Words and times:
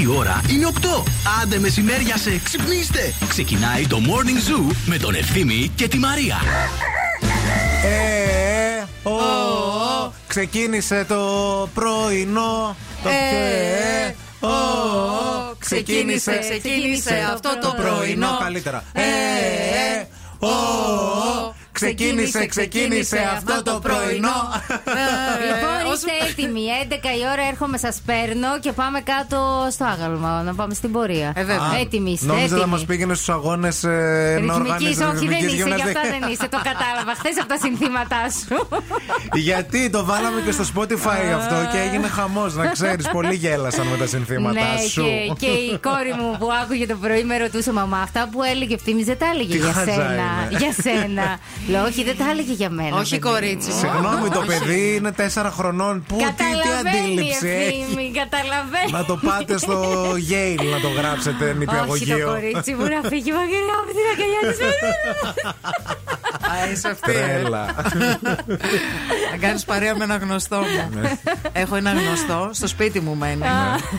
Η 0.00 0.06
ώρα 0.16 0.40
είναι 0.50 0.68
8. 0.80 1.02
Άντε 1.42 1.58
μεσημέρια 1.58 2.16
σε 2.16 2.40
ξυπνήστε. 2.44 3.14
Ξεκινάει 3.28 3.86
το 3.86 3.98
Morning 4.06 4.50
Zoo 4.50 4.74
με 4.86 4.96
τον 4.96 5.14
Ευθύμη 5.14 5.72
και 5.74 5.88
τη 5.88 5.98
Μαρία. 5.98 6.36
Ε, 7.84 8.84
ο, 9.02 9.12
ο, 9.12 10.12
ξεκίνησε 10.26 11.04
το 11.08 11.24
πρωινό. 11.74 12.76
Το 13.02 13.08
ε, 13.08 14.14
ο, 14.46 15.35
ξεκίνησε, 15.70 16.38
ξεκίνησε 16.38 17.28
αυτό 17.32 17.58
το 17.60 17.74
πρωινό. 17.76 18.38
Καλύτερα. 18.40 18.84
Ε, 18.92 19.02
ο, 20.46 21.54
Ξεκίνησε, 21.80 22.46
ξεκίνησε 22.46 23.18
αυτό 23.36 23.62
το 23.62 23.78
πρωινό. 23.82 24.38
Λοιπόν, 25.48 25.92
είστε 25.92 26.12
έτοιμοι. 26.28 26.60
11 26.88 26.94
η 26.94 27.24
ώρα 27.32 27.42
έρχομαι, 27.50 27.78
σας 27.78 28.02
παίρνω 28.06 28.58
και 28.60 28.72
πάμε 28.72 29.00
κάτω 29.00 29.68
στο 29.70 29.84
άγαλμα. 29.84 30.42
Να 30.42 30.54
πάμε 30.54 30.74
στην 30.74 30.92
πορεία. 30.92 31.32
Ε, 31.36 31.44
έτοιμοι 31.80 32.10
είστε. 32.10 32.26
Νόμιζα 32.26 32.56
να 32.56 32.66
μας 32.66 32.84
πήγαινε 32.84 33.14
στους 33.14 33.28
αγώνες 33.28 33.84
ε, 33.84 34.34
Ρυθμικής, 34.36 35.00
όχι 35.00 35.26
δεν 35.28 35.46
είσαι, 35.46 35.54
γι' 35.54 35.72
αυτά 35.72 36.00
δεν 36.14 36.30
είσαι. 36.30 36.48
Το 36.48 36.58
κατάλαβα 36.70 37.12
χθες 37.18 37.36
από 37.38 37.48
τα 37.48 37.58
συνθήματά 37.58 38.22
σου. 38.38 38.68
Γιατί 39.32 39.90
το 39.90 40.04
βάλαμε 40.04 40.40
και 40.40 40.52
στο 40.52 40.64
Spotify 40.74 41.24
αυτό 41.36 41.54
και 41.72 41.78
έγινε 41.86 42.08
χαμός, 42.08 42.54
να 42.54 42.66
ξέρεις. 42.66 43.08
Πολλοί 43.12 43.34
γέλασαν 43.34 43.86
με 43.86 43.96
τα 43.96 44.06
συνθήματά 44.06 44.60
ναι, 44.60 44.88
σου. 44.88 45.04
Και, 45.38 45.46
η 45.46 45.78
κόρη 45.82 46.12
μου 46.20 46.36
που 46.38 46.48
άκουγε 46.62 46.86
το 46.86 46.96
πρωί 46.96 47.24
με 47.24 47.36
ρωτούσε 47.38 47.72
μαμά 47.72 47.98
αυτά 47.98 48.28
που 48.32 48.42
έλεγε 48.42 48.74
ευθύνη 48.74 49.02
δεν 49.02 49.18
τα 49.18 49.26
έλεγε 49.34 49.56
για 49.56 49.72
σένα. 49.72 50.28
Για 50.58 50.72
σένα. 50.84 51.38
Λέω, 51.68 51.84
όχι, 51.84 52.04
δεν 52.04 52.16
τα 52.18 52.30
έλεγε 52.30 52.52
για 52.52 52.70
μένα. 52.70 52.96
Όχι, 52.96 53.18
κορίτσι. 53.18 53.72
Συγγνώμη, 53.72 54.28
το 54.28 54.42
παιδί 54.46 54.94
είναι 54.94 55.12
4 55.34 55.50
χρονών. 55.56 56.04
Πού, 56.08 56.16
τι, 56.16 56.24
τι 56.24 56.88
αντίληψη 56.88 57.48
έχει; 57.48 58.10
Καταλαβαίνει. 58.14 58.90
Να 58.90 59.04
το 59.04 59.16
πάτε 59.16 59.58
στο 59.58 60.02
Yale 60.30 60.64
να 60.74 60.80
το 60.80 60.88
γράψετε 60.88 61.54
νηπιαγωγείο. 61.58 62.14
Όχι, 62.16 62.22
το 62.24 62.30
κορίτσι 62.30 62.72
μου 62.74 62.82
να 62.94 63.08
φύγει 63.08 63.32
μακριά 63.32 63.74
από 63.82 63.90
την 63.96 64.04
αγκαλιά 64.12 64.40
της. 64.50 64.58
Α, 66.50 66.70
είσαι 66.72 66.88
αυτή. 66.88 67.12
ε. 67.12 67.14
Τρέλα. 67.14 67.66
Να 69.30 69.36
κάνεις 69.40 69.64
παρέα 69.64 69.96
με 69.96 70.04
ένα 70.04 70.16
γνωστό 70.16 70.56
μου. 70.56 71.00
Ναι. 71.00 71.12
Έχω 71.52 71.76
ένα 71.76 71.90
γνωστό, 71.92 72.50
στο 72.52 72.66
σπίτι 72.66 73.00
μου 73.00 73.14
μένει. 73.14 73.42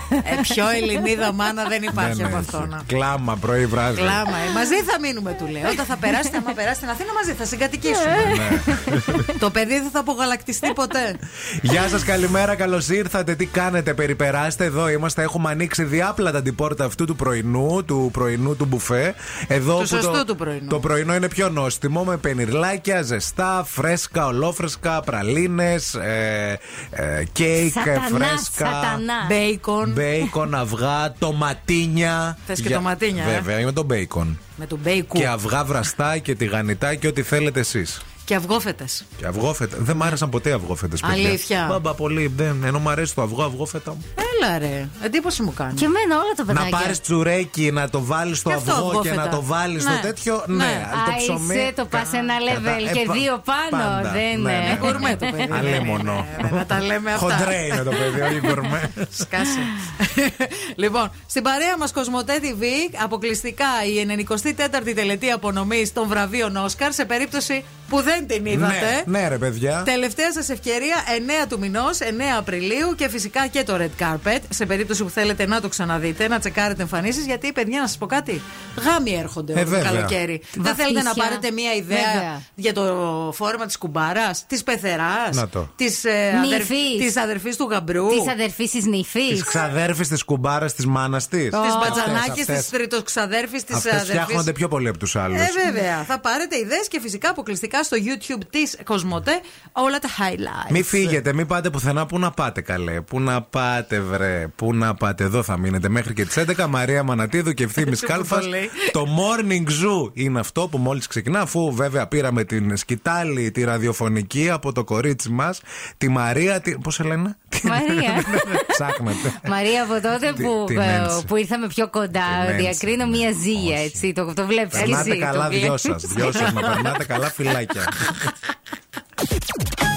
Ε, 0.09 0.35
Πιο 0.41 0.65
Ελληνίδα 0.69 1.31
μάνα 1.33 1.63
δεν 1.67 1.83
υπάρχει 1.83 2.17
Ναι, 2.21 2.23
από 2.23 2.33
ναι. 2.35 2.39
αυτόν. 2.39 2.83
Κλάμα 2.87 3.35
πρωί 3.41 3.65
βράδυ. 3.65 3.95
Κλάμα. 4.01 4.37
ε. 4.47 4.51
Μαζί 4.53 4.75
θα 4.89 4.99
μείνουμε, 4.99 5.31
του 5.39 5.47
λέει. 5.51 5.63
Όταν 5.71 5.85
θα 5.85 5.95
περάσετε, 5.97 6.37
άμα 6.37 6.51
περάσετε 6.51 6.75
στην 6.75 6.89
Αθήνα 6.89 7.11
μαζί, 7.13 7.33
θα 7.33 7.45
συγκατοικήσουμε. 7.57 8.15
Ναι. 8.37 8.61
Το 9.43 9.49
παιδί 9.49 9.73
δεν 9.79 9.89
θα 9.91 9.99
απογαλακτιστεί 9.99 10.73
ποτέ. 10.73 11.15
Γεια 11.61 11.87
σας, 11.87 12.03
καλημέρα, 12.03 12.55
καλώς 12.55 12.89
ήρθατε. 12.89 13.35
Τι 13.35 13.45
κάνετε, 13.45 13.93
περιπεράστε. 13.93 14.65
Εδώ 14.65 14.89
είμαστε. 14.89 15.21
Έχουμε 15.21 15.49
ανοίξει 15.51 15.83
διάπλατα 15.83 16.41
την 16.41 16.55
πόρτα 16.55 16.85
αυτού 16.85 17.05
του 17.05 17.15
πρωινού, 17.15 17.83
του 17.85 18.09
πρωινού 18.13 18.55
του 18.55 18.65
μπουφέ. 18.65 19.15
Εδώ 19.47 19.73
Του 19.73 19.79
που 19.79 19.85
σωστού 19.87 20.11
το, 20.11 20.25
του 20.25 20.35
πρωινού. 20.35 20.67
Το 20.67 20.79
πρωινό 20.79 21.15
είναι 21.15 21.27
πιο 21.27 21.49
νόστιμο 21.49 22.03
με 22.03 22.17
πενιρλάκια, 22.17 23.01
ζεστά, 23.01 23.65
φρέσκα, 23.69 24.25
ολόφρεσκα, 24.25 25.01
πραλίνες, 25.01 25.93
ε, 25.93 26.59
ε, 26.89 27.23
κέικ, 27.31 27.73
Σατανά, 27.73 28.01
φρέσκα. 28.25 28.65
σατανά. 28.65 29.13
Μπέικον. 29.27 29.91
Μπέικον, 29.91 30.55
αυγά, 30.55 31.13
τοματίνια. 31.19 32.37
Θες 32.47 32.61
και 32.61 32.67
Για- 32.67 32.75
τοματίνια, 32.77 33.23
ε; 33.23 33.33
Βέβαια, 33.33 33.65
με 33.65 33.71
το 33.71 33.83
μπέικον. 33.83 34.39
Με 34.57 34.65
το 34.65 34.79
μπέικον. 34.83 35.17
Και 35.17 35.27
αυγά 35.27 35.63
βραστά 35.63 36.17
και 36.17 36.35
τηγανιτά 36.35 36.95
και 36.95 37.07
ό,τι 37.07 37.21
θέλετε 37.21 37.59
εσείς. 37.59 38.01
Και 38.27 38.35
αυγόφετες. 38.35 39.05
Και 39.17 39.25
αυγόφετα. 39.25 39.77
Δεν 39.79 39.95
μ' 39.95 40.03
άρεσαν 40.03 40.29
ποτέ 40.29 40.49
οι 40.49 40.51
αυγόφετες. 40.51 41.03
Αλήθεια. 41.03 41.65
Μπα 41.69 41.81
μπα 41.81 41.93
πολύ. 41.93 42.31
Δεν, 42.35 42.63
ενώ 42.63 42.79
μου 42.79 42.89
αρέσει 42.89 43.15
το 43.15 43.21
αυγό, 43.21 43.43
αυγόφετα 43.43 43.91
μου. 43.91 44.05
Έλα 44.15 44.57
ρε. 44.57 44.87
Εντύπωση 45.01 45.41
μου 45.43 45.53
κάνει. 45.53 45.73
Και 45.73 45.85
εμένα 45.85 46.15
όλα 46.15 46.33
τα 46.35 46.43
Να 46.45 46.53
παιδάκια. 46.53 46.77
πάρεις 46.77 47.01
τσουρέκι, 47.01 47.71
να 47.71 47.89
το 47.89 48.03
βάλεις 48.03 48.37
στο 48.37 48.49
Γι' 48.49 48.55
αυτό 48.55 48.71
αυγό 48.71 48.83
και 48.89 48.97
αυγόφετα. 49.09 49.23
να 49.23 49.29
το 49.29 49.43
βάλεις 49.43 49.83
στο 49.83 49.91
Ναι. 49.91 49.99
τέτοιο. 49.99 50.43
Ναι, 50.47 50.55
Ναι. 50.55 50.87
αλλά 50.91 51.03
το 51.05 51.11
Α, 51.11 51.15
ψωμί. 51.17 51.55
είσαι, 51.55 51.73
το 51.75 51.85
πας 51.85 52.13
ένα 52.13 52.33
Κατα- 52.33 52.75
level 52.77 52.87
ε, 52.89 52.91
και 52.93 53.03
πα- 53.07 53.13
δύο 53.13 53.41
πάνω, 53.45 53.83
πάντα. 53.83 54.11
δεν 54.11 54.41
Ναι, 54.41 54.51
είναι. 54.51 54.67
ναι. 54.69 54.77
Γκουρμέ 54.79 55.15
το 55.15 55.25
παιδί. 55.31 55.47
Αλίμονο. 55.51 56.25
Ναι, 56.41 56.49
ναι, 56.49 56.57
Να 56.57 56.65
τα 56.65 56.81
λέμε 56.81 57.11
αυτά. 57.13 57.35
Χοντρέ 57.37 57.65
είναι 57.65 57.83
το 57.83 57.89
παιδί, 57.91 58.21
όχι 58.21 58.39
γκουρμέ. 58.47 58.91
Σκάσε. 59.09 59.59
λοιπόν, 60.83 61.11
στην 61.27 61.43
παρέα 61.43 61.77
μας 61.77 61.91
Κοσμοτέ 61.91 62.39
TV, 62.41 62.63
αποκλειστικά 63.03 63.65
η 63.87 64.05
94η 64.05 64.93
τελετή 64.95 65.29
απονομής 65.31 65.93
των 65.93 66.07
βραβείων 66.07 66.55
Όσκαρ, 66.55 66.93
σε 66.93 67.05
περίπτωση 67.05 67.63
που 67.89 68.01
δεν 68.01 68.27
την 68.27 68.45
είδατε. 68.45 69.03
Ναι, 69.05 69.19
ναι, 69.19 69.27
ρε 69.27 69.37
παιδιά. 69.37 69.81
Τελευταία 69.85 70.31
σας 70.31 70.49
ευκαιρία 70.49 70.95
9 71.43 71.47
του 71.49 71.59
μηνός, 71.59 71.97
9 72.01 72.03
Απριλίου 72.37 72.95
και 72.95 73.09
φυσικά 73.09 73.47
και 73.47 73.63
το 73.63 73.77
Red 73.79 74.03
Carpet. 74.03 74.39
Σε 74.49 74.65
περίπτωση 74.65 75.03
που 75.03 75.09
θέλετε 75.09 75.45
να 75.47 75.61
το 75.61 75.67
ξαναδείτε, 75.69 76.27
να 76.27 76.39
τσεκάρετε 76.39 76.81
εμφανίσεις. 76.81 77.25
Γιατί, 77.25 77.51
παιδιά, 77.51 77.79
να 77.81 77.87
σας 77.87 77.97
πω 77.97 78.05
κάτι. 78.05 78.41
Γάμοι 78.85 79.13
έρχονται 79.15 79.53
Ε, 79.53 79.55
όλο 79.55 79.63
το 79.65 79.69
βέβαια. 79.69 79.91
καλοκαίρι. 79.91 80.41
Δεν 80.53 80.63
Βαφτίσια. 80.63 80.85
θέλετε 80.85 81.03
να 81.03 81.13
πάρετε 81.13 81.51
μία 81.51 81.73
ιδέα 81.73 81.97
Βέβαια. 82.13 82.41
για 82.55 82.73
το 82.73 82.83
φόρμα 83.35 83.65
της 83.65 83.77
κουμπάρας, 83.77 84.45
της 84.47 84.63
πεθεράς, 84.63 85.35
Να 85.35 85.47
το. 85.49 85.69
της 85.75 86.03
Νύφης. 86.49 87.17
αδερφής 87.17 87.55
του 87.55 87.67
γαμπρού. 87.71 88.07
Της 88.07 88.27
αδερφής 88.31 88.71
της 88.71 88.85
νυφής. 88.85 89.29
Της 89.29 89.43
ξαδέρφης 89.43 90.07
της 90.07 90.23
κουμπάρας 90.23 90.73
της 90.73 90.85
μάνας 90.85 91.27
της. 91.27 91.43
Της 91.49 91.75
μπατζανάκης, 91.79 92.45
της 92.45 92.69
τριτοξαδέρφης, 92.69 93.63
της 93.63 93.75
Αυτές 93.75 93.91
αδερφής. 93.93 94.13
φτιάχνονται 94.13 94.51
πιο 94.51 94.67
πολύ 94.67 94.87
από 94.87 94.97
τους 94.97 95.15
άλλους. 95.15 95.39
Ε, 95.41 95.47
βέβαια. 95.65 96.03
Θα 96.07 96.19
πάρετε 96.19 96.57
ιδέες 96.57 96.87
και 96.87 96.99
φυσικά 96.99 97.29
αποκλειστικά 97.29 97.76
στο 97.83 97.97
YouTube 97.99 98.41
της 98.49 98.77
Κοσμοτέ 98.83 99.39
όλα 99.71 99.99
τα 99.99 100.07
highlights. 100.09 100.71
Μην 100.71 100.83
φύγετε, 100.85 101.33
μην 101.33 101.47
πάτε 101.47 101.69
πουθενά. 101.69 102.05
Πού 102.05 102.19
να 102.19 102.31
πάτε, 102.31 102.61
καλέ; 102.61 103.01
Πού 103.01 103.19
να 103.19 103.41
πάτε, 103.41 103.99
βρε; 103.99 104.47
Πού 104.55 104.73
να 104.73 104.93
πάτε; 104.95 105.23
Εδώ 105.23 105.43
θα 105.43 105.57
μείνετε 105.57 105.89
μέχρι 105.89 106.13
και 106.13 106.25
τις 106.25 106.37
11. 106.57 106.65
Μαρία 106.69 107.03
Μανατίδου 107.03 107.53
και 107.53 107.63
ευθύνη 107.63 107.89
Έτσι 107.89 108.01
που 108.05 108.11
Κάλφας. 108.11 108.43
το 108.43 108.49
λέει. 108.49 108.69
Το 108.91 109.05
morning 109.17 109.67
zoo 109.67 110.11
είναι 110.13 110.39
αυτό 110.39 110.67
που 110.67 110.77
μόλις 110.77 111.07
ξεκινά. 111.07 111.39
Αφού 111.39 111.73
βέβαια 111.73 112.07
πήραμε 112.07 112.43
την 112.43 112.77
σκητάλη, 112.77 113.51
τη 113.51 113.63
ραδιοφωνική 113.63 114.49
από 114.49 114.71
το 114.73 114.83
κορίτσι 114.83 115.29
μας. 115.29 115.61
Τη 115.97 116.09
Μαρία. 116.09 116.59
Τη... 116.61 116.77
Πώς 116.77 116.93
σε 116.93 117.03
λένε, 117.03 117.37
Μαρία. 117.63 118.23
Ψάχνετε. 118.73 119.39
Μαρία, 119.47 119.83
από 119.83 119.93
τότε 119.93 120.33
Τι- 120.35 120.43
που, 120.43 120.63
τι 120.67 120.73
ε, 120.73 120.77
Νέντσι. 120.77 121.25
που 121.25 121.35
ήρθαμε 121.35 121.67
πιο 121.67 121.89
κοντά, 121.89 122.07
Τι 122.45 122.51
Νέντσι. 122.51 122.61
διακρίνω 122.61 123.05
μία 123.07 123.31
ζύγια, 123.31 123.75
Όχι. 123.75 123.83
έτσι. 123.85 124.13
Το, 124.13 124.33
το 124.33 124.45
βλέπεις 124.45 124.73
και 124.77 124.79
Περνάτε 124.85 125.09
εσύ. 125.09 125.19
καλά, 125.19 125.43
το 125.43 125.49
δυο 125.49 125.59
βλέπεις. 125.59 125.81
σας. 125.81 126.05
Δυο 126.05 126.31
σας 126.31 126.53
να 126.53 126.61
περνάτε 126.61 127.03
καλά, 127.05 127.29
φυλάκια. 127.37 127.66
Давайте. 127.67 127.91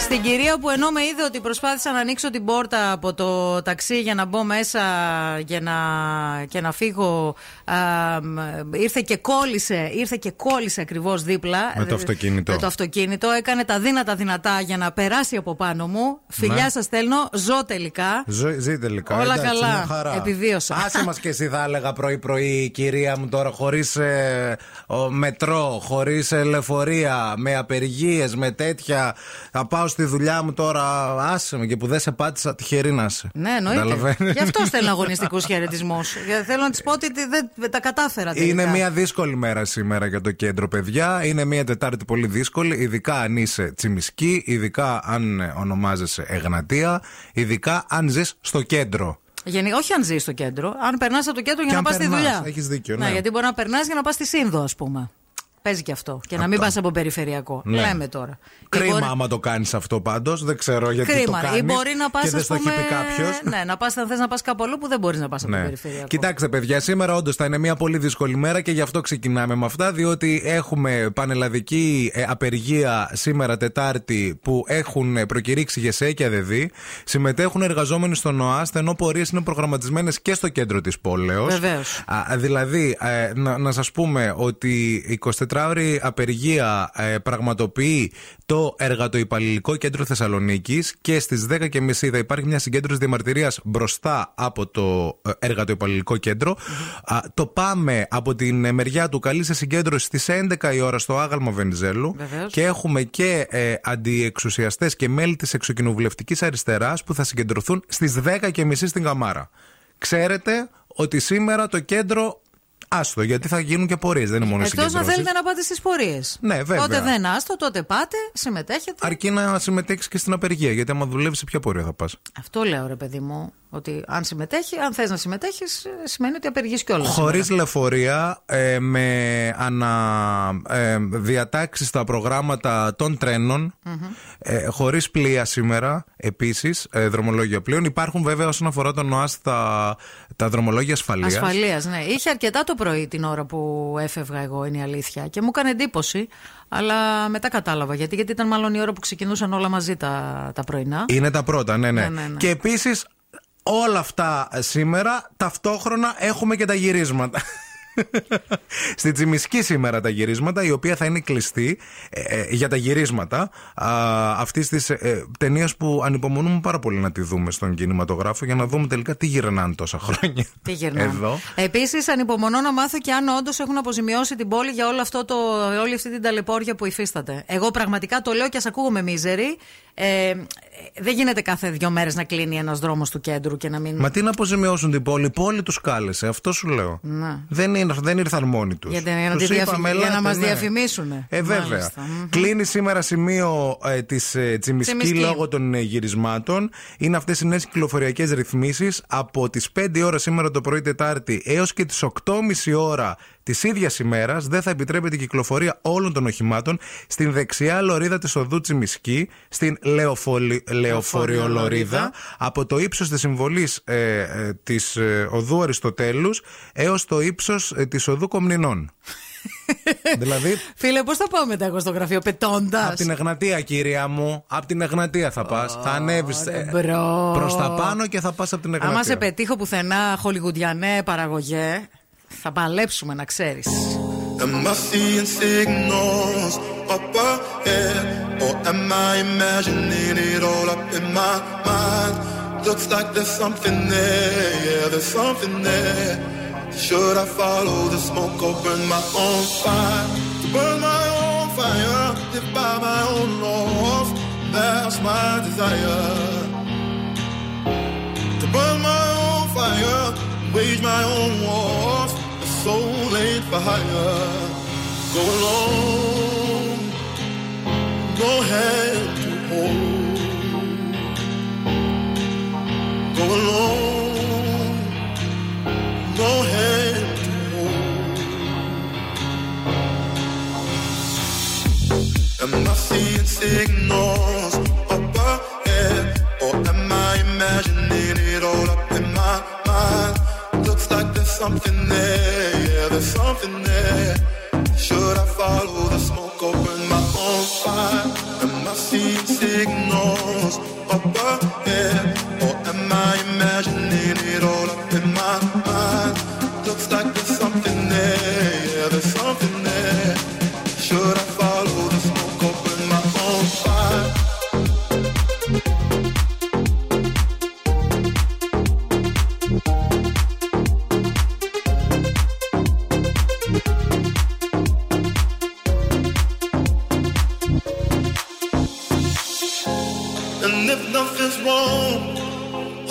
Στην 0.00 0.22
κυρία 0.22 0.58
που 0.58 0.70
ενώ 0.70 0.90
με 0.90 1.00
είδε 1.02 1.24
ότι 1.24 1.40
προσπάθησα 1.40 1.92
να 1.92 1.98
ανοίξω 1.98 2.30
την 2.30 2.44
πόρτα 2.44 2.92
από 2.92 3.14
το 3.14 3.62
ταξί 3.62 4.00
για 4.00 4.14
να 4.14 4.24
μπω 4.24 4.44
μέσα 4.44 4.80
για 5.46 5.60
να, 5.60 5.74
και 6.48 6.60
να 6.60 6.72
φύγω, 6.72 7.34
ήρθε 8.72 9.00
και 9.06 9.16
κόλλησε. 9.16 9.90
Ήρθε 9.94 10.16
και 10.16 10.30
κόλλησε 10.30 10.80
ακριβώς 10.80 11.22
δίπλα. 11.22 11.58
Με 11.76 11.84
το 11.84 11.94
αυτοκίνητο. 11.94 12.52
Με 12.52 12.58
το 12.58 12.66
αυτοκίνητο. 12.66 13.30
Έκανε 13.30 13.64
τα 13.64 13.80
δύνατα 13.80 14.14
δυνατά 14.14 14.60
για 14.60 14.76
να 14.76 14.92
περάσει 14.92 15.36
από 15.36 15.54
πάνω 15.54 15.86
μου. 15.86 16.18
Φιλιά 16.28 16.62
ναι. 16.62 16.68
σας 16.68 16.84
στέλνω. 16.84 17.28
Ζω 17.32 17.64
τελικά. 17.64 18.24
Ζω, 18.26 18.48
ζει 18.58 18.78
τελικά. 18.78 19.18
Όλα 19.18 19.38
καλά. 19.38 19.86
Επιβίωσα. 20.16 20.74
Άσε 20.74 21.04
μας 21.04 21.20
και 21.20 21.28
εσύ, 21.28 21.48
θα 21.48 21.64
έλεγα 21.64 21.92
πρωί-πρωί, 21.92 22.70
κυρία 22.70 23.18
μου, 23.18 23.28
τώρα 23.28 23.50
χωρίς 23.50 23.96
ε, 23.96 24.58
ο, 24.90 25.10
μετρό, 25.10 25.80
χωρίς 25.82 26.32
ελεφορία, 26.32 27.34
με 27.36 27.56
απεργίες, 27.56 28.36
με 28.36 28.50
τέτοια. 28.50 29.14
Θα 29.52 29.66
πάω 29.66 29.88
στη 29.88 30.04
δουλειά 30.04 30.42
μου 30.42 30.52
τώρα, 30.52 31.14
άσε 31.32 31.56
με 31.56 31.66
και 31.66 31.76
που 31.76 31.86
δεν 31.86 32.00
σε 32.00 32.12
πάτησα, 32.12 32.54
τυχερή 32.54 32.92
να. 32.92 33.10
Ναι, 33.34 33.50
εννοείται. 33.50 34.16
Γι' 34.32 34.40
αυτό 34.40 34.66
θέλω 34.66 34.88
αγωνιστικούς 34.98 35.44
χαιρετισμούς. 35.44 36.14
Θέλω 36.46 36.62
να 36.62 36.70
της 36.70 36.82
πω 36.82 36.92
ότι 36.92 37.06
δεν 37.58 37.70
τα 37.70 37.80
κατάφερα. 37.80 38.32
Είναι 38.34 38.66
μια 38.66 38.90
δύσκολη 38.90 39.36
μέρα 39.36 39.64
σήμερα 39.64 40.06
για 40.06 40.20
το 40.20 40.30
κέντρο, 40.30 40.68
παιδιά. 40.68 41.24
Είναι 41.24 41.44
μια 41.44 41.64
Τετάρτη 41.64 42.04
πολύ 42.04 42.26
δύσκολη, 42.26 42.76
ειδικά 42.76 43.20
αν 43.20 43.36
είσαι 43.36 43.72
τσιμισκή, 43.76 44.42
ειδικά 44.46 45.00
αν 45.04 45.52
ονομάζεσαι 45.56 46.24
Εγνατία, 46.28 47.02
ειδικά 47.32 47.84
αν 47.88 48.08
ζεις 48.08 48.34
στο 48.40 48.62
κέντρο. 48.62 49.20
Γενικά, 49.48 49.76
όχι 49.76 49.92
αν 49.92 50.04
ζεις 50.04 50.22
στο 50.22 50.32
κέντρο, 50.32 50.74
αν 50.80 50.98
περνάς 50.98 51.26
από 51.26 51.36
το 51.36 51.42
κέντρο 51.42 51.64
για 51.64 51.74
να 51.74 51.82
πας 51.82 51.94
στη 51.94 52.06
δουλειά. 52.06 52.42
Έχεις 52.44 52.68
ναι, 52.68 52.96
ναι, 52.96 53.10
γιατί 53.10 53.30
μπορεί 53.30 53.44
να 53.44 53.54
περνάς 53.54 53.86
για 53.86 53.94
να 53.94 54.02
πας 54.02 54.14
στη 54.14 54.26
Σύνδο, 54.26 54.62
ας 54.62 54.74
πούμε. 54.74 55.10
Παίζει 55.68 55.82
και 55.82 55.92
αυτό. 55.92 56.20
Και 56.28 56.36
να 56.36 56.46
μην 56.46 56.58
πας 56.58 56.76
από 56.76 56.90
περιφερειακό. 56.90 57.62
Ναι. 57.64 57.80
Λέμε 57.80 58.08
τώρα. 58.08 58.38
Ή 58.60 58.66
Κρίμα 58.68 58.92
μπορεί- 58.92 59.04
άμα 59.10 59.26
το 59.28 59.38
κάνεις 59.38 59.74
αυτό 59.74 60.00
πάντως. 60.00 60.44
Δεν 60.44 60.56
ξέρω 60.56 60.90
γιατί 60.90 61.12
Κρίμα. 61.12 61.40
το 61.40 61.46
κάνεις. 61.46 61.60
Ή 61.60 61.62
μπορεί 61.62 61.94
να 61.98 62.10
πας, 62.10 62.20
και 62.22 62.26
ας 62.26 62.32
δεν 62.34 62.42
στο 62.42 62.54
πούμε. 62.54 62.70
έχει 62.72 62.82
πει 62.82 62.88
κάποιος. 62.94 63.40
Ναι, 63.42 63.64
να 63.66 63.76
πα, 63.76 63.86
αν 63.96 64.06
θες 64.08 64.18
να 64.18 64.28
πας 64.28 64.42
κάπου 64.42 64.64
αλλού 64.64 64.78
που 64.78 64.88
δεν 64.88 64.98
μπορείς 65.00 65.20
να 65.20 65.28
πας 65.28 65.42
από 65.42 65.52
Ναι. 65.56 65.62
περιφερειακό. 65.62 66.06
Κοιτάξτε, 66.06 66.48
παιδιά, 66.48 66.80
σήμερα 66.80 67.14
όντως 67.14 67.36
θα 67.36 67.44
είναι 67.44 67.58
μια 67.58 67.76
πολύ 67.76 67.98
δύσκολη 67.98 68.36
μέρα 68.36 68.60
και 68.60 68.70
γι' 68.72 68.80
αυτό 68.80 69.00
ξεκινάμε 69.00 69.54
με 69.54 69.64
αυτά. 69.64 69.92
Διότι 69.92 70.42
έχουμε 70.44 71.10
πανελλαδική 71.14 72.10
ε, 72.14 72.24
απεργία 72.28 73.10
σήμερα 73.12 73.56
Τετάρτη 73.56 74.38
που 74.42 74.64
έχουν 74.66 75.16
ε, 75.16 75.26
προκηρύξει 75.26 75.80
ΓΕΣΕ 75.80 76.12
και 76.12 76.24
ΑΔΕΔΗ. 76.24 76.70
Συμμετέχουν 77.04 77.62
εργαζόμενοι 77.62 78.14
στον 78.14 78.40
ΟΑΣΤ 78.40 78.76
ενώ 78.76 78.94
πορείες 78.94 79.28
είναι 79.28 79.40
προγραμματισμένες 79.40 80.20
και 80.22 80.34
στο 80.34 80.48
κέντρο 80.48 80.80
της 80.80 80.98
πόλεως. 80.98 81.58
Βεβαίως. 81.58 82.04
Δηλαδή, 82.36 82.96
ε, 83.00 83.32
να, 83.34 83.58
να 83.58 83.72
σας 83.72 83.92
πούμε 83.92 84.32
ότι 84.36 85.04
η 85.08 85.16
24ωρη 85.58 85.98
απεργία 86.00 86.90
ε, 86.94 87.18
πραγματοποιεί 87.18 88.12
το 88.46 88.74
εργατοϊπαλληλικό 88.78 89.76
κέντρο 89.76 90.04
Θεσσαλονίκης 90.04 90.94
και 91.00 91.18
στις 91.18 91.46
10.30 91.50 91.92
θα 91.92 92.18
υπάρχει 92.18 92.46
μια 92.46 92.58
συγκέντρωση 92.58 92.98
διαμαρτυρίας 92.98 93.60
μπροστά 93.64 94.32
από 94.36 94.66
το 94.66 95.18
ε, 95.22 95.30
εργατοϊπαλληλικό 95.38 96.16
κέντρο. 96.16 96.56
Α, 97.04 97.20
το 97.34 97.46
πάμε 97.46 98.06
από 98.10 98.34
την 98.34 98.64
ε, 98.64 98.72
μεριά 98.72 99.08
του 99.08 99.18
καλή 99.18 99.42
σε 99.44 99.54
συγκέντρωση 99.54 100.06
στις 100.06 100.26
11 100.28 100.74
η 100.74 100.80
ώρα 100.80 100.98
στο 100.98 101.18
άγαλμα 101.18 101.50
Βενιζέλου. 101.50 102.14
Βεβαίως. 102.18 102.52
Και 102.52 102.64
έχουμε 102.64 103.02
και 103.02 103.46
ε, 103.50 103.74
αντιεξουσιαστές 103.82 104.96
και 104.96 105.08
μέλη 105.08 105.36
της 105.36 105.54
εξοκοινοβουλευτικής 105.54 106.42
αριστεράς 106.42 107.04
που 107.04 107.14
θα 107.14 107.24
συγκεντρωθούν 107.24 107.84
στις 107.88 108.20
10.30 108.24 108.72
στην 108.74 109.02
Καμάρα. 109.02 109.50
Ξέρετε 109.98 110.68
ότι 110.86 111.18
σήμερα 111.18 111.66
το 111.66 111.80
κέντρο. 111.80 112.40
Άστο, 112.88 113.22
γιατί 113.22 113.48
θα 113.48 113.60
γίνουν 113.60 113.86
και 113.86 113.96
πορείες, 113.96 114.30
δεν 114.30 114.42
είναι 114.42 114.50
μόνο 114.50 114.62
Εκτός 114.62 114.76
να 114.78 114.84
συγκεντρώσεις. 114.84 115.14
θέλετε 115.14 115.32
να 115.32 115.42
πάτε 115.42 115.62
στις 115.62 115.80
πορείες. 115.80 116.38
Ναι, 116.40 116.56
βέβαια. 116.56 116.80
Τότε 116.80 117.00
δεν 117.00 117.26
άστο, 117.26 117.56
τότε 117.56 117.82
πάτε, 117.82 118.16
συμμετέχετε. 118.32 119.06
Αρκεί 119.06 119.30
να 119.30 119.58
συμμετέχεις 119.58 120.08
και 120.08 120.18
στην 120.18 120.32
απεργία. 120.32 120.72
Γιατί 120.72 120.90
άμα 120.90 121.06
δουλεύεις, 121.06 121.38
σε 121.38 121.44
ποια 121.44 121.60
πορεία 121.60 121.84
θα 121.84 121.92
πας; 121.92 122.16
Αυτό 122.38 122.62
λέω 122.62 122.86
ρε 122.86 122.96
παιδί 122.96 123.20
μου. 123.20 123.52
Ότι 123.70 124.02
αν 124.06 124.24
συμμετέχει, 124.24 124.76
αν 124.78 124.92
θες 124.92 125.10
να 125.10 125.16
συμμετέχεις, 125.16 125.86
σημαίνει 126.04 126.36
ότι 126.36 126.46
απεργείς 126.46 126.84
κιόλας. 126.84 127.08
Χωρίς 127.08 127.50
λεωφορεία, 127.50 128.42
ε, 128.46 128.78
με 128.78 129.54
ανα, 129.58 130.60
ε, 130.68 130.96
διατάξεις 131.00 131.88
στα 131.88 132.04
προγράμματα 132.04 132.94
των 132.96 133.18
τρενων 133.18 133.74
ε, 134.38 134.66
χωρίς 134.66 135.10
πλοία 135.10 135.44
σήμερα 135.44 136.04
επίσης, 136.16 136.86
ε, 136.90 137.08
δρομολόγια 137.08 137.60
πλοίων. 137.60 137.84
Υπάρχουν 137.84 138.22
βέβαια 138.22 138.48
όσον 138.48 138.66
αφορά 138.66 138.92
τον 138.92 139.12
ΟΑΣ 139.12 139.40
τα, 139.40 139.96
τα 140.36 140.48
δρομολόγια 140.48 140.94
ασφαλείας. 140.94 141.34
Ασφαλείας, 141.34 141.84
ναι. 141.84 141.98
Είχε 141.98 142.30
αρκετά 142.30 142.64
το 142.64 142.74
πρωί 142.74 143.08
την 143.08 143.24
ώρα 143.24 143.44
που 143.44 143.94
έφευγα 144.00 144.38
εγώ, 144.38 144.64
είναι 144.64 144.78
η 144.78 144.82
αλήθεια. 144.82 145.26
Και 145.28 145.42
μου 145.42 145.48
έκανε 145.48 145.70
εντύπωση, 145.70 146.28
αλλά 146.68 147.28
μετά 147.28 147.48
κατάλαβα 147.48 147.94
γιατί. 147.94 148.14
Γιατί 148.14 148.32
ήταν 148.32 148.46
μάλλον 148.46 148.74
η 148.74 148.80
ώρα 148.80 148.92
που 148.92 149.00
ξεκινούσαν 149.00 149.52
όλα 149.52 149.68
μαζί 149.68 149.96
τα, 149.96 150.50
τα 150.54 150.62
πρωινά. 150.62 151.04
Είναι 151.08 151.30
τα 151.30 151.42
πρώτα, 151.42 151.76
ναι, 151.76 151.90
ναι. 151.90 152.00
Ναι, 152.00 152.08
ναι, 152.08 152.28
ναι. 152.28 152.36
Και 152.36 152.48
επίσης 152.48 153.06
όλα 153.68 153.98
αυτά 153.98 154.48
σήμερα 154.52 155.30
ταυτόχρονα 155.36 156.14
έχουμε 156.18 156.56
και 156.56 156.64
τα 156.64 156.74
γυρίσματα. 156.74 157.40
Στη 158.96 159.12
Τσιμισκή 159.12 159.62
σήμερα 159.62 160.00
τα 160.00 160.08
γυρίσματα, 160.08 160.62
η 160.62 160.70
οποία 160.70 160.96
θα 160.96 161.04
είναι 161.04 161.20
κλειστή 161.20 161.78
ε, 162.10 162.20
ε, 162.20 162.46
για 162.50 162.68
τα 162.68 162.76
γυρίσματα 162.76 163.50
αυτή 164.36 164.68
της 164.68 164.90
ε, 164.90 165.26
ταινίας 165.38 165.76
που 165.76 166.02
ανυπομονούμε 166.04 166.60
πάρα 166.62 166.78
πολύ 166.78 166.98
να 166.98 167.12
τη 167.12 167.20
δούμε 167.20 167.50
στον 167.50 167.74
κινηματογράφο 167.74 168.44
για 168.44 168.54
να 168.54 168.66
δούμε 168.66 168.86
τελικά 168.86 169.16
τι 169.16 169.26
γυρνάνε 169.26 169.74
τόσα 169.74 169.98
χρόνια. 169.98 170.46
Τι 170.62 170.72
γυρνάνε. 170.72 171.12
Εδώ. 171.14 171.38
Επίσης, 171.54 172.08
ανυπομονώ 172.08 172.60
να 172.60 172.72
μάθω 172.72 172.98
και 172.98 173.12
αν 173.12 173.28
όντως 173.28 173.58
έχουν 173.58 173.78
αποζημιώσει 173.78 174.36
την 174.36 174.48
πόλη 174.48 174.70
για 174.70 174.88
όλο 174.88 175.00
αυτό 175.00 175.24
το, 175.24 175.34
όλη 175.80 175.94
αυτή 175.94 176.10
την 176.10 176.22
ταλαιπώρια 176.22 176.74
που 176.74 176.86
υφίσταται. 176.86 177.44
Εγώ 177.46 177.70
πραγματικά 177.70 178.20
το 178.20 178.32
λέω 178.32 178.48
και 178.48 178.56
ας 178.56 178.66
ακούγομαι 178.66 179.02
μίζερη. 179.02 179.58
Ε, 180.00 180.34
δεν 181.00 181.14
γίνεται 181.14 181.40
κάθε 181.40 181.70
δύο 181.70 181.90
μέρες 181.90 182.14
να 182.14 182.24
κλείνει 182.24 182.56
ένας 182.56 182.78
δρόμος 182.78 183.10
του 183.10 183.20
κέντρου 183.20 183.56
και 183.56 183.68
να 183.68 183.78
μην. 183.78 183.96
Μα 183.98 184.10
τι 184.10 184.22
να 184.22 184.30
αποζημιώσουν 184.30 184.90
την 184.90 185.02
πόλη, 185.02 185.26
η 185.26 185.30
πόλη 185.30 185.62
τους 185.62 185.80
κάλεσε, 185.80 186.26
αυτό 186.26 186.52
σου 186.52 186.68
λέω. 186.68 186.98
Να. 187.02 187.44
Δεν, 187.48 187.74
είναι, 187.74 187.94
δεν 188.02 188.18
ήρθαν 188.18 188.44
μόνοι 188.44 188.74
τους. 188.76 188.90
Για, 188.90 189.00
για 189.00 189.28
να, 189.28 189.36
τη 189.36 189.46
διαφη- 189.46 189.96
για 189.98 190.08
να 190.08 190.20
μας 190.22 190.36
διαφημίσουν. 190.38 191.26
Ε, 191.28 191.42
βέβαια. 191.42 191.90
Κλείνει 192.30 192.64
σήμερα 192.64 193.02
σημείο 193.02 193.78
ε, 193.84 194.02
της 194.02 194.34
ε, 194.34 194.58
Τσιμισκή 194.60 194.96
Τσιμισκή. 194.96 195.20
λόγω 195.26 195.48
των 195.48 195.74
ε, 195.74 195.80
γυρισμάτων. 195.80 196.70
Είναι 196.98 197.16
αυτές 197.16 197.40
οι 197.40 197.46
νέες 197.46 197.64
κυκλοφοριακές 197.64 198.30
ρυθμίσεις 198.32 199.02
από 199.08 199.50
τις 199.50 199.68
5 199.80 200.02
ώρα 200.04 200.18
σήμερα 200.18 200.50
το 200.50 200.60
πρωί 200.60 200.80
Τετάρτη 200.80 201.42
έως 201.44 201.72
και 201.72 201.84
τις 201.84 202.04
8.30 202.24 202.42
ώρα 202.78 203.16
της 203.48 203.62
ίδιας 203.62 203.98
ημέρας. 203.98 204.46
Δεν 204.46 204.62
θα 204.62 204.70
επιτρέπεται 204.70 205.14
η 205.14 205.18
κυκλοφορία 205.18 205.78
όλων 205.82 206.12
των 206.12 206.26
οχημάτων 206.26 206.78
στην 207.06 207.32
δεξιά 207.32 207.82
λωρίδα 207.82 208.18
της 208.18 208.36
οδού 208.36 208.60
Τσιμισκή, 208.60 209.28
στην 209.48 209.78
Λεωφολι... 209.82 210.64
Λεωφοριολωρίδα, 210.70 212.12
από 212.38 212.66
το 212.66 212.78
ύψος 212.78 213.08
της 213.08 213.20
συμβολής 213.20 213.80
ε, 213.84 214.20
ε, 214.20 214.54
της 214.62 214.96
ε, 214.96 215.28
οδού 215.30 215.62
Αριστοτέλους 215.62 216.42
έως 216.72 217.04
το 217.04 217.20
ύψος 217.20 217.72
ε, 217.76 217.86
της 217.86 218.08
οδού 218.08 218.28
Κομνηνών. 218.28 218.90
δηλαδή 220.18 220.54
Φίλε, 220.76 221.02
πώς 221.02 221.16
θα 221.16 221.28
πάω 221.28 221.46
μετά 221.46 221.64
εγώ 221.64 221.80
στο 221.80 221.90
γραφείο 221.90 222.20
πετώντας; 222.20 222.86
από 222.86 222.96
την 222.96 223.10
Εγνατία, 223.10 223.60
κυρία 223.60 224.08
μου. 224.08 224.44
Από 224.46 224.66
την 224.66 224.80
Εγνατία 224.80 225.30
θα 225.30 225.44
πας. 225.44 225.78
θα 225.82 225.90
ανέβεις 225.90 226.44
μπρο. 226.72 227.32
προς 227.34 227.56
τα 227.56 227.70
πάνω 227.70 228.06
και 228.06 228.20
θα 228.20 228.32
πας 228.32 228.52
από 228.52 228.62
την 228.62 228.74
Εγνατία. 228.74 228.94
Άμα 228.94 229.04
σε 229.04 229.16
πετύχω 229.16 229.56
πουθενά 229.56 230.16
χολιγουντιανέ 230.18 231.02
παραγωγέ, 231.04 231.88
θα 232.28 232.52
παλέψουμε 232.52 233.14
να 233.14 233.24
ξέρει. 233.24 233.62
Am 234.40 234.66
I 234.66 234.74
seeing 234.88 235.26
signals 235.40 236.54
up 236.94 237.14
ahead? 237.30 238.18
Or 238.44 238.54
am 238.70 238.92
I 239.08 239.12
imagining 239.28 240.16
it 240.32 240.42
all 240.50 240.68
up 240.74 240.84
in 240.98 241.06
my 241.20 241.36
mind? 241.66 242.14
Looks 242.66 242.86
like 242.94 243.08
there's 243.14 243.34
something 243.42 243.78
there, 243.88 244.52
yeah, 244.66 244.88
there's 244.92 245.10
something 245.18 245.54
there. 245.62 246.14
Should 246.84 247.16
I 247.24 247.26
follow 247.40 247.80
the 247.94 248.00
smoke 248.08 248.40
or 248.48 248.54
burn 248.62 248.82
my 248.94 249.02
own 249.24 249.42
fire? 249.62 250.06
To 250.42 250.46
burn 250.54 250.78
my 250.80 251.04
own 251.24 251.46
fire, 251.58 252.06
live 252.32 252.48
by 252.54 252.74
my 252.88 253.00
own 253.14 253.30
laws. 253.44 254.08
That's 254.52 254.98
my 255.08 255.28
desire. 255.46 256.04
To 258.40 258.46
burn 258.54 258.76
my 258.90 259.04
own 259.26 259.44
fire, 259.56 260.04
wage 260.58 260.82
my 260.82 261.02
own 261.18 261.32
wars. 261.46 262.12
A 262.44 262.46
soul 262.62 263.16
ain't 263.24 263.44
for 263.50 263.60
hire. 263.68 264.26
Go 265.14 265.22
alone, 265.36 266.80
no 268.22 268.32
hand 268.50 269.08
to 269.22 269.30
hold. 269.50 270.18
Go 273.18 273.24
alone, 273.38 274.76
no 276.22 276.32
hand 276.52 277.08
to 277.24 277.32
hold. 277.54 278.16
Am 282.42 282.52
I 282.72 282.74
seeing 282.88 283.28
signals 283.40 284.54
up 284.94 285.16
ahead? 285.30 286.06
Or 286.44 286.54
am 286.70 286.77
something 291.38 291.86
there, 291.86 292.66
yeah, 292.68 292.88
there's 292.88 293.12
something 293.14 293.62
there. 293.62 294.16
Should 294.76 295.16
I 295.16 295.26
follow 295.38 295.88
the 295.88 295.98
smoke 296.00 296.42
or 296.42 296.52
burn 296.52 296.82
my 296.88 297.02
own 297.26 297.44
fire? 297.62 298.06
Am 298.42 298.66
I 298.66 298.74
seeing 298.74 299.24
signals 299.24 300.58
up 300.90 301.04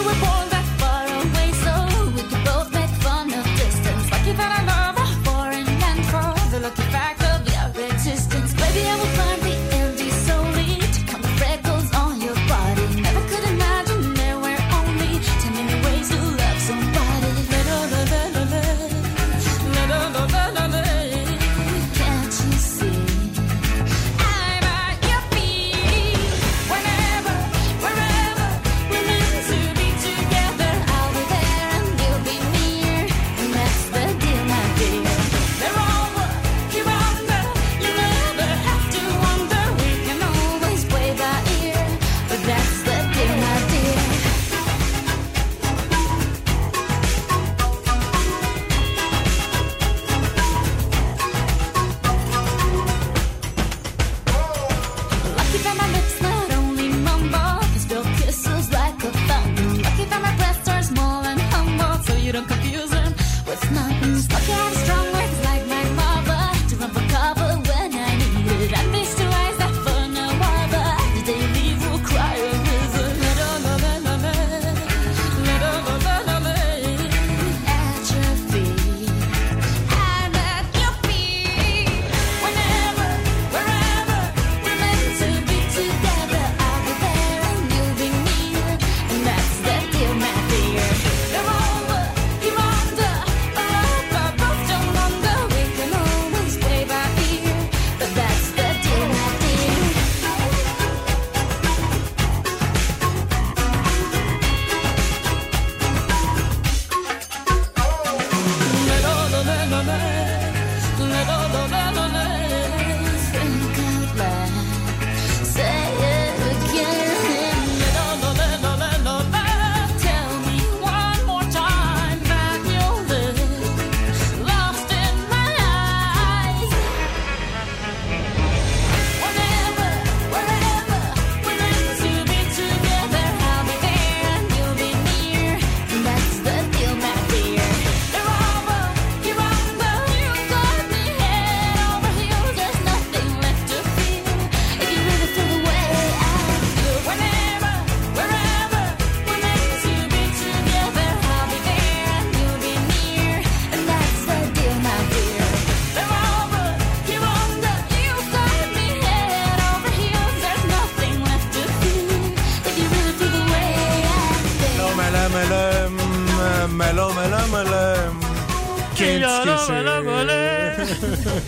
You 0.00 0.06
were 0.06 0.14
born 0.14 0.29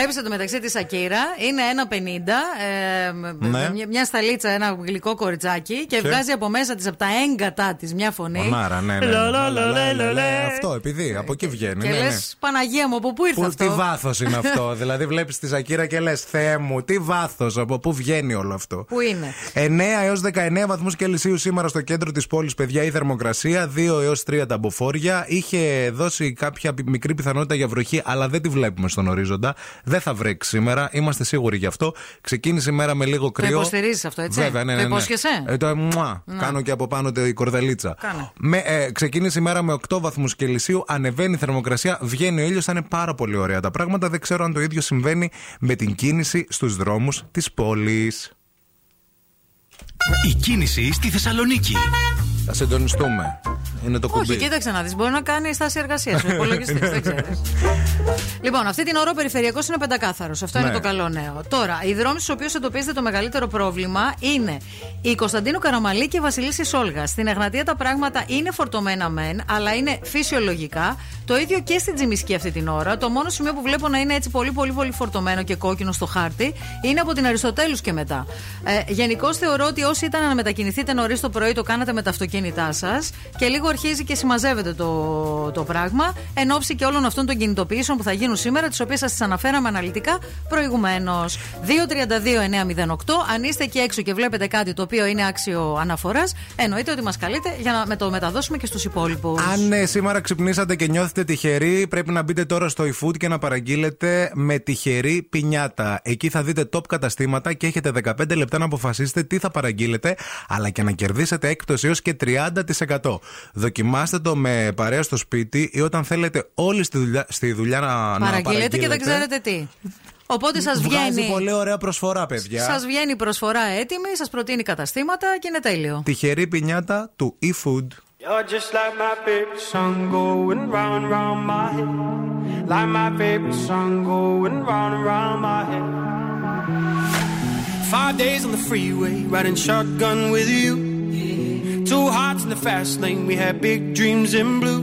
Βλέπεις 0.00 0.22
το 0.22 0.28
μεταξύ 0.28 0.60
της 0.60 0.76
Ακύρα 0.76 1.18
είναι 1.48 1.62
1,50. 1.62 2.32
Ε, 3.08 3.12
Ναι. 3.48 3.70
μια, 3.72 3.86
μια 3.86 4.04
σταλίτσα, 4.04 4.48
ένα 4.50 4.76
γλυκό 4.86 5.14
κοριτσάκι 5.14 5.86
και, 5.86 5.96
Και; 6.00 6.08
βγάζει 6.08 6.30
από 6.30 6.48
μέσα 6.48 6.74
της 6.74 6.86
από 6.86 6.96
τα 6.96 7.06
έγκατά 7.30 7.74
της 7.78 7.94
μια 7.94 8.10
φωνή. 8.10 8.38
Μονάρα, 8.42 8.80
ναι, 8.80 8.98
ναι. 8.98 9.06
ναι. 9.06 9.12
Λα, 9.12 9.30
λα, 9.30 9.48
Λα, 9.50 9.50
λα, 9.50 9.64
λα, 9.66 9.72
λα, 9.72 9.92
λα, 9.92 9.92
λα, 9.92 10.04
λα. 10.04 10.12
λα. 10.12 10.46
Αυτό, 10.46 10.72
επειδή 10.72 11.14
από 11.18 11.32
εκεί 11.32 11.46
βγαίνει. 11.46 11.82
Και 11.82 11.88
ναι, 11.88 11.98
λες, 11.98 12.12
ναι. 12.12 12.48
Παναγία 12.48 12.88
μου, 12.88 12.96
από 12.96 13.12
πού 13.12 13.24
ήρθε 13.26 13.40
Πού, 13.40 13.46
αυτό; 13.46 13.64
τι 13.68 13.70
βάθος 13.74 14.20
είναι 14.20 14.36
αυτό. 14.44 14.74
δηλαδή, 14.74 15.06
βλέπεις 15.06 15.38
τη 15.38 15.48
Σακύρα 15.48 15.86
και 15.86 16.00
λες: 16.00 16.20
Θεέ 16.22 16.58
μου, 16.58 16.82
τι 16.82 16.98
βάθος, 16.98 17.56
από 17.58 17.78
πού 17.78 17.92
βγαίνει 17.92 18.34
όλο 18.34 18.54
αυτό; 18.54 18.84
Πού 18.88 19.00
είναι; 19.00 19.34
9 19.54 20.04
έως 20.04 20.20
19 20.34 20.66
βαθμούς 20.66 20.96
Κελσίου 20.96 21.36
σήμερα 21.36 21.68
στο 21.68 21.80
κέντρο 21.80 22.12
της 22.12 22.26
πόλης, 22.26 22.54
παιδιά, 22.54 22.82
η 22.82 22.90
θερμοκρασία. 22.90 23.70
2 23.76 24.00
έως 24.02 24.22
3 24.30 24.46
τα 24.46 24.58
μποφόρια. 24.58 25.24
Είχε 25.28 25.90
δώσει 25.92 26.32
κάποια 26.32 26.74
πι- 26.74 26.88
μικρή 26.88 27.14
πιθανότητα 27.14 27.54
για 27.54 27.68
βροχή, 27.68 28.02
αλλά 28.04 28.28
δεν 28.28 28.42
τη 28.42 28.48
βλέπουμε 28.48 28.88
στον 28.88 29.08
ορίζοντα. 29.08 29.54
Δεν 29.90 30.00
θα 30.00 30.14
βρέξει 30.14 30.48
σήμερα, 30.48 30.88
είμαστε 30.92 31.24
σίγουροι 31.24 31.56
γι' 31.56 31.66
αυτό. 31.66 31.94
Ξεκίνησε 32.20 32.70
η 32.70 32.72
μέρα 32.72 32.94
με 32.94 33.04
λίγο 33.04 33.30
κρύο. 33.30 33.48
υποστηρίζεις 33.48 34.04
αυτό, 34.04 34.22
έτσι; 34.22 34.40
Βέβαια, 34.40 34.64
ναι, 34.64 34.72
Το 34.72 34.76
ναι, 34.76 34.82
ναι. 34.82 34.88
υπόσχεσαι; 34.94 35.28
Ε, 35.46 35.56
το, 35.56 35.76
μουά, 35.76 36.22
Να. 36.26 36.36
Κάνω 36.36 36.60
και 36.60 36.70
από 36.70 36.86
πάνω 36.86 37.12
τη 37.12 37.32
κορδελίτσα. 37.32 37.96
Κάνε. 38.00 38.30
Με, 38.38 38.56
ε, 38.58 38.90
ξεκίνησε 38.92 39.38
η 39.38 39.42
μέρα 39.42 39.62
με 39.62 39.72
8 39.88 40.00
βαθμούς 40.00 40.36
Κελσίου, 40.36 40.84
ανεβαίνει 40.86 41.34
η 41.34 41.36
θερμοκρασία, 41.36 41.98
βγαίνει 42.02 42.40
ο 42.40 42.44
ήλιος, 42.44 42.64
θα 42.64 42.72
είναι 42.72 42.82
πάρα 42.82 43.14
πολύ 43.14 43.36
ωραία 43.36 43.60
τα 43.60 43.70
πράγματα. 43.70 44.08
Δεν 44.08 44.20
ξέρω 44.20 44.44
αν 44.44 44.52
το 44.52 44.60
ίδιο 44.60 44.80
συμβαίνει 44.80 45.30
με 45.60 45.74
την 45.74 45.94
κίνηση 45.94 46.46
στους 46.48 46.76
δρόμους 46.76 47.22
της 47.30 47.52
πόλης. 47.52 48.32
Η 50.30 50.34
κίνηση 50.34 50.92
στη 50.92 51.08
Θεσσαλονίκη. 51.08 51.74
Θα 52.46 52.54
συντονιστούμε. 52.54 53.40
Είναι 53.86 53.98
το 53.98 54.08
κουμπί. 54.08 54.30
Όχι, 54.30 54.40
κοίταξε 54.40 54.70
να 54.70 54.82
δεις. 54.82 54.94
Μπορεί 54.94 55.10
να 55.10 55.20
κάνει 55.20 55.54
στάση 55.54 55.78
εργασίας. 55.78 56.24
Ο 56.24 56.28
υπολογιστής, 56.34 56.90
δεν 56.90 57.00
ξέρεις. 57.00 57.40
Λοιπόν, 58.42 58.66
αυτή 58.66 58.84
την 58.84 58.96
ώρα 58.96 59.10
ο 59.10 59.14
περιφερειακός 59.14 59.68
είναι 59.68 59.76
πεντακάθαρος. 59.78 60.42
Αυτό 60.42 60.58
Ναι. 60.58 60.64
είναι 60.64 60.74
το 60.74 60.80
καλό 60.80 61.08
νέο. 61.08 61.42
Τώρα, 61.48 61.80
οι 61.84 61.94
δρόμοι 61.94 62.20
στους 62.20 62.28
οποίους 62.34 62.54
εντοπίζεται 62.54 62.92
το 62.92 63.02
μεγαλύτερο 63.02 63.46
πρόβλημα 63.46 64.14
είναι 64.20 64.56
η 65.02 65.14
Κωνσταντίνου 65.14 65.58
Καραμαλή 65.58 66.08
και 66.08 66.16
η 66.16 66.20
Βασιλίση 66.20 66.64
Σόλγα. 66.64 67.06
Στην 67.06 67.26
Εγνατία 67.26 67.64
τα 67.64 67.76
πράγματα 67.76 68.24
είναι 68.26 68.50
φορτωμένα 68.50 69.08
μεν, 69.08 69.42
αλλά 69.50 69.74
είναι 69.74 69.98
φυσιολογικά. 70.02 70.96
Το 71.24 71.36
ίδιο 71.38 71.60
και 71.60 71.78
στην 71.78 71.94
Τζιμισκή 71.94 72.34
αυτή 72.34 72.50
την 72.50 72.68
ώρα. 72.68 72.96
Το 72.96 73.08
μόνο 73.08 73.28
σημείο 73.28 73.54
που 73.54 73.62
βλέπω 73.62 73.88
να 73.88 73.98
είναι 73.98 74.14
έτσι 74.14 74.30
πολύ 74.30 74.52
πολύ 74.52 74.72
πολύ 74.72 74.92
φορτωμένο 74.92 75.42
και 75.42 75.54
κόκκινο 75.54 75.92
στο 75.92 76.06
χάρτη 76.06 76.54
είναι 76.82 77.00
από 77.00 77.12
την 77.12 77.26
Αριστοτέλους 77.26 77.80
και 77.80 77.92
μετά. 77.92 78.26
Ε, 78.64 78.92
Γενικώ 78.92 79.34
θεωρώ 79.34 79.66
ότι 79.66 79.82
όσοι 79.82 80.04
ήταν 80.04 80.28
να 80.28 80.34
μετακινηθείτε 80.34 80.92
νωρίς 80.92 81.20
το 81.20 81.30
πρωί 81.30 81.52
το 81.52 81.62
κάνατε 81.62 81.92
με 81.92 82.02
τα 82.02 82.10
αυτοκίνητά 82.10 82.72
σας 82.72 83.10
και 83.38 83.46
λίγο 83.46 83.68
αρχίζει 83.68 84.04
και 84.04 84.14
συμμαζεύεται 84.14 84.72
το, 84.72 85.50
το 85.54 85.64
πράγμα 85.64 86.14
εν 86.34 86.50
ώψη 86.50 86.74
και 86.74 86.84
όλων 86.84 87.04
αυτών 87.04 87.26
των 87.26 87.36
κινητοποιήσεων 87.36 87.96
που 87.98 88.04
θα 88.04 88.12
γίνουν 88.12 88.29
σήμερα, 88.36 88.68
τις 88.68 88.80
οποίες 88.80 88.98
σας 88.98 89.10
τις 89.10 89.20
αναφέραμε 89.20 89.68
αναλυτικά 89.68 90.18
προηγουμένως. 90.48 91.38
232-908. 91.66 93.12
Αν 93.34 93.42
είστε 93.42 93.64
εκεί 93.64 93.78
έξω 93.78 94.02
και 94.02 94.14
βλέπετε 94.14 94.46
κάτι 94.46 94.72
το 94.72 94.82
οποίο 94.82 95.06
είναι 95.06 95.26
άξιο 95.26 95.76
αναφοράς, 95.80 96.34
εννοείται 96.56 96.90
ότι 96.90 97.02
μας 97.02 97.16
καλείτε 97.16 97.56
για 97.60 97.72
να 97.72 97.86
με 97.86 97.96
το 97.96 98.10
μεταδώσουμε 98.10 98.56
και 98.56 98.66
στους 98.66 98.84
υπόλοιπους. 98.84 99.42
Αν 99.42 99.72
ε, 99.72 99.86
σήμερα 99.86 100.20
ξυπνήσατε 100.20 100.76
και 100.76 100.86
νιώθετε 100.86 101.24
τυχεροί, 101.24 101.86
πρέπει 101.86 102.10
να 102.10 102.22
μπείτε 102.22 102.44
τώρα 102.44 102.68
στο 102.68 102.84
eFood 102.84 103.16
και 103.16 103.28
να 103.28 103.38
παραγγείλετε 103.38 104.30
με 104.34 104.58
τυχερή 104.58 105.26
πινιάτα. 105.30 106.00
Εκεί 106.02 106.28
θα 106.28 106.42
δείτε 106.42 106.68
top 106.72 106.86
καταστήματα 106.88 107.52
και 107.52 107.66
έχετε 107.66 107.92
15 108.04 108.36
λεπτά 108.36 108.58
να 108.58 108.64
αποφασίσετε 108.64 109.22
τι 109.22 109.38
θα 109.38 109.50
παραγγείλετε, 109.50 110.16
αλλά 110.48 110.70
και 110.70 110.82
να 110.82 110.90
κερδίσετε 110.90 111.48
έκπτωση 111.48 111.86
έως 111.86 112.02
και 112.02 112.16
30%. 112.24 113.18
Δοκιμάστε 113.52 114.18
το 114.18 114.36
με 114.36 114.72
παρέα 114.76 115.02
στο 115.02 115.16
σπίτι 115.16 115.70
ή 115.72 115.80
όταν 115.80 116.04
θέλετε 116.04 116.48
όλοι 116.54 116.84
στη 116.84 116.98
δουλειά, 116.98 117.26
στη 117.28 117.52
δουλειά 117.52 117.80
να, 117.80 118.18
να 118.18 118.19
Παραγγείλετε 118.20 118.78
και 118.78 118.88
δεν 118.88 119.00
ξέρετε 119.00 119.38
τι. 119.38 119.66
Οπότε 120.26 120.60
σα 120.60 120.74
Βγάζει 120.74 121.10
βγαίνει. 121.10 121.28
πολύ 121.32 121.52
ωραία 121.52 121.78
προσφορά, 121.78 122.26
παιδιά. 122.26 122.62
Σα 122.62 122.78
βγαίνει 122.78 123.12
η 123.12 123.16
προσφορά 123.16 123.60
έτοιμη, 123.60 124.08
σα 124.16 124.26
προτείνει 124.28 124.62
καταστήματα 124.62 125.26
και 125.40 125.48
είναι 125.48 125.60
τέλειο. 125.60 126.02
Τυχερή 126.04 126.46
πινιάτα 126.46 127.10
του 127.16 127.38
eFood. 127.42 127.86
You're 128.22 128.46
just 128.54 128.70
like 128.78 128.94
my 129.04 129.14
favorite 129.26 129.62
song 129.72 129.94
going 130.18 130.62
round 130.76 130.94
and 130.98 131.06
round 131.16 131.40
my 131.54 131.66
head. 131.76 131.90
Like 132.72 132.90
my 133.00 133.10
favorite 133.20 133.58
song 133.68 133.92
going 134.14 134.56
round 134.70 134.92
and 134.96 135.04
round 135.12 135.38
my 135.50 135.62
head. 135.70 135.86
Five 137.94 138.14
days 138.24 138.40
on 138.46 138.52
the 138.56 138.62
freeway, 138.70 139.14
riding 139.34 139.56
shotgun 139.66 140.18
with 140.36 140.48
you. 140.60 140.72
Two 141.92 142.04
hearts 142.16 142.42
in 142.46 142.50
the 142.56 142.60
fast 142.68 142.92
lane, 143.04 143.22
we 143.30 143.34
had 143.44 143.54
big 143.70 143.80
dreams 143.98 144.30
in 144.40 144.48
blue. 144.62 144.82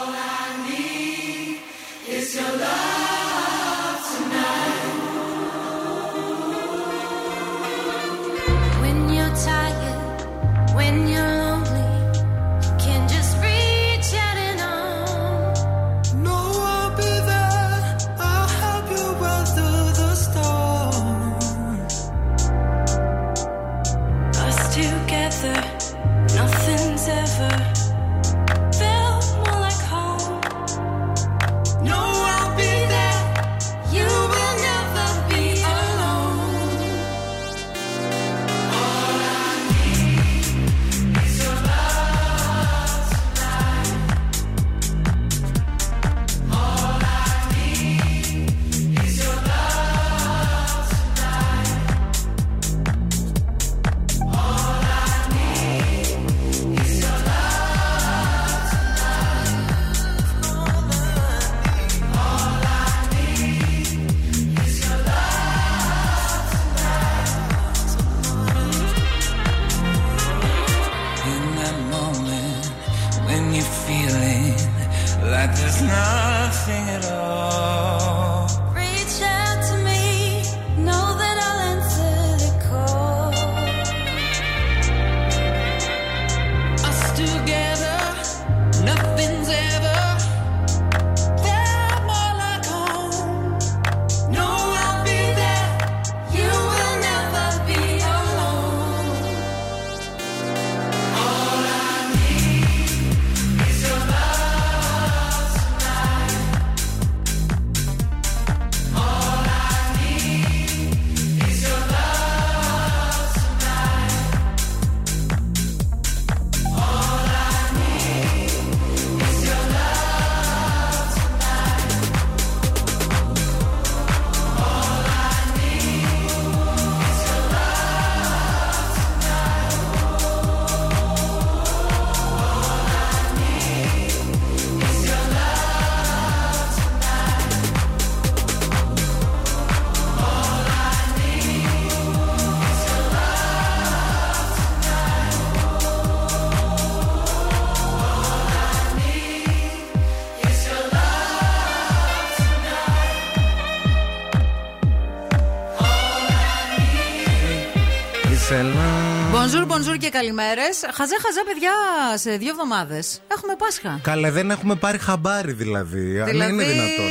Bonjour, 159.81 159.97
bonjour 159.97 160.09
και 160.11 160.17
καλημέρες. 160.17 160.79
Χαζέ, 160.93 161.15
χαζέ, 161.25 161.43
παιδιά, 161.45 161.71
σε 162.17 162.37
δύο 162.37 162.49
εβδομάδες 162.49 163.21
έχουμε 163.31 163.55
Πάσχα. 163.57 163.99
Καλέ, 164.03 164.31
δεν 164.31 164.51
έχουμε 164.51 164.75
πάρει 164.75 164.97
χαμπάρι 164.97 165.51
δηλαδή. 165.53 166.19
Αν 166.21 166.29
Δηλαδή, 166.29 166.53
είναι 166.53 166.63
δυνατόν. 166.63 167.05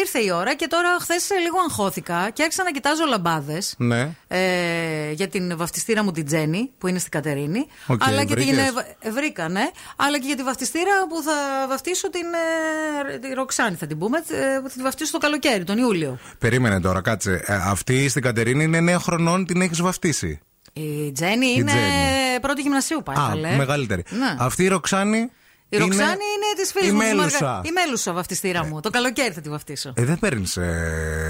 ήρθε 0.00 0.18
η 0.18 0.30
ώρα 0.30 0.54
και 0.54 0.66
τώρα 0.66 0.88
χθες 1.00 1.28
λίγο 1.42 1.58
αγχώθηκα 1.68 2.30
και 2.32 2.42
άρχισα 2.42 2.62
να 2.62 2.70
κοιτάζω 2.70 3.04
λαμπάδες. 3.04 3.74
Ναι. 3.78 4.10
Ε, 4.28 5.10
για 5.12 5.28
την 5.28 5.56
βαφτιστήρα 5.56 6.02
μου 6.02 6.10
την 6.10 6.26
Τζέννη 6.26 6.70
που 6.78 6.86
είναι 6.86 6.98
στην 6.98 7.10
Κατερίνη. 7.10 7.66
Οκ, 7.86 8.02
αλλά 8.06 8.24
και 8.24 8.34
την. 8.34 8.44
βρήκες. 8.44 8.72
ε, 9.00 9.10
βρήκα, 9.10 9.48
ναι. 9.48 9.64
Αλλά 9.96 10.18
και 10.18 10.26
για 10.26 10.36
τη 10.36 10.42
βαφτιστήρα 10.42 10.92
που 11.08 11.22
θα 11.22 11.66
βαφτίσω 11.68 12.10
την. 12.10 12.26
Ε, 13.14 13.18
τη 13.18 13.34
Ροξάνη, 13.34 13.76
θα 13.76 13.86
την 13.86 13.98
πούμε. 13.98 14.18
ε, 14.18 14.58
που 14.62 14.68
θα 14.68 14.74
τη 14.76 14.82
βαφτίσω 14.82 15.12
το 15.12 15.18
καλοκαίρι, 15.18 15.64
τον 15.64 15.78
Ιούλιο. 15.78 16.18
Περίμενε 16.38 16.80
τώρα, 16.80 17.00
κάτσε. 17.00 17.42
Ε, 17.46 17.54
αυτή 17.54 18.08
στην 18.08 18.22
Κατερίνη 18.22 18.64
είναι 18.64 18.94
9 18.96 18.98
χρονών, 19.00 19.46
την 19.46 19.60
έχεις 19.62 19.80
βαφτίσει. 19.82 20.40
Η 20.82 21.12
Τζέννη 21.12 21.46
Η 21.46 21.54
είναι 21.56 21.70
Τζέννη. 21.70 22.40
πρώτη 22.40 22.60
γυμνασίου, 22.62 23.02
πάει. 23.04 23.16
Α, 23.16 23.26
καλέ. 23.28 23.56
μεγαλύτερη. 23.56 24.04
Ναι. 24.10 24.36
Αυτή 24.38 24.62
η 24.64 24.68
Ροξάνη. 24.68 25.30
Η 25.68 25.76
Ροξάνη 25.76 26.06
είναι 26.10 26.62
της 26.62 26.72
φίλης 26.72 26.88
η 26.88 26.92
μου. 26.92 26.98
της 27.00 27.08
Μέλουσσα. 27.14 27.44
Μαργα- 27.44 27.62
Η 27.64 27.70
μέλουσα 27.72 28.12
βαφτιστήρα 28.12 28.64
μου. 28.64 28.80
Το 28.80 28.90
καλοκαίρι 28.90 29.32
θα 29.32 29.40
τη 29.40 29.48
βαφτίσω. 29.48 29.92
Ε, 29.96 30.04
δεν 30.04 30.18
παίρνεις 30.18 30.58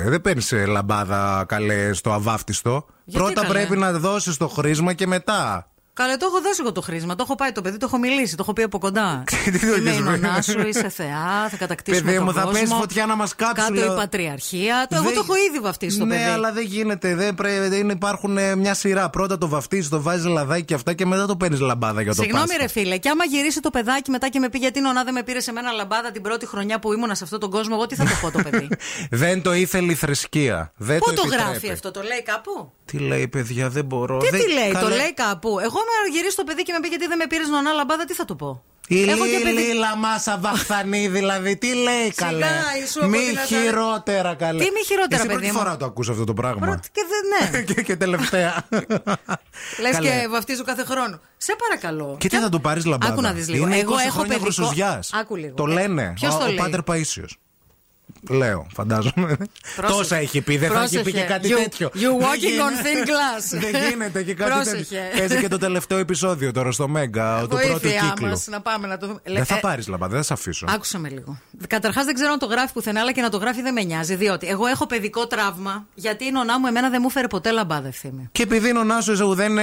δεν 0.05 0.21
παίρνεις, 0.21 0.53
ε, 0.53 0.67
λαμπάδα 0.67 1.45
καλέ 1.49 1.93
στο 1.93 2.13
αβάφτιστο. 2.13 2.87
Γιατί, 3.05 3.25
Πρώτα 3.25 3.41
καλέ; 3.47 3.53
πρέπει 3.59 3.77
να 3.77 3.93
δώσεις 3.93 4.37
το 4.37 4.49
χρήσμα 4.49 4.93
και 4.93 5.07
μετά. 5.07 5.71
Καλέ, 5.99 6.17
το 6.17 6.27
έχω 6.31 6.41
δώσει 6.41 6.59
εγώ 6.61 6.73
το 6.73 6.81
χρήσμα. 6.81 7.15
Το 7.15 7.23
έχω 7.27 7.35
πάει 7.35 7.53
το 7.53 7.63
παιδί, 7.63 7.77
το 7.77 7.87
έχω 7.87 7.99
μιλήσει, 7.99 8.37
το 8.37 8.43
έχω 8.43 8.53
πει 8.53 8.63
από 8.63 8.79
κοντά. 8.79 9.25
Τι 9.45 9.59
το 9.61 9.67
Είμαι 9.67 9.77
η 9.77 9.87
έχεις 9.89 9.97
πει; 9.97 10.03
νονά 10.03 10.43
σου, 10.43 10.61
είσαι 10.69 10.89
θεά, 10.89 11.49
θα 11.51 11.57
κατακτήσουμε 11.59 12.05
Παιδί 12.05 12.17
τον 12.17 12.25
μου, 12.25 12.33
θα 12.33 12.43
κόσμο. 12.43 12.59
πέσει 12.61 12.73
φωτιά 12.75 13.07
να 13.07 13.17
μας 13.17 13.35
κάψουν. 13.35 13.57
Κάτω 13.57 13.73
λέω. 13.87 13.93
η 13.93 13.97
πατριαρχία. 13.97 14.87
Το, 14.91 14.95
εγώ 14.97 15.05
Δεν- 15.05 15.15
το 15.15 15.21
έχω 15.25 15.35
ήδη 15.49 15.59
βαφτίσει 15.61 15.99
το 15.99 16.05
ναι, 16.05 16.17
παιδί. 16.17 16.29
αλλά 16.31 16.53
δεν 16.53 16.65
γίνεται. 16.65 17.15
Δεν 17.15 17.35
πρέ... 17.35 17.69
δεν 17.69 17.89
υπάρχουν 17.89 18.39
ε, 18.39 18.55
μια 18.57 18.75
σειρά. 18.75 19.11
Πρώτα 19.11 19.39
το 19.39 19.49
βαφτίζεις, 19.49 19.89
το 19.89 20.03
βάζεις 20.03 20.25
λαδάκι 20.25 20.65
και 20.65 20.75
αυτά 20.75 20.93
και 20.95 21.07
μετά 21.07 21.27
το 21.27 21.37
παίρνεις 21.37 21.61
λαμπάδα 21.61 22.03
για 22.03 22.15
το 22.15 22.23
Συγγνώμη, 22.23 22.47
Πάσχα. 22.47 22.63
ρε 22.63 22.69
φίλε, 22.69 22.97
και 22.97 23.09
άμα 23.09 23.25
γυρίσει 23.25 23.61
το 23.61 23.71
παιδάκι 23.71 24.11
μετά 24.11 24.29
και 24.29 24.39
με 24.39 24.49
πει 24.49 24.59
γιατί 24.59 24.81
νονά 24.81 25.05
δεν 25.05 25.15
με 25.15 25.23
πήρε 25.23 25.41
σε 25.41 25.53
μένα 25.53 25.71
λαμπάδα 25.73 26.11
την 26.11 26.23
πρώτη 26.23 26.47
χρονιά 26.47 26.79
που 26.79 26.93
ήμουνα 26.93 27.15
σε 27.15 27.25
αυτόν 27.25 27.41
τον 27.41 27.51
κόσμο, 27.51 27.75
εγώ 27.79 27.87
τι 27.87 27.95
θα 27.95 28.05
το 28.05 28.11
πω 28.21 28.31
το 28.31 28.43
παιδί; 28.51 28.69
δεν 29.23 29.43
το 29.43 29.53
ήθελε 29.55 29.93
η 29.93 29.95
θρησκεία. 29.95 30.73
Δεν 30.77 30.99
Πού 30.99 31.05
το 31.05 31.21
επιτρέπει. 31.25 31.43
γράφει 31.45 31.71
αυτό, 31.71 31.91
το 31.91 32.03
λέει 32.03 32.23
κάπου; 32.23 32.73
Τι 32.85 32.99
λέει, 32.99 33.29
παιδιά, 33.29 33.69
δεν 33.69 33.85
μπορώ. 33.85 34.19
Τι 34.19 34.29
δεν... 34.31 34.41
τι 34.41 34.53
λέει, 34.53 34.71
Καλέ. 34.73 34.85
το 34.89 34.97
λέει 34.97 35.15
κάπου; 35.15 35.59
Εγώ 35.59 35.79
με 35.89 36.17
γυρίσει 36.17 36.37
το 36.37 36.45
παιδί 36.45 36.63
και 36.63 36.73
με 36.73 36.81
πει 36.81 36.89
γιατί 36.89 37.07
δεν 37.07 37.19
με 37.19 37.27
πήρες 37.27 37.49
νονά 37.49 37.73
λαμπάδα, 37.73 38.05
τι 38.05 38.15
θα 38.15 38.25
του 38.25 38.37
πω. 38.37 38.63
Η 38.91 39.03
Έχω 39.11 39.25
και 39.27 39.41
παιδί- 39.43 39.59
Λίλα 39.59 39.97
Μάσα 39.97 40.39
Βαχθανή, 40.39 41.09
δηλαδή, 41.09 41.57
τι 41.57 41.75
λέει 41.75 42.03
Σιγά, 42.03 42.13
καλέ; 42.31 42.47
Ιησού 42.81 42.99
από 43.01 43.09
Μη 43.09 43.19
τη 43.19 43.33
Ναζαρέ. 43.33 43.63
χειρότερα 43.63 44.35
καλέ. 44.35 44.65
Τι 44.65 44.71
μη 44.71 44.85
χειρότερα, 44.87 45.15
Εσύ 45.23 45.27
παιδί 45.27 45.39
πρώτη 45.39 45.53
μου; 45.53 45.59
φορά 45.59 45.77
το 45.77 45.85
ακούς 45.85 46.09
αυτό 46.09 46.25
το 46.25 46.35
πράγμα. 46.35 46.67
Πρώτη 46.67 46.89
και 46.93 47.01
δεν 47.09 47.51
ναι. 47.53 47.63
και, 47.75 47.83
και 47.83 47.97
τελευταία. 47.97 48.67
Λες 49.83 49.93
Καλέ. 49.93 50.09
και 50.11 50.29
βαφτίζω 50.31 50.65
κάθε 50.65 50.85
χρόνο. 50.85 51.21
Σε 51.37 51.55
παρακαλώ. 51.59 52.17
Και 52.19 52.29
τι 52.29 52.37
θα 52.39 52.49
του 52.49 52.61
πάρεις 52.61 52.85
λαμπάδα; 52.85 53.13
Άκου 53.13 53.21
να 53.23 53.33
δεις 53.33 53.49
λίγο. 53.49 53.67
Είναι 53.67 53.77
Εγώ 53.79 53.95
20 53.95 53.99
έχω 53.99 54.11
χρόνια 54.11 54.39
παιδικό- 54.39 54.53
Χρυσουζιάς. 54.55 55.11
Άκου 55.13 55.37
λίγο. 55.37 55.55
Το 55.55 55.65
Ε, 55.69 55.73
λένε. 55.73 56.13
ποιος 56.15 56.35
ο, 56.35 56.39
το 56.39 56.45
ο 56.45 56.47
λέει; 56.47 56.57
Πάτερ 56.57 56.81
Παΐσιος. 56.87 57.31
Λέω, 58.29 58.67
φαντάζομαι. 58.75 59.37
Τόσα 59.89 60.17
έχει 60.17 60.41
πει, 60.41 60.57
δεν 60.59 60.71
θα 60.71 60.83
έχει 60.83 61.03
πει 61.03 61.13
και 61.13 61.25
Πρόσεχε. 61.25 61.33
κάτι 61.33 61.49
You- 61.53 61.57
τέτοιο. 61.63 61.89
you 61.95 61.99
Δεν 61.99 62.19
walking 62.21 62.25
on 62.25 62.37
γίνεται. 62.37 62.83
thin 62.85 63.07
glass. 63.09 63.59
Δεν 63.73 63.89
γίνεται 63.89 64.23
και 64.23 64.35
κάτι 64.35 64.51
Πρόσεχε. 64.51 64.77
τέτοιο. 64.77 64.99
Παίζει 65.19 65.41
και 65.41 65.49
το 65.49 65.59
τελευταίο 65.59 65.99
επεισόδιο 65.99 66.53
τώρα 66.53 66.73
στο 66.73 66.89
Μέγκα, 66.89 67.39
του 67.41 67.49
πρώτου 67.49 67.67
Βοήθεια 67.83 68.01
κύκλου. 68.15 68.29
μα 68.29 68.41
να 68.47 68.61
πάμε 68.61 68.87
να 68.87 68.99
το 68.99 69.07
δούμε. 69.07 69.21
Δεν 69.25 69.45
θα 69.45 69.55
Ε, 69.57 69.59
πάρεις 69.61 69.89
λαμπάδα, 69.89 70.11
δεν 70.13 70.19
θα 70.21 70.27
σε 70.27 70.33
αφήσω. 70.33 70.67
Άκουσα 70.69 70.99
με 70.99 71.09
λίγο. 71.09 71.39
Καταρχάς 71.67 72.05
δεν 72.05 72.15
ξέρω 72.15 72.33
αν 72.33 72.39
το 72.39 72.47
γράφει 72.47 72.73
πουθενά, 72.73 73.01
αλλά 73.01 73.13
και 73.13 73.21
να 73.21 73.29
το 73.31 73.37
γράφει 73.37 73.63
δεν 73.63 73.73
με 73.73 73.83
νοιάζει. 73.83 74.15
Διότι 74.15 74.47
εγώ 74.49 74.67
έχω 74.67 74.87
παιδικό 74.87 75.27
τραύμα, 75.27 75.87
γιατί 75.95 76.25
η 76.25 76.31
νονά 76.31 76.59
μου 76.61 76.67
εμένα 76.67 76.91
δεν 76.91 77.01
μου 77.03 77.11
'φερε 77.11 77.27
ποτέ 77.27 77.51
λαμπάδα 77.51 77.89
ευθύμη. 77.89 78.29
Και 78.33 78.43
επειδή 78.43 78.77
ο 78.77 78.85
Νάσος 78.85 79.35
δεν 79.35 79.59
ε, 79.59 79.63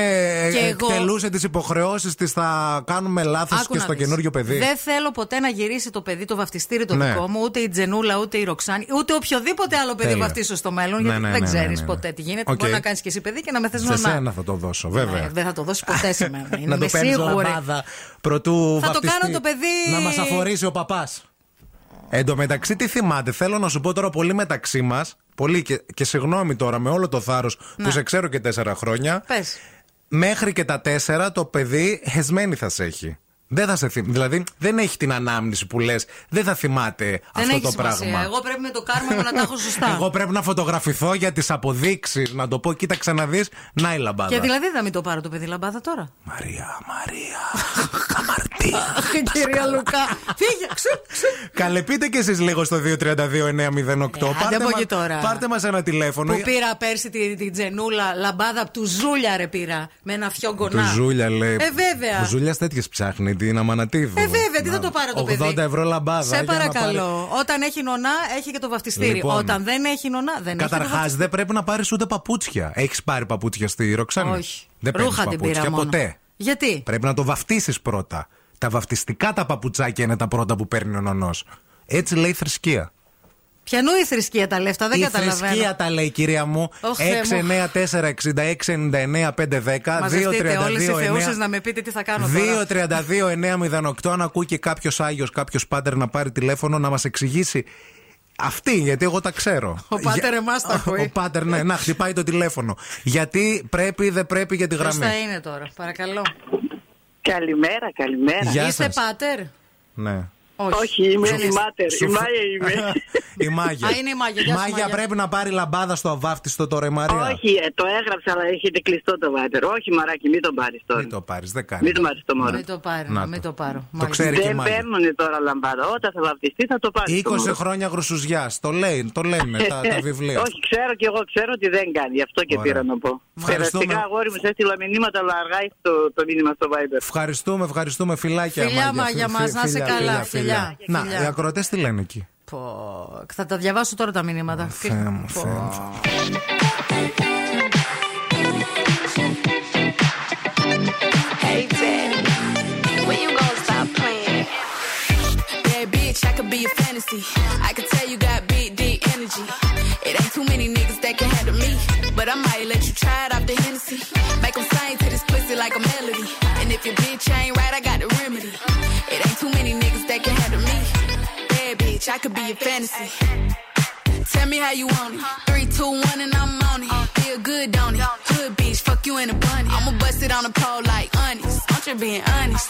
Και 0.51 0.57
εγώ- 0.57 0.87
εκτελούσε 0.91 1.29
τις 1.29 1.43
υποχρεώσεις 1.43 2.15
της, 2.15 2.31
θα 2.31 2.81
κάνουμε 2.85 3.23
λάθος 3.23 3.59
Άκου 3.59 3.71
και 3.71 3.77
να 3.77 3.83
στο 3.83 3.93
δεις. 3.93 4.01
καινούριο 4.03 4.31
παιδί. 4.31 4.57
Δεν 4.57 4.77
θέλω 4.77 5.11
ποτέ 5.11 5.39
να 5.39 5.49
γυρίσει 5.49 5.89
το 5.89 6.01
παιδί, 6.01 6.25
το 6.25 6.35
βαφτιστήρι 6.35 6.85
το 6.85 6.95
Ναι. 6.95 7.07
δικό 7.07 7.27
μου, 7.29 7.39
ούτε 7.43 7.59
η 7.59 7.69
Τζενούλα, 7.69 8.17
ούτε 8.17 8.37
η 8.37 8.43
Ροξάνη, 8.55 8.85
ούτε 8.97 9.13
οποιοδήποτε 9.13 9.77
άλλο 9.77 9.95
παιδί 9.95 10.09
Τέλεια. 10.09 10.25
βαφτίσω 10.25 10.55
στο 10.55 10.71
μέλλον, 10.71 11.01
Ναι, 11.01 11.07
γιατί 11.09 11.21
ναι, 11.21 11.29
δεν 11.31 11.39
ναι, 11.41 11.45
ναι, 11.45 11.45
ξέρεις 11.53 11.79
ναι, 11.79 11.85
ναι. 11.85 11.93
ποτέ 11.93 12.11
τι 12.11 12.21
γίνεται. 12.21 12.51
Οκ. 12.51 12.57
Μπορεί 12.57 12.71
να 12.71 12.79
κάνεις 12.79 13.01
και 13.01 13.09
εσύ 13.09 13.21
παιδί 13.21 13.41
και 13.41 13.51
να 13.51 13.59
με 13.59 13.69
θες 13.69 13.81
Σε 13.81 13.85
νονά. 13.87 13.97
σένα 13.97 14.31
θα 14.31 14.43
το 14.43 14.53
δώσω, 14.53 14.89
βέβαια. 14.89 15.21
Ναι, 15.21 15.29
δεν 15.29 15.43
θα 15.45 15.53
το 15.53 15.63
δώσεις 15.63 15.83
ποτέ 15.83 16.13
σε 16.13 16.29
μένα. 16.29 16.47
να 16.51 16.57
Είμαι 16.57 16.77
το 16.77 16.85
παίρνεις 16.91 17.15
σίγουρη. 17.15 17.45
λαμπάδα 17.45 17.83
προτού 18.21 18.77
Θα 18.81 18.87
το 18.87 18.93
βαφτιστεί. 18.93 19.17
κάνω 19.19 19.33
το 19.33 19.41
παιδί. 19.41 19.91
Να 19.91 19.99
μας 19.99 20.17
αφορήσει 20.17 20.65
ο 20.65 20.71
παπάς. 20.71 21.23
Εν 22.09 22.25
τω 22.25 22.35
μεταξύ, 22.35 22.75
τι 22.75 22.87
θυμάται, 22.87 23.31
θέλω 23.31 23.57
να 23.57 23.67
σου 23.69 23.81
πω 23.81 23.93
τώρα 23.93 24.09
πολύ 24.09 24.33
μεταξύ 24.33 24.81
μας. 24.81 25.15
Πολύ 25.35 25.61
και, 25.61 25.81
και 25.93 26.03
συγγνώμη 26.03 26.55
τώρα 26.55 26.79
με 26.79 26.89
όλο 26.89 27.09
το 27.09 27.19
θάρρος 27.21 27.57
που 27.83 27.91
σε 27.91 28.03
ξέρω 28.03 28.27
και 28.27 28.39
τέσσερα 28.39 28.75
χρόνια. 28.75 29.23
Πες. 29.27 29.57
Μέχρι 30.07 30.53
και 30.53 30.65
τα 30.65 30.81
τέσσερα 30.81 31.31
το 31.31 31.45
παιδί 31.45 32.03
χεσμένη 32.11 32.55
θα 32.55 32.69
σε 32.69 32.83
έχει. 32.83 33.17
Δεν 33.47 33.67
θα 33.67 33.75
σε 33.75 33.89
θυμ... 33.89 34.11
Δηλαδή 34.11 34.43
δεν 34.57 34.77
έχει 34.77 34.97
την 34.97 35.13
ανάμνηση 35.13 35.67
που 35.67 35.79
λες, 35.79 36.05
δεν 36.29 36.43
θα 36.43 36.53
θυμάται 36.55 37.05
Δεν 37.09 37.19
αυτό 37.33 37.51
έχει 37.55 37.61
το 37.61 37.69
σημασία. 37.71 37.97
πράγμα. 37.99 38.23
Εγώ 38.23 38.39
πρέπει 38.41 38.59
με 38.59 38.69
το 38.69 38.81
κάρμα 38.81 39.15
μου 39.15 39.21
να 39.23 39.31
τα 39.31 39.41
έχω 39.41 39.57
σωστά. 39.57 39.87
Εγώ 39.95 40.09
πρέπει 40.09 40.31
να 40.31 40.41
φωτογραφηθώ 40.41 41.13
για 41.13 41.31
τις 41.31 41.51
αποδείξεις, 41.51 42.33
να 42.33 42.47
το 42.47 42.59
πω, 42.59 42.73
κοίταξε 42.73 43.11
να 43.13 43.25
δεις, 43.27 43.49
να 43.73 43.93
η 43.93 43.97
λαμπάδα. 43.97 44.29
Και 44.29 44.39
δηλαδή 44.39 44.67
θα 44.69 44.81
μην 44.83 44.91
το 44.91 45.01
πάρω 45.01 45.21
το 45.21 45.29
παιδί 45.29 45.45
λαμπάδα 45.45 45.81
τώρα. 45.81 46.09
Μαρία, 46.23 46.77
Μαρία, 46.87 47.39
αμαρτία. 48.19 48.44
Αχ, 48.73 49.11
κυρία 49.11 49.65
Λουκά. 49.65 50.03
Φύγε, 50.37 50.67
ξου, 50.75 50.89
ξου. 51.07 51.27
Καλέ, 51.53 51.81
πείτε 51.81 52.07
κι 52.07 52.17
εσείς 52.17 52.39
λίγο 52.39 52.63
στο 52.63 52.77
232-908. 52.77 54.35
άντε 54.45 54.55
από 54.55 54.63
μα- 54.63 54.69
εκεί 54.75 54.85
τώρα. 54.85 55.17
πάρτε 55.19 55.47
μας 55.47 55.63
ένα 55.63 55.83
τηλέφωνο. 55.83 56.33
Που 56.33 56.41
πήρα 56.41 56.75
πέρσι 56.75 57.09
την 57.09 57.37
τη 57.37 57.51
τζενούλα 57.51 58.13
λαμπάδα 58.15 58.61
από 58.61 58.71
του 58.71 58.85
Ζούλια, 58.85 59.37
ρε 59.37 59.47
πήρα. 59.47 59.89
Με 60.03 60.13
ένα 60.13 60.29
φιόγκονά. 60.29 60.81
Του 60.81 60.87
Ζούλια 60.93 61.29
λέει. 61.29 61.53
Ε, 61.53 61.57
βέβαια. 61.71 62.21
Ο 62.21 62.25
Ζούλιας 62.25 62.57
τέτοιες 62.57 62.89
ψάχνει, 62.89 63.35
την 63.35 63.57
Αμανατίδου. 63.57 64.13
Ε, 64.19 64.21
βέβαια, 64.27 64.61
τι 64.63 64.69
θα 64.69 64.79
το 64.79 64.89
πάρω 64.91 65.13
το 65.13 65.21
80 65.21 65.37
παιδί. 65.37 65.61
ευρώ 65.61 65.83
λαμπάδα. 65.83 66.23
Σε 66.23 66.29
για 66.29 66.41
να 66.43 66.53
παρακαλώ. 66.53 67.29
Όταν 67.39 67.61
έχει 67.61 67.83
νονά, 67.83 68.09
έχει 68.37 68.51
και 68.51 68.59
το 68.59 68.69
βαφτιστήρι. 68.69 69.13
Λοιπόν. 69.13 69.37
Όταν 69.37 69.63
δεν 69.63 69.85
έχει 69.85 70.09
νονά, 70.09 70.33
δεν 70.33 70.45
έχει. 70.47 70.55
το 70.57 70.63
Καταρχάς, 70.63 70.89
βαφτιστήρι. 70.91 71.19
δεν 71.21 71.29
πρέπει 71.29 71.53
να 71.53 71.63
πάρεις 71.63 71.91
ούτε 71.91 72.05
παπούτσια. 72.05 72.71
Έχεις 72.75 73.03
πάρει 73.03 73.25
παπούτσια 73.25 73.67
στη 73.67 73.93
Ροξάνη; 73.93 74.31
Όχι. 74.37 74.65
Δεν 74.79 74.91
παίρνεις 74.93 75.09
Ρούχα 75.09 75.21
την 75.27 75.31
παπούτσια 75.37 75.61
πήρα 75.61 75.71
μόνο. 75.75 75.83
ποτέ. 75.83 76.15
Γιατί; 76.37 76.81
Πρέπει 76.85 77.05
να 77.05 77.13
το 77.13 77.23
βαφτίσεις 77.23 77.81
πρώτα. 77.81 78.27
Τα 78.57 78.69
βαφτιστικά 78.69 79.33
τα 79.33 79.45
παπουτσάκια 79.45 80.03
είναι 80.03 80.17
τα 80.17 80.27
πρώτα 80.27 80.55
που 80.55 80.67
παίρνει 80.67 80.95
ο 80.95 81.01
νονός. 81.01 81.43
Έτσι 81.85 82.15
λέει 82.15 82.29
η 82.29 82.33
θρησκεία. 82.33 82.91
Πιανού 83.63 83.89
η 84.01 84.05
θρησκεία 84.05 84.47
τα 84.47 84.59
λεφτά, 84.59 84.87
δεν 84.87 84.99
η 84.99 85.03
καταλαβαίνω. 85.03 85.35
θρησκεία 85.47 85.75
τα 85.75 85.89
λέει, 85.89 86.09
κυρία 86.09 86.45
μου. 86.45 86.69
Ωχ, 86.81 86.97
Θεέ 86.97 87.21
μου. 87.43 87.49
694-6699-510. 87.73 89.99
Μαζευτείτε 89.99 90.57
όλες 90.57 90.83
οι 90.83 90.87
232-9. 90.91 90.97
θεούσε 90.99 91.31
να 91.31 91.47
με 91.47 91.59
πείτε 91.59 91.81
τι 91.81 91.91
θα 91.91 92.03
κάνω 92.03 92.27
τώρα. 92.27 92.65
2-32-908 94.03 94.09
αν 94.11 94.21
ακούει 94.21 94.45
και 94.45 94.57
κάποιος 94.57 94.99
Άγιος, 94.99 95.29
κάποιος 95.29 95.67
πάντερ 95.67 95.95
να 95.95 96.07
πάρει 96.07 96.31
τηλέφωνο 96.31 96.79
να 96.79 96.89
μας 96.89 97.05
εξηγήσει. 97.05 97.65
Αυτή, 98.37 98.79
γιατί 98.79 99.05
εγώ 99.05 99.21
τα 99.21 99.31
ξέρω. 99.31 99.77
Ο 99.87 99.99
πάτερ 99.99 100.29
Για- 100.29 100.37
εμάς 100.37 100.61
τα 100.61 100.73
ακούει. 100.73 101.01
Ο 101.01 101.09
πάτερ, 101.13 101.45
ναι, 101.45 101.63
να 101.63 101.75
χτυπάει 101.77 102.13
το 102.13 102.23
τηλέφωνο. 102.23 102.77
Γιατί 103.03 103.65
πρέπει, 103.69 104.09
δεν 104.09 104.25
πρέπει 104.25 104.55
για 104.55 104.67
τη 104.67 104.75
Ποιος 104.75 104.95
γραμμή. 104.97 105.11
θα 105.13 105.19
είναι 105.19 105.39
τώρα, 105.39 105.67
παρακαλώ. 105.75 106.21
Καλημέρα, 107.29 107.91
καλημέρα. 107.93 108.49
Γεια 108.51 108.67
Είστε 108.67 108.83
σας. 108.83 108.95
πάτερ. 108.95 109.39
Ναι. 109.93 110.23
Όχι, 110.55 111.11
είμαι 111.11 111.27
Δεν 111.29 111.39
η 111.39 111.43
είστε. 111.47 111.59
Μάτερ. 111.61 111.85
Η 111.85 111.95
Σου- 111.95 112.11
Μάγια 112.11 112.41
είμαι. 112.55 112.93
Η 113.47 113.49
Μάγια. 113.49 113.87
Α, 113.87 113.91
είναι 113.99 114.09
η 114.09 114.13
Μάγια. 114.15 114.41
Γεια 114.41 114.53
σου, 114.53 114.59
Μάγια 114.59 114.77
Μάγια. 114.83 114.95
πρέπει 114.95 115.15
να 115.15 115.27
πάρει 115.27 115.49
λαμπάδα 115.49 115.95
στο 115.95 116.09
αβάφτιστο 116.09 116.67
τώρα 116.67 116.85
η 116.85 116.89
Μαρία. 116.89 117.21
Όχι, 117.33 117.49
ε, 117.65 117.67
το 117.75 117.85
έγραψα, 117.99 118.31
αλλά 118.33 118.43
έχετε 118.55 118.79
κλειστό 118.79 119.17
το 119.17 119.31
βάτερ. 119.31 119.63
Όχι, 119.63 119.91
μαράκι, 119.91 120.29
μην 120.29 120.41
τον 120.41 120.55
πάρεις 120.55 120.81
τώρα. 120.85 120.99
Μην 121.01 121.09
το 121.09 121.21
πάρεις, 121.21 121.51
δεν 121.51 121.65
κάνει. 121.67 121.83
Μην 121.83 121.93
το 121.93 122.01
πάρεις 122.01 122.21
το 122.25 122.35
μόνο. 122.35 122.51
Μην 122.51 122.65
το 122.65 122.77
πάρω, 122.77 123.07
Να 123.09 123.25
μην 123.25 123.41
το. 123.41 123.47
το 123.47 123.53
πάρω. 123.53 123.79
Το 123.79 123.85
Μάλιστα. 123.91 124.23
ξέρει 124.23 124.35
και 124.35 124.41
η 124.41 124.45
Δεν 124.47 124.55
Μάγια. 124.55 124.73
παίρνουν 124.75 125.15
τώρα 125.15 125.39
λαμπάδα. 125.39 125.83
Όταν 125.95 126.11
θα 126.15 126.21
βαπτιστεί 126.21 126.65
θα 126.65 126.79
το 126.79 126.91
πάρεις. 126.91 127.21
20 127.23 127.53
χρόνια 127.53 127.87
γρουσουζιάς. 127.87 128.59
Το 128.59 128.71
λέει, 128.71 129.11
το 129.13 129.21
λένε 129.21 129.57
τα, 129.71 129.81
τα 129.93 129.99
βιβλία. 130.09 130.39
Όχι, 130.41 130.59
ξέρω 130.69 130.93
και 130.99 131.05
εγώ 131.05 131.19
ξέρω 131.33 131.51
ότι 131.55 131.69
δεν 131.69 131.85
κάνει. 131.97 132.13
Γι' 132.15 132.21
αυτό 132.21 132.43
και 132.43 132.55
Ωραία. 132.57 132.71
πήρα 132.71 132.83
να 132.83 132.97
πω. 132.97 133.21
Ευχαριστούμε. 133.37 133.85
Περαστικά, 133.85 134.07
αγόρι 134.07 134.29
μου, 134.31 134.37
σε 134.41 134.47
έστειλα 134.47 134.75
μηνύματα, 134.79 135.19
αλλά 135.19 135.33
αργά 135.43 135.57
έχει 135.65 135.77
το, 135.81 135.91
το 136.17 136.23
μήνυμα 136.27 136.51
στο 136.57 136.67
Viber. 136.73 136.97
Ευχαριστούμε, 137.07 137.63
ευχαριστούμε. 137.65 138.15
Φιλάκια, 138.15 138.63
Φιλιά, 138.63 138.75
Μάγια. 138.85 138.93
Μάγια 139.03 139.27
Φι- 139.27 139.37
μας, 139.39 139.43
φι- 139.51 139.53
να 139.59 139.61
είσαι 139.67 139.79
φιλιά, 139.83 139.93
καλά. 139.97 140.23
Φιλιά, 140.45 140.75
Φιλιά. 140.77 140.99
Να, 140.99 140.99
Φιλιά. 141.01 141.21
οι 141.21 141.25
ακροτέ 141.25 141.61
τι 141.69 141.75
λένε 141.77 142.01
εκεί. 142.01 142.27
Πω, 142.51 143.25
Θα 143.33 143.45
τα 143.45 143.57
διαβάσω 143.57 143.95
τώρα 143.95 144.11
τα 144.11 144.23
μηνύματα. 144.23 144.67
Θεέ 144.67 144.93
μου, 144.93 145.25
Θεέ 145.29 145.43
μου. 145.51 145.71
Hey, 150.35 151.67
Daddy, 151.79 152.19
when 153.07 153.17
you 153.23 153.29
gonna 153.37 153.63
stop 153.65 153.87
playing? 153.99 154.45
Bad 155.65 155.85
bitch, 155.91 156.25
I 156.25 156.31
could 156.37 156.49
be 156.49 156.65
a 156.65 156.69
fantasy. 156.81 157.21
I 157.69 157.71
could 157.75 157.87
tell 157.93 158.07
you 158.09 158.17
got 158.17 158.47
big, 158.47 158.75
deep 158.75 158.99
energy. 159.15 159.45
It 160.07 160.13
ain't 160.21 160.33
too 160.33 160.43
many 160.43 160.67
niggas 160.75 160.99
that 161.01 161.15
can 161.19 161.29
handle 161.29 161.55
me. 161.63 161.71
But 162.17 162.27
I 162.29 162.35
might 162.35 162.65
let 162.67 162.81
you 162.87 162.93
try 162.93 163.19
it 163.27 163.35
off 163.35 163.45
the 163.45 163.55
Hennessy. 163.63 163.99
Make 164.43 164.57
'em 164.57 164.65
sing 164.75 164.97
to 165.01 165.05
this 165.13 165.23
pussy 165.31 165.55
like 165.63 165.73
a 165.79 165.81
melody. 165.89 166.25
If 166.75 166.85
your 166.85 166.95
bitch 166.95 167.33
ain't 167.33 167.55
right, 167.55 167.73
I 167.73 167.79
got 167.79 168.01
the 168.01 168.07
remedy. 168.19 168.51
It 169.09 169.25
ain't 169.25 169.37
too 169.39 169.49
many 169.49 169.71
niggas 169.71 170.07
that 170.09 170.21
can 170.25 170.35
handle 170.35 170.59
me. 170.59 170.77
Bad 171.47 171.79
bitch, 171.79 172.09
I 172.09 172.17
could 172.17 172.33
be 172.33 172.51
a 172.51 172.55
fantasy. 172.55 173.07
Tell 174.33 174.45
me 174.49 174.57
how 174.57 174.71
you 174.71 174.87
want 174.87 175.15
it. 175.15 175.21
Three, 175.47 175.67
two, 175.67 175.89
one, 175.89 176.19
and 176.19 176.35
I'm 176.35 176.61
on 176.63 176.83
it. 176.83 177.09
Feel 177.21 177.39
good, 177.39 177.71
don't 177.71 177.95
it? 177.95 178.01
Hood 178.01 178.57
bitch, 178.57 178.81
fuck 178.81 179.05
you 179.05 179.17
in 179.19 179.29
a 179.29 179.33
bunny. 179.33 179.69
I'ma 179.71 179.97
bust 179.99 180.21
it 180.21 180.33
on 180.33 180.43
the 180.43 180.49
pole 180.49 180.81
like 180.83 181.15
honest. 181.15 181.61
I'm 181.71 181.81
just 181.81 181.97
being 182.01 182.21
honest. 182.23 182.69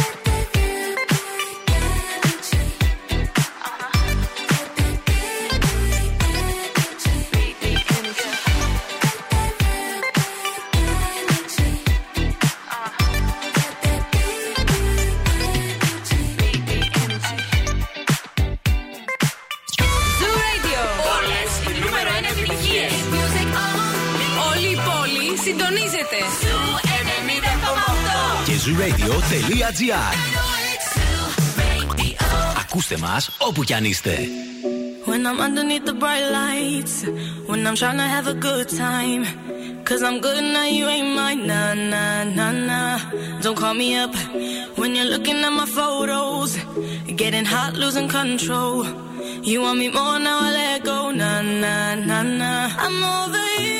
πόλη 25.50 25.50
συντονίζεται. 25.50 26.18
Zoo 26.42 26.76
90,8. 28.38 28.44
Και 28.44 28.52
zooradio.gr 28.64 30.14
Ακούστε 32.60 32.96
μας 32.96 33.30
όπου 33.38 33.64
κι 33.64 33.74
αν 33.74 33.84
είστε. 33.84 34.18
When 35.08 35.24
I'm 35.30 35.38
underneath 35.46 35.86
the 35.90 35.96
bright 36.02 36.26
lights, 36.38 36.94
when 37.48 37.60
I'm 37.68 37.76
trying 37.82 38.00
to 38.04 38.08
have 38.14 38.26
a 38.34 38.36
good 38.48 38.68
time. 38.84 39.22
Cause 39.88 40.02
I'm 40.08 40.18
good 40.26 40.42
now, 40.56 40.66
you 40.78 40.84
ain't 40.94 41.10
mine. 41.18 41.40
Nah, 41.50 41.74
nah, 41.92 42.24
nah, 42.38 42.52
nah. 42.70 42.98
Don't 43.42 43.56
call 43.62 43.74
me 43.82 43.88
up 44.04 44.14
when 44.78 44.90
you're 44.96 45.10
looking 45.14 45.38
at 45.48 45.52
my 45.60 45.68
photos. 45.78 46.50
Getting 47.22 47.46
hot, 47.54 47.72
losing 47.82 48.08
control. 48.20 48.76
You 49.50 49.56
want 49.64 49.78
me 49.82 49.88
more 49.98 50.18
now, 50.26 50.38
I 50.46 50.48
let 50.58 50.84
go. 50.90 50.98
Nah, 51.20 51.40
nah, 51.62 51.94
nah, 52.08 52.24
nah. 52.40 52.84
I'm 52.84 52.98
over 53.16 53.46
you, 53.64 53.79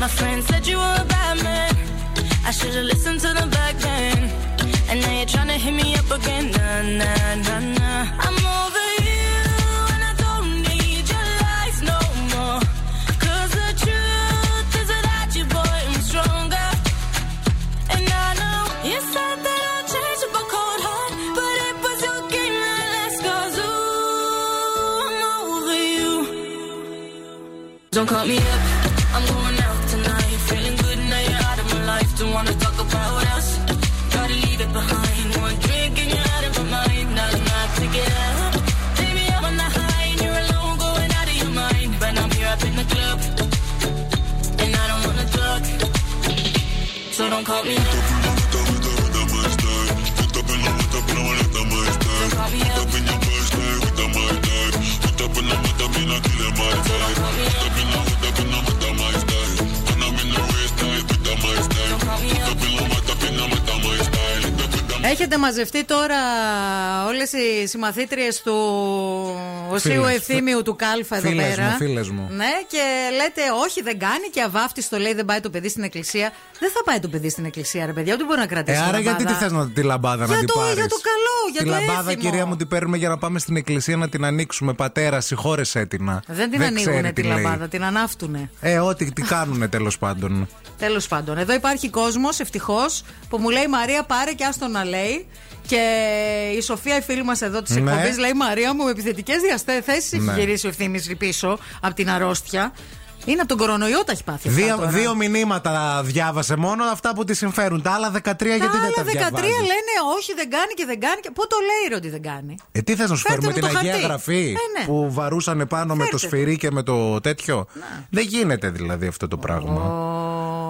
My 0.00 0.08
friend 0.08 0.42
said 0.44 0.66
you 0.66 0.76
were 0.76 0.96
a 1.00 1.04
bad 1.04 1.42
man. 1.42 1.74
I 2.44 2.50
should've 2.50 2.84
listened 2.84 3.20
to 3.20 3.28
them 3.32 3.48
back 3.50 3.74
then. 3.76 4.30
And 4.90 5.00
now 5.00 5.12
you're 5.18 5.26
trying 5.26 5.48
to 5.48 5.54
hit 5.54 5.72
me 5.74 5.94
up 5.94 6.10
again. 6.10 6.50
Nah, 6.50 6.82
nah, 7.00 7.34
nah, 7.46 7.60
nah. 7.78 8.04
I'm 8.26 8.38
over 8.60 8.86
you. 9.08 9.32
And 9.94 10.02
I 10.10 10.12
don't 10.24 10.50
need 10.68 11.04
your 11.14 11.28
lies 11.44 11.78
no 11.90 11.98
more. 12.34 12.60
Cause 13.24 13.50
the 13.60 13.70
truth 13.82 14.70
is 14.80 14.88
without 14.94 15.30
you, 15.36 15.44
boy, 15.56 15.78
I'm 15.88 16.00
stronger. 16.10 16.68
And 17.94 18.04
I 18.26 18.28
know 18.40 18.60
you 18.90 18.98
said 19.14 19.36
that 19.46 19.60
I'll 19.72 19.86
change 19.94 20.20
up 20.26 20.34
a 20.42 20.44
cold 20.54 20.80
heart, 20.86 21.12
but 21.38 21.54
it 21.68 21.76
was 21.84 21.98
your 22.06 22.20
game 22.34 22.56
that 22.64 22.86
last 22.94 23.18
cause 23.26 23.56
ooh, 23.66 25.08
I'm 25.08 25.20
over 25.54 25.80
you. 25.96 26.12
Don't 27.92 28.08
call 28.08 28.26
me 28.26 28.38
up, 28.38 28.60
don't 47.44 47.56
call 47.56 47.64
me 47.64 47.76
up. 47.76 48.24
Έχετε 65.06 65.38
μαζευτεί 65.38 65.84
τώρα 65.84 66.16
όλες 67.06 67.32
οι 67.32 67.66
συμμαθήτριες 67.66 68.42
του 68.42 68.52
Δημοσίου 69.82 70.02
Φίλες. 70.04 70.16
Ευθύμιου 70.16 70.62
του 70.62 70.76
Κάλφα 70.76 71.16
εδώ 71.16 71.28
Φίλες 71.28 71.54
πέρα. 71.54 71.68
μου, 71.68 71.76
φίλες 71.76 72.08
μου. 72.08 72.26
Ναι, 72.30 72.52
και 72.68 72.82
λέτε 73.16 73.40
όχι, 73.64 73.82
δεν 73.82 73.98
κάνει 73.98 74.28
και 74.32 74.42
αβάφτιστο 74.42 74.98
λέει 74.98 75.14
δεν 75.14 75.24
πάει 75.24 75.40
το 75.40 75.50
παιδί 75.50 75.68
στην 75.68 75.82
εκκλησία. 75.82 76.32
Δεν 76.60 76.70
θα 76.70 76.82
πάει 76.84 76.98
το 77.00 77.08
παιδί 77.08 77.28
στην 77.30 77.44
εκκλησία, 77.44 77.86
ρε 77.86 77.92
παιδιά, 77.92 78.14
ούτε 78.14 78.24
μπορεί 78.24 78.38
να 78.40 78.46
κρατήσει. 78.46 78.76
Ε, 78.76 78.80
άρα 78.80 78.86
λαμπάδα. 78.92 79.00
γιατί 79.10 79.24
τι 79.24 79.32
θες 79.32 79.52
να 79.52 79.68
τη 79.70 79.82
λαμπάδα 79.82 80.24
Για 80.24 80.32
να 80.34 80.38
την 80.38 80.48
το- 80.48 80.58
πάρεις; 80.58 80.74
για 80.74 80.88
το 80.88 80.96
καλό, 81.10 81.36
για 81.52 81.60
τη 81.60 81.66
το 81.66 81.70
λαμπάδα, 81.86 82.10
έθιμο. 82.10 82.30
κυρία 82.30 82.46
μου, 82.46 82.56
την 82.56 82.68
παίρνουμε 82.68 82.96
για 82.96 83.08
να 83.08 83.18
πάμε 83.18 83.38
στην 83.38 83.56
εκκλησία 83.56 83.96
να 83.96 84.08
την 84.08 84.24
ανοίξουμε. 84.24 84.72
Πατέρα, 84.72 85.20
συγχώρεσέ 85.20 85.86
την. 85.86 86.04
να. 86.04 86.22
Δεν 86.26 86.50
την 86.50 86.58
ξέρει 86.60 86.64
ανοίγουνε 86.76 87.12
τι 87.12 87.22
τη 87.22 87.28
λέει. 87.28 87.42
λαμπάδα, 87.42 87.68
την 87.68 87.84
ανάφτουνε. 87.84 88.50
Ε, 88.60 88.78
ό,τι 88.78 89.12
τι 89.12 89.22
κάνουνε 89.22 89.68
τέλος 89.68 89.98
πάντων. 89.98 90.48
Τέλος 90.78 91.08
πάντων, 91.08 91.38
εδώ 91.38 91.52
υπάρχει 91.54 91.90
κόσμος, 91.90 92.40
ευτυχώς, 92.40 93.02
που 93.28 93.38
μου 93.38 93.48
λέει 93.50 93.66
Μαρία, 93.68 94.02
πάρε 94.02 94.32
και 94.32 94.44
άστο 94.44 94.66
να 94.66 94.84
λέει. 94.84 95.26
Και 95.66 95.80
η 96.56 96.60
Σοφία, 96.60 96.96
η 96.96 97.00
φίλη 97.00 97.24
μας 97.24 97.40
εδώ 97.42 97.62
της 97.62 97.76
Ναι. 97.76 97.90
εκπομπής, 97.90 98.18
λέει 98.18 98.32
Μαρία 98.34 98.74
μου, 98.74 98.84
με 98.84 98.90
επιθετικέ 98.90 99.34
διαθέσει 99.66 100.18
Ναι. 100.18 100.30
έχει 100.32 100.40
γυρίσει 100.40 100.66
ο 100.66 100.68
ευθύνης 100.68 101.10
πίσω 101.18 101.58
από 101.80 101.94
την 101.94 102.10
αρρώστια. 102.10 102.72
Είναι 103.26 103.40
από 103.40 103.48
τον 103.48 103.58
κορονοϊό 103.58 104.04
τα 104.04 104.12
έχει 104.12 104.24
πάθει. 104.24 104.48
αυτά 104.48 104.60
Δύο, 104.62 104.76
τώρα. 104.76 104.88
δύο 104.88 105.14
μηνύματα 105.14 106.02
διάβασε 106.04 106.56
μόνο 106.56 106.84
αυτά 106.84 107.14
που 107.14 107.24
τη 107.24 107.34
συμφέρουν. 107.34 107.82
Τα 107.82 107.90
άλλα 107.90 108.10
13 108.10 108.12
Τα 108.22 108.56
γιατί 108.56 108.76
δεν 108.78 108.92
τα 108.94 109.02
άλλα 109.02 109.04
13 109.04 109.12
διαβάζεις; 109.12 109.50
λένε 109.60 109.92
όχι, 110.16 110.34
δεν 110.34 110.50
κάνει 110.50 110.72
και 110.74 110.84
δεν 110.86 111.00
κάνει. 111.00 111.20
Και 111.20 111.30
πού 111.34 111.46
το 111.46 111.56
λέει 111.60 111.88
ρε, 111.88 111.94
ότι 111.94 112.08
δεν 112.08 112.22
κάνει; 112.22 112.54
Ε, 112.72 112.80
τι 112.80 112.94
θες 112.96 113.10
να 113.10 113.16
σου 113.16 113.22
Φέρτε 113.22 113.40
φέρουμε 113.40 113.60
μου 113.60 113.66
την 113.66 113.72
το 113.72 113.78
Αγία 113.78 113.92
χαρτί. 113.92 114.06
Γραφή 114.06 114.48
Ε, 114.48 114.78
ναι. 114.80 114.86
που 114.86 115.12
βαρούσαν 115.12 115.66
πάνω 115.68 115.94
με 115.94 116.04
το 116.04 116.18
Φέρτε 116.18 116.26
το. 116.26 116.36
σφυρί 116.36 116.56
και 116.56 116.70
με 116.70 116.82
το 116.82 117.20
τέτοιο; 117.20 117.66
Δεν 118.10 118.24
γίνεται 118.26 118.68
δηλαδή 118.70 119.06
αυτό 119.06 119.28
το 119.28 119.36
πράγμα. 119.36 119.80
Ω, 119.80 120.63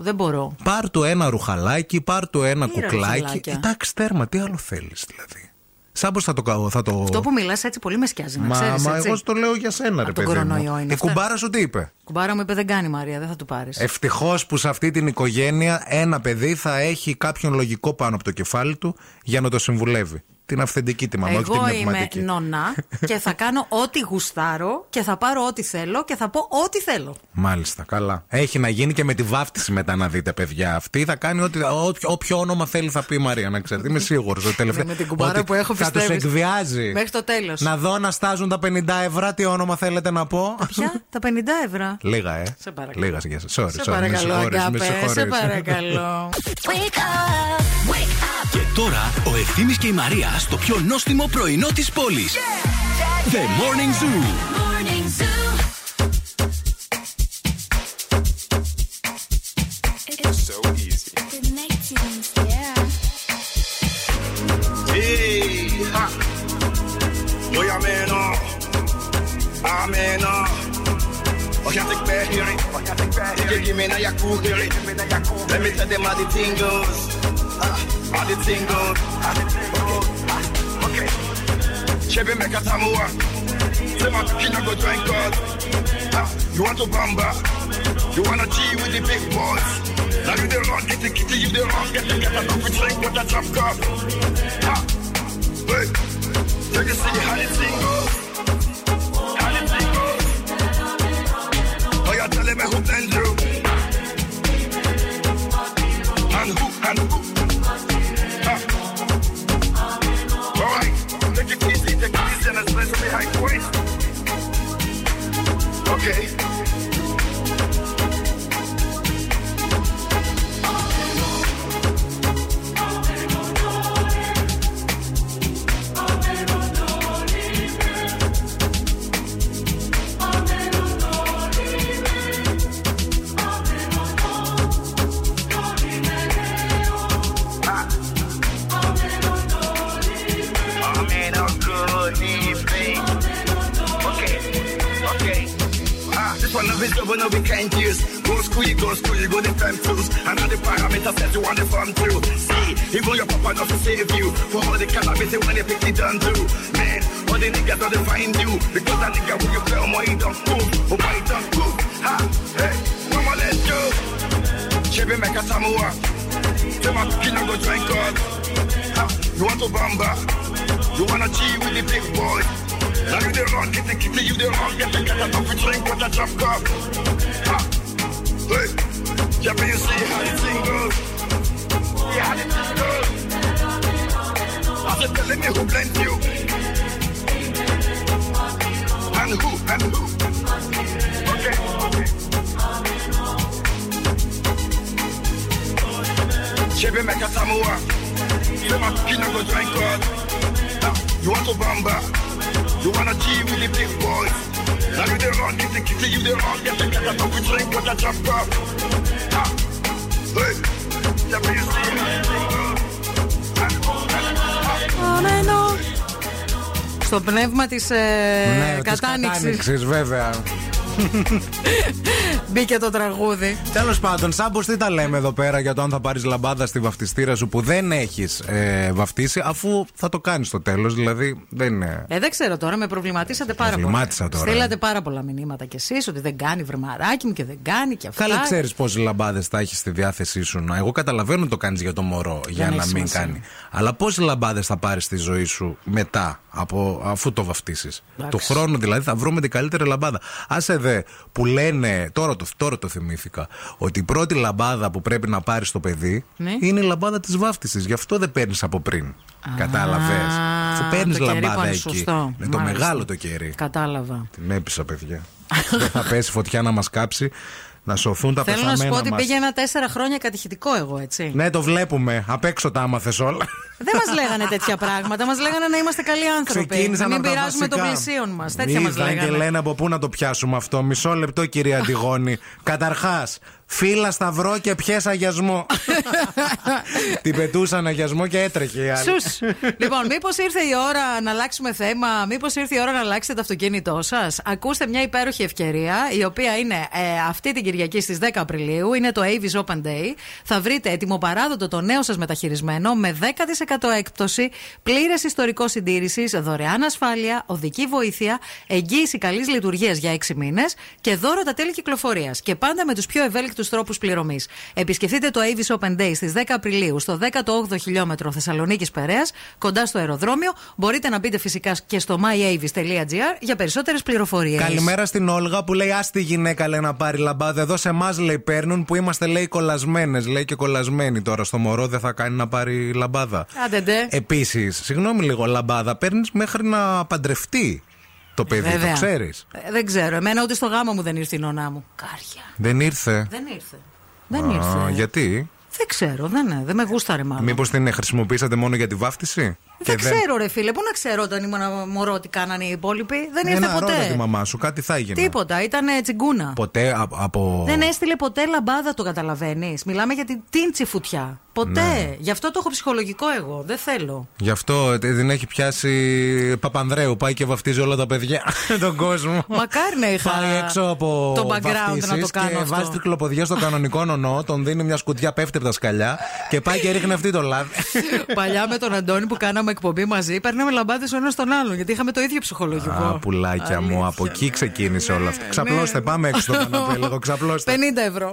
δεν 0.00 0.14
μπορώ. 0.14 0.56
Πάρ 0.64 0.90
του 0.90 1.02
ένα 1.02 1.30
ρουχαλάκι, 1.30 2.00
πάρ 2.00 2.28
του 2.28 2.42
ένα 2.42 2.68
Τι 2.68 2.80
ρε 2.80 2.86
κουκλάκι. 2.86 3.18
ρουχαλάκια; 3.20 3.52
Εντάξει, 3.52 3.94
τέρμα, 3.94 4.28
τι 4.28 4.38
άλλο 4.38 4.56
θέλεις 4.56 5.04
δηλαδή. 5.08 5.46
Σαν 5.94 6.12
πώ 6.12 6.20
θα 6.20 6.32
το 6.32 6.42
κάνω, 6.42 6.70
θα 6.70 6.82
το. 6.82 7.00
Αυτό 7.02 7.20
που 7.20 7.32
μιλάς 7.32 7.64
έτσι 7.64 7.78
πολύ 7.78 7.96
με 7.98 8.06
σκιάζει, 8.06 8.38
να 8.38 8.44
Μα, 8.46 8.54
ξέρεις, 8.60 8.82
μα 8.84 8.94
έτσι. 8.96 9.06
εγώ 9.06 9.16
στο 9.16 9.32
λέω 9.32 9.54
για 9.54 9.70
σένα, 9.70 9.96
ρε 9.96 10.02
Από 10.02 10.12
τον 10.12 10.24
παιδί. 10.24 10.26
κορονοϊό 10.26 10.72
Μου. 10.72 10.78
είναι 10.78 10.90
Η 10.90 10.94
αυτά. 10.94 11.06
κουμπάρα 11.06 11.36
σου 11.36 11.50
τι 11.50 11.60
είπε; 11.60 11.92
Κουμπάρα 12.04 12.34
μου 12.34 12.40
είπε 12.40 12.54
δεν 12.54 12.66
κάνει 12.66 12.88
Μαρία, 12.88 13.18
δεν 13.18 13.28
θα 13.28 13.36
του 13.36 13.44
πάρεις. 13.44 13.78
Ευτυχώς 13.78 14.46
που 14.46 14.56
σε 14.56 14.68
αυτή 14.68 14.90
την 14.90 15.06
οικογένεια 15.06 15.82
ένα 15.86 16.20
παιδί 16.20 16.54
θα 16.54 16.78
έχει 16.78 17.14
κάποιον 17.14 17.54
λογικό 17.54 17.94
πάνω 17.94 18.14
από 18.14 18.24
το 18.24 18.30
κεφάλι 18.30 18.76
του 18.76 18.96
για 19.24 19.40
να 19.40 19.50
το 19.50 19.58
συμβουλεύει. 19.58 20.22
Την 20.52 20.60
αυθεντική 20.60 21.08
τη 21.08 21.18
μαμά, 21.18 21.34
όχι 21.38 21.42
την 21.44 21.54
Εγώ 21.54 21.68
είμαι 21.68 21.82
πνευματική. 21.82 22.20
νονά 22.20 22.74
και 23.06 23.18
θα 23.18 23.32
κάνω 23.32 23.66
ό,τι 23.68 24.00
γουστάρω 24.00 24.86
και 24.90 25.02
θα 25.02 25.16
πάρω 25.16 25.46
ό,τι 25.46 25.62
θέλω 25.62 26.04
και 26.04 26.16
θα 26.16 26.28
πω 26.28 26.40
ό,τι 26.64 26.80
θέλω. 26.80 27.16
Μάλιστα, 27.32 27.82
καλά. 27.82 28.24
Έχει 28.28 28.58
να 28.58 28.68
γίνει 28.68 28.92
και 28.92 29.04
με 29.04 29.14
τη 29.14 29.22
βάφτιση 29.22 29.72
μετά 29.72 29.96
να 29.96 30.08
δείτε, 30.08 30.32
παιδιά. 30.32 30.74
Αυτή 30.76 31.04
θα 31.04 31.16
κάνει 31.16 31.40
ό,τι, 31.42 31.58
όποιο, 31.62 32.08
όποιο 32.10 32.38
όνομα 32.38 32.66
θέλει 32.66 32.88
θα 32.90 33.02
πει 33.02 33.14
η 33.14 33.18
Μαρία, 33.18 33.50
να 33.50 33.60
ξέρετε. 33.60 33.88
Είμαι 33.88 33.98
σίγουρος. 33.98 34.44
Ναι, 34.58 34.72
με 34.84 34.94
την 34.94 35.06
κουμπάρα 35.06 35.44
που 35.44 35.54
έχω, 35.54 35.74
Θα 35.74 35.90
τους 35.90 36.00
πιστεύεις. 36.02 36.24
εκβιάζει. 36.24 36.90
Μέχρι 36.92 37.10
το 37.10 37.24
τέλος. 37.24 37.60
Να 37.60 37.76
δω 37.76 37.98
να 37.98 38.10
στάζουν 38.10 38.48
τα 38.48 38.58
50 38.58 39.02
ευρώ, 39.04 39.34
τι 39.34 39.44
όνομα 39.44 39.76
θέλετε 39.76 40.10
να 40.10 40.26
πω. 40.26 40.56
Ποια, 40.68 40.92
τα 41.10 41.18
50 41.18 41.26
ευρώ. 41.66 41.96
Λίγα, 42.00 42.34
ε. 42.36 42.56
Σε 42.58 42.70
παρακαλώ. 42.70 43.04
Λίγας, 43.06 43.24
για 43.24 43.38
σας. 43.40 43.52
Sorry, 43.58 43.70
Σε 43.72 43.80
sorry, 43.84 43.86
με 43.88 43.92
παρακαλώ, 43.92 44.18
συγχωρείς, 44.18 44.50
με 44.50 44.58
αγάπη, 44.58 44.78
σε 44.78 44.84
συγχωρείς. 44.84 45.38
παρακαλώ. 45.40 46.28
Και 48.52 48.58
τώρα 48.74 49.12
ο 49.32 49.36
Ευθύμης 49.36 49.78
και 49.78 49.86
η 49.86 49.92
Μαρία 49.92 50.28
στο 50.42 50.56
πιο 50.56 50.80
νόστιμο 50.86 51.26
πρωινό 51.26 51.68
της 51.74 51.90
πόλης. 51.90 52.34
The 53.32 53.42
Morning 53.60 53.92
Zoo. 54.00 54.22
So 60.46 60.56
easy. 60.86 61.12
Hey, 64.92 65.68
ha. 65.94 66.22
Mooi 71.62 71.78
ameno. 71.78 72.00
Ameno. 72.00 72.54
Wat 72.72 72.88
gaat 72.88 73.00
ik 73.00 73.08
bij 73.14 73.34
hier? 73.34 73.46
Kijk 73.46 73.64
je 73.64 73.74
mee 73.74 73.88
naar 73.88 74.00
je 74.00 74.12
koe 74.20 74.40
hier? 74.40 74.56
Let 75.46 75.60
me 75.60 75.72
tell 75.74 75.86
them 75.86 76.02
how 76.04 76.16
the 76.16 76.26
thing 76.32 76.58
goes. 76.58 77.16
Ah, 77.60 77.76
How 78.12 78.26
the 78.26 78.36
thing 78.44 78.68
goes. 78.68 78.98
Okay. 80.84 81.06
Okay. 81.06 81.08
Chebe 82.08 82.34
make 82.38 82.56
a 82.56 82.60
tamua. 82.60 83.06
Say 83.98 84.10
my 84.10 84.22
kina 84.38 84.60
go 84.64 84.74
drink 84.74 85.06
God. 85.06 85.34
Ah, 86.14 86.28
You 86.54 86.64
want 86.64 86.78
to 86.78 86.86
bamba? 86.86 87.32
You 88.16 88.22
wanna 88.24 88.46
G 88.46 88.56
with 88.76 88.92
the 88.92 89.00
big 89.00 89.22
boys? 89.30 89.66
Now 90.26 90.34
you 90.36 90.46
the 90.48 90.60
wrong, 90.68 90.84
get 90.86 91.00
the 91.00 91.10
kitty, 91.10 91.38
you 91.38 91.48
the 91.48 91.60
wrong, 91.64 91.92
get 91.92 92.04
the 92.08 92.18
get 92.18 92.34
a 92.34 92.46
coffee 92.46 92.72
drink 92.78 93.00
with 93.00 93.22
a 93.22 93.24
drop 93.26 93.44
cup. 93.54 93.76
Ah, 94.64 94.80
hey, 95.66 95.86
take 96.72 96.90
a 96.90 96.94
see 96.94 97.18
how 97.26 97.36
the 97.36 97.46
thing 97.56 97.80
goes. 97.80 98.21
Me 102.62 102.68
who 102.68 102.80
blend 102.82 103.12
you? 103.12 103.26
And 106.38 106.50
who, 106.58 106.66
and 106.86 106.98
who? 106.98 107.18
Ah. 108.44 108.60
All 110.54 110.70
right, 110.76 110.94
take 111.34 111.50
point. 113.32 113.64
Okay. 115.88 116.51
This 146.92 147.00
double, 147.00 147.16
no 147.16 147.28
be 147.28 147.40
kind 147.42 147.72
years. 147.74 148.20
Go 148.22 148.40
school, 148.42 148.64
you 148.64 148.74
go 148.74 148.94
school, 148.94 149.16
you 149.16 149.28
go 149.28 149.40
the 149.40 149.52
time 149.58 149.76
tools. 149.78 150.08
And 150.26 150.38
all 150.40 150.48
the 150.48 150.56
parameters 150.56 151.14
that 151.16 151.34
you 151.34 151.40
want 151.40 151.58
to 151.58 151.64
farm 151.66 151.92
through. 151.92 152.22
See, 152.36 152.98
even 152.98 153.14
your 153.14 153.26
papa 153.26 153.54
not 153.54 153.68
to 153.68 153.76
save 153.78 154.10
you. 154.12 154.30
For 154.32 154.58
all 154.64 154.78
the 154.78 154.86
calamity 154.86 155.38
when 155.38 155.54
they 155.56 155.62
pick 155.62 155.82
it 155.84 155.96
down 155.96 156.18
too. 156.20 156.40
Man, 156.76 157.00
all 157.28 157.38
the 157.38 157.48
niggas 157.50 157.78
don't 157.78 158.06
find 158.06 158.34
you. 158.36 158.52
Because 158.72 158.98
that 159.00 159.12
nigga 159.14 159.34
when 159.40 159.52
you 159.52 159.60
play 159.60 159.78
on 159.78 159.90
my 159.92 160.04
don't 160.04 160.38
move. 160.48 160.92
Oh, 160.92 160.98
my 160.98 161.18
don't. 161.28 161.80
Ha, 162.02 162.14
hey, 162.58 162.74
mama, 163.14 163.32
let's 163.36 163.60
go. 163.68 163.78
Chebe 164.92 165.16
make 165.20 165.36
a 165.36 165.42
samoa. 165.42 165.88
My 166.92 167.08
kid 167.22 167.34
go 167.34 167.56
drink 167.56 167.88
God. 167.88 168.14
Ha, 168.96 169.04
you 169.36 169.44
want 169.44 169.60
to 169.60 169.68
bamba? 169.72 170.10
You 170.98 171.04
wanna 171.06 171.28
G 171.28 171.40
with 171.58 171.74
the 171.74 171.82
big 171.88 172.04
boy? 172.14 172.61
Now 173.12 173.20
you 173.20 173.30
the 173.30 173.44
wrong, 173.52 173.70
get 173.70 173.84
the 173.86 173.94
kitty, 173.94 174.24
you 174.24 174.32
the 174.32 174.48
wrong, 174.48 174.72
get 174.78 174.90
the 174.90 175.04
get 175.04 175.20
a 175.20 175.28
coffee 175.30 175.56
drink 175.60 175.84
with 175.84 176.00
a 176.00 176.08
drop 176.08 176.30
cup. 176.40 176.64
Ha, 177.44 177.58
hey, 178.48 178.68
yeah, 179.42 179.52
but 179.52 179.66
you 179.68 179.76
see 179.76 180.00
how 180.08 180.24
the 180.24 180.32
thing 180.40 180.64
goes. 180.64 180.96
Yeah, 182.16 182.24
how 182.24 182.34
the 182.40 182.44
thing 182.48 182.72
goes. 182.80 183.08
I 184.88 184.96
said, 184.98 185.12
telling 185.14 185.40
me 185.40 185.46
who 185.52 185.62
blend 185.68 185.92
you. 186.00 186.12
And 189.20 189.32
who, 189.42 189.50
and 189.72 189.82
who. 189.92 190.02
Okay, 191.32 191.54
okay. 191.84 192.06
Chebe 196.80 197.00
make 197.04 197.20
a 197.20 197.28
samoa. 197.28 197.76
Go 199.32 199.40
drink 199.44 199.70
God. 199.74 200.00
You 201.22 201.30
want 201.30 201.46
to 201.46 201.54
bamba? 201.54 202.31
You 202.84 202.90
wanna 202.96 203.14
G 203.22 203.24
with 203.48 203.60
the 203.62 203.68
big 203.76 203.90
boys? 204.04 204.34
Now 204.96 205.04
you 205.10 205.16
the 205.24 205.30
wrong, 205.38 205.54
get 205.60 205.70
the 205.76 205.80
kitty, 205.88 206.08
you 206.14 206.20
the 206.28 206.34
wrong, 206.40 206.58
get 206.66 206.74
the 206.80 206.86
get 206.94 207.04
a 207.10 207.12
coffee 207.20 207.42
drink 207.48 207.68
with 207.74 207.92
a 207.92 207.94
drop 208.00 208.16
cup. 208.26 208.46
Ah, 209.40 209.48
hey, 210.36 210.54
yeah, 211.30 211.40
but 211.44 211.52
you 211.58 211.64
see 211.72 211.92
how 212.00 212.06
the 212.10 212.20
thing 212.28 212.46
goes. 212.52 212.80
Στο 217.04 217.20
πνεύμα 217.20 217.66
τη 217.66 217.76
ε, 217.88 217.98
Ναι, 218.58 218.80
της 218.82 219.00
κατάνοιξη. 219.00 219.40
κατάνοιξης, 219.40 219.84
βέβαια. 219.84 220.30
Μπήκε 222.52 222.78
το 222.78 222.90
τραγούδι. 222.90 223.58
Τέλος 223.72 224.00
πάντων, 224.00 224.32
σαν 224.32 224.52
τι 224.66 224.76
τα 224.76 224.90
λέμε 224.90 225.16
εδώ 225.16 225.32
πέρα 225.32 225.60
για 225.60 225.74
το 225.74 225.82
αν 225.82 225.90
θα 225.90 226.00
πάρεις 226.00 226.24
λαμπάδα 226.24 226.66
στη 226.66 226.78
βαφτιστήρα 226.78 227.34
σου 227.34 227.48
που 227.48 227.60
δεν 227.60 227.92
έχεις 227.92 228.40
ε, 228.40 228.90
βαφτίσει, 228.94 229.42
αφού 229.44 229.86
θα 229.94 230.08
το 230.08 230.20
κάνεις 230.20 230.48
στο 230.48 230.60
τέλος. 230.60 230.94
Δηλαδή 230.94 231.44
δεν 231.48 231.74
είναι. 231.74 232.04
Ε, 232.08 232.18
δεν 232.18 232.30
ξέρω 232.30 232.56
τώρα, 232.56 232.76
με 232.76 232.86
προβληματίσατε 232.86 233.54
πάρα 233.54 233.70
πολύ. 233.70 233.82
Προβλημάτισα 233.82 234.28
τώρα. 234.28 234.50
Στείλατε 234.50 234.76
πάρα 234.76 235.02
πολλά 235.02 235.22
μηνύματα 235.22 235.64
κι 235.64 235.76
εσείς 235.76 236.08
ότι 236.08 236.20
δεν 236.20 236.36
κάνει 236.36 236.62
βρεμαράκι 236.62 237.26
μου 237.26 237.32
και 237.32 237.44
δεν 237.44 237.58
κάνει 237.62 237.96
και 237.96 238.08
αυτά. 238.08 238.26
Καλά, 238.26 238.40
ξέρεις 238.42 238.74
πόσες 238.74 239.02
λαμπάδες 239.02 239.46
θα 239.46 239.58
έχεις 239.58 239.78
στη 239.78 239.90
διάθεσή 239.90 240.42
σου. 240.42 240.60
Να, 240.60 240.76
Εγώ 240.76 240.92
καταλαβαίνω 240.92 241.40
ότι 241.40 241.50
το 241.50 241.56
κάνεις 241.56 241.80
για 241.80 241.92
το 241.92 242.02
μωρό, 242.02 242.40
για 242.48 242.66
έχει 242.66 242.76
να 242.76 242.82
μην 242.86 242.94
σημασία. 242.94 243.20
κάνει. 243.20 243.40
Αλλά 243.70 243.94
πόσες 243.94 244.24
λαμπάδες 244.24 244.66
θα 244.66 244.76
πάρεις 244.76 245.04
στη 245.04 245.16
ζωή 245.16 245.44
σου 245.44 245.78
μετά, 245.84 246.40
από, 246.50 247.02
αφού 247.04 247.32
το 247.32 247.44
βαφτίσεις; 247.44 248.02
Του 248.28 248.38
χρόνου 248.38 248.78
δηλαδή 248.78 249.02
θα 249.02 249.14
βρούμε 249.14 249.40
την 249.40 249.50
καλύτερη 249.50 249.86
λαμπάδα. 249.86 250.20
Άσε 250.48 250.76
δε 250.76 251.00
που 251.32 251.44
λένε, 251.44 252.10
τώρα 252.12 252.36
το, 252.42 252.50
τώρα 252.56 252.78
το 252.78 252.88
θυμήθηκα, 252.88 253.48
ότι 253.78 254.00
η 254.00 254.02
πρώτη 254.02 254.34
λαμπάδα 254.34 254.90
που 254.90 255.02
πρέπει 255.02 255.28
να 255.28 255.40
πάρεις 255.40 255.70
το 255.70 255.80
παιδί 255.80 256.24
Ναι. 256.36 256.56
είναι 256.60 256.80
η 256.80 256.82
λαμπάδα 256.82 257.20
της 257.20 257.36
βάφτισης. 257.36 257.84
Γι' 257.86 257.92
αυτό 257.92 258.18
δεν 258.18 258.32
παίρνεις 258.32 258.62
από 258.62 258.80
πριν. 258.80 259.14
Κατάλαβες. 259.56 260.32
Αφού 260.72 260.90
παίρνεις 260.96 261.16
το 261.18 261.24
κερί 261.24 261.38
που 261.40 261.44
λαμπάδα 261.46 261.62
είναι 261.66 261.70
εκεί. 261.74 261.80
σωστό. 261.80 262.34
Είναι 262.38 262.48
το 262.50 262.58
Μάλιστα. 262.58 262.78
μεγάλο 262.84 263.04
το 263.04 263.14
κερί. 263.14 263.52
Κατάλαβα. 263.56 264.26
Την 264.34 264.50
έπεισα, 264.50 264.84
παιδιά. 264.84 265.20
δεν 265.78 265.88
θα 265.90 266.04
πέσει 266.08 266.30
φωτιά 266.30 266.62
να 266.62 266.70
μας 266.70 266.90
κάψει, 266.90 267.30
να 267.84 267.96
σωθούν 267.96 268.34
τα 268.34 268.42
Θέλω 268.44 268.56
να 268.56 268.62
πεθαμένα 268.62 268.84
σου 268.84 268.90
πω 268.90 268.96
ότι 268.98 269.10
μας. 269.10 269.20
πήγαινα 269.22 269.52
τέσσερα 269.52 269.88
χρόνια 269.88 270.18
κατηχητικό 270.18 270.74
εγώ, 270.74 270.98
έτσι. 270.98 271.30
Ναι, 271.34 271.50
το 271.50 271.62
βλέπουμε. 271.62 272.24
Απ' 272.28 272.44
έξω 272.44 272.70
τα 272.70 272.80
άμαθες 272.82 273.18
όλα. 273.20 273.46
Δεν 273.84 273.94
μας 274.06 274.14
λέγανε 274.14 274.46
τέτοια 274.48 274.76
πράγματα. 274.76 275.26
Μας 275.26 275.38
λέγανε 275.38 275.66
να 275.68 275.76
είμαστε 275.76 276.02
καλοί 276.02 276.28
άνθρωποι. 276.38 276.66
Ξεκίνησαν 276.68 277.08
να 277.08 277.16
μην 277.16 277.26
από 277.26 277.34
τα 277.34 277.40
πειράζουμε 277.40 277.68
των 277.68 277.78
βασικά. 277.78 278.02
πλησίων 278.02 278.28
μας. 278.30 278.54
Τέτοια 278.54 278.80
μας 278.80 278.92
Είδαν 278.94 279.08
και 279.08 279.14
λέγανε. 279.14 279.36
λένε 279.36 279.58
από 279.58 279.74
πού 279.74 279.88
να 279.88 279.98
το 279.98 280.08
πιάσουμε 280.08 280.56
αυτό; 280.56 280.82
Μισό 280.82 281.14
λεπτό, 281.14 281.46
κυρία 281.46 281.78
Αντιγόνη. 281.78 282.38
Καταρχάς, 282.62 283.38
φύλλα 283.66 284.10
σταυρό 284.10 284.58
και 284.58 284.74
πιες 284.74 285.06
αγιασμό. 285.06 285.66
Την 287.22 287.36
πετούσαν 287.36 287.86
αγιασμό 287.86 288.26
και 288.26 288.40
έτρεχε 288.42 288.84
η 288.84 288.90
άλλη. 288.90 289.04
Σους. 289.20 289.38
λοιπόν, 289.76 290.06
μήπως 290.08 290.36
ήρθε 290.38 290.60
η 290.60 290.72
ώρα 290.88 291.20
να 291.22 291.30
αλλάξουμε 291.30 291.72
θέμα, 291.72 292.08
μήπως 292.28 292.54
ήρθε 292.54 292.74
η 292.74 292.80
ώρα 292.80 292.92
να 292.92 292.98
αλλάξετε 293.00 293.34
το 293.34 293.40
αυτοκίνητό 293.40 294.02
σας; 294.02 294.40
Ακούστε 294.44 294.86
μια 294.86 295.02
υπέροχη 295.02 295.42
ευκαιρία, 295.42 295.96
η 296.18 296.24
οποία 296.24 296.58
είναι 296.58 296.74
ε, 296.74 297.20
αυτή 297.28 297.52
την 297.52 297.62
Κυριακή 297.64 298.00
στις 298.00 298.18
10 298.20 298.26
Απριλίου. 298.34 298.94
Είναι 298.94 299.12
το 299.12 299.22
Avis 299.24 299.60
Open 299.64 299.76
Day. 299.86 300.14
Θα 300.44 300.60
βρείτε 300.60 300.90
έτοιμο 300.90 301.18
παράδοτο 301.18 301.68
το 301.68 301.80
νέο 301.80 302.02
σας 302.02 302.16
μεταχειρισμένο 302.18 302.94
με 302.94 303.16
10% 303.20 303.24
έκπτωση, 303.98 304.50
πλήρε 304.82 305.14
ιστορικό 305.24 305.68
συντήρηση, 305.68 306.24
δωρεάν 306.38 306.82
ασφάλεια, 306.82 307.42
οδική 307.46 307.86
βοήθεια, 307.86 308.38
εγγύηση 308.66 309.18
καλή 309.18 309.48
λειτουργία 309.48 309.92
για 309.92 310.14
6 310.14 310.34
μήνε 310.34 310.62
και 311.00 311.16
δώρο 311.16 311.42
τα 311.42 311.54
τέλη 311.54 311.72
κυκλοφορία. 311.72 312.34
Και 312.42 312.54
πάντα 312.54 312.86
με 312.86 312.94
του 312.94 313.02
πιο 313.08 313.24
ευέλικτου 313.24 313.68
τρόπου 313.68 313.94
πληρωμή. 314.00 314.38
Επισκεφτείτε 314.74 315.30
το 315.30 315.40
Avis 315.40 315.76
Open 315.76 316.00
Day 316.00 316.12
στι 316.14 316.32
10 316.34 316.42
Απριλίου 316.48 317.00
στο 317.00 317.18
18ο 317.32 317.80
χιλιόμετρο 317.80 318.32
Θεσσαλονίκη 318.32 318.90
Περαία, 318.92 319.26
κοντά 319.58 319.86
στο 319.86 319.98
αεροδρόμιο. 319.98 320.52
Μπορείτε 320.76 321.08
να 321.08 321.18
μπείτε 321.18 321.38
φυσικά 321.38 321.76
και 321.86 321.98
στο 321.98 322.18
myavis.gr 322.24 323.36
για 323.40 323.56
περισσότερε 323.56 323.98
πληροφορίε. 323.98 324.58
Καλημέρα 324.58 325.06
στην 325.06 325.28
Όλγα 325.28 325.64
που 325.64 325.74
λέει: 325.74 325.90
Α 325.90 326.06
τη 326.12 326.22
γυναίκα 326.22 326.68
λέει 326.68 326.80
να 326.80 326.94
πάρει 326.94 327.18
λαμπάδα. 327.18 327.60
Εδώ 327.60 327.76
σε 327.76 327.88
εμά 327.88 328.14
λέει 328.20 328.38
παίρνουν 328.38 328.84
που 328.84 328.94
είμαστε 328.94 329.26
λέει 329.26 329.46
κολλασμένε. 329.46 330.20
Λέει 330.20 330.44
και 330.44 330.54
κολλασμένοι 330.54 331.22
τώρα. 331.22 331.44
Στο 331.44 331.58
μωρό 331.58 331.86
δεν 331.86 332.00
θα 332.00 332.12
κάνει 332.12 332.36
να 332.36 332.48
πάρει 332.48 332.92
λαμπάδα. 332.92 333.46
Άντε 333.64 333.80
ντε. 333.80 334.06
Επίσης, 334.10 334.80
συγγνώμη 334.84 335.22
λίγο, 335.24 335.44
λαμπάδα 335.44 335.96
παίρνεις 335.96 336.30
μέχρι 336.32 336.64
να 336.64 337.04
παντρευτεί 337.04 337.82
το 338.34 338.44
παιδί, 338.44 338.70
Βέβαια. 338.70 338.88
το 338.88 338.92
ξέρεις; 338.94 339.46
Ε, 339.52 339.70
δεν 339.70 339.86
ξέρω. 339.86 340.16
Εμένα 340.16 340.42
ούτε 340.42 340.54
στο 340.54 340.66
γάμο 340.66 340.92
μου 340.92 341.02
δεν 341.02 341.16
ήρθε 341.16 341.36
η 341.36 341.38
νονά 341.38 341.70
μου. 341.70 341.84
Κάρια. 341.94 342.42
Δεν 342.56 342.80
ήρθε; 342.80 343.26
Δεν 343.30 343.46
ήρθε. 343.46 343.76
Δεν 344.28 344.44
Α, 344.50 344.54
ήρθε. 344.54 344.90
γιατί, 344.92 345.50
Δεν 345.76 345.86
ξέρω. 345.86 346.26
Δεν, 346.28 346.62
δεν 346.64 346.76
με 346.76 346.82
γούσταρε 346.82 347.24
μάλλον. 347.24 347.44
Μήπως 347.44 347.70
την 347.70 347.92
χρησιμοποίησατε 347.92 348.56
μόνο 348.56 348.76
για 348.76 348.86
τη 348.86 348.94
βάφτιση; 348.94 349.56
Δεν 349.84 349.96
ξέρω, 349.96 350.36
ρε 350.36 350.48
φίλε. 350.48 350.72
Πού 350.72 350.80
να 350.86 350.92
ξέρω 350.92 351.22
όταν 351.22 351.42
ήμουν 351.44 351.88
μωρό 351.88 352.20
τι 352.20 352.28
κάνανε 352.28 352.64
οι 352.64 352.70
υπόλοιποι. 352.70 353.16
Δεν 353.32 353.46
ήρθε 353.52 353.64
Ένα 353.64 353.78
ρώτα 353.80 353.92
τη 353.92 354.00
ποτέ. 354.02 354.14
μαμά 354.16 354.44
σου, 354.44 354.58
κάτι 354.58 354.80
θα 354.80 354.94
έγινε. 354.94 355.22
Τίποτα. 355.22 355.62
Ήταν 355.62 355.86
τσιγκούνα. 356.02 356.52
Ποτέ 356.56 356.88
α- 356.90 357.08
από. 357.10 357.62
Δεν 357.66 357.80
έστειλε 357.80 358.16
ποτέ 358.16 358.46
λαμπάδα, 358.46 358.94
το 358.94 359.02
καταλαβαίνεις. 359.02 359.84
Μιλάμε 359.84 360.14
για 360.14 360.24
την 360.24 360.40
τίντσι 360.50 360.84
φουτιά. 360.84 361.40
Ποτέ. 361.52 361.70
Ναι. 361.80 362.14
Γι' 362.18 362.30
αυτό 362.30 362.50
το 362.50 362.56
έχω 362.58 362.70
ψυχολογικό 362.70 363.26
εγώ. 363.38 363.62
Δεν 363.66 363.76
θέλω. 363.78 364.28
Γι' 364.36 364.50
αυτό 364.50 364.92
ε, 364.92 364.98
την 364.98 365.30
έχει 365.30 365.46
πιάσει 365.46 366.56
Παπανδρέου. 366.60 367.16
Πάει 367.16 367.34
και 367.34 367.44
βαφτίζει 367.44 367.80
όλα 367.80 367.96
τα 367.96 368.06
παιδιά, 368.06 368.42
τον 368.80 368.96
κόσμο. 368.96 369.44
Μακάρι 369.48 369.98
να 370.00 370.12
είχα 370.12 370.30
Πάει 370.30 370.56
έξω 370.56 370.80
από 370.82 371.32
το 371.36 371.42
background 371.50 371.62
να 371.62 371.72
βαφτίσεις 371.86 372.20
το 372.20 372.38
κάνω 372.38 372.48
και 372.48 372.54
αυτό. 372.56 372.74
βάζει 372.74 372.90
τρικλοποδιά 372.90 373.44
στο 373.44 373.54
κανονικό 373.54 374.04
νονό, 374.04 374.42
τον 374.46 374.64
δίνει 374.64 374.82
μια 374.82 374.96
σκουτιά, 374.96 375.32
πέφτει 375.32 375.56
από 375.56 375.66
τα 375.66 375.72
σκαλιά 375.72 376.18
και 376.48 376.60
πάει 376.60 376.80
και 376.80 376.90
ρίχνει 376.90 377.12
αυτή 377.12 377.30
το 377.30 377.42
λάδι. 377.42 377.68
Παλιά 378.34 378.68
με 378.68 378.76
τον 378.78 378.94
Αντώνη 378.94 379.26
που 379.26 379.36
κάναμε 379.38 379.71
εκπομπή 379.72 380.04
μαζί, 380.04 380.40
παίρναμε 380.40 380.70
λαμπάδες 380.70 381.12
ο 381.12 381.16
ένας 381.16 381.34
τον 381.34 381.52
άλλον. 381.52 381.74
Γιατί 381.74 381.92
είχαμε 381.92 382.12
το 382.12 382.20
ίδιο 382.20 382.40
ψυχολογικό. 382.40 382.90
Α, 383.04 383.18
πουλάκια 383.18 383.80
μου, 383.80 384.06
από 384.06 384.24
εκεί 384.26 384.50
ξεκίνησε 384.50 385.12
όλο 385.12 385.28
αυτό. 385.28 385.44
Ξαπλώστε, 385.48 386.00
πάμε 386.00 386.28
έξω 386.28 386.40
στο 386.40 386.52
καναπέ 386.70 386.98
λίγο, 386.98 387.18
ξαπλώστε. 387.18 387.74
50 387.74 387.78
ευρώ. 388.08 388.32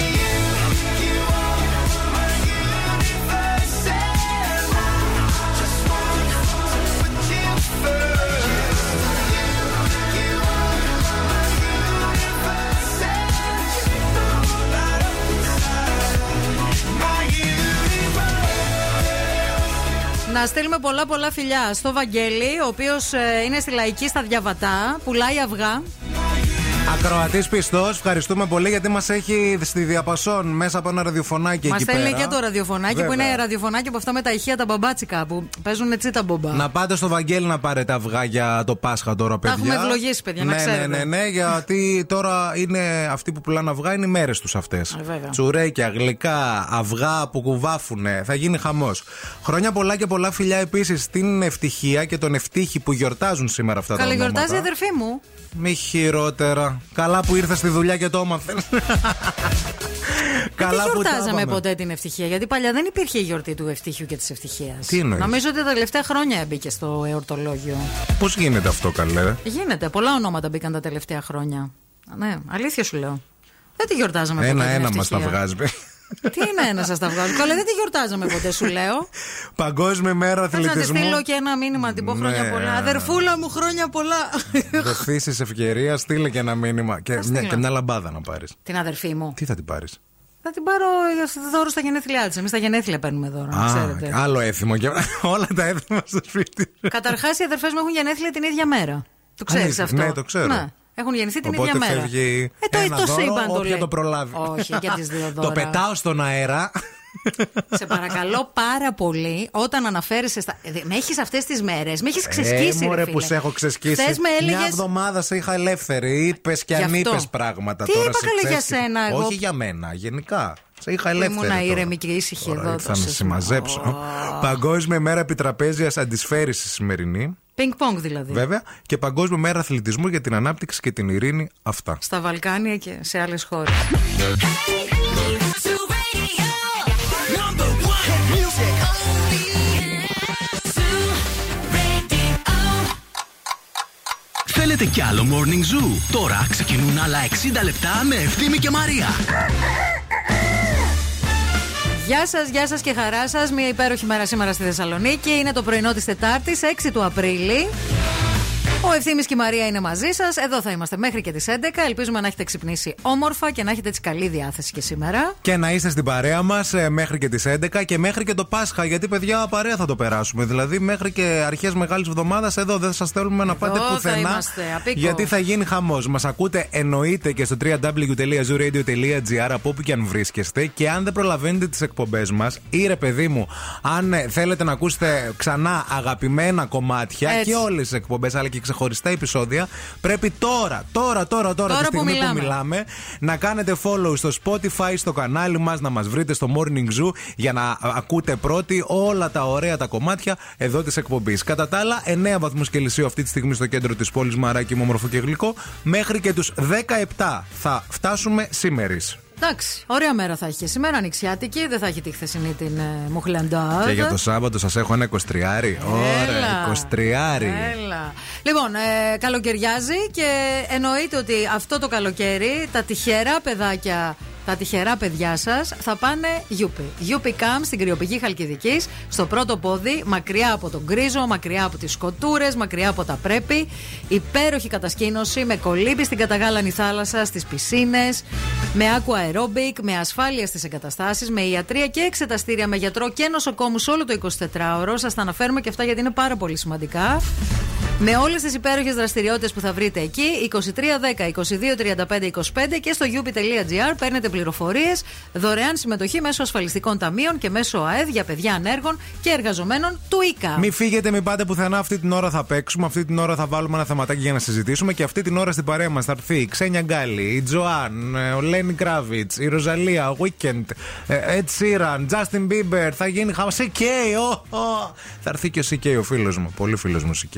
Να 20.41 20.47
στείλουμε 20.47 20.77
πολλά 20.77 21.05
πολλά 21.05 21.31
φιλιά 21.31 21.73
στο 21.73 21.93
Βαγγέλη, 21.93 22.59
ο 22.63 22.67
οποίος 22.67 23.11
είναι 23.45 23.59
στη 23.59 23.71
λαϊκή 23.71 24.07
στα 24.07 24.21
διαβατά, 24.21 24.99
πουλάει 25.03 25.39
αυγά. 25.39 25.81
Ακροατής 27.05 27.47
πιστός, 27.47 27.89
ευχαριστούμε 27.89 28.45
πολύ 28.45 28.69
γιατί 28.69 28.89
μας 28.89 29.09
έχει 29.09 29.57
στη 29.61 29.83
διαπασόν 29.83 30.47
μέσα 30.47 30.77
από 30.77 30.89
ένα 30.89 31.03
ραδιοφωνάκι 31.03 31.67
Μας 31.67 31.81
εκεί 31.81 31.91
στέλνει 31.91 32.09
πέρα. 32.09 32.21
και 32.21 32.27
το 32.35 32.39
ραδιοφωνάκι 32.39 32.93
που 32.93 33.09
Βέβαια. 33.09 33.25
είναι 33.25 33.35
ραδιοφωνάκι 33.35 33.87
από 33.87 33.97
αυτά 33.97 34.13
με 34.13 34.21
τα 34.21 34.31
ηχεία 34.33 34.57
τα 34.57 34.65
μπαμπάτσικα 34.65 35.25
που 35.25 35.49
παίζουν 35.61 35.91
έτσι 35.91 36.09
τα 36.11 36.23
μπομπά. 36.23 36.51
Να 36.53 36.69
πάτε 36.69 36.95
στο 36.95 37.07
Βαγγέλη 37.07 37.45
να 37.45 37.59
πάρετε 37.59 37.93
αυγά 37.93 38.23
για 38.23 38.63
το 38.65 38.75
Πάσχα 38.75 39.15
τώρα, 39.15 39.39
παιδιά. 39.39 39.55
έχουμε 39.57 39.75
ευλογήσει, 39.75 40.23
παιδιά, 40.23 40.43
να 40.43 40.51
ναι, 40.51 40.57
ξέρετε. 40.57 40.87
Ναι, 40.87 40.97
ναι, 40.97 41.03
ναι, 41.03 41.27
γιατί 41.27 42.05
τώρα 42.07 42.51
είναι 42.55 43.07
αυτοί 43.11 43.31
που 43.31 43.41
πουλάνε 43.41 43.69
αυγά 43.69 43.93
είναι 43.93 44.05
οι 44.05 44.09
μέρες 44.09 44.39
τους 44.39 44.55
αυτές. 44.55 44.91
Ε, 44.91 45.03
βέβαια. 45.03 45.29
Τσουρέκια, 45.29 45.87
γλυκά, 45.89 46.67
αυγά 46.69 47.27
που 47.31 47.41
κουβάφουνε. 47.41 48.21
Θα 48.25 48.33
γίνει 48.35 48.57
χαμός. 48.57 49.03
Χρόνια 49.43 49.71
πολλά 49.71 49.95
και 49.95 50.07
πολλά 50.07 50.31
φιλιά 50.31 50.57
επίσης 50.57 51.03
στην 51.03 51.41
ευτυχία 51.41 52.05
και 52.05 52.17
τον 52.17 52.33
ευτύχη 52.35 52.79
που 52.79 52.91
γιορτάζουν 52.91 53.47
σήμερα 53.47 53.79
αυτά 53.79 53.95
τα 53.95 54.03
ονόματα. 54.03 54.23
Καλογιορτάζει 54.23 54.55
η 54.55 54.59
αδερφή 54.59 54.93
μου. 54.97 55.21
Μη 55.57 55.73
χειρότερα. 55.73 56.81
Καλά 56.93 57.19
που 57.19 57.35
ήρθες 57.35 57.57
στη 57.57 57.67
δουλειά 57.67 57.97
και 57.97 58.09
το 58.09 58.19
έμαθες. 58.19 58.55
Δεν 58.69 58.81
Καλά 60.55 60.83
που 60.83 60.87
τα 60.87 61.09
γιορτάζαμε 61.09 61.41
είπαμε. 61.41 61.45
ποτέ 61.45 61.75
την 61.75 61.89
ευτυχία. 61.89 62.27
Γιατί 62.27 62.47
παλιά 62.47 62.71
δεν 62.73 62.85
υπήρχε 62.85 63.17
η 63.19 63.21
γιορτή 63.21 63.53
του 63.53 63.67
ευτυχίου 63.67 64.05
και 64.05 64.17
της 64.17 64.29
ευτυχίας. 64.29 64.85
Τι 64.87 64.99
εννοείς; 64.99 65.19
Νομίζω 65.21 65.49
ότι 65.49 65.57
τα 65.63 65.73
τελευταία 65.73 66.03
χρόνια 66.03 66.45
μπήκε 66.47 66.69
στο 66.69 67.05
εορτολόγιο. 67.07 67.75
Πώς 68.19 68.35
γίνεται 68.35 68.67
αυτό, 68.67 68.91
καλέ; 68.91 69.35
Γίνεται. 69.43 69.89
Πολλά 69.89 70.13
ονόματα 70.13 70.49
μπήκαν 70.49 70.71
τα 70.71 70.79
τελευταία 70.79 71.21
χρόνια. 71.21 71.71
Ναι, 72.17 72.37
αλήθεια 72.47 72.83
σου 72.83 72.97
λέω. 72.97 73.21
Δεν 73.75 73.87
τη 73.87 73.95
γιορτάζαμε 73.95 74.39
ποτέ. 74.41 74.51
την 74.51 74.61
Ένα-ένα 74.61 74.89
μας 74.95 75.07
τα 75.07 75.17
ευτυχία. 75.17 75.27
βγάζει. 75.37 75.55
Τι 76.21 76.39
είναι 76.39 76.69
ένα 76.69 76.83
σας 76.83 76.99
τα 76.99 77.09
βγάζω. 77.09 77.33
Καλά, 77.37 77.55
δεν 77.55 77.65
τη 77.65 77.71
γιορτάζαμε 77.71 78.25
ποτέ, 78.27 78.51
σου 78.51 78.65
λέω. 78.65 79.07
Παγκόσμια 79.55 80.13
μέρα 80.13 80.41
Κάτσε 80.41 80.57
να 80.57 80.61
τη 80.63 80.67
αθλητισμού. 80.69 80.97
στείλω 80.97 81.21
και 81.21 81.31
ένα 81.31 81.57
μήνυμα 81.57 81.87
να 81.87 81.93
την 81.93 82.05
πω 82.05 82.13
χρόνια 82.13 82.43
Ναι. 82.43 82.49
πολλά. 82.49 82.73
Αδερφούλα 82.73 83.37
μου, 83.37 83.49
χρόνια 83.49 83.89
πολλά. 83.89 84.15
Δεχθήσει 84.71 85.35
ευκαιρία, 85.39 85.97
στείλε 85.97 86.29
και 86.29 86.39
ένα 86.39 86.55
μήνυμα. 86.55 87.01
Και 87.01 87.13
μια, 87.13 87.21
στείλω. 87.23 87.47
και 87.47 87.55
μια 87.55 87.69
λαμπάδα 87.69 88.11
να 88.11 88.21
πάρεις. 88.21 88.53
την 88.63 88.77
αδερφή 88.77 89.15
μου. 89.15 89.33
Τι 89.35 89.45
θα 89.45 89.55
την 89.55 89.65
πάρεις; 89.65 89.99
Θα 90.41 90.51
την 90.51 90.63
πάρω 90.63 90.85
για 91.15 91.49
δώρο 91.51 91.69
στα 91.69 91.81
γενέθλιά 91.81 92.27
της. 92.27 92.37
Εμείς 92.37 92.51
τα 92.51 92.57
γενέθλια 92.57 92.99
παίρνουμε 92.99 93.29
δώρο, 93.29 93.45
να 93.51 93.65
ξέρετε. 93.65 94.11
άλλο 94.21 94.39
έθιμο. 94.39 94.77
Και... 94.77 94.89
όλα 95.33 95.47
τα 95.55 95.63
έθιμα 95.65 96.01
στο 96.05 96.19
σπίτι. 96.23 96.67
Καταρχάς, 96.89 97.39
οι 97.39 97.43
αδερφές 97.43 97.71
μου 97.71 97.77
έχουν 97.79 97.91
γενέθλια 97.91 98.31
την 98.31 98.43
ίδια 98.43 98.65
μέρα. 98.65 99.03
Το 99.35 99.43
ξέρεις 99.43 99.65
Αλήθεια, 99.65 99.83
αυτό. 99.83 99.95
ναι, 99.95 100.11
το 100.11 100.23
ξέρω. 100.23 100.47
Ναι. 100.47 100.65
Έχουν 100.95 101.13
γεννηθεί 101.15 101.39
την 101.39 101.51
Οπότε 101.53 101.67
ίδια 101.69 101.79
μέρα. 101.79 102.01
φεύγει 102.01 102.51
Ε, 102.59 102.67
το, 102.67 102.77
ένα 102.79 102.95
το 102.97 103.05
δώρο, 103.05 103.21
είπαν 103.21 103.47
το 103.47 103.53
όποια 103.53 103.69
λέει. 103.69 103.79
το 103.79 103.87
προλάβει. 103.87 104.31
Όχι, 104.35 104.75
για 104.81 104.91
τις 104.95 105.07
δύο 105.07 105.31
δώρα. 105.35 105.47
Το 105.47 105.51
πετάω 105.53 105.95
στον 105.95 106.21
αέρα. 106.21 106.71
Σε 107.69 107.85
παρακαλώ 107.85 108.49
πάρα 108.53 108.93
πολύ, 108.93 109.47
όταν 109.51 109.85
αναφέρεσαι 109.85 110.41
στα. 110.41 110.57
Ε, 110.61 110.69
Με 110.83 110.95
έχεις 110.95 111.17
αυτές 111.19 111.45
τις 111.45 111.61
μέρες, 111.61 112.01
με 112.01 112.09
έχεις 112.09 112.27
ξεσκίσει. 112.27 112.79
Ε, 112.81 112.85
μωρέ, 112.85 113.03
ρε, 113.03 113.11
που 113.11 113.17
φίλε. 113.17 113.25
σε 113.25 113.35
έχω 113.35 113.49
ξεσκίσει. 113.51 114.01
Χθες 114.01 114.17
με 114.17 114.29
Μια 114.29 114.37
έλεγες- 114.41 114.67
εβδομάδα 114.67 115.21
σε 115.21 115.35
είχα 115.35 115.53
ελεύθερη. 115.53 116.27
Είπες 116.27 116.65
και 116.65 116.75
Γι' 116.75 116.83
αν 116.83 116.93
αυτό. 116.93 116.97
είπε 116.99 117.17
πράγματα 117.31 117.85
Τι 117.85 117.91
τώρα. 117.93 118.05
είπα 118.09 118.17
σε 118.17 118.25
καλέ 118.25 118.41
για 118.41 118.49
ξέσκει- 118.59 118.75
σένα, 118.75 119.07
εγώ; 119.07 119.17
Όχι 119.25 119.33
για 119.33 119.53
μένα, 119.53 119.93
γενικά. 119.93 120.55
Σε 120.81 120.91
είχα 120.91 121.01
Που 121.03 121.09
ελεύθερη. 121.09 121.33
ήμουνα 121.33 121.47
τώρα. 121.59 121.61
ήρεμη 121.63 121.97
και 121.97 122.07
ήσυχη 122.07 122.45
Τώρα 122.45 122.61
εδώ. 122.61 122.71
ήρθα 122.73 122.89
να 122.89 122.95
τόσες- 122.95 123.15
συμμαζέψω. 123.15 123.97
Παγκόσμια 124.41 124.99
μέρα 124.99 125.19
επιτραπέζιας 125.19 125.97
αντισφαίρισης 125.97 126.71
σημερινή. 126.71 127.37
Πινκ 127.55 127.75
πονγκ 127.75 127.97
δηλαδή. 127.97 128.33
Βέβαια. 128.33 128.61
Και 128.81 128.97
Παγκόσμια 128.97 129.37
μέρα 129.39 129.59
αθλητισμού 129.59 130.07
για 130.07 130.21
την 130.21 130.33
ανάπτυξη 130.33 130.79
και 130.79 130.91
την 130.91 131.09
ειρήνη. 131.09 131.49
Αυτά. 131.63 131.97
Στα 132.01 132.19
Βαλκάνια 132.21 132.77
και 132.77 132.97
σε 133.01 133.19
άλλες 133.19 133.43
χώρες. 133.43 133.73
Θέλετε 144.45 144.85
κι 144.85 145.01
άλλο 145.01 145.27
Morning 145.31 145.63
Zoo; 145.75 146.01
Τώρα 146.11 146.45
ξεκινούν 146.49 146.97
άλλα 146.99 147.17
60 147.29 147.63
λεπτά 147.63 148.03
με 148.07 148.15
Ευθύμη 148.15 148.57
και 148.57 148.69
Μαρία. 148.69 149.07
Γεια 152.07 152.27
σας, 152.27 152.49
γεια 152.49 152.67
σας 152.67 152.81
και 152.81 152.93
χαρά 152.93 153.27
σας. 153.27 153.51
Μια 153.51 153.67
υπέροχη 153.67 154.05
μέρα 154.05 154.25
σήμερα 154.25 154.53
στη 154.53 154.63
Θεσσαλονίκη. 154.63 155.29
Είναι 155.29 155.51
το 155.51 155.63
πρωινό 155.63 155.93
της 155.93 156.05
Τετάρτης, 156.05 156.61
6 156.63 156.91
του 156.91 157.03
Απρίλη. 157.03 157.67
Ο 158.91 158.93
Ευθύνη 158.93 159.21
και 159.23 159.33
η 159.33 159.35
Μαρία 159.37 159.67
είναι 159.67 159.79
μαζί 159.79 160.11
σας. 160.11 160.35
Εδώ 160.37 160.61
θα 160.61 160.71
είμαστε 160.71 160.97
μέχρι 160.97 161.21
και 161.21 161.31
τις 161.31 161.45
11. 161.47 161.51
Ελπίζουμε 161.87 162.21
να 162.21 162.27
έχετε 162.27 162.43
ξυπνήσει 162.43 162.95
όμορφα 163.01 163.51
και 163.51 163.63
να 163.63 163.71
έχετε 163.71 163.89
έτσι 163.89 164.01
καλή 164.01 164.27
διάθεση 164.27 164.71
και 164.71 164.81
σήμερα. 164.81 165.33
Και 165.41 165.57
να 165.57 165.71
είστε 165.71 165.89
στην 165.89 166.03
παρέα 166.03 166.41
μας 166.41 166.73
μέχρι 166.89 167.17
και 167.17 167.29
τις 167.29 167.45
11 167.45 167.83
και 167.85 167.97
μέχρι 167.97 168.23
και 168.23 168.33
το 168.33 168.45
Πάσχα. 168.45 168.85
Γιατί, 168.85 169.07
παιδιά, 169.07 169.47
παρέα 169.49 169.75
θα 169.75 169.85
το 169.85 169.95
περάσουμε. 169.95 170.45
Δηλαδή, 170.45 170.79
μέχρι 170.79 171.11
και 171.11 171.43
αρχές 171.45 171.73
μεγάλης 171.73 172.07
εβδομάδας 172.07 172.57
εδώ 172.57 172.77
δεν 172.77 172.93
σας 172.93 173.11
θέλουμε 173.11 173.43
να 173.43 173.55
πάτε 173.55 173.77
Εδώ 173.77 173.87
θα 173.87 173.93
πουθενά. 173.93 174.17
είμαστε, 174.17 174.61
απίκο. 174.75 174.99
Γιατί 174.99 175.25
θα 175.25 175.37
γίνει 175.37 175.65
χαμός. 175.65 176.07
Μας 176.07 176.25
ακούτε 176.25 176.67
εννοείται 176.71 177.31
και 177.31 177.45
στο 177.45 177.55
www.zooradio.gr 177.61 179.49
από 179.51 179.69
όπου 179.69 179.81
και 179.81 179.93
αν 179.93 180.05
βρίσκεστε. 180.05 180.65
Και 180.65 180.89
αν 180.89 181.03
δεν 181.03 181.13
προλαβαίνετε 181.13 181.67
τις 181.67 181.81
εκπομπές 181.81 182.31
μας, 182.31 182.59
ή 182.69 182.87
ρε 182.87 182.95
παιδί 182.95 183.27
μου, 183.27 183.47
αν 183.81 184.13
ε, 184.13 184.27
θέλετε 184.29 184.63
να 184.63 184.71
ακούσετε 184.71 185.31
ξανά 185.37 185.85
αγαπημένα 185.89 186.65
κομμάτια 186.65 187.29
Έτσι. 187.31 187.49
και 187.49 187.55
όλες 187.55 187.81
τις 187.81 187.93
εκπομπές, 187.93 188.35
αλλά 188.35 188.47
και 188.47 188.59
ξεχωριστά 188.59 188.79
επεισόδια, 189.03 189.67
πρέπει 190.01 190.29
τώρα, 190.29 190.83
τώρα, 190.91 191.27
τώρα, 191.27 191.53
τώρα, 191.53 191.73
Τώρα 191.73 191.87
τη 191.87 191.95
που 191.97 191.97
στιγμή 191.97 192.11
μιλάμε. 192.13 192.41
μιλάμε, 192.41 192.85
να 193.19 193.37
κάνετε 193.37 193.75
follow 193.83 194.13
στο 194.17 194.29
Spotify, 194.43 194.93
στο 194.95 195.11
κανάλι 195.13 195.59
μας, 195.59 195.79
να 195.81 195.89
μας 195.89 196.07
βρείτε 196.07 196.33
στο 196.33 196.47
Morning 196.55 197.01
Zoo 197.01 197.11
για 197.35 197.53
να 197.53 197.77
ακούτε 197.81 198.35
πρώτοι 198.35 198.83
όλα 198.87 199.31
τα 199.31 199.47
ωραία 199.47 199.77
τα 199.77 199.85
κομμάτια 199.85 200.37
εδώ 200.57 200.83
της 200.83 200.97
εκπομπής. 200.97 201.43
Κατά 201.43 201.67
τα 201.67 201.77
άλλα, 201.77 202.01
9 202.05 202.39
βαθμούς 202.39 202.69
Κελσίου 202.69 203.05
αυτή 203.05 203.23
τη 203.23 203.29
στιγμή 203.29 203.53
στο 203.53 203.67
κέντρο 203.67 203.95
της 203.95 204.11
πόλης 204.11 204.35
Μαράκι 204.35 204.75
μου, 204.75 204.81
όμορφο 204.83 205.07
και 205.07 205.17
γλυκό, 205.17 205.53
μέχρι 205.83 206.19
και 206.19 206.33
τους 206.33 206.51
17 207.17 207.43
θα 207.61 207.83
φτάσουμε 207.89 208.47
σήμερα. 208.51 208.79
Εντάξει, 209.43 209.83
ωραία 209.87 210.13
μέρα 210.13 210.35
θα 210.35 210.45
έχει 210.45 210.57
και 210.57 210.67
σήμερα, 210.67 210.97
ανοιξιάτικη. 210.97 211.67
Δεν 211.67 211.79
θα 211.79 211.87
έχει 211.87 212.01
τη 212.01 212.11
χθεσινή 212.11 212.53
την 212.53 212.77
ε, 212.77 213.09
Μουχλαντά. 213.09 213.83
Και 213.85 213.91
για 213.91 214.07
το 214.07 214.17
Σάββατο 214.17 214.59
σας 214.59 214.75
έχω 214.75 214.93
ένα 214.93 215.09
23. 215.09 215.17
Ωραία, 215.91 216.75
23. 216.91 216.97
Έλα. 216.97 218.13
Λοιπόν, 218.43 218.75
ε, 218.75 219.17
καλοκαιριάζει 219.17 220.09
και 220.11 220.29
εννοείται 220.69 221.17
ότι 221.17 221.33
αυτό 221.55 221.79
το 221.79 221.87
καλοκαίρι 221.87 222.69
τα 222.71 222.83
τυχερά 222.83 223.39
παιδάκια, 223.41 224.15
τα 224.45 224.55
τυχερά 224.55 224.97
παιδιά 224.97 225.37
σας 225.37 225.73
θα 225.79 225.95
πάνε 225.95 226.27
γιούπι. 226.47 226.83
Γιούπι 226.99 227.35
Camp 227.39 227.61
στην 227.63 227.79
κρυοπηγή 227.79 228.19
Χαλκιδικής, 228.19 228.87
στο 229.09 229.25
πρώτο 229.25 229.57
πόδι, 229.57 230.03
μακριά 230.05 230.53
από 230.53 230.69
τον 230.69 230.81
γκρίζο, 230.85 231.27
μακριά 231.27 231.65
από 231.65 231.77
τις 231.77 231.91
σκοτούρε, 231.91 232.47
μακριά 232.57 232.89
από 232.89 233.03
τα 233.03 233.19
πρέπει. 233.21 233.67
Υπέροχη 234.07 234.67
κατασκήνωση 234.67 235.45
με 235.45 235.55
κολύμπη 235.55 236.03
στην 236.03 236.17
καταγάλανη 236.17 236.69
θάλασσα, 236.69 237.25
στις 237.25 237.45
πισίνες, 237.45 238.23
με 238.73 238.85
aqua 238.97 239.31
aerobic, 239.31 239.79
με 239.81 239.97
ασφάλεια 239.97 240.47
στις 240.47 240.63
εγκαταστάσεις, 240.63 241.29
με 241.29 241.41
ιατρία 241.41 241.87
και 241.87 241.99
εξεταστήρια, 241.99 242.67
με 242.67 242.75
γιατρό 242.75 243.09
και 243.09 243.27
νοσοκόμους 243.31 243.87
όλο 243.87 244.05
το 244.05 244.13
24ωρο. 244.13 244.93
Σας 244.93 245.13
τα 245.13 245.21
αναφέρουμε 245.21 245.61
και 245.61 245.69
αυτά 245.69 245.83
γιατί 245.83 245.99
είναι 245.99 246.11
πάρα 246.11 246.35
πολύ 246.35 246.57
σημαντικά. 246.57 247.21
Με 248.03 248.17
όλες 248.17 248.41
τις 248.41 248.53
υπέροχες 248.53 248.95
δραστηριότητες 248.95 249.53
που 249.53 249.59
θα 249.59 249.73
βρείτε 249.73 249.99
εκεί, 249.99 250.49
2310 250.51 251.27
2235 251.27 252.31
25 252.31 252.41
και 252.81 252.93
στο 252.93 253.05
yupi.gr 253.13 253.93
παίρνετε 253.97 254.29
πληροφορίες, 254.31 255.03
δωρεάν 255.33 255.77
συμμετοχή 255.77 256.21
μέσω 256.21 256.43
ασφαλιστικών 256.43 256.97
ταμείων 256.97 257.37
και 257.37 257.49
μέσω 257.49 257.77
ΑΕΔ 257.77 258.07
για 258.07 258.23
παιδιά 258.23 258.53
ανέργων 258.53 258.99
και 259.21 259.29
εργαζομένων 259.29 259.99
του 260.09 260.17
ΙΚΑ. 260.21 260.57
Μην 260.59 260.71
φύγετε, 260.71 261.11
μην 261.11 261.23
πάτε 261.23 261.45
πουθενά. 261.45 261.77
Αυτή 261.77 261.99
την 261.99 262.11
ώρα 262.11 262.29
θα 262.29 262.43
παίξουμε. 262.43 262.85
Αυτή 262.85 263.05
την 263.05 263.17
ώρα 263.17 263.35
θα 263.35 263.45
βάλουμε 263.45 263.75
ένα 263.75 263.85
θεματάκι 263.85 264.21
για 264.21 264.33
να 264.33 264.39
συζητήσουμε. 264.39 264.93
Και 264.93 265.03
αυτή 265.03 265.21
την 265.21 265.37
ώρα 265.37 265.51
στην 265.51 265.63
παρέα 265.63 265.89
μας 265.89 266.05
θα 266.05 266.11
έρθει 266.11 266.35
η 266.35 266.45
Ξένια 266.45 266.81
Γκάλη, 266.81 267.35
η 267.35 267.41
Τζοάν, 267.41 268.15
ε, 268.15 268.31
ο 268.31 268.41
Λένι 268.41 268.73
Κράβιτς, 268.73 269.37
η 269.37 269.47
Ροζαλία, 269.47 270.09
ο 270.09 270.15
Weekend, 270.19 270.63
ε, 271.07 271.39
Ed 271.39 271.45
Sheeran, 271.59 272.05
Justin 272.09 272.47
Bieber. 272.47 272.89
Θα 272.91 273.07
γίνει 273.07 273.33
χαμό. 273.33 273.49
CK, 273.57 273.81
ο, 274.19 274.57
ο. 274.57 274.93
Θα 275.21 275.29
έρθει 275.29 275.49
και 275.49 275.59
ο 275.59 275.63
CK, 275.69 275.95
ο 275.99 276.03
φίλος 276.03 276.37
μου. 276.37 276.53
Πολύ 276.55 276.75
φίλος 276.75 277.03
μου 277.03 277.11
CK. 277.15 277.37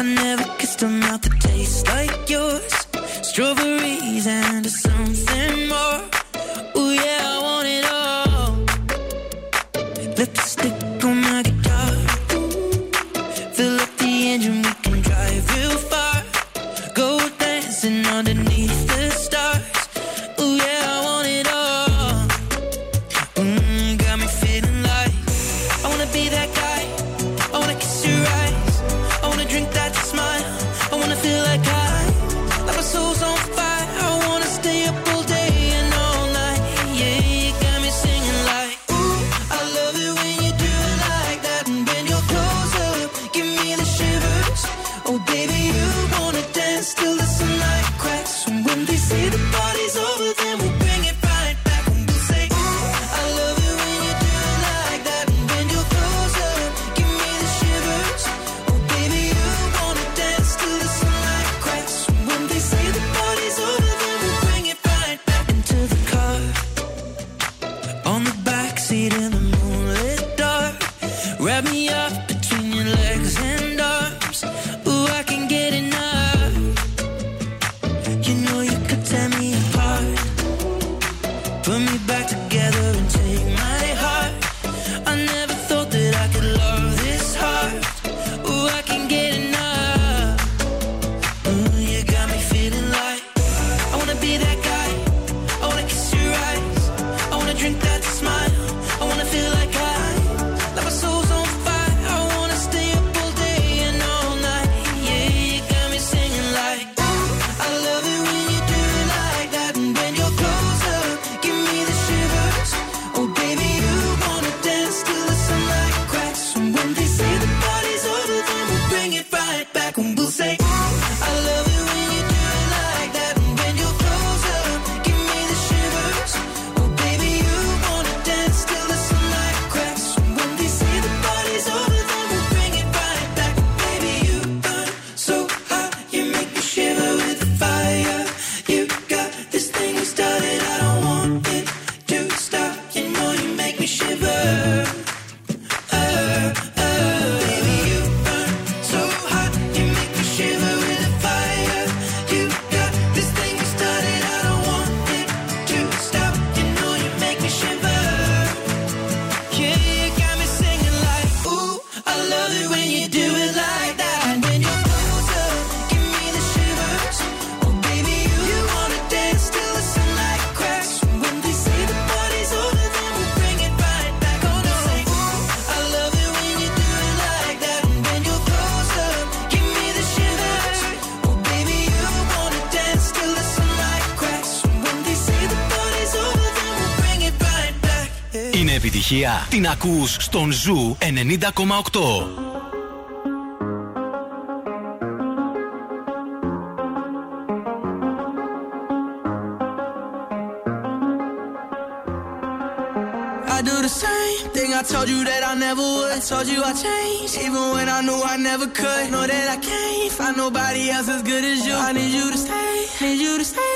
I 0.00 0.02
never 0.02 0.44
kissed 0.56 0.82
a 0.82 0.88
mouth 0.88 1.20
that 1.20 1.40
tastes 1.40 1.86
like 1.86 2.30
yours. 2.30 2.72
Strawberries 3.20 4.26
and 4.26 4.64
a. 4.64 5.29
ακούς 189.71 190.17
στον 190.19 190.51
Ζου 190.51 190.97
90,8. 190.99 192.45
I 203.55 203.61
do 203.61 203.75
the 203.87 203.93
same 204.05 204.49
thing 204.55 204.69
I 204.73 204.83
told 204.93 205.07
you 205.13 205.23
that 205.29 205.41
I 205.51 205.53
never 205.65 205.85
would. 205.95 206.11
I 206.17 206.19
told 206.29 206.47
you 206.53 206.59
I 206.69 206.73
changed, 206.85 207.35
even 207.45 207.63
when 207.75 207.87
I 207.97 207.99
knew 208.07 208.19
I 208.33 208.35
never 208.49 208.67
could. 208.79 209.03
Know 209.13 209.25
that 209.33 209.47
I 209.55 209.57
can't 209.69 210.11
find 210.17 210.35
nobody 210.43 210.83
else 210.95 211.07
as 211.15 211.21
good 211.31 211.43
as 211.51 211.59
you. 211.67 211.75
I 211.87 211.91
need 211.97 212.11
you 212.19 212.27
to 212.33 212.39
stay, 212.45 212.73
need 213.01 213.19
you 213.25 213.33
to 213.41 213.45
stay. 213.53 213.68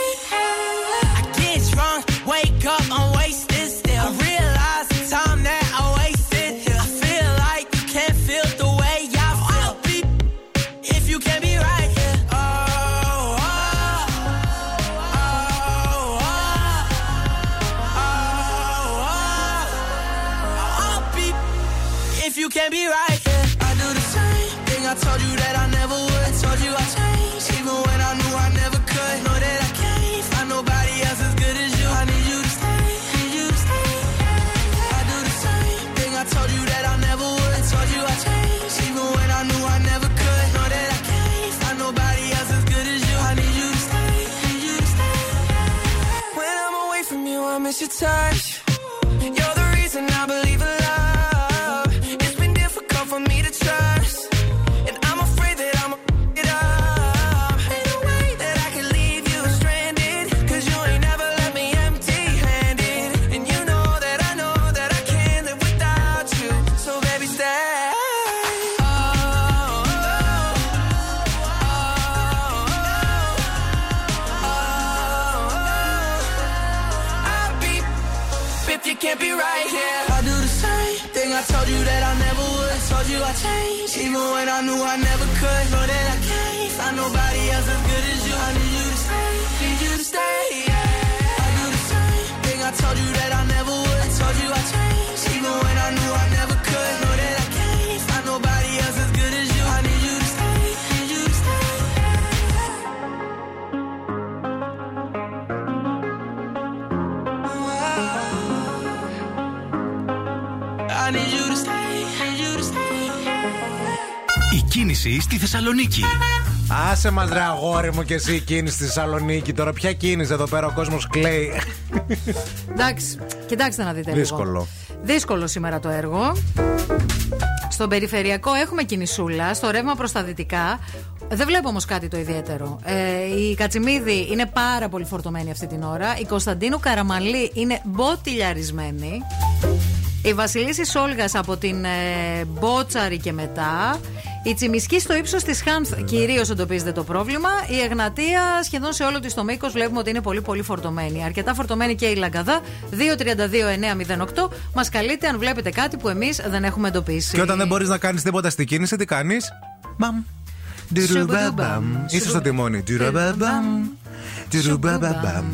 Άσε 117.05 117.13
μας 117.13 117.31
ρε 117.31 117.41
αγόρι 117.41 117.93
μου 117.93 118.03
και 118.03 118.15
εσύ 118.15 118.41
κίνηση 118.41 118.75
στη 118.75 118.85
Θεσσαλονίκη. 118.85 119.53
Τώρα 119.53 119.73
ποια 119.73 119.93
κίνηση 119.93 120.33
εδώ 120.33 120.47
πέρα 120.47 120.67
ο 120.67 120.73
κόσμος 120.75 121.07
κλαίει. 121.07 121.53
Εντάξει, 122.73 123.19
κοιτάξτε 123.47 123.85
να 123.85 123.93
δείτε 123.93 124.11
λίγο. 124.11 124.21
Δύσκολο. 124.21 124.67
Δύσκολο 125.03 125.47
σήμερα 125.47 125.81
το 125.81 125.89
έργο. 125.89 126.37
Στον 127.69 127.89
περιφερειακό 127.89 128.53
έχουμε 128.53 128.83
κινησούλα, 128.83 129.55
στο 129.55 129.71
ρεύμα 129.71 129.95
προς 129.95 130.13
τα 130.13 130.23
δυτικά. 130.23 130.79
Δεν 131.29 131.47
βλέπω 131.47 131.69
όμως 131.69 131.85
κάτι 131.85 132.09
το 132.09 132.17
ιδιαίτερο. 132.17 132.79
Ε, 132.85 133.41
η 133.41 133.55
Κατσιμίδη 133.55 134.29
είναι 134.31 134.47
πάρα 134.47 134.89
πολύ 134.89 135.05
φορτωμένη 135.05 135.51
αυτή 135.51 135.67
την 135.67 135.83
ώρα. 135.83 136.17
Η 136.19 136.25
Κωνσταντίνου 136.25 136.81
Καραμαλή 136.81 137.51
είναι 137.55 137.81
μποτιλιαρισμένη. 137.85 139.23
Η 140.23 140.35
Βασιλίση 140.35 140.87
Σόλγα 140.87 141.29
από 141.33 141.57
την 141.57 141.85
ε, 141.85 142.45
Μπότσαρη 142.45 143.19
και 143.19 143.33
μετά. 143.33 144.01
Η 144.47 144.55
Τσιμισκή 144.55 145.01
στο 145.01 145.17
ύψος 145.17 145.43
της 145.43 145.63
Χάνθ 145.63 145.95
κυρίως 146.05 146.51
εντοπίζεται 146.51 146.93
το 146.93 147.05
πρόβλημα. 147.05 147.49
Η 147.69 147.81
Εγνατία 147.81 148.63
σχεδόν 148.63 148.93
σε 148.93 149.05
όλο 149.05 149.21
της 149.21 149.35
το 149.35 149.45
μήκος 149.45 149.73
βλέπουμε 149.73 149.99
ότι 149.99 150.11
είναι 150.11 150.21
πολύ 150.21 150.41
πολύ 150.41 150.63
φορτωμένη. 150.63 151.25
Αρκετά 151.25 151.55
φορτωμένη 151.55 151.95
και 151.95 152.07
η 152.07 152.15
Λαγκαδά 152.15 152.61
232-908. 152.91 154.51
Μας 154.75 154.89
καλείτε 154.89 155.29
αν 155.29 155.39
βλέπετε 155.39 155.71
κάτι 155.71 155.97
που 155.97 156.09
εμείς 156.09 156.41
δεν 156.49 156.65
έχουμε 156.65 156.89
εντοπίσει. 156.89 157.35
Και 157.35 157.41
όταν 157.41 157.59
δεν 157.59 157.67
μπορείς 157.67 157.89
να 157.89 157.99
κάνεις 157.99 158.23
τίποτα 158.23 158.51
στην 158.51 158.67
κίνηση, 158.67 158.97
τι 158.97 159.05
κάνεις; 159.05 159.53
Μπαμ. 159.97 160.23
Ντουρουμπαμπαμ. 160.95 161.85
Είσαι 162.11 162.29
στο 162.29 162.41
τιμόνι. 162.41 162.83
Ντουρουμπαμπαμ. 162.83 163.89
Ντουρουμπαμπαμ. 164.51 165.45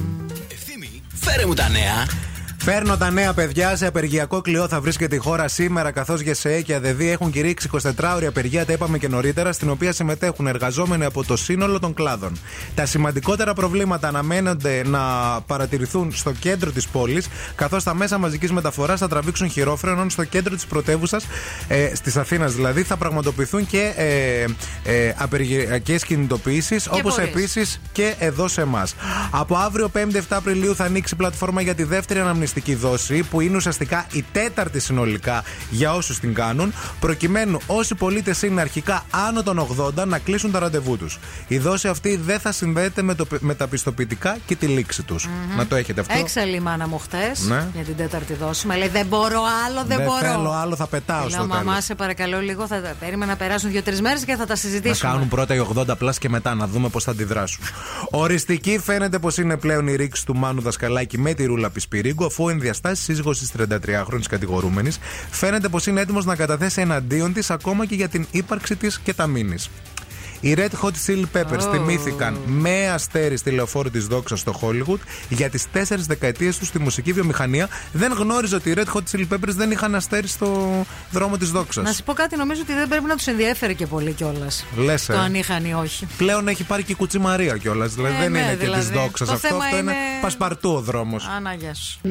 Φέρε 1.15 1.47
μου 1.47 1.55
τα 1.55 1.69
νέα. 1.69 2.30
Φέρνω 2.63 2.97
τα 2.97 3.11
νέα 3.11 3.33
παιδιά. 3.35 3.77
Σε 3.77 3.87
απεργιακό 3.87 4.41
κλειό 4.41 4.69
θα 4.69 4.81
βρίσκεται 4.81 5.15
η 5.15 5.19
χώρα 5.19 5.49
σήμερα, 5.49 5.91
καθώς 5.91 6.21
ΓΕΣΕ 6.21 6.61
και 6.63 6.75
ΑΔΕΔΗ 6.75 7.11
έχουν 7.11 7.31
κηρύξει 7.31 7.69
24 7.73 8.13
ώρια 8.15 8.29
απεργία, 8.29 8.67
τα 8.67 8.73
είπαμε 8.73 8.99
και 8.99 9.09
νωρίτερα, 9.09 9.53
στην 9.53 9.71
οποία 9.71 9.93
συμμετέχουν 9.93 10.47
εργαζόμενοι 10.47 11.05
από 11.05 11.25
το 11.25 11.37
σύνολο 11.37 11.79
των 11.79 11.95
κλάδων. 11.95 12.33
Τα 12.75 12.87
σημαντικότερα 12.87 13.55
προβλήματα 13.55 14.09
αναμένονται 14.09 14.83
να 14.87 15.01
παρατηρηθούν 15.47 16.13
στο 16.13 16.33
κέντρο 16.33 16.71
της 16.71 16.89
πόλης, 16.89 17.29
καθώς 17.55 17.85
τα 17.85 17.95
μέσα 17.95 18.19
μαζικής 18.19 18.53
μεταφοράς 18.53 19.01
θα 19.01 19.09
τραβήξουν 19.09 19.51
χειρόφρενο 19.51 20.09
στο 20.09 20.25
κέντρο 20.25 20.55
της 20.55 20.67
πρωτεύουσας, 20.67 21.27
ε, 21.69 21.87
της 21.87 22.17
Αθήνας 22.17 22.55
δηλαδή, 22.55 22.83
θα 22.83 22.97
πραγματοποιηθούν 22.97 23.67
και 23.67 23.93
ε, 23.97 24.45
ε, 24.85 25.15
απεργιακές 25.17 26.05
κινητοποιήσεις, 26.05 26.87
όπως 26.87 27.15
πορείες. 27.15 27.29
επίσης 27.29 27.81
και 27.93 28.15
εδώ 28.19 28.49
σε 28.49 28.61
εμάς. 28.61 28.95
Από 29.31 29.57
αύριο 29.57 29.91
5η 29.95 30.17
7 30.17 30.21
Απριλίου 30.29 30.75
θα 30.75 30.85
ανοίξει 30.85 31.15
η 31.15 31.17
πλατφόρμα 31.17 31.61
για 31.61 31.75
τη 31.75 31.83
δεύτερη 31.83 32.21
αναμνηστική 32.51 32.75
δόση, 32.75 33.23
που 33.23 33.41
είναι 33.41 33.57
ουσιαστικά 33.57 34.07
η 34.13 34.25
τέταρτη 34.33 34.81
συνολικά 34.81 35.45
για 35.71 35.95
όσους 35.95 36.19
την 36.21 36.35
κάνουν, 36.35 36.73
προκειμένου 37.01 37.59
όσοι 37.67 37.95
πολίτες 37.95 38.43
είναι 38.43 38.61
αρχικά 38.61 39.05
άνω 39.11 39.43
των 39.43 39.67
80 39.99 40.07
να 40.07 40.19
κλείσουν 40.19 40.51
τα 40.51 40.59
ραντεβού 40.59 40.97
τους. 40.97 41.19
Η 41.49 41.59
δόση 41.59 41.89
αυτή 41.89 42.17
δεν 42.17 42.39
θα 42.41 42.53
συνδέεται 42.53 43.03
με, 43.03 43.15
το, 43.15 43.27
με 43.41 43.55
τα 43.55 43.67
πιστοποιητικά 43.67 44.37
και 44.47 44.57
τη 44.57 44.67
λήξη 44.67 45.03
τους. 45.03 45.29
Να 45.57 45.67
το 45.67 45.77
έχετε 45.77 46.01
αυτό. 46.01 46.19
Έξαλλη 46.19 46.57
η 46.57 46.61
μάνα 46.61 46.89
μου 46.89 46.99
χθες 46.99 47.33
Ναι. 47.49 47.69
για 47.75 47.85
την 47.85 47.97
τέταρτη 47.97 48.35
δόση. 48.35 48.67
Μα 48.67 48.77
λέει 48.77 48.89
δεν 48.89 49.07
μπορώ 49.07 49.41
άλλο, 49.67 49.85
δεν, 49.87 49.97
Δεν 49.97 50.07
μπορώ. 50.07 50.19
θέλω 50.19 50.51
άλλο, 50.53 50.77
θα 50.77 50.87
πετάω 50.87 51.21
Λέω, 51.21 51.29
στο 51.31 51.47
μαμά, 51.47 51.65
τέλος. 51.71 51.85
σε 51.85 51.95
παρακαλώ 51.95 52.41
λίγο. 52.41 52.67
Θα 52.67 52.81
τα 52.83 52.95
περίμενα 53.01 53.31
να 53.31 53.37
περάσουν 53.37 53.71
δύο-τρεις 53.71 54.01
μέρες 54.01 54.25
και 54.25 54.33
θα 54.37 54.45
τα 54.45 54.47
Να 54.49 54.55
συζητήσουμε. 54.57 55.13
κάνουν 55.13 55.29
πρώτα 55.29 55.55
οι 55.55 55.59
80 55.77 55.97
plus 55.99 56.19
και 56.19 56.29
μετά 56.29 56.55
να 56.55 56.67
δούμε 56.67 56.89
πώς 56.89 57.05
θα 57.05 57.11
αντιδράσουν. 57.11 57.65
Οριστική 58.11 58.79
φαίνεται 58.85 59.19
πως 59.19 59.37
είναι 59.39 59.57
πλέον 59.57 59.87
η 59.89 59.95
ρήξη 59.97 60.27
του 60.27 60.37
Μάνου 60.37 60.61
Δασκαλάκη 60.61 61.19
με 61.19 61.35
τη 61.35 61.45
Ρούλα 61.45 61.71
Πισπυρίγκου, 61.71 62.25
αφού 62.25 62.40
ο 62.45 62.51
εν 62.51 62.60
διαστάσει 62.60 63.03
σύζυγος 63.03 63.39
της 63.39 63.53
33χρονης 63.59 64.23
κατηγορούμενης 64.29 64.99
φαίνεται 65.31 65.69
πως 65.69 65.87
είναι 65.87 66.01
έτοιμος 66.01 66.25
να 66.25 66.37
καταθέσει 66.37 66.81
εναντίον 66.81 67.33
της 67.33 67.51
ακόμα 67.51 67.87
και 67.87 67.95
για 67.95 68.09
την 68.09 68.27
ύπαρξη 68.31 68.77
της 68.77 68.99
και 68.99 69.15
τα 69.15 69.27
μήνυ. 69.27 69.57
Οι 70.41 70.55
Red 70.57 70.71
Hot 70.83 70.91
Chili 71.07 71.25
Peppers 71.35 71.69
Oh. 71.69 71.73
τιμήθηκαν 71.73 72.39
με 72.47 72.89
αστέρι 72.91 73.37
στη 73.37 73.51
λεωφόρο 73.51 73.91
της 73.91 74.07
Δόξα 74.07 74.37
στο 74.37 74.61
Hollywood 74.63 74.99
για 75.29 75.51
τις 75.51 75.71
τέσσερις 75.73 76.07
δεκαετίες 76.07 76.59
τους 76.59 76.69
στη 76.69 76.79
μουσική 76.79 77.13
βιομηχανία. 77.13 77.69
Δεν 77.93 78.13
γνώριζα 78.13 78.57
ότι 78.57 78.71
οι 78.71 78.75
Red 78.77 78.85
Hot 78.95 79.03
Chili 79.13 79.25
Peppers 79.33 79.49
δεν 79.55 79.71
είχαν 79.71 79.95
αστέρι 79.95 80.27
στο 80.27 80.71
δρόμο 81.11 81.37
της 81.37 81.51
Δόξας. 81.51 81.85
Να 81.85 81.93
σου 81.93 82.03
πω 82.03 82.13
κάτι, 82.13 82.37
νομίζω 82.37 82.61
ότι 82.63 82.73
δεν 82.75 82.89
πρέπει 82.89 83.05
να 83.05 83.17
τους 83.17 83.27
ενδιαφέρει 83.27 83.75
και 83.75 83.87
πολύ 83.87 84.13
κιόλας. 84.13 84.65
Λες, 84.77 85.09
ε. 85.09 85.13
Το 85.13 85.19
αν 85.19 85.35
είχαν 85.35 85.65
ή 85.65 85.75
όχι. 85.75 86.07
Πλέον 86.17 86.49
έχει 86.49 86.65
πάρει 86.65 86.83
και 86.83 86.93
η 86.93 86.95
κουτσή 86.95 87.19
Μαρία 87.19 87.57
κιόλας. 87.57 87.95
Δηλαδή 87.95 88.15
Ε, 88.15 88.19
δεν 88.19 88.31
ναι, 88.33 88.39
είναι 88.39 88.51
και 88.51 88.57
δηλαδή. 88.65 88.87
τη 88.87 88.93
δόξας 88.93 89.29
Το 89.29 89.35
αυτό. 89.35 89.49
θέμα 89.49 89.65
Αυτό 89.65 89.77
είναι 89.77 89.91
είναι- 89.93 90.21
πασπαρτού 90.21 90.71
ο 90.71 90.81
δρόμος. 90.81 91.27
Άνα, 91.37 91.55
γεια 91.55 91.75
σου. 91.75 92.01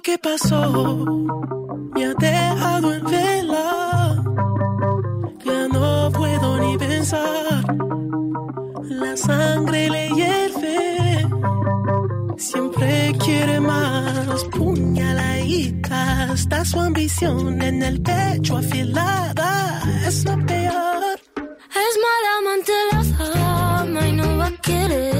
Lo 0.00 0.02
que 0.02 0.16
pasó 0.16 1.04
me 1.92 2.06
ha 2.06 2.14
dejado 2.14 2.94
en 2.94 3.04
vela. 3.04 4.24
Ya 5.44 5.68
no 5.68 6.10
puedo 6.10 6.58
ni 6.58 6.78
pensar. 6.78 7.62
La 8.88 9.14
sangre 9.14 9.90
le 9.90 10.08
hierve. 10.08 11.28
Siempre 12.38 13.12
quiere 13.22 13.60
más. 13.60 14.42
Puñaladita. 14.44 16.32
Está 16.32 16.64
su 16.64 16.80
ambición 16.80 17.60
en 17.60 17.82
el 17.82 18.00
pecho 18.00 18.56
afilada. 18.56 19.82
Es 20.06 20.24
lo 20.24 20.34
peor. 20.46 21.20
Es 21.84 21.94
mala 22.06 22.30
amante 22.38 22.72
la 22.90 23.04
fama 23.04 24.08
y 24.08 24.12
no 24.12 24.38
va 24.38 24.46
a 24.46 24.56
quererme 24.62 25.19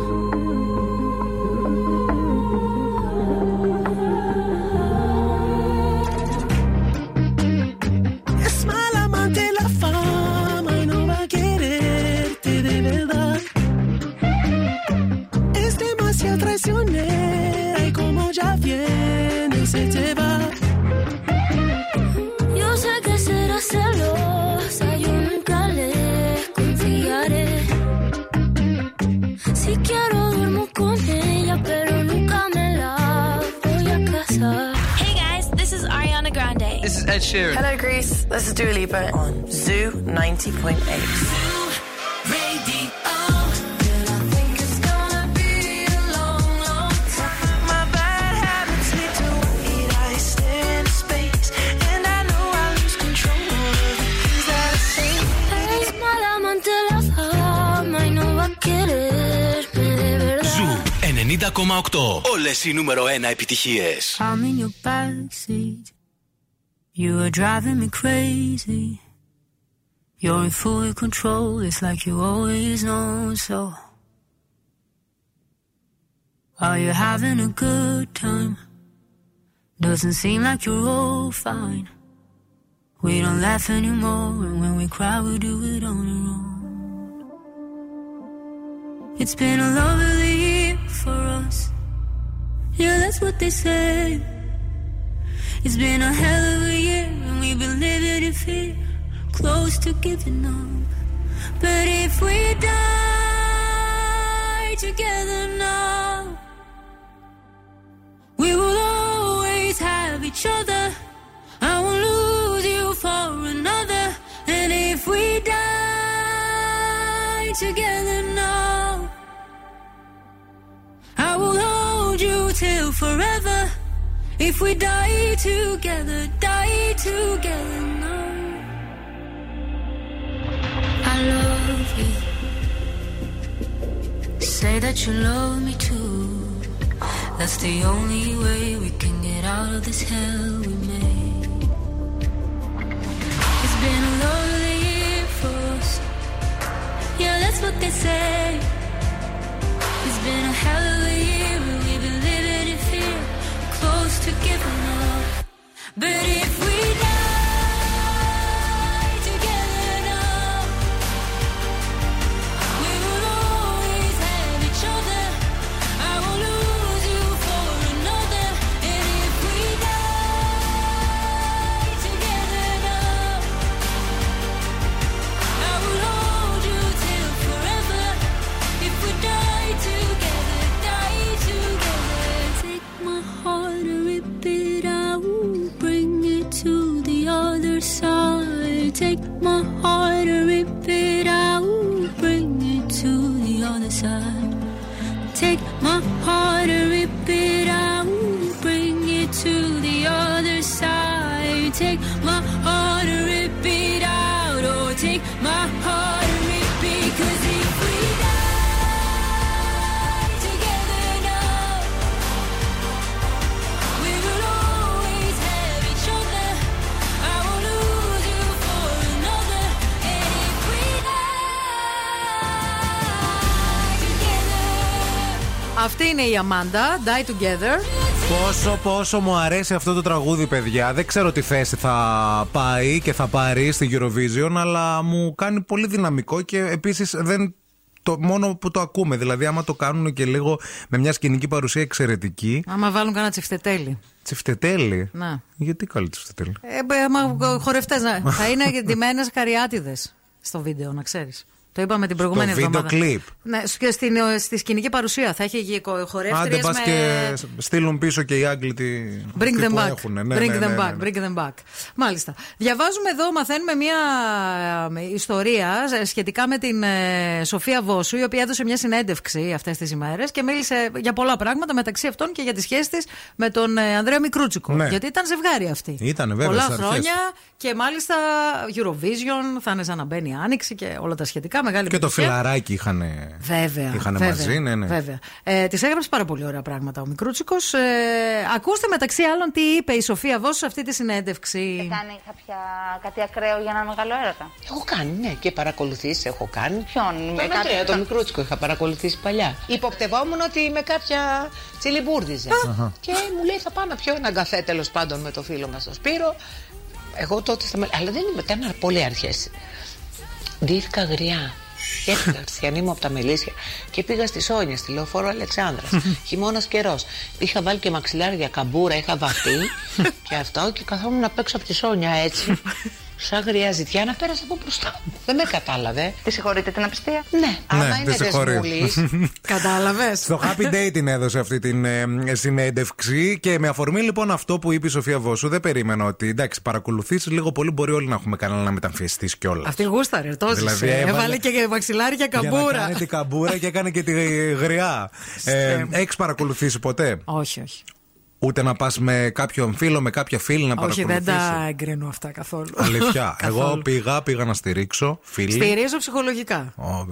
Sheeran. 37.31 37.55
Hello, 37.55 37.77
Greece. 37.77 38.25
This 38.25 38.47
is 38.47 38.53
Dua 38.53 38.73
Lipa 38.73 39.09
on 39.13 39.49
Zoo 39.49 39.91
90.8. 39.91 41.61
I'm 64.19 64.43
in 64.43 64.57
your 64.57 64.69
passage 64.83 65.93
you 66.93 67.21
are 67.21 67.29
driving 67.29 67.79
me 67.79 67.87
crazy. 67.87 68.99
You're 70.19 70.43
in 70.43 70.49
full 70.49 70.93
control. 70.93 71.61
It's 71.61 71.81
like 71.81 72.05
you 72.05 72.19
always 72.19 72.83
know 72.83 73.33
so. 73.33 73.73
Are 76.59 76.77
you 76.77 76.89
having 76.89 77.39
a 77.39 77.47
good 77.47 78.13
time? 78.13 78.57
Doesn't 79.79 80.13
seem 80.13 80.43
like 80.43 80.65
you're 80.65 80.85
all 80.85 81.31
fine. 81.31 81.87
We 83.01 83.21
don't 83.21 83.39
laugh 83.39 83.69
anymore, 83.69 84.45
and 84.45 84.59
when 84.59 84.75
we 84.75 84.87
cry, 84.89 85.21
we 85.21 85.39
do 85.39 85.63
it 85.63 85.83
on 85.85 85.97
our 85.97 86.27
own. 86.35 86.51
It's 89.17 89.33
been 89.33 89.61
a 89.61 89.71
lovely 89.71 90.35
year 90.35 90.77
for 90.87 91.09
us. 91.09 91.71
Yeah, 92.73 92.99
that's 92.99 93.21
what 93.21 93.39
they 93.39 93.49
say. 93.49 94.21
It's 95.63 95.77
been 95.77 96.01
a 96.01 96.11
hell 96.11 96.55
of 96.55 96.63
a 96.63 96.75
year, 96.75 97.05
and 97.05 97.39
we've 97.39 97.59
been 97.59 97.79
living 97.79 98.23
in 98.23 98.33
fear, 98.33 98.75
close 99.31 99.77
to 99.79 99.93
giving 99.93 100.43
up. 100.43 100.87
But 101.59 101.87
if 101.87 102.19
we 102.19 102.55
die 102.55 102.81
together 104.79 105.47
now, 105.59 106.35
we 108.37 108.55
will 108.55 108.77
always 108.77 109.77
have 109.77 110.25
each 110.25 110.47
other. 110.47 110.91
I 111.61 111.79
won't 111.79 112.01
lose 112.09 112.65
you 112.65 112.95
for 112.95 113.45
another. 113.55 114.15
And 114.47 114.73
if 114.73 115.05
we 115.07 115.41
die 115.41 116.41
together 117.59 118.23
now, 118.33 119.11
I 121.19 121.37
will 121.37 121.55
hold 121.55 122.19
you 122.19 122.51
till 122.53 122.91
forever. 122.91 123.69
If 124.43 124.59
we 124.59 124.73
die 124.73 125.35
together, 125.35 126.27
die 126.39 126.93
together 126.93 127.81
now. 128.01 128.31
I 131.13 131.15
love 131.33 131.89
you. 131.99 132.11
Say 134.39 134.79
that 134.79 135.05
you 135.05 135.13
love 135.13 135.61
me 135.61 135.73
too. 135.75 136.27
That's 137.37 137.57
the 137.57 137.83
only 137.83 138.35
way 138.43 138.77
we 138.77 138.89
can 139.01 139.21
get 139.21 139.45
out 139.45 139.75
of 139.75 139.85
this 139.85 140.01
hell 140.01 140.59
we 140.65 140.73
made. 140.89 141.45
It's 143.63 143.77
been 143.85 144.03
a 144.11 144.13
lonely 144.23 144.77
year 144.89 145.25
for 145.39 145.55
us. 145.77 145.89
Yeah, 147.19 147.35
that's 147.43 147.61
what 147.61 147.75
they 147.79 147.91
say. 147.91 148.59
It's 150.07 150.19
been 150.25 150.45
a 150.45 150.55
hell 150.65 150.85
of 150.97 151.07
a 151.13 151.20
to 154.21 154.31
giving 154.43 154.81
up. 154.85 155.45
But 155.97 156.09
if 156.09 156.65
we 156.65 156.70
take 189.01 189.41
my 189.41 189.63
heart 189.81 190.27
and 190.27 190.47
rip 190.47 190.87
it 190.87 191.25
out, 191.25 191.63
bring 192.19 192.61
it 192.75 192.87
to 193.01 193.11
the 193.45 193.63
other 193.63 193.89
side. 193.89 194.53
Take 195.33 195.61
my 195.81 195.99
heart 196.25 196.69
and 196.69 196.91
rip 196.95 197.27
it 197.27 197.67
out, 197.67 198.05
bring 198.61 198.97
it 199.09 199.33
to 199.43 199.53
the 199.87 200.05
other 200.05 200.61
side. 200.61 201.73
Take 201.73 201.99
Αυτή 225.83 226.07
είναι 226.07 226.21
η 226.21 226.37
Αμάντα, 226.37 226.99
Die 227.05 227.29
Together. 227.29 227.79
Πόσο, 228.29 228.79
πόσο 228.83 229.19
μου 229.19 229.35
αρέσει 229.35 229.73
αυτό 229.73 229.93
το 229.93 230.01
τραγούδι, 230.01 230.47
παιδιά. 230.47 230.93
Δεν 230.93 231.05
ξέρω 231.05 231.31
τι 231.31 231.41
θέση 231.41 231.75
θα 231.75 232.47
πάει 232.51 232.99
και 233.01 233.13
θα 233.13 233.27
πάρει 233.27 233.71
στη 233.71 233.89
Eurovision, 233.93 234.51
αλλά 234.55 235.01
μου 235.01 235.35
κάνει 235.35 235.61
πολύ 235.61 235.87
δυναμικό 235.87 236.41
και 236.41 236.59
επίσης 236.59 237.15
δεν. 237.17 237.55
Το 238.03 238.19
μόνο 238.19 238.55
που 238.55 238.71
το 238.71 238.79
ακούμε, 238.79 239.17
δηλαδή 239.17 239.45
άμα 239.45 239.63
το 239.63 239.73
κάνουν 239.73 240.13
και 240.13 240.25
λίγο 240.25 240.59
με 240.89 240.97
μια 240.97 241.13
σκηνική 241.13 241.47
παρουσία 241.47 241.81
εξαιρετική. 241.81 242.63
Άμα 242.67 242.91
βάλουν 242.91 243.13
κανένα 243.13 243.31
τσιφτετέλι. 243.31 243.99
Τσιφτετέλη. 244.23 245.09
Να. 245.13 245.41
Γιατί 245.55 245.85
καλή 245.85 246.09
τσιφτετέλη. 246.09 246.53
Ε, 246.61 246.83
μπε, 246.83 246.95
άμα 246.95 247.37
χορευτές. 247.59 248.01
Θα 248.25 248.49
είναι 248.49 248.81
ντυμένες 248.81 249.29
καριάτιδες 249.31 250.15
στο 250.41 250.61
βίντεο, 250.61 250.91
να 250.93 251.03
ξέρεις. 251.03 251.45
Το 251.73 251.81
είπαμε 251.81 252.07
την 252.07 252.17
προηγούμενη 252.17 252.53
βίντεο 252.53 252.67
εβδομάδα. 252.67 252.87
κλιπ. 252.87 253.21
Ναι, 253.41 253.61
και 253.77 253.91
στην, 253.91 254.15
στη 254.39 254.57
σκηνική 254.57 254.89
παρουσία 254.89 255.33
θα 255.33 255.43
έχει 255.43 255.81
χορεύτριες. 256.07 256.39
Άντε 256.45 256.57
πας 256.57 256.77
με... 256.77 256.83
και 256.83 257.33
στείλουν 257.57 257.97
πίσω 257.97 258.23
και 258.23 258.39
οι 258.39 258.45
Άγγλοι 258.45 258.73
τι. 258.73 258.85
Bring 259.39 259.43
τι 259.43 259.57
them 259.59 259.69
που 259.69 259.77
back. 259.77 259.87
έχουν. 259.87 260.13
Ναι, 260.13 260.21
bring 260.21 260.47
ναι, 260.47 260.55
them 260.55 260.59
ναι, 260.59 260.67
ναι, 260.67 260.75
back. 260.75 260.93
ναι. 260.97 261.09
Bring 261.09 261.15
them 261.15 261.43
back. 261.43 261.53
Μάλιστα. 261.95 262.35
Διαβάζουμε 262.57 263.09
εδώ, 263.09 263.31
μαθαίνουμε 263.31 263.75
μια 263.75 263.95
ε, 264.95 265.13
ιστορία 265.13 265.89
ε, 266.01 266.05
σχετικά 266.05 266.47
με 266.47 266.57
την 266.57 266.83
ε, 266.83 267.41
Σοφία 267.43 267.81
Βόσου, 267.81 268.17
η 268.17 268.23
οποία 268.23 268.41
έδωσε 268.41 268.63
μια 268.63 268.77
συνέντευξη 268.77 269.53
αυτές 269.53 269.77
τις 269.77 269.91
ημέρες 269.91 270.31
και 270.31 270.43
μίλησε 270.43 270.89
για 270.95 271.13
πολλά 271.13 271.35
πράγματα, 271.35 271.73
μεταξύ 271.73 272.07
αυτών 272.07 272.31
και 272.31 272.41
για 272.41 272.53
τη 272.53 272.61
σχέση 272.61 272.89
της 272.89 273.05
με 273.35 273.49
τον 273.49 273.77
ε, 273.77 273.95
Ανδρέα 273.95 274.19
Μικρούτσικο. 274.19 274.73
Ναι. 274.73 274.87
Γιατί 274.87 275.05
ήταν 275.05 275.25
ζευγάρι 275.25 275.69
αυτή. 275.69 275.97
Ήτανε, 275.99 276.33
βέβαια, 276.33 276.47
Πολλά 276.47 276.61
στις 276.61 276.73
αρχές. 276.73 276.89
χρόνια 276.89 277.13
και 277.57 277.75
μάλιστα 277.75 278.15
Eurovision, 278.75 279.61
θα 279.61 279.71
είναι 279.71 279.83
σαν 279.83 279.97
να 279.97 280.03
μπαίνει 280.03 280.29
η 280.29 280.33
Άνοιξη 280.43 280.75
και 280.75 280.97
όλα 280.99 281.15
τα 281.15 281.23
σχετικά. 281.25 281.60
Μεγάλη 281.63 281.87
Και 281.89 281.97
το 281.97 282.05
επιτυχία. 282.05 282.31
φιλαράκι 282.31 282.73
είχαν. 282.73 283.03
Βέβαια. 283.39 283.91
Είχαν 283.95 284.13
βέβαια, 284.17 284.27
μαζί, 284.29 284.59
ναι, 284.59 284.75
ναι. 284.75 284.85
Βέβαια. 284.85 285.19
Ε, 285.43 285.67
Τη 285.67 285.85
έγραψε 285.85 286.09
πάρα 286.09 286.25
πολύ 286.25 286.45
ωραία 286.45 286.61
πράγματα 286.61 287.01
ο 287.01 287.05
Μικρούτσικος. 287.05 287.73
Ε, 287.73 287.79
ακούστε 288.55 288.87
μεταξύ 288.87 289.23
άλλων 289.23 289.51
τι 289.51 289.61
είπε 289.61 289.93
η 289.93 290.01
Σοφία 290.01 290.39
Βόσου 290.39 290.53
σε 290.57 290.65
αυτή 290.65 290.83
τη 290.83 290.93
συνέντευξη. 290.93 291.87
κάνει 291.89 292.19
κάποια, 292.25 292.57
κάτι 293.03 293.21
ακραίο 293.21 293.61
για 293.61 293.71
ένα 293.75 293.83
μεγάλο 293.85 294.13
έρωτα. 294.23 294.51
Έχω 294.65 294.83
κάνει, 294.85 295.11
ναι, 295.21 295.29
και 295.39 295.51
παρακολουθήσεις 295.51 296.25
έχω 296.25 296.49
κάνει. 296.51 296.85
Ποιον, 296.93 297.05
Τον 297.15 297.23
με 297.25 297.29
Ανδρέα, 297.41 297.47
κάποιον- 297.47 297.85
τον 297.85 297.99
μικρούτσικο 297.99 298.41
είχα 298.41 298.57
παρακολουθήσει 298.57 299.17
παλιά. 299.23 299.55
Υποπτευόμουν 299.67 300.41
ότι 300.41 300.69
με 300.73 300.81
κάποια 300.81 301.49
τσιλιμπούρδιζε. 301.79 302.49
Αχα. 302.69 302.91
Και 302.99 303.11
μου 303.37 303.43
λέει 303.45 303.57
θα 303.57 303.71
πάω 303.71 303.85
να 303.85 303.95
πιω 303.95 304.13
έναν 304.15 304.33
καφέ 304.33 304.61
τέλος 304.61 304.89
πάντων 304.89 305.19
με 305.19 305.31
το 305.31 305.41
φίλο 305.43 305.67
μας 305.67 305.83
τον 305.83 305.93
Σπύρο. 305.93 306.35
Εγώ 307.15 307.41
τότε 307.41 307.65
στα 307.65 307.77
μελ- 307.77 307.95
Αλλά 307.95 308.11
δεν 308.11 308.21
είμαι, 308.31 308.41
ήταν 308.41 308.73
πολύ 308.79 309.03
αρχές. 309.03 309.49
Ντύθηκα 310.65 311.03
γριά. 311.03 311.53
Και 312.05 312.11
έφυγα 312.11 312.37
χριστιανή 312.37 312.81
μου 312.81 312.91
από 312.91 312.99
τα 312.99 313.09
Μελίσια 313.09 313.53
και 313.91 314.03
πήγα 314.03 314.27
στη 314.27 314.41
Σόνια, 314.41 314.77
στη 314.77 314.91
λεωφόρο 314.91 315.27
Αλεξάνδρας. 315.27 315.89
Χειμώνας 316.27 316.65
καιρός. 316.65 317.05
Είχα 317.39 317.61
βάλει 317.61 317.79
και 317.79 317.91
μαξιλάρια 317.91 318.47
καμπούρα, 318.47 318.95
είχα 318.95 319.17
βαφτεί 319.17 319.57
και 320.29 320.35
αυτό 320.35 320.71
και 320.73 320.81
καθόμουν 320.85 321.23
απ' 321.23 321.39
έξω 321.39 321.57
από 321.57 321.65
τη 321.65 321.73
Σόνια 321.73 322.11
έτσι. 322.11 322.61
Σαν 323.23 323.43
γριά 323.47 323.71
ζητιά 323.71 324.05
να 324.05 324.13
πέρασε 324.13 324.41
από 324.45 324.57
μπροστά 324.61 325.01
μου. 325.05 325.13
Δεν 325.25 325.35
με 325.35 325.43
κατάλαβε. 325.51 326.13
Τη 326.23 326.31
συγχωρείτε 326.31 326.71
την 326.71 326.83
απιστία; 326.83 327.23
Ναι, 327.31 327.57
άμα 327.67 327.87
Ναι, 327.87 327.95
είναι 328.01 328.11
τη 328.15 328.23
συγχωρεί. 328.23 328.51
δεσμούλης, 328.51 328.99
Κατάλαβες. 329.53 330.19
Στο 330.19 330.39
Happy 330.43 330.73
Day 330.73 330.89
την 330.93 331.07
έδωσε 331.07 331.39
αυτή 331.39 331.59
την 331.59 331.85
ε, 331.85 332.05
συνέντευξη 332.31 333.39
και 333.41 333.59
με 333.59 333.67
αφορμή 333.67 334.01
λοιπόν 334.01 334.31
αυτό 334.31 334.59
που 334.59 334.71
είπε 334.71 334.87
η 334.87 334.89
Σοφία 334.89 335.19
Βόσου, 335.19 335.47
δεν 335.49 335.59
περίμενα 335.59 336.05
ότι 336.05 336.27
εντάξει, 336.27 336.61
παρακολουθήσει 336.61 337.29
λίγο 337.29 337.51
πολύ 337.51 337.71
μπορεί 337.71 337.91
όλοι 337.91 338.07
να 338.07 338.15
έχουμε 338.15 338.35
κανένα 338.35 338.61
να 338.61 338.71
μεταμφιεστείς 338.71 339.37
κιόλας. 339.37 339.67
Αυτή 339.67 339.83
γούσταρε, 339.83 340.35
τόσο. 340.35 340.53
Δηλαδή, 340.55 340.87
έβαλε... 340.89 341.09
έβαλε- 341.09 341.39
και 341.39 341.67
μαξιλάρια 341.69 342.25
Για 342.29 342.41
να 342.41 342.49
καμπούρα. 342.49 342.77
κάνει 342.77 342.93
την 342.95 343.07
καμπούρα 343.07 343.57
και 343.57 343.67
έκανε 343.67 343.89
και 343.89 344.03
τη 344.03 344.11
γριά. 344.53 345.09
Ε, 345.45 345.85
Έχεις 345.89 346.15
παρακολουθήσει 346.15 346.79
ποτέ; 346.79 347.19
Όχι, 347.23 347.61
όχι. 347.61 347.83
Ούτε 348.43 348.61
να 348.61 348.73
πας 348.73 348.99
με 348.99 349.31
κάποιον 349.33 349.73
φίλο, 349.75 350.01
με 350.01 350.09
κάποια 350.09 350.39
φίλη 350.39 350.65
να 350.65 350.73
Όχι, 350.83 351.03
δεν 351.03 351.23
παρακολουθήσεις. 351.23 351.49
τα 351.49 351.65
εγκρίνω 351.67 352.07
αυτά 352.07 352.31
καθόλου. 352.31 352.69
Αλήθεια. 352.75 353.35
Εγώ 353.47 353.59
Καθόλου. 353.59 353.81
πήγα, 353.81 354.21
πήγα 354.21 354.45
να 354.45 354.53
στηρίξω 354.53 355.19
φίλη. 355.21 355.51
Στηρίζω 355.51 355.97
ψυχολογικά. 355.97 356.73
Ω, 356.75 357.05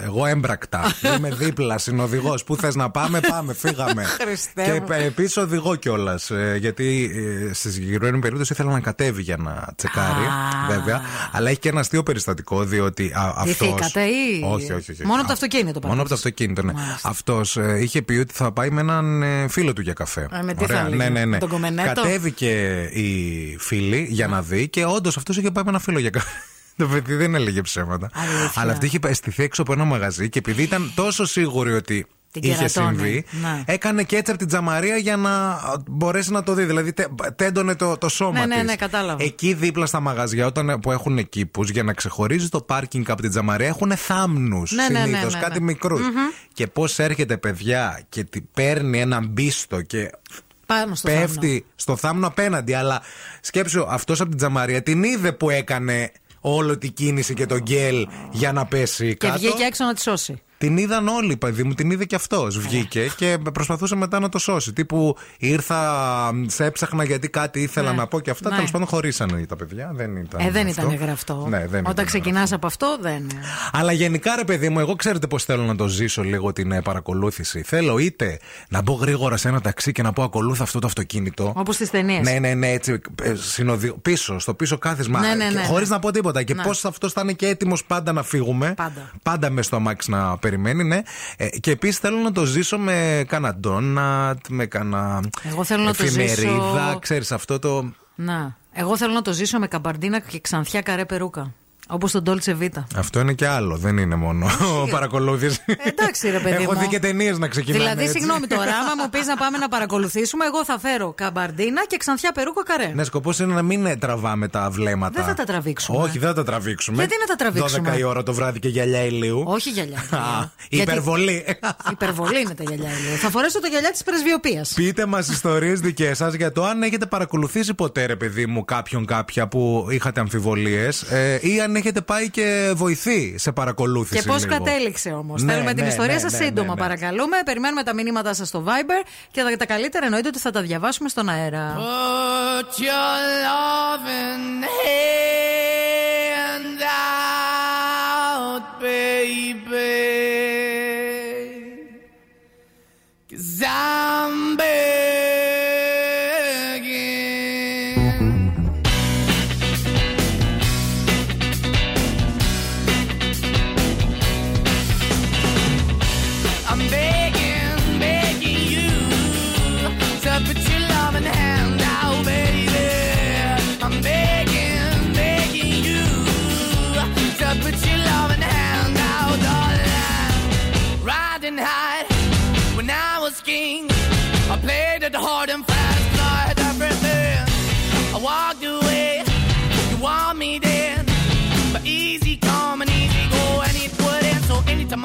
Εγώ 0.00 0.26
έμπρακτα. 0.26 0.94
Είμαι 1.16 1.28
δίπλα, 1.28 1.78
συνοδηγός. 1.78 2.44
Πού 2.44 2.56
θες 2.56 2.74
να 2.74 2.90
πάμε, 2.90 3.20
πάμε, 3.20 3.54
φύγαμε. 3.54 4.04
Χριστέ 4.04 4.62
και 4.64 4.80
μου. 4.80 5.02
επίση 5.04 5.40
οδηγώ 5.40 5.76
κιόλας. 5.76 6.30
Γιατί 6.58 7.10
ε, 7.48 7.52
στη 7.52 7.70
συγκεκριμένη 7.72 8.18
περίπτωση 8.18 8.52
ήθελα 8.52 8.72
να 8.72 8.80
κατέβει 8.80 9.22
για 9.22 9.36
να 9.36 9.68
τσεκάρει, 9.76 10.26
βέβαια. 10.68 11.00
Αλλά 11.32 11.50
έχει 11.50 11.58
και 11.58 11.68
ένα 11.68 11.80
αστείο 11.80 12.02
περιστατικό, 12.02 12.64
διότι 12.64 13.12
αυτό. 13.14 13.44
Ντυθήκατε 13.44 14.02
ή. 14.02 14.42
Όχι, 14.44 14.72
όχι, 14.72 14.90
όχι. 14.90 15.06
Μόνο 15.06 15.14
Α, 15.14 15.18
από 15.18 15.26
το 15.26 15.32
αυτοκίνητο 15.32 15.80
Μόνο 15.86 16.00
από 16.00 16.08
το 16.08 16.14
αυτοκίνητο, 16.14 16.62
ναι. 16.62 16.72
Αυτός 17.02 17.58
είχε 17.80 18.02
πει 18.02 18.14
ότι 18.14 18.34
θα 18.34 18.52
πάει 18.52 18.70
με 18.70 18.80
έναν 18.80 19.22
ε, 19.22 19.48
φίλο 19.48 19.72
του 19.72 19.80
για 19.80 19.92
καφέ. 19.92 20.28
Ε, 20.32 20.42
με 20.42 20.54
τι 20.54 20.64
θα 20.64 20.78
έλεγε, 20.78 20.96
ναι, 20.96 21.08
ναι, 21.08 21.20
ναι. 21.20 21.26
με 21.26 21.38
τον 21.38 21.48
κομμενέτο; 21.48 22.02
Κατέβηκε 22.02 22.82
η 22.92 23.56
φίλη 23.60 24.06
για 24.10 24.26
να 24.26 24.42
δει 24.42 24.68
και 24.68 24.84
όντως 24.84 25.16
αυτός 25.16 25.36
είχε 25.36 25.50
πάει 25.50 25.64
με 25.64 25.70
ένα 25.70 25.78
φίλο 25.78 25.98
για 25.98 26.10
καφέ. 26.10 26.28
Το 26.76 26.86
παιδί 26.86 27.14
δεν 27.14 27.34
έλεγε 27.34 27.60
ψέματα. 27.60 28.10
Αλήθεια. 28.14 28.62
Αλλά 28.62 28.72
αυτή 28.72 28.86
είχε 28.86 28.98
αισθηθεί 29.02 29.42
έξω 29.42 29.62
από 29.62 29.72
ένα 29.72 29.84
μαγαζί 29.84 30.28
και 30.28 30.38
επειδή 30.38 30.62
ήταν 30.62 30.92
τόσο 30.94 31.24
σίγουρη 31.24 31.72
ότι 31.72 32.06
Την 32.30 32.42
είχε 32.42 32.54
κερατώνε. 32.54 32.88
συμβεί, 32.96 33.24
Ναι. 33.42 33.62
έκανε 33.66 34.02
και 34.02 34.16
έτσι 34.16 34.30
από 34.30 34.40
την 34.40 34.48
τζαμαρία 34.48 34.96
για 34.96 35.16
να 35.16 35.58
μπορέσει 35.88 36.30
να 36.32 36.42
το 36.42 36.54
δει. 36.54 36.64
Δηλαδή 36.64 36.92
τε- 36.92 37.08
τέντωνε 37.36 37.74
το, 37.74 37.96
το 37.98 38.08
σώμα 38.08 38.38
Ναι, 38.38 38.46
ναι, 38.46 38.54
της. 38.54 38.64
ναι, 38.64 38.76
κατάλαβα. 38.76 39.24
Εκεί 39.24 39.54
δίπλα 39.54 39.86
στα 39.86 40.00
μαγαζιά, 40.00 40.46
όταν, 40.46 40.78
που 40.80 40.92
έχουν 40.92 41.28
κήπου, 41.28 41.62
για 41.62 41.82
να 41.82 41.92
ξεχωρίζει 41.92 42.48
το 42.48 42.60
πάρκινγκ 42.60 43.10
από 43.10 43.20
την 43.20 43.30
τζαμαρία, 43.30 43.66
έχουν 43.66 43.92
θάμνους 43.96 44.72
Ναι, 44.72 44.82
ναι, 44.82 44.98
ναι, 44.98 45.04
συνήθως, 45.04 45.32
ναι, 45.32 45.38
ναι. 45.38 45.44
κάτι 45.44 45.62
μικρούς. 45.62 46.00
Μμμ. 46.00 46.10
Και 46.52 46.66
πώς 46.66 46.98
έρχεται 46.98 47.36
παιδιά 47.36 48.00
και 48.08 48.24
τι- 48.24 48.40
παίρνει 48.40 49.00
ένα 49.00 49.20
μπίστο 49.26 49.82
και 49.82 50.10
Πάνω 50.66 50.94
στο 50.94 51.08
πέφτει 51.08 51.46
θάμνο. 51.46 51.60
στο 51.76 51.96
θάμνο 51.96 52.26
απέναντι. 52.26 52.74
Αλλά 52.74 53.02
σκέψου, 53.40 53.84
αυτός 53.88 54.20
από 54.20 54.28
την 54.28 54.38
τζαμαρία 54.38 54.82
την 54.82 55.02
είδε 55.02 55.32
που 55.32 55.50
έκανε 55.50 56.10
όλη 56.46 56.78
την 56.78 56.92
κίνηση 56.92 57.34
και 57.34 57.46
τον 57.46 57.58
γκέλ 57.62 58.06
για 58.32 58.52
να 58.52 58.66
πέσει 58.66 59.06
Και 59.08 59.14
κάτω. 59.26 59.38
βγήκε 59.38 59.62
έξω 59.62 59.84
να 59.84 59.94
τη 59.94 60.00
σώσει. 60.00 60.42
Την 60.64 60.76
είδαν 60.76 61.08
όλοι, 61.08 61.36
παιδί 61.36 61.62
μου, 61.62 61.74
την 61.74 61.90
είδε 61.90 62.04
και 62.04 62.14
αυτός. 62.14 62.58
Βγήκε 62.58 63.10
και 63.16 63.38
προσπαθούσε 63.52 63.96
μετά 63.96 64.20
να 64.20 64.28
το 64.28 64.38
σώσει. 64.38 64.72
Τύπου 64.72 65.16
ήρθα, 65.38 66.30
σε 66.46 66.64
έψαχνα 66.64 67.04
γιατί 67.04 67.28
κάτι 67.28 67.60
ήθελα 67.60 67.90
Ναι. 67.90 67.96
να 67.96 68.06
πω 68.06 68.20
και 68.20 68.30
αυτά. 68.30 68.48
Ναι. 68.50 68.54
Τέλος 68.56 68.70
πάντων, 68.70 68.86
χωρίσανε 68.86 69.46
τα 69.46 69.56
παιδιά. 69.56 69.90
Δεν 69.94 70.16
ήταν. 70.16 70.40
Ε, 70.46 70.50
δεν 70.50 70.66
αυτό. 70.68 70.82
ήταν 70.82 70.94
γραφτό. 70.96 71.46
Ναι, 71.48 71.58
δεν 71.58 71.80
Όταν 71.80 71.92
ήταν 71.92 72.04
ξεκινάς 72.04 72.52
από 72.52 72.66
αυτό, 72.66 72.96
δεν. 73.00 73.26
αλλά 73.72 73.92
γενικά, 73.92 74.36
ρε 74.36 74.44
παιδί 74.44 74.68
μου, 74.68 74.78
εγώ 74.80 74.96
ξέρετε 74.96 75.26
πώς 75.26 75.44
θέλω 75.44 75.62
να 75.62 75.76
το 75.76 75.86
ζήσω 75.86 76.22
λίγο 76.22 76.52
την 76.52 76.72
ε, 76.72 76.82
παρακολούθηση. 76.82 77.62
Θέλω 77.62 77.98
είτε 77.98 78.38
να 78.68 78.82
μπω 78.82 78.92
γρήγορα 78.92 79.36
σε 79.36 79.48
ένα 79.48 79.60
ταξί 79.60 79.92
και 79.92 80.02
να 80.02 80.12
πω 80.12 80.22
ακολούθα 80.22 80.62
αυτό 80.62 80.78
το 80.78 80.86
αυτοκίνητο. 80.86 81.52
Όπως 81.56 81.74
στι 81.74 81.90
ταινίες. 81.90 82.20
Ναι, 82.26 82.38
ναι, 82.38 82.54
ναι, 82.54 82.70
έτσι. 82.70 83.00
ε, 83.22 83.34
συνοδι- 83.34 83.92
Πίσω, 84.02 84.38
στο 84.38 84.54
πίσω 84.54 84.78
κάθισμα. 84.78 85.20
Ναι, 85.20 85.34
ναι, 85.34 85.50
ναι, 85.50 85.64
Χωρίς 85.64 85.88
ναι. 85.88 85.94
να 85.94 86.00
πω 86.00 86.10
τίποτα. 86.10 86.42
Και 86.42 86.54
Ναι. 86.54 86.62
πώς 86.62 86.84
αυτός 86.84 87.12
θα 87.12 87.20
είναι 87.20 87.32
και 87.32 87.46
έτοιμος 87.46 87.84
πάντα 87.84 88.12
να 88.12 88.22
φύγουμε. 88.22 88.74
Πάντα. 88.76 89.10
Πάντα 89.22 89.50
με 89.50 89.62
στο 89.62 89.76
αμάξι 89.76 90.10
να 90.10 90.36
περιμένει, 90.56 90.84
ναι. 90.88 91.02
Ε, 91.36 91.48
και 91.48 91.70
επίσης 91.70 91.98
θέλω 91.98 92.16
να 92.16 92.32
το 92.32 92.44
ζήσω 92.44 92.78
με 92.78 93.24
κάνα 93.28 93.54
ντόνατ, 93.54 94.46
με 94.48 94.66
κάνα. 94.66 95.20
Εγώ 95.42 95.64
θέλω 95.64 95.82
να 95.82 95.94
το 95.94 96.02
εφημερίδα, 96.04 96.34
ζήσω- 96.34 96.98
ξέρεις 96.98 97.32
αυτό 97.32 97.58
το. 97.58 97.92
Να. 98.14 98.56
Εγώ 98.72 98.96
θέλω 98.96 99.12
να 99.12 99.22
το 99.22 99.32
ζήσω 99.32 99.58
με 99.58 99.66
καμπαρντίνα 99.66 100.20
και 100.20 100.40
ξανθιά 100.40 100.80
καρέ 100.80 101.04
περούκα. 101.04 101.52
Όπως 101.88 102.12
τον 102.12 102.22
Dolce 102.26 102.62
Vita. 102.62 102.82
Αυτό 102.96 103.20
είναι 103.20 103.32
και 103.32 103.46
άλλο, 103.46 103.76
δεν 103.76 103.98
είναι 103.98 104.14
μόνο 104.14 104.46
παρακολούθηση. 104.90 105.64
Εντάξει, 105.84 106.30
ρε 106.30 106.38
παιδί 106.38 106.62
Έχω 106.62 106.72
μου. 106.72 106.78
δει 106.80 106.86
και 106.88 106.98
ταινίες 106.98 107.38
να 107.38 107.48
ξεκινάνε. 107.48 107.82
Δηλαδή, 107.84 108.02
έτσι. 108.02 108.18
συγγνώμη 108.18 108.46
τώρα, 108.46 108.62
άμα 108.76 109.02
μου 109.02 109.10
πεις 109.10 109.26
να 109.26 109.36
πάμε 109.36 109.58
να 109.58 109.68
παρακολουθήσουμε, 109.68 110.44
εγώ 110.44 110.64
θα 110.64 110.78
φέρω 110.78 111.12
καμπαρντίνα 111.16 111.84
και 111.86 111.96
ξανθιά 111.96 112.32
περούκα 112.32 112.62
καρέ. 112.62 112.92
Ναι, 112.94 113.04
σκοπός 113.04 113.38
είναι 113.38 113.54
να 113.54 113.62
μην 113.62 113.86
ε, 113.86 113.96
τραβάμε 113.96 114.48
τα 114.48 114.70
βλέμματα. 114.70 115.12
Δεν 115.20 115.24
θα 115.24 115.34
τα 115.34 115.44
τραβήξουμε. 115.44 115.98
Όχι, 115.98 116.18
δεν 116.18 116.28
θα 116.28 116.34
τα 116.34 116.44
τραβήξουμε. 116.44 116.96
Γιατί 116.96 117.14
να 117.20 117.26
τα 117.26 117.34
τραβήξουμε; 117.34 117.92
12 117.94 117.98
η 117.98 118.02
ώρα 118.02 118.22
το 118.22 118.34
βράδυ 118.34 118.58
και 118.58 118.68
γυαλιά 118.68 119.04
ηλίου. 119.04 119.42
Όχι 119.46 119.70
γυαλιά. 119.70 119.98
Α, 119.98 120.48
Γιατί- 120.68 120.90
Υπερβολή. 120.90 121.44
Υπερβολή 121.90 122.40
είναι 122.40 122.54
τα 122.54 122.62
γυαλιά. 122.62 122.88
ηλίου. 122.88 123.16
Θα 123.16 123.30
φορέσω 123.30 123.60
το 123.60 123.66
γυαλιά 123.66 123.90
της 123.90 124.02
πρεσβειοποία. 124.02 124.66
Πείτε 124.74 125.06
μας 125.06 125.28
ιστορίες 125.28 125.80
δικές 125.80 126.16
σας 126.16 126.34
για 126.34 126.52
το 126.52 126.64
αν 126.64 126.82
έχετε 126.82 127.06
παρακολουθήσει 127.06 127.74
ποτέ, 127.74 128.06
ρε 128.06 128.16
παιδί 128.16 128.46
μου, 128.46 128.64
κάποιον 128.64 129.06
κάποια 129.06 129.48
που 129.48 129.86
είχατε 129.90 130.20
αμφιβολίες 130.20 131.02
ε, 131.02 131.38
ή 131.42 131.60
αν 131.60 131.73
αν 131.74 131.80
έχετε 131.80 132.00
πάει 132.00 132.30
και 132.30 132.72
βοηθή 132.74 133.34
σε 133.38 133.52
παρακολούθηση. 133.52 134.20
Και 134.20 134.28
πώς 134.28 134.44
λίγο. 134.44 134.58
κατέληξε 134.58 135.10
όμως. 135.10 135.42
Ναι, 135.42 135.52
Θέλουμε 135.52 135.74
την 135.74 135.82
ναι, 135.82 135.88
ιστορία 135.88 136.14
ναι, 136.14 136.20
σας 136.20 136.32
ναι, 136.32 136.38
σύντομα, 136.44 136.66
ναι, 136.66 136.74
ναι. 136.74 136.80
παρακαλούμε. 136.80 137.36
Περιμένουμε 137.44 137.82
τα 137.82 137.94
μηνύματά 137.94 138.34
σας 138.34 138.48
στο 138.48 138.64
Viber 138.66 139.06
και 139.30 139.42
τα, 139.42 139.56
τα 139.56 139.66
καλύτερα 139.66 140.04
εννοείται 140.04 140.28
ότι 140.28 140.38
θα 140.38 140.50
τα 140.50 140.60
διαβάσουμε 140.60 141.08
στον 141.08 141.28
αέρα. 141.28 141.76
Put 141.76 142.80
your 142.80 143.22
loving 143.46 144.62
hand 144.62 145.63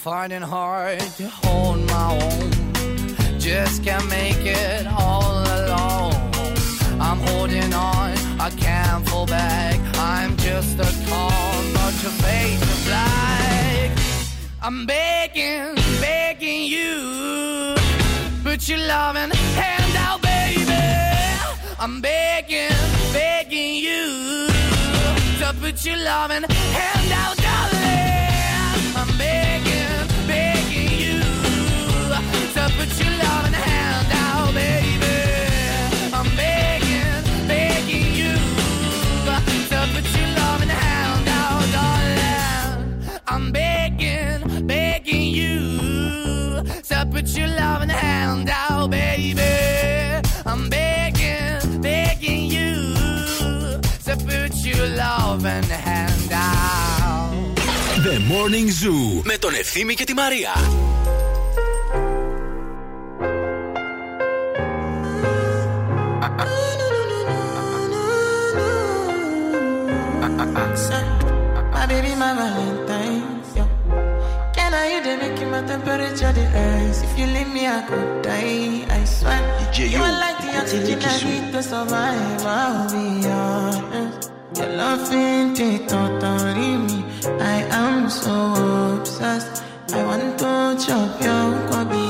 finding 0.00 0.40
hard 0.40 0.98
to 0.98 1.28
hold 1.28 1.78
my 1.90 2.18
own. 2.22 3.38
Just 3.38 3.84
can't 3.84 4.08
make 4.08 4.46
it 4.46 4.86
all 4.86 5.42
alone. 5.58 6.14
I'm 6.98 7.18
holding 7.28 7.74
on, 7.74 8.16
I 8.40 8.48
can't 8.56 9.06
fall 9.06 9.26
back. 9.26 9.78
I'm 9.98 10.38
just 10.38 10.78
a 10.78 10.90
call, 11.06 11.52
but 11.74 11.92
your 12.02 12.12
face 12.24 12.62
is 12.62 12.84
black. 12.86 13.90
I'm 14.62 14.86
begging, 14.86 15.74
begging 16.00 16.64
you. 16.64 17.74
Put 18.42 18.70
your 18.70 18.78
loving 18.78 19.30
hand 19.30 19.96
out, 19.98 20.22
baby. 20.22 20.64
I'm 21.78 22.00
begging, 22.00 22.72
begging 23.12 23.74
you. 23.74 24.48
To 25.40 25.54
put 25.60 25.84
your 25.84 25.98
loving 25.98 26.44
hand 26.48 27.12
out, 27.12 27.39
put 32.80 32.92
your 33.02 33.14
loving 33.24 33.58
hand 33.66 34.10
out, 34.26 34.48
baby. 34.54 35.16
I'm 36.18 36.28
begging, 36.42 37.22
begging 37.52 38.08
you. 38.20 38.34
To 39.70 39.78
put 39.94 40.06
your 40.18 40.30
loving 40.40 40.72
hand 40.82 41.26
out, 41.40 41.64
darling. 41.76 43.10
I'm 43.32 43.44
begging, 43.52 44.66
begging 44.66 45.26
you. 45.40 45.56
So 46.88 46.96
put 47.12 47.26
your 47.38 47.50
loving 47.62 47.94
hand 48.02 48.48
out, 48.50 48.90
baby. 48.90 49.52
I'm 50.50 50.62
begging, 50.70 51.82
begging 51.88 52.44
you. 52.56 52.72
So 54.06 54.12
put 54.28 54.54
your 54.68 54.86
loving 55.02 55.70
hand 55.86 56.32
out. 56.32 57.30
The 58.06 58.16
Morning 58.32 58.68
Zoo 58.80 59.22
με 59.24 59.36
τον 59.38 59.54
Ευθύμη 59.54 59.94
και 59.94 60.04
τη 60.04 60.14
Μαρία. 60.14 60.52
My 71.72 71.86
baby, 71.86 72.14
my 72.14 72.32
Valentine. 72.34 73.42
Yo. 73.56 73.64
Can 74.54 74.72
I 74.74 74.86
you 74.92 75.00
they 75.04 75.16
make 75.16 75.42
my 75.50 75.62
temperature 75.66 76.32
the 76.32 76.44
rise? 76.54 77.02
If 77.02 77.18
you 77.18 77.26
leave 77.26 77.52
me, 77.52 77.66
I 77.66 77.82
could 77.82 78.22
die. 78.22 78.86
I 78.88 79.04
swear. 79.04 79.40
DJ 79.72 79.90
you 79.90 79.98
Yo, 79.98 80.02
are 80.02 80.12
like 80.12 80.38
the 80.38 80.58
oxygen 80.58 80.98
I 81.02 81.24
need 81.24 81.52
to 81.52 81.62
survive. 81.62 82.46
I'll 82.46 82.88
be 82.90 83.26
honest. 83.28 84.32
Your 84.56 84.68
love 84.76 85.12
ain't 85.12 85.88
totally 85.88 86.76
me. 86.86 87.04
I 87.38 87.66
am 87.70 88.08
so 88.08 88.96
obsessed. 88.96 89.62
I 89.92 90.04
want 90.04 90.38
to 90.38 90.76
chop 90.86 91.20
your 91.20 91.52
kwabi. 91.68 92.09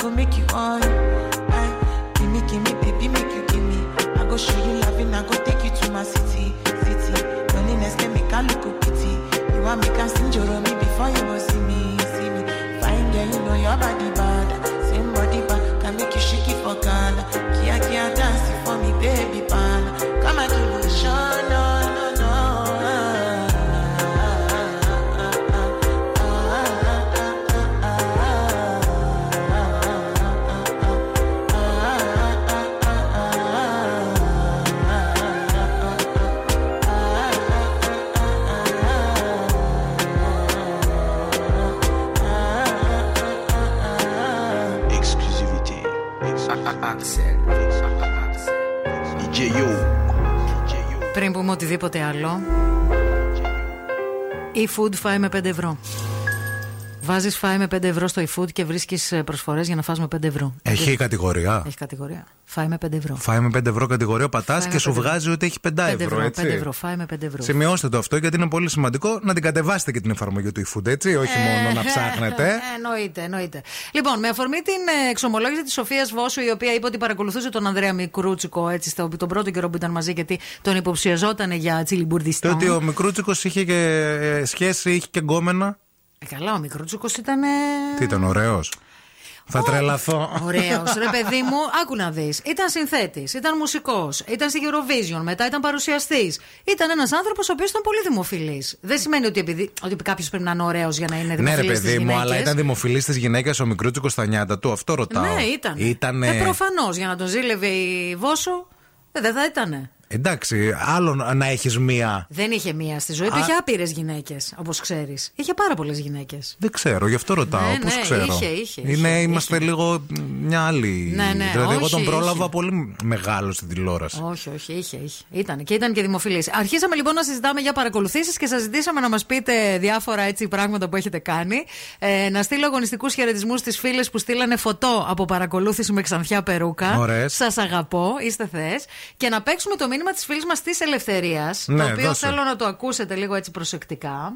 Go 0.00 0.10
make 0.10 0.36
you 0.38 0.44
on. 0.54 0.82
Aye, 0.82 2.12
give 2.16 2.30
me, 2.30 2.40
give 2.48 2.62
me, 2.62 2.72
baby, 2.80 3.08
make 3.08 3.30
you 3.36 3.44
give 3.48 3.62
me. 3.62 3.84
I 4.16 4.24
go 4.28 4.36
show 4.36 4.56
you 4.64 4.80
loving, 4.80 5.12
I 5.14 5.22
go 5.22 5.34
take 5.44 5.62
you 5.64 5.70
to 5.70 5.90
my 5.92 6.02
city, 6.02 6.54
city. 6.64 7.22
Loneliness 7.54 7.94
can 7.96 8.14
make 8.14 8.32
I 8.32 8.40
look 8.42 8.64
a 8.64 8.72
pity. 8.80 9.12
You 9.54 9.62
want 9.62 9.82
me 9.82 9.88
can 9.88 10.08
sing 10.08 10.32
your 10.32 10.46
me 10.60 10.72
before 10.74 11.10
you 11.10 11.22
go 11.28 11.38
see 11.38 11.58
me, 11.68 11.98
see 12.16 12.30
me. 12.30 12.42
Fine 12.80 13.12
girl, 13.12 13.26
you 13.26 13.40
know 13.44 13.54
your 13.54 13.76
body 13.76 14.10
bad. 14.16 14.48
Same 14.88 15.12
body 15.12 15.40
bad, 15.46 15.82
can 15.82 15.96
make 15.96 16.14
you 16.14 16.20
shake 16.20 16.48
it 16.48 16.56
for 16.64 16.74
Ghana. 16.80 17.22
Kia 17.60 17.78
kia 17.88 18.14
dance 18.14 18.48
for 18.64 18.78
me, 18.78 18.92
baby 19.00 19.46
pan. 19.46 19.82
Come 20.22 20.38
and 20.38 20.50
give 20.50 20.68
me 20.70 20.76
a 20.86 20.90
οτιδήποτε 51.60 52.02
άλλο. 52.02 52.40
E-food 54.54 54.94
φάει 54.94 55.18
με 55.18 55.28
5 55.36 55.44
ευρώ. 55.44 55.78
Βάζεις 57.20 57.38
φάει 57.38 57.58
με 57.58 57.66
5 57.74 57.82
ευρώ 57.82 58.08
στο 58.08 58.22
e-food 58.22 58.52
και 58.52 58.64
βρίσκεις 58.64 59.14
προσφορές 59.24 59.66
για 59.66 59.76
να 59.76 59.82
φας 59.82 59.98
με 59.98 60.06
5 60.16 60.22
ευρώ. 60.22 60.54
Έχει 60.62 60.96
κατηγορία. 60.96 61.62
Έχει 61.66 61.76
κατηγορία. 61.76 62.26
Φάει 62.44 62.68
με 62.68 62.78
5 62.86 62.92
ευρώ. 62.92 63.14
Φάει 63.14 63.40
με 63.40 63.50
5 63.58 63.66
ευρώ 63.66 63.86
κατηγορία, 63.86 64.28
πατάς 64.28 64.56
Φάει 64.56 64.66
με 64.66 64.72
και 64.72 64.78
σου 64.78 64.92
πέντε 64.92 65.00
βγάζει 65.00 65.30
ότι 65.30 65.46
έχει 65.46 65.58
5 65.62 65.68
5 65.68 65.72
ευρώ, 65.76 66.04
ευρώ, 66.04 66.20
έτσι. 66.20 66.42
5 66.42 66.46
ευρώ, 66.46 66.72
φάει 66.72 66.96
με 66.96 67.06
5 67.14 67.22
ευρώ. 67.22 67.42
Σημειώστε 67.42 67.88
το 67.88 67.98
αυτό 67.98 68.16
γιατί 68.16 68.36
είναι 68.36 68.48
πολύ 68.48 68.70
σημαντικό 68.70 69.20
να 69.22 69.34
την 69.34 69.42
κατεβάσετε 69.42 69.92
και 69.92 70.00
την 70.00 70.10
εφαρμογή 70.10 70.52
του 70.52 70.62
eFood, 70.66 70.86
έτσι, 70.86 71.14
όχι 71.14 71.38
μόνο 71.38 71.72
να 71.74 71.84
ψάχνετε. 71.84 72.48
Ε, 72.48 72.58
εννοείται, 72.76 73.22
εννοείται. 73.22 73.62
Λοιπόν, 73.92 74.18
με 74.18 74.28
αφορμή 74.28 74.56
την 74.56 75.06
ε, 75.06 75.10
εξομολόγηση 75.10 75.62
της 75.62 75.72
Σοφίας 75.72 76.10
Βόσου, 76.12 76.40
η 76.40 76.50
οποία 76.50 76.74
είπε 76.74 76.86
ότι 76.86 76.98
παρακολουθούσε 76.98 77.48
τον 77.48 77.66
Ανδρέα 77.66 77.92
Μικρούτσικο 77.92 78.68
έτσι, 78.68 78.90
στο, 78.90 79.08
τον 79.16 79.28
πρώτο 79.28 79.50
καιρό 79.50 79.70
που 79.70 79.76
ήταν 79.76 79.90
μαζί, 79.90 80.12
γιατί 80.12 80.38
τον 80.62 80.76
υποψιαζόταν 80.76 81.52
για 81.52 81.76
Το 81.76 81.82
τσιλιμπουρδιστό. 81.82 82.50
ότι 82.50 82.68
ο 82.68 82.80
Μικρούτσικος 82.80 83.44
είχε 83.44 83.64
και 83.64 83.84
ε, 84.20 84.44
σχέση, 84.44 84.90
είχε 84.90 85.06
και 85.10 85.20
γκόμενα. 85.20 85.78
Ε, 86.24 86.34
καλά, 86.34 86.54
ο 86.54 86.58
Μικρούτσικο 86.58 87.06
ήταν. 87.18 87.40
Τι 87.98 88.04
ήταν, 88.04 88.24
ωραίος; 88.24 88.72
Θα 89.46 89.62
τρελαθώ. 89.62 90.40
Ωραίος, 90.44 90.94
ρε 90.96 91.04
παιδί 91.14 91.42
μου, 91.42 91.56
άκου 91.82 91.96
να 91.96 92.10
δεις. 92.10 92.38
Ήταν 92.44 92.68
συνθέτης, 92.68 93.34
ήταν 93.34 93.56
μουσικός, 93.58 94.20
ήταν 94.20 94.50
στη 94.50 94.60
Eurovision, 94.62 95.20
μετά 95.22 95.46
ήταν 95.46 95.60
παρουσιαστής. 95.60 96.40
Ήταν 96.64 96.90
ένας 96.90 97.12
άνθρωπος 97.12 97.48
ο 97.48 97.52
οποίος 97.52 97.70
ήταν 97.70 97.82
πολύ 97.82 97.98
δημοφιλής. 98.08 98.78
Δεν 98.80 98.98
σημαίνει 98.98 99.26
ότι, 99.26 99.40
επειδή, 99.40 99.70
ότι 99.82 99.96
κάποιος 99.96 100.28
πρέπει 100.28 100.44
να 100.44 100.50
είναι 100.50 100.62
ωραίος 100.62 100.98
για 100.98 101.06
να 101.10 101.16
είναι 101.16 101.26
Ναι, 101.26 101.34
ρε 101.34 101.42
δημοφιλής. 101.42 101.80
παιδί 101.80 101.98
μου, 101.98 102.14
αλλά 102.18 102.38
ήταν 102.38 102.56
δημοφιλής 102.56 103.04
της 103.04 103.16
γυναίκας 103.16 103.60
ο 103.60 103.66
Μικρούτσικο 103.66 104.08
στα 104.08 104.26
νιάτα 104.26 104.58
του. 104.58 104.72
Αυτό 104.72 104.94
ρωτάω. 104.94 105.34
Ναι, 105.34 105.42
ήταν. 105.42 105.74
Ήτανε- 105.78 106.34
Ε, 106.34 106.42
προφανώς 106.42 106.96
για 106.96 107.06
να 107.06 107.16
τον 107.16 107.26
ζήλευε 107.26 107.66
η 107.66 108.16
Βόσο, 108.16 108.68
ε, 109.12 109.20
δεν 109.20 109.34
θα 109.34 109.44
ήταν. 109.44 109.90
Εντάξει, 110.12 110.74
άλλο 110.86 111.14
να 111.14 111.46
έχεις 111.46 111.78
μία. 111.78 112.26
Δεν 112.30 112.50
είχε 112.50 112.72
μία 112.72 113.00
στη 113.00 113.12
ζωή 113.12 113.28
του, 113.28 113.34
Α. 113.36 113.38
είχε 113.38 113.52
άπειρες 113.52 113.90
γυναίκες, 113.92 114.54
όπως 114.56 114.80
ξέρεις. 114.80 115.32
Είχε 115.34 115.54
πάρα 115.54 115.74
πολλές 115.74 115.98
γυναίκες. 115.98 116.56
Δεν 116.58 116.70
ξέρω, 116.70 117.08
γι' 117.08 117.14
αυτό 117.14 117.34
ρωτάω. 117.34 117.70
Ναι, 117.70 117.78
Πώς 117.78 117.94
ναι, 117.94 118.00
ξέρω. 118.00 118.24
είχε, 118.24 118.46
είχε, 118.46 118.80
Είναι, 118.84 119.08
είχε, 119.08 119.18
είμαστε 119.20 119.58
λίγο 119.58 120.02
μια 120.40 120.60
άλλη. 120.66 121.12
Ναι, 121.16 121.24
ναι, 121.36 121.48
δηλαδή, 121.52 121.74
εγώ 121.74 121.84
όχι, 121.84 121.90
τον 121.94 122.04
πρόλαβα 122.04 122.32
είχε. 122.38 122.48
πολύ 122.48 122.94
μεγάλο 123.02 123.52
στην 123.52 123.68
τηλεόραση. 123.68 124.20
Όχι, 124.22 124.48
όχι, 124.54 124.72
είχε, 124.72 124.96
είχε. 124.96 125.22
Ήταν 125.30 125.64
και 125.64 125.74
ήταν 125.74 125.92
και 125.92 126.02
δημοφιλής. 126.02 126.52
Αρχίσαμε 126.52 126.96
λοιπόν 126.96 127.14
να 127.14 127.22
συζητάμε 127.22 127.60
για 127.60 127.72
παρακολουθήσεις 127.72 128.36
και 128.36 128.46
σας 128.46 128.62
ζητήσαμε 128.62 129.00
να 129.00 129.08
μας 129.08 129.24
πείτε 129.26 129.78
διάφορα 129.78 130.22
έτσι 130.22 130.48
πράγματα 130.48 130.88
που 130.88 130.96
έχετε 130.96 131.18
κάνει. 131.18 131.64
Ε, 131.98 132.28
να 132.30 132.42
στείλω 132.42 132.66
αγωνιστικούς 132.66 133.14
χαιρετισμούς 133.14 133.60
στις 133.60 133.78
φίλες 133.78 134.10
που 134.10 134.18
στείλανε 134.18 134.56
φωτό 134.56 135.06
από 135.08 135.24
παρακολούθηση 135.24 135.92
με 135.92 136.02
ξανθιά 136.02 136.42
περούκα. 136.42 136.98
Ωραίες. 136.98 137.34
Σας 137.34 137.58
αγαπώ, 137.58 138.12
είστε 138.26 138.48
θε. 138.52 138.70
Και 139.16 139.28
να 139.28 139.42
παίξουμε 139.42 139.76
το 139.76 139.88
μήνυμα 139.88 139.98
της 140.04 140.24
φίλης 140.24 140.44
μας 140.44 140.62
της 140.62 140.80
Ελευθερίας. 140.80 141.64
Ναι, 141.68 141.82
το 141.82 141.90
οποίο 141.90 142.06
δώσε. 142.06 142.26
θέλω 142.26 142.42
να 142.42 142.56
το 142.56 142.64
ακούσετε 142.64 143.14
λίγο 143.14 143.34
έτσι 143.34 143.50
προσεκτικά. 143.50 144.34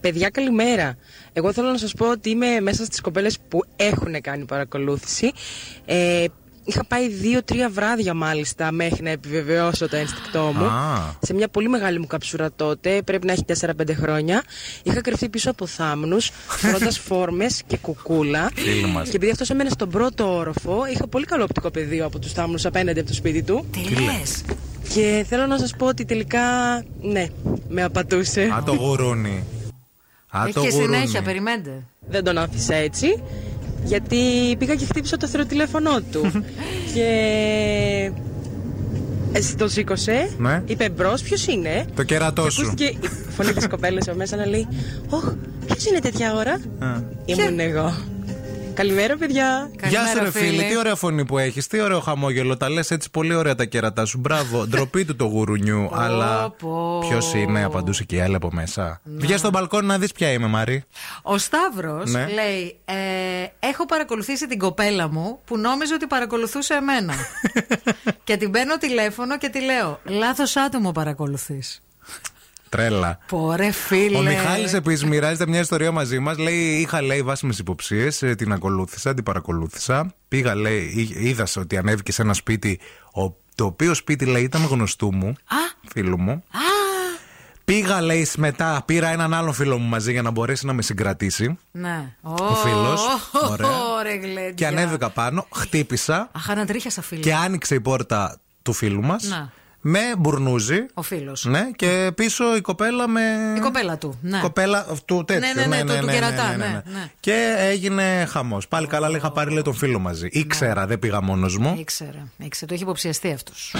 Παιδιά, 0.00 0.28
καλημέρα. 0.30 0.96
Εγώ 1.32 1.52
θέλω 1.52 1.70
να 1.70 1.78
σας 1.78 1.92
πω 1.94 2.10
ότι 2.10 2.30
είμαι 2.30 2.60
μέσα 2.60 2.84
στις 2.84 3.00
κοπέλες 3.00 3.38
που 3.48 3.64
έχουν 3.76 4.20
κάνει 4.20 4.44
παρακολούθηση. 4.44 5.32
Ε, 5.84 6.24
είχα 6.66 6.84
πάει 6.84 7.08
δύο-τρία 7.08 7.68
βράδια 7.70 8.14
μάλιστα 8.14 8.72
μέχρι 8.72 9.02
να 9.02 9.10
επιβεβαιώσω 9.10 9.88
το 9.88 9.96
ένστικτό 9.96 10.52
μου. 10.56 10.64
Α. 10.64 11.14
Σε 11.20 11.34
μια 11.34 11.48
πολύ 11.48 11.68
μεγάλη 11.68 11.98
μου 11.98 12.06
καψούρα 12.06 12.52
τότε, 12.56 13.02
πρέπει 13.04 13.26
να 13.26 13.32
έχει 13.32 13.44
4-5 13.60 13.94
χρόνια. 13.94 14.42
Είχα 14.82 15.00
κρυφτεί 15.00 15.28
πίσω 15.28 15.50
από 15.50 15.66
θάμνους, 15.66 16.30
φορώντας 16.60 16.98
φόρμες 16.98 17.62
και 17.66 17.76
κουκούλα. 17.76 18.50
Φίλοι 18.54 18.86
μας. 18.86 19.08
Και 19.08 19.16
επειδή 19.16 19.32
αυτός 19.32 19.50
έμενε 19.50 19.70
στον 19.70 19.88
πρώτο 19.90 20.36
όροφο, 20.36 20.86
είχα 20.92 21.06
πολύ 21.06 21.24
καλό 21.24 21.42
οπτικό 21.42 21.70
πεδίο 21.70 22.06
από 22.06 22.18
τους 22.18 22.32
θάμνους 22.32 22.64
απέναντι 22.66 22.98
από 23.00 23.08
το 23.08 23.14
σπίτι 23.14 23.42
του. 23.42 23.66
Τι 23.70 23.80
λες; 23.94 24.42
Και 24.94 25.24
θέλω 25.28 25.46
να 25.46 25.58
σας 25.58 25.74
πω 25.78 25.86
ότι 25.86 26.04
τελικά, 26.04 26.40
ναι, 27.00 27.26
με 27.68 27.82
απατούσε. 27.82 28.40
Α 28.42 28.62
το 28.66 28.72
γουρούνι. 28.74 29.44
Α 30.30 30.42
Έχει 30.44 30.52
το 30.52 30.60
και 30.60 30.68
γουρούνι. 30.68 30.94
συνέχεια, 30.94 31.22
περιμένετε. 31.22 31.82
Δεν 32.08 32.24
τον 32.24 32.38
άφησα 32.38 32.74
έτσι. 32.74 33.22
Γιατί 33.86 34.16
πήγα 34.58 34.74
και 34.74 34.84
χτύπησα 34.84 35.16
το 35.16 35.26
θεροτηλέφωνό 35.28 36.00
του. 36.10 36.30
και. 36.94 37.10
Εσύ 39.32 39.56
το 39.56 39.68
σήκωσε. 39.68 40.30
Ναι. 40.38 40.62
Είπε 40.66 40.88
μπρος, 40.88 41.22
ποιος 41.22 41.46
είναι; 41.46 41.84
Το 41.94 42.02
κέρατό 42.02 42.42
Και 42.42 42.50
σου. 42.50 42.60
ακούστηκε 42.60 42.84
η 42.84 42.98
φωνή 43.36 43.52
της 43.52 43.66
κοπέλας 43.72 44.08
από 44.08 44.16
μέσα 44.16 44.36
να 44.36 44.46
λέει: 44.46 44.66
Ωχ, 45.08 45.32
ποιος 45.66 45.86
είναι 45.86 45.98
τέτοια 45.98 46.34
ώρα; 46.34 46.52
Α. 46.78 47.00
Ήμουν 47.24 47.60
εγώ. 47.60 47.94
Καλημέρα, 48.76 49.16
παιδιά. 49.16 49.70
Γεια 49.88 50.06
σου, 50.06 50.18
ρε 50.22 50.30
φίλε, 50.30 50.62
τι 50.62 50.76
ωραία 50.76 50.94
φωνή 50.94 51.24
που 51.24 51.38
έχεις, 51.38 51.66
τι 51.66 51.80
ωραίο 51.80 52.00
χαμόγελο. 52.00 52.56
Τα 52.56 52.70
λες 52.70 52.90
έτσι 52.90 53.10
πολύ 53.10 53.34
ωραία 53.34 53.54
τα 53.54 53.64
κέρατά 53.64 54.04
σου. 54.04 54.18
Μπράβο, 54.18 54.64
ντροπή 54.68 55.04
του 55.04 55.16
το 55.16 55.24
γουρουνιού. 55.24 55.88
αλλά 55.92 56.50
πω. 56.50 56.98
ποιος 57.08 57.34
είναι, 57.34 57.64
απαντούσε 57.64 58.04
και 58.04 58.16
η 58.16 58.20
άλλη 58.20 58.34
από 58.34 58.48
μέσα. 58.52 59.00
Βγες 59.04 59.38
στο 59.40 59.50
μπαλκόνι 59.50 59.86
να 59.86 59.98
δεις 59.98 60.12
ποια 60.12 60.32
είμαι, 60.32 60.46
Μαρή. 60.46 60.84
Ο 61.22 61.38
Σταύρος 61.38 62.10
Ναι. 62.10 62.26
λέει: 62.32 62.78
ε, 62.84 62.94
Έχω 63.68 63.86
παρακολουθήσει 63.86 64.46
την 64.46 64.58
κοπέλα 64.58 65.08
μου 65.08 65.40
που 65.44 65.58
νόμιζε 65.58 65.94
ότι 65.94 66.06
παρακολουθούσε 66.06 66.74
εμένα. 66.74 67.14
και 68.24 68.36
την 68.36 68.50
παίρνω 68.50 68.76
τηλέφωνο 68.76 69.38
και 69.38 69.48
τη 69.48 69.60
λέω: 69.62 70.00
Λάθος 70.04 70.56
άτομο 70.56 70.92
παρακολουθείς. 70.92 71.80
Τρέλα. 72.68 73.18
Πορε 73.26 73.70
φίλε. 73.70 74.18
Ο 74.18 74.22
Μιχάλης 74.22 74.72
επίσης 74.72 75.04
μοιράζεται 75.04 75.46
μια 75.46 75.60
ιστορία 75.60 75.92
μαζί 75.92 76.18
μας. 76.18 76.38
Λέει: 76.38 76.54
Είχα 76.56 77.02
λέει 77.02 77.22
βάσιμες 77.22 77.58
υποψίες, 77.58 78.18
την 78.36 78.52
ακολούθησα, 78.52 79.14
την 79.14 79.24
παρακολούθησα. 79.24 80.14
Πήγα, 80.28 80.54
λέει, 80.54 80.92
εί- 80.96 81.16
είδα 81.26 81.46
ότι 81.56 81.76
ανέβηκε 81.76 82.12
σε 82.12 82.22
ένα 82.22 82.34
σπίτι, 82.34 82.80
ο- 83.12 83.34
το 83.54 83.64
οποίο 83.64 83.94
σπίτι 83.94 84.24
λέει 84.26 84.42
ήταν 84.42 84.64
γνωστού 84.64 85.14
μου, 85.14 85.32
φίλου 85.92 86.18
μου. 86.20 86.44
Πήγα, 87.64 88.00
λέει, 88.02 88.28
μετά 88.36 88.82
πήρα 88.84 89.08
έναν 89.08 89.34
άλλο 89.34 89.52
φίλο 89.52 89.78
μου 89.78 89.88
μαζί 89.88 90.12
για 90.12 90.22
να 90.22 90.30
μπορέσει 90.30 90.66
να 90.66 90.72
με 90.72 90.82
συγκρατήσει. 90.82 91.58
Ναι. 91.70 92.14
Ο 92.20 92.54
φίλος. 92.54 93.00
Ωραία. 93.50 93.66
Ωραία, 93.98 94.16
γλέντια. 94.16 94.50
Και 94.50 94.66
ανέβηκα 94.66 95.10
πάνω, 95.10 95.46
χτύπησα 95.54 96.28
Αχ, 96.32 96.50
ανατρίχιασα 96.50 97.02
φίλε. 97.02 97.20
και 97.20 97.34
άνοιξε 97.34 97.74
η 97.74 97.80
πόρτα 97.80 98.38
του 98.62 98.72
φίλου 98.72 99.02
μας. 99.02 99.48
Να. 99.86 99.90
με 99.90 100.00
μπουρνούζι. 100.18 100.86
Ο 100.94 101.02
φίλος. 101.02 101.44
Ναι, 101.44 101.70
και 101.76 102.12
πίσω 102.14 102.56
η 102.56 102.60
κοπέλα 102.60 103.08
με. 103.08 103.20
Η 103.56 103.60
κοπέλα 103.60 103.98
του. 103.98 104.18
Ναι. 104.22 104.38
Κοπέλα 104.38 104.86
του 105.04 105.24
τέτοιου. 105.26 105.48
Ναι, 105.54 105.66
ναι, 105.66 105.82
ναι, 105.82 105.94
του- 105.94 106.06
του 106.06 106.12
κερατά, 106.12 106.56
ναι, 106.56 106.82
ναι. 106.84 107.10
Και 107.20 107.54
έγινε 107.58 108.26
χαμός. 108.30 108.68
Πάλι 108.68 108.86
καλά, 108.86 109.08
λέει, 109.08 109.18
είχα 109.18 109.30
πάρει 109.32 109.50
λέει, 109.52 109.62
τον 109.62 109.74
φίλο 109.74 109.98
μαζί. 109.98 110.28
Ήξερα, 110.30 110.86
δεν 110.86 110.98
πήγα 110.98 111.20
μόνος 111.20 111.58
μου. 111.58 111.76
Ήξερε, 111.78 112.22
ήξερε. 112.36 112.66
Το 112.66 112.74
έχει 112.74 112.82
υποψιαστεί 112.82 113.32
αυτός. 113.32 113.74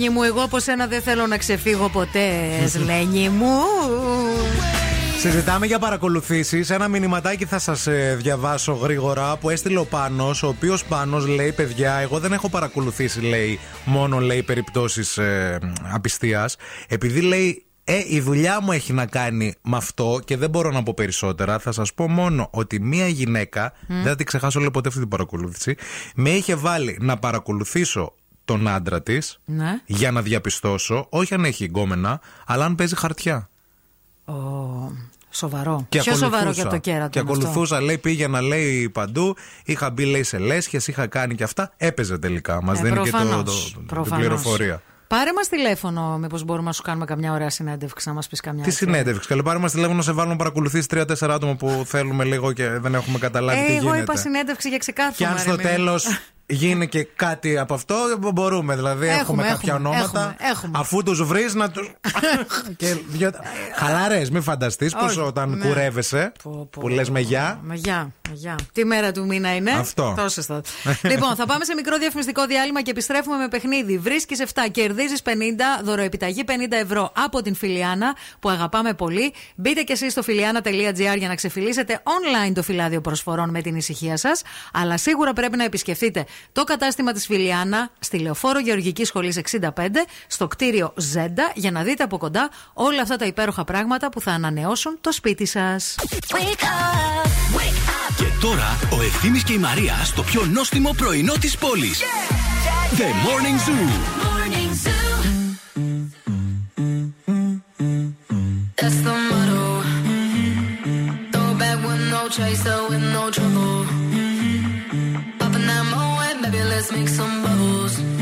Λένι 0.00 0.12
μου, 0.12 0.22
εγώ 0.22 0.42
από 0.42 0.58
σένα 0.58 0.86
δεν 0.86 1.02
θέλω 1.02 1.26
να 1.26 1.36
ξεφύγω 1.36 1.88
ποτέ, 1.88 2.30
Λένι 2.86 3.28
μου. 3.28 3.52
Συζητάμε 5.18 5.66
για 5.66 5.78
παρακολουθήσεις. 5.78 6.70
Ένα 6.70 6.88
μηνυματάκι 6.88 7.44
θα 7.44 7.58
σας 7.58 7.88
διαβάσω 8.16 8.72
γρήγορα 8.72 9.36
που 9.36 9.50
έστειλε 9.50 9.78
ο 9.78 9.84
Πάνος, 9.84 10.42
ο 10.42 10.48
οποίος 10.48 10.84
Πάνος 10.84 11.26
λέει: 11.26 11.52
Παιδιά, 11.52 11.94
εγώ 11.94 12.18
δεν 12.18 12.32
έχω 12.32 12.48
παρακολουθήσει, 12.48 13.20
λέει, 13.20 13.58
μόνο 13.84 14.18
λέει 14.18 14.42
περιπτώσεις 14.42 15.18
ε, 15.18 15.58
απιστίας. 15.92 16.56
Επειδή 16.88 17.20
λέει 17.20 17.64
ε, 17.84 18.02
η 18.08 18.20
δουλειά 18.20 18.60
μου 18.62 18.72
έχει 18.72 18.92
να 18.92 19.06
κάνει 19.06 19.54
με 19.62 19.76
αυτό 19.76 20.20
και 20.24 20.36
δεν 20.36 20.50
μπορώ 20.50 20.70
να 20.70 20.82
πω 20.82 20.94
περισσότερα. 20.96 21.58
Θα 21.58 21.72
σας 21.72 21.94
πω 21.94 22.08
μόνο 22.08 22.48
ότι 22.52 22.80
μία 22.80 23.08
γυναίκα, 23.08 23.72
Μμ. 23.88 23.94
δεν 23.94 24.04
θα 24.04 24.16
την 24.16 24.26
ξεχάσω 24.26 24.58
λέει 24.58 24.70
ποτέ 24.70 24.88
αυτή 24.88 25.00
την 25.00 25.08
παρακολούθηση, 25.08 25.74
με 26.14 26.30
είχε 26.30 26.54
βάλει 26.54 26.98
να 27.00 27.16
παρακολουθήσω 27.16 28.14
τον 28.52 28.68
άντρα 28.68 29.02
της 29.02 29.38
Ναι. 29.44 29.80
για 29.86 30.10
να 30.10 30.22
διαπιστώσω, 30.22 31.06
όχι 31.10 31.34
αν 31.34 31.44
έχει 31.44 31.64
γκόμενα, 31.64 32.20
αλλά 32.46 32.64
αν 32.64 32.74
παίζει 32.74 32.96
χαρτιά. 32.96 33.48
Ω, 34.24 34.32
σοβαρό. 35.30 35.86
Και 35.88 35.98
Πιο 35.98 36.12
σοβαρό 36.14 36.36
ακολουθούσα. 36.36 36.54
και 36.54 36.60
από 36.62 36.70
το 36.70 36.78
κέρατο. 36.78 37.08
Και 37.08 37.18
είναι 37.18 37.30
αυτό. 37.30 37.40
ακολουθούσα, 37.48 37.80
λέει, 37.80 37.98
πήγαινα, 37.98 38.40
λέει 38.40 38.88
παντού. 38.90 39.36
Είχα 39.64 39.90
μπει, 39.90 40.04
λέει, 40.04 40.22
σε 40.22 40.38
λέσχες, 40.38 40.88
είχα 40.88 41.06
κάνει 41.06 41.34
και 41.34 41.42
αυτά. 41.44 41.72
Έπαιζε 41.76 42.18
τελικά. 42.18 42.62
Μας 42.62 42.78
Ε, 42.78 42.82
δίνει 42.82 42.96
και 43.02 43.10
το, 43.10 43.16
προφανώς, 43.16 43.70
το- 43.72 43.78
την 43.78 43.86
προφανώς. 43.86 44.18
πληροφορία. 44.18 44.82
Πάρε 45.06 45.30
μας 45.36 45.48
τηλέφωνο, 45.48 46.18
μήπως 46.18 46.44
μπορούμε 46.44 46.66
να 46.66 46.72
σου 46.72 46.82
κάνουμε 46.82 47.04
καμιά 47.04 47.32
ωραία 47.32 47.50
συνέντευξη, 47.50 48.08
να 48.08 48.14
μας 48.14 48.28
πεις 48.28 48.40
καμιά. 48.40 48.62
Τι 48.62 48.68
έτσι. 48.68 48.84
συνέντευξη. 48.84 49.28
Καλή 49.28 49.42
πάρε 49.42 49.58
μας 49.58 49.72
τηλέφωνο 49.72 49.96
να 49.96 50.02
σε 50.02 50.12
βάλουμε 50.12 50.32
να 50.32 50.38
παρακολουθήσει 50.38 50.88
τρία-τέσσερα 50.88 51.34
άτομα 51.34 51.54
που 51.54 51.82
θέλουμε 51.86 52.24
λίγο 52.24 52.52
και 52.52 52.68
δεν 52.68 52.94
έχουμε 52.94 53.18
καταλάβει 53.18 53.58
Ε, 53.60 53.64
τι 53.66 53.72
εγώ 53.72 53.80
γίνεται. 53.82 54.00
είπα 54.00 54.16
συνέντευξη 54.16 54.68
για 54.68 54.78
ξεκάθαρο. 54.78 55.14
Και 55.16 55.26
αν 55.26 55.38
στο 55.38 55.56
τέλος 55.56 56.06
γίνει 56.50 56.88
και 56.88 57.04
κάτι 57.16 57.58
από 57.58 57.74
αυτό, 57.74 57.94
μπορούμε. 58.34 58.74
Δηλαδή 58.76 59.06
έχουμε, 59.06 59.20
Έχουμε, 59.20 59.42
κάποια 59.42 59.72
έχουμε, 59.74 59.88
ονόματα. 59.88 60.20
έχουμε, 60.20 60.50
έχουμε. 60.50 60.78
Αφού 60.78 61.02
τους 61.02 61.22
βρεις 61.24 61.54
να 61.54 61.70
του. 61.70 61.88
και 62.76 62.96
δυο... 63.08 63.30
Χαλαρές, 63.74 64.30
μην 64.30 64.42
φανταστείς 64.42 64.92
πω 64.92 65.04
Όχι, 65.04 65.20
όταν 65.20 65.50
ναι. 65.50 65.66
κουρεύεσαι, 65.66 66.32
που 66.70 66.88
λες 66.88 67.10
με 67.10 67.20
γεια. 67.20 67.60
Με 67.62 67.74
γεια, 67.74 68.12
με 68.28 68.34
γεια. 68.34 68.56
Τι 68.72 68.84
μέρα 68.84 69.12
του 69.12 69.26
μήνα 69.26 69.54
είναι; 69.54 69.70
Αυτό. 69.70 70.14
Τόσες 70.16 70.46
θα. 70.46 70.62
λοιπόν, 71.10 71.34
θα 71.36 71.46
πάμε 71.46 71.64
σε 71.64 71.74
μικρό 71.74 71.98
διαφημιστικό 71.98 72.46
διάλειμμα 72.46 72.82
και 72.82 72.90
επιστρέφουμε 72.90 73.36
με 73.36 73.48
παιχνίδι. 73.48 73.98
Βρίσκεις 73.98 74.42
7, 74.54 74.60
κερδίζεις 74.70 75.22
50, 75.24 75.30
δωροεπιταγή 75.84 76.44
50 76.46 76.52
ευρώ 76.70 77.12
από 77.16 77.42
την 77.42 77.54
Φιλιάνα 77.54 78.16
που 78.40 78.48
αγαπάμε 78.48 78.94
πολύ. 78.94 79.32
Μπείτε 79.54 79.82
και 79.82 79.92
εσείς 79.92 80.12
στο 80.12 80.22
φιλιάνα.gr 80.22 81.16
για 81.18 81.28
να 81.28 81.34
ξεφυλίσετε 81.34 82.02
online 82.04 82.52
το 82.54 82.62
φυλάδιο 82.62 83.00
προσφορών 83.00 83.50
με 83.50 83.60
την 83.60 83.76
ησυχία 83.76 84.16
σας. 84.16 84.42
Αλλά 84.72 84.96
σίγουρα 84.96 85.32
πρέπει 85.32 85.56
να 85.56 85.64
επισκεφτείτε 85.64 86.24
το 86.52 86.64
κατάστημα 86.64 87.12
της 87.12 87.26
Φιλιάνα 87.26 87.90
στη 87.98 88.18
Λεωφόρο 88.18 88.58
Γεωργικής 88.58 89.08
Σχολής 89.08 89.40
65 89.50 89.68
στο 90.26 90.46
κτίριο 90.46 90.92
Ζέντα 90.96 91.52
για 91.54 91.70
να 91.70 91.82
δείτε 91.82 92.02
από 92.02 92.18
κοντά 92.18 92.50
όλα 92.74 93.02
αυτά 93.02 93.16
τα 93.16 93.26
υπέροχα 93.26 93.64
πράγματα 93.64 94.08
που 94.08 94.20
θα 94.20 94.30
ανανεώσουν 94.30 94.98
το 95.00 95.12
σπίτι 95.12 95.46
σας. 95.46 95.94
Και 98.16 98.26
τώρα 98.40 98.78
ο 98.98 99.02
Ευθύμης 99.02 99.44
και 99.44 99.52
η 99.52 99.58
Μαρία 99.58 99.94
στο 100.04 100.22
πιο 100.22 100.44
νόστιμο 100.44 100.94
πρωινό 100.96 101.32
της 101.40 101.56
πόλης. 101.56 102.00
The 102.98 103.08
Morning 103.26 103.58
Zoo. 103.64 103.88
That's 108.80 108.98
the 109.06 109.14
motto. 109.30 109.64
Throw 111.32 111.54
back 111.60 111.78
with 111.86 112.02
no 112.14 112.22
chaser, 112.36 112.78
with 112.88 113.04
no 113.16 113.30
trouble. 113.30 113.99
Let's 116.80 116.92
make 116.92 117.08
some 117.08 117.42
bubbles. 117.42 118.19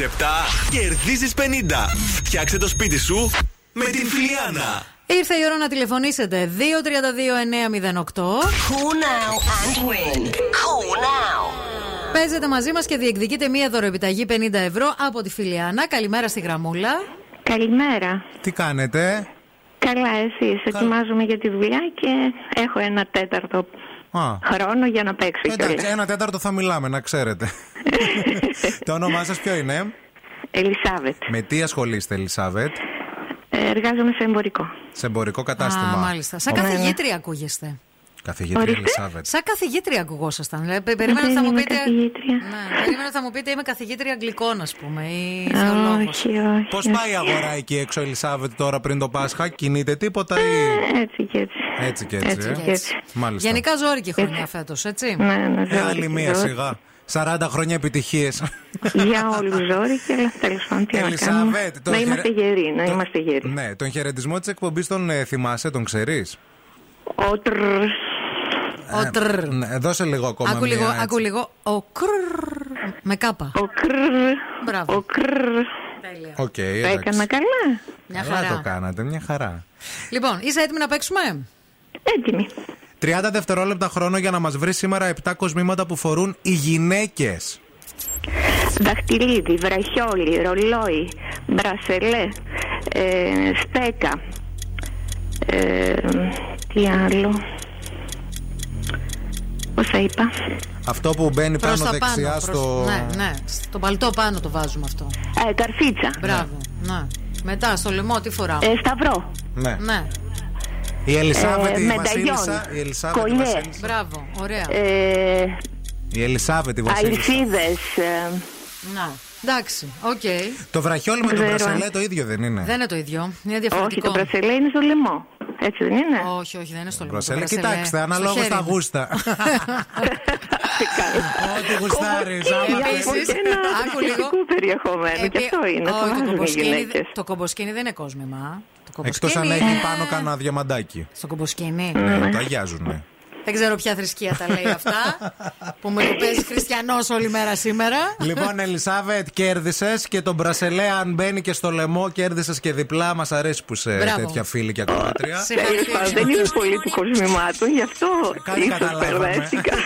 7, 0.00 0.08
κερδίζεις 0.70 1.34
50. 1.34 1.40
Φτιάξε 2.24 2.58
το 2.58 2.68
σπίτι 2.68 2.98
σου 2.98 3.30
με 3.72 3.84
την 3.84 4.06
Φιλιάνα. 4.06 4.82
Ήρθε 5.06 5.34
η 5.34 5.44
ώρα 5.46 5.56
να 5.56 5.68
τηλεφωνήσετε. 5.68 6.50
232-908. 6.56 8.02
Call 8.02 8.92
now 9.06 9.32
and 9.58 9.88
win. 9.88 10.20
Call 10.60 10.88
now. 11.06 11.42
Παίζετε 12.12 12.48
μαζί 12.48 12.72
μας 12.72 12.86
και 12.86 12.96
διεκδικείτε 12.96 13.48
μία 13.48 13.70
δωροεπιταγή 13.70 14.26
50 14.28 14.34
ευρώ 14.52 14.94
από 14.98 15.22
τη 15.22 15.30
Φιλιάνα. 15.30 15.86
Καλημέρα 15.88 16.28
στη 16.28 16.40
γραμμούλα. 16.40 16.90
Καλημέρα. 17.42 18.24
Τι 18.40 18.52
κάνετε, 18.52 19.26
Καλά, 19.78 20.08
εσείς. 20.08 20.64
Ετοιμάζομαι 20.64 21.22
για 21.22 21.38
τη 21.38 21.48
δουλειά 21.48 21.80
και 21.94 22.08
έχω 22.54 22.78
ένα 22.78 23.06
τέταρτο 23.10 23.58
Α. 23.58 23.62
χρόνο 24.52 24.86
για 24.86 25.02
να 25.02 25.14
παίξω 25.14 25.40
Εντάξει, 25.44 25.74
κιόλας. 25.74 25.92
ένα 25.92 26.06
τέταρτο 26.06 26.38
θα 26.38 26.50
μιλάμε, 26.52 26.88
να 26.88 27.00
ξέρετε. 27.00 27.50
το 28.86 28.92
όνομά 28.92 29.24
σας 29.24 29.40
ποιο 29.40 29.54
είναι, 29.54 29.94
Ελισάβετ. 30.50 31.14
Με 31.28 31.40
τι 31.42 31.62
ασχολείστε, 31.62 32.14
Ελισάβετ, 32.14 32.76
Ε, 33.50 33.68
Εργάζομαι 33.70 34.12
σε 34.18 34.24
εμπορικό. 34.24 34.66
σε 34.92 35.06
εμπορικό 35.06 35.42
κατάστημα. 35.42 35.90
Α, 35.92 35.96
μάλιστα. 35.96 36.38
Σαν 36.38 36.54
Ναι, 36.54 36.62
ναι. 36.62 36.68
καθηγήτρια 36.68 37.14
ακούγεστε. 37.14 37.78
Καθηγήτρια 38.22 38.62
Ορίστε. 38.62 38.78
Ελισάβετ. 38.80 39.26
Σαν 39.26 39.40
καθηγήτρια 39.44 40.00
ακουγόσασταν. 40.00 40.60
Δηλαδή, 40.60 40.80
πε- 40.80 40.96
περίμενα 40.96 41.20
Δεν 41.26 41.30
ότι 41.30 41.38
θα 41.38 41.44
μου 41.44 41.50
είμαι 41.52 41.60
πείτε. 41.62 41.74
καθηγήτρια. 41.74 42.34
Ναι, 42.34 42.76
περίμενα 42.78 43.02
ότι 43.04 43.12
θα 43.12 43.22
μου 43.22 43.30
πείτε 43.30 43.50
είμαι 43.50 43.62
καθηγήτρια 43.62 44.12
Αγγλικών, 44.12 44.60
ας 44.60 44.74
πούμε, 44.76 45.02
ή 45.06 45.50
θεολόγος. 45.54 46.24
Όχι, 46.24 46.38
όχι. 46.38 46.66
Πώς 46.70 46.84
πάει 46.90 47.10
η 47.10 47.16
αγορά 47.16 47.50
εκεί 47.50 47.76
έξω, 47.76 48.00
Ελισάβετ, 48.00 48.50
τώρα 48.56 48.80
πριν 48.80 48.98
το 48.98 49.08
Πάσχα, 49.08 49.48
κινείται 49.48 49.96
τίποτα 49.96 50.36
ή. 50.40 50.42
Έτσι 51.00 51.22
και 51.24 51.38
έτσι. 51.38 51.58
Έτσι 51.80 52.04
και 52.06 52.16
έτσι, 52.16 52.28
Έτσι 52.30 52.48
ε. 52.48 52.52
και 52.64 52.70
έτσι. 52.70 52.94
Μάλιστα. 53.12 53.48
Γενικά 53.48 53.76
ζώρικη 53.76 54.12
χρονιά 54.12 54.46
φέτος, 54.46 54.84
έτσι. 54.84 55.16
Ναι, 55.18 55.24
ναι, 55.34 55.62
Ε, 55.70 55.78
άλλη 55.80 55.88
ζόρικη, 55.88 56.08
μία 56.08 56.34
ζόρικη. 56.34 56.48
σιγά. 56.54 56.78
40 57.12 57.48
χρόνια 57.50 57.74
επιτυχίες. 57.74 58.42
Για 58.92 59.28
όλους 59.38 59.54
ζόρικη, 59.54 60.12
αλλά 60.12 60.32
τέλος 60.40 60.66
πάντων 60.68 60.86
τι 60.86 60.94
να 60.96 61.00
κάνουμε. 61.02 61.06
Ελισάβετ, 61.06 61.76
το 61.82 61.90
Να 61.90 61.96
χαιρε- 61.96 62.06
είμαστε 62.12 62.28
γεροί, 62.28 62.74
να 62.76 62.84
το- 62.84 62.92
είμαστε 62.92 63.18
γεροί. 63.18 63.48
Ναι, 63.48 63.74
τον 63.74 63.90
χαιρετισμό 63.90 64.38
της 64.38 64.48
εκπομπής 64.48 64.86
τον 64.86 65.10
ε, 65.10 65.24
θυμάσαι, 65.24 65.70
τον 65.70 65.84
ξέρεις; 65.84 66.36
Ο 67.14 67.38
τρρρ. 67.38 67.82
Ο 69.06 69.10
τρρ. 69.12 69.48
Ναι, 69.48 69.78
δώσε 69.78 70.04
λίγο 70.04 70.26
ακόμα. 70.26 70.50
Άκου 70.50 70.60
μία, 70.64 70.74
λίγο, 70.76 70.84
έτσι. 70.88 70.98
άκου 71.02 71.18
λίγο. 71.18 71.50
Ο 71.62 71.82
κρρρ. 71.82 72.92
Με 73.02 73.16
κάπα. 73.16 73.50
Ο 73.54 73.66
κρρρ. 73.66 74.32
Μπράβο. 74.64 74.94
Ο 74.96 75.00
κρρρ. 75.02 75.58
Οκ, 76.36 76.54
Το 76.54 76.62
εντάξει. 76.62 76.92
έκανα 77.00 77.26
καλά. 77.26 77.80
Μια 78.06 78.22
Καλά 78.22 78.34
χαρά. 78.36 78.48
το 78.48 78.60
κάνατε, 78.64 79.02
μια 79.02 79.22
χαρά. 79.26 79.64
Λοιπόν, 80.10 80.38
είσαι 80.42 80.60
έτοιμη 80.60 80.78
να 80.78 80.88
παίξουμε; 80.88 81.20
Έτοιμη. 82.02 82.46
30 83.00 83.30
δευτερόλεπτα 83.32 83.88
χρόνο 83.88 84.18
για 84.18 84.30
να 84.30 84.38
μας 84.38 84.56
βρει 84.56 84.72
σήμερα 84.72 85.12
7 85.24 85.32
κοσμήματα 85.36 85.86
που 85.86 85.96
φορούν 85.96 86.36
οι 86.42 86.50
γυναίκες. 86.52 87.60
Δαχτυλίδι, 88.80 89.54
βραχιόλι, 89.54 90.42
ρολόι, 90.42 91.08
μπρασελέ, 91.46 92.28
ε, 92.92 93.52
στέκα. 93.62 94.20
Ε, 95.46 95.94
τι 96.74 96.86
άλλο. 96.88 97.40
Πόσα 99.74 99.98
είπα. 100.00 100.30
Αυτό 100.86 101.10
που 101.10 101.30
μπαίνει 101.34 101.58
Προς 101.58 101.78
πάνω 101.80 101.90
τα 101.90 101.98
πάνω. 101.98 102.12
δεξιά 102.14 102.30
προς- 102.30 102.56
στο. 102.58 102.84
Ναι, 102.86 103.06
ναι. 103.16 103.30
Στο 103.46 103.78
παλτό 103.78 104.10
πάνω 104.14 104.40
το 104.40 104.50
βάζουμε 104.50 104.84
αυτό. 104.84 105.06
Ε, 105.48 105.52
καρφίτσα. 105.52 106.10
Μπράβο. 106.20 106.56
Ναι. 106.82 107.06
Μετά 107.44 107.76
στο 107.76 107.90
λαιμό 107.90 108.20
τι 108.20 108.30
φοράω; 108.30 108.58
Ε, 108.62 108.72
σταυρό. 108.84 109.30
Ναι. 109.54 109.76
Ναι. 109.80 110.06
Η 111.06 111.16
Ελισάβετ, 111.16 111.76
Ε, 111.76 111.80
η 111.80 111.84
μενταγιόν. 111.84 112.36
Βασίλισσα. 112.36 112.66
Η 112.74 112.78
Ελισάβετ, 112.80 113.16
η 113.16 113.20
Κολλιές. 113.20 113.52
Βασίλισσα. 113.52 113.78
Μπράβο. 113.80 114.26
Ωραία. 114.40 114.66
Ε, 114.70 115.58
Η 116.12 116.22
Ελισάβετ, 116.22 116.78
η 116.78 116.82
Βασίλισσα. 116.82 117.32
αλυσίδες. 117.32 117.96
Ε, 117.96 118.30
Να. 118.94 119.10
Εντάξει. 119.42 119.86
Οκ. 120.02 120.20
Το 120.70 120.80
βραχιόλι 120.82 121.20
με 121.22 121.28
το 121.28 121.34
Ξέρω. 121.34 121.48
μπρασελέ 121.48 121.90
το 121.90 122.00
ίδιο 122.00 122.24
δεν 122.24 122.42
είναι. 122.42 122.62
Δεν 122.66 122.74
είναι 122.74 122.86
το 122.86 122.96
ίδιο. 122.96 123.32
Είναι 123.44 123.56
όχι, 123.56 123.60
διαφορετικό. 123.68 124.06
το 124.06 124.12
μπρασελέ 124.12 124.52
είναι 124.52 124.68
στο 124.68 124.80
λαιμό. 124.80 125.26
Έτσι 125.60 125.84
δεν 125.84 125.92
είναι; 125.92 126.20
Όχι, 126.38 126.56
όχι, 126.56 126.72
δεν 126.72 126.80
είναι 126.80 126.90
στο 126.90 127.04
λαιμό. 127.04 127.12
Μπρασελέ, 127.16 127.40
Το 127.40 127.46
κοιτάξτε, 127.46 127.84
στο 127.84 127.96
αναλόγως 127.96 128.34
χέρι 128.36 128.48
τα 128.48 128.56
είναι. 128.62 128.70
γούστα. 128.70 129.08
Ό,τι 131.58 131.74
γουστάρεις. 131.80 132.46
Επίσης, 132.50 133.26
Και 133.32 133.40
ένα 133.44 133.58
άκου 133.86 133.98
λίγο. 134.00 134.14
θρησκευτικού 134.14 134.44
περιεχομένου. 134.54 135.16
Και 135.28 135.38
Επί- 135.38 135.42
αυτό 135.54 135.66
είναι. 135.66 135.90
Το 135.90 135.96
Όχι, 135.96 136.00
το 136.02 136.08
βάζουν 136.08 136.24
οι 136.26 136.28
κομποσκίνη, 136.30 136.64
γυναίκες. 136.66 137.06
το 137.14 137.24
κομποσκίνη 137.24 137.70
δεν 137.72 137.80
είναι 137.80 137.92
κόσμημα. 137.92 138.62
Το 138.94 139.02
Εκτός 139.04 139.36
αν 139.36 139.42
κομποσκίνη 139.42 139.54
έχει 139.68 139.74
είναι- 139.76 139.82
πάνω 139.82 140.06
κανένα 140.10 140.36
διαμαντάκι. 140.36 141.08
Στο 141.12 141.26
κομποσκίνη. 141.26 141.92
Ναι, 141.96 142.30
το 142.30 142.38
αγιάζουνε. 142.38 143.04
Δεν 143.44 143.54
ξέρω 143.54 143.74
ποια 143.74 143.94
θρησκεία 143.94 144.36
τα 144.38 144.48
λέει 144.48 144.66
αυτά. 144.74 144.94
που 145.80 145.90
με 145.90 146.02
το 146.04 146.14
παίζει 146.18 146.44
χριστιανός 146.44 147.10
όλη 147.10 147.28
μέρα 147.28 147.56
σήμερα. 147.56 147.96
Λοιπόν, 148.20 148.58
Ελισάβετ, 148.58 149.26
κέρδισες 149.32 150.08
και 150.08 150.22
τον 150.22 150.34
Μπρασελέ, 150.34 150.88
αν 150.90 151.14
μπαίνει 151.14 151.40
και 151.40 151.52
στο 151.52 151.70
λαιμό, 151.70 152.10
κέρδισες 152.10 152.60
και 152.60 152.72
διπλά. 152.72 153.14
Μας 153.14 153.32
αρέσει 153.32 153.64
που 153.64 153.74
σε 153.74 153.96
Μπράβο. 153.96 154.16
τέτοια 154.16 154.42
φίλη 154.44 154.72
και 154.72 154.80
ακροάτρια. 154.80 155.44
Τέλος 155.48 155.86
πάντων, 155.92 156.12
Δεν 156.12 156.28
είμαι 156.28 156.42
πολύ 156.54 156.80
του 156.80 156.90
κοσμημάτων, 156.90 157.68
γι' 157.72 157.82
αυτό 157.82 158.06
Κάτι 158.44 158.60
ίσως 158.60 158.78
καταλάβαμε. 158.78 159.18
μπερδεύτηκα. 159.18 159.76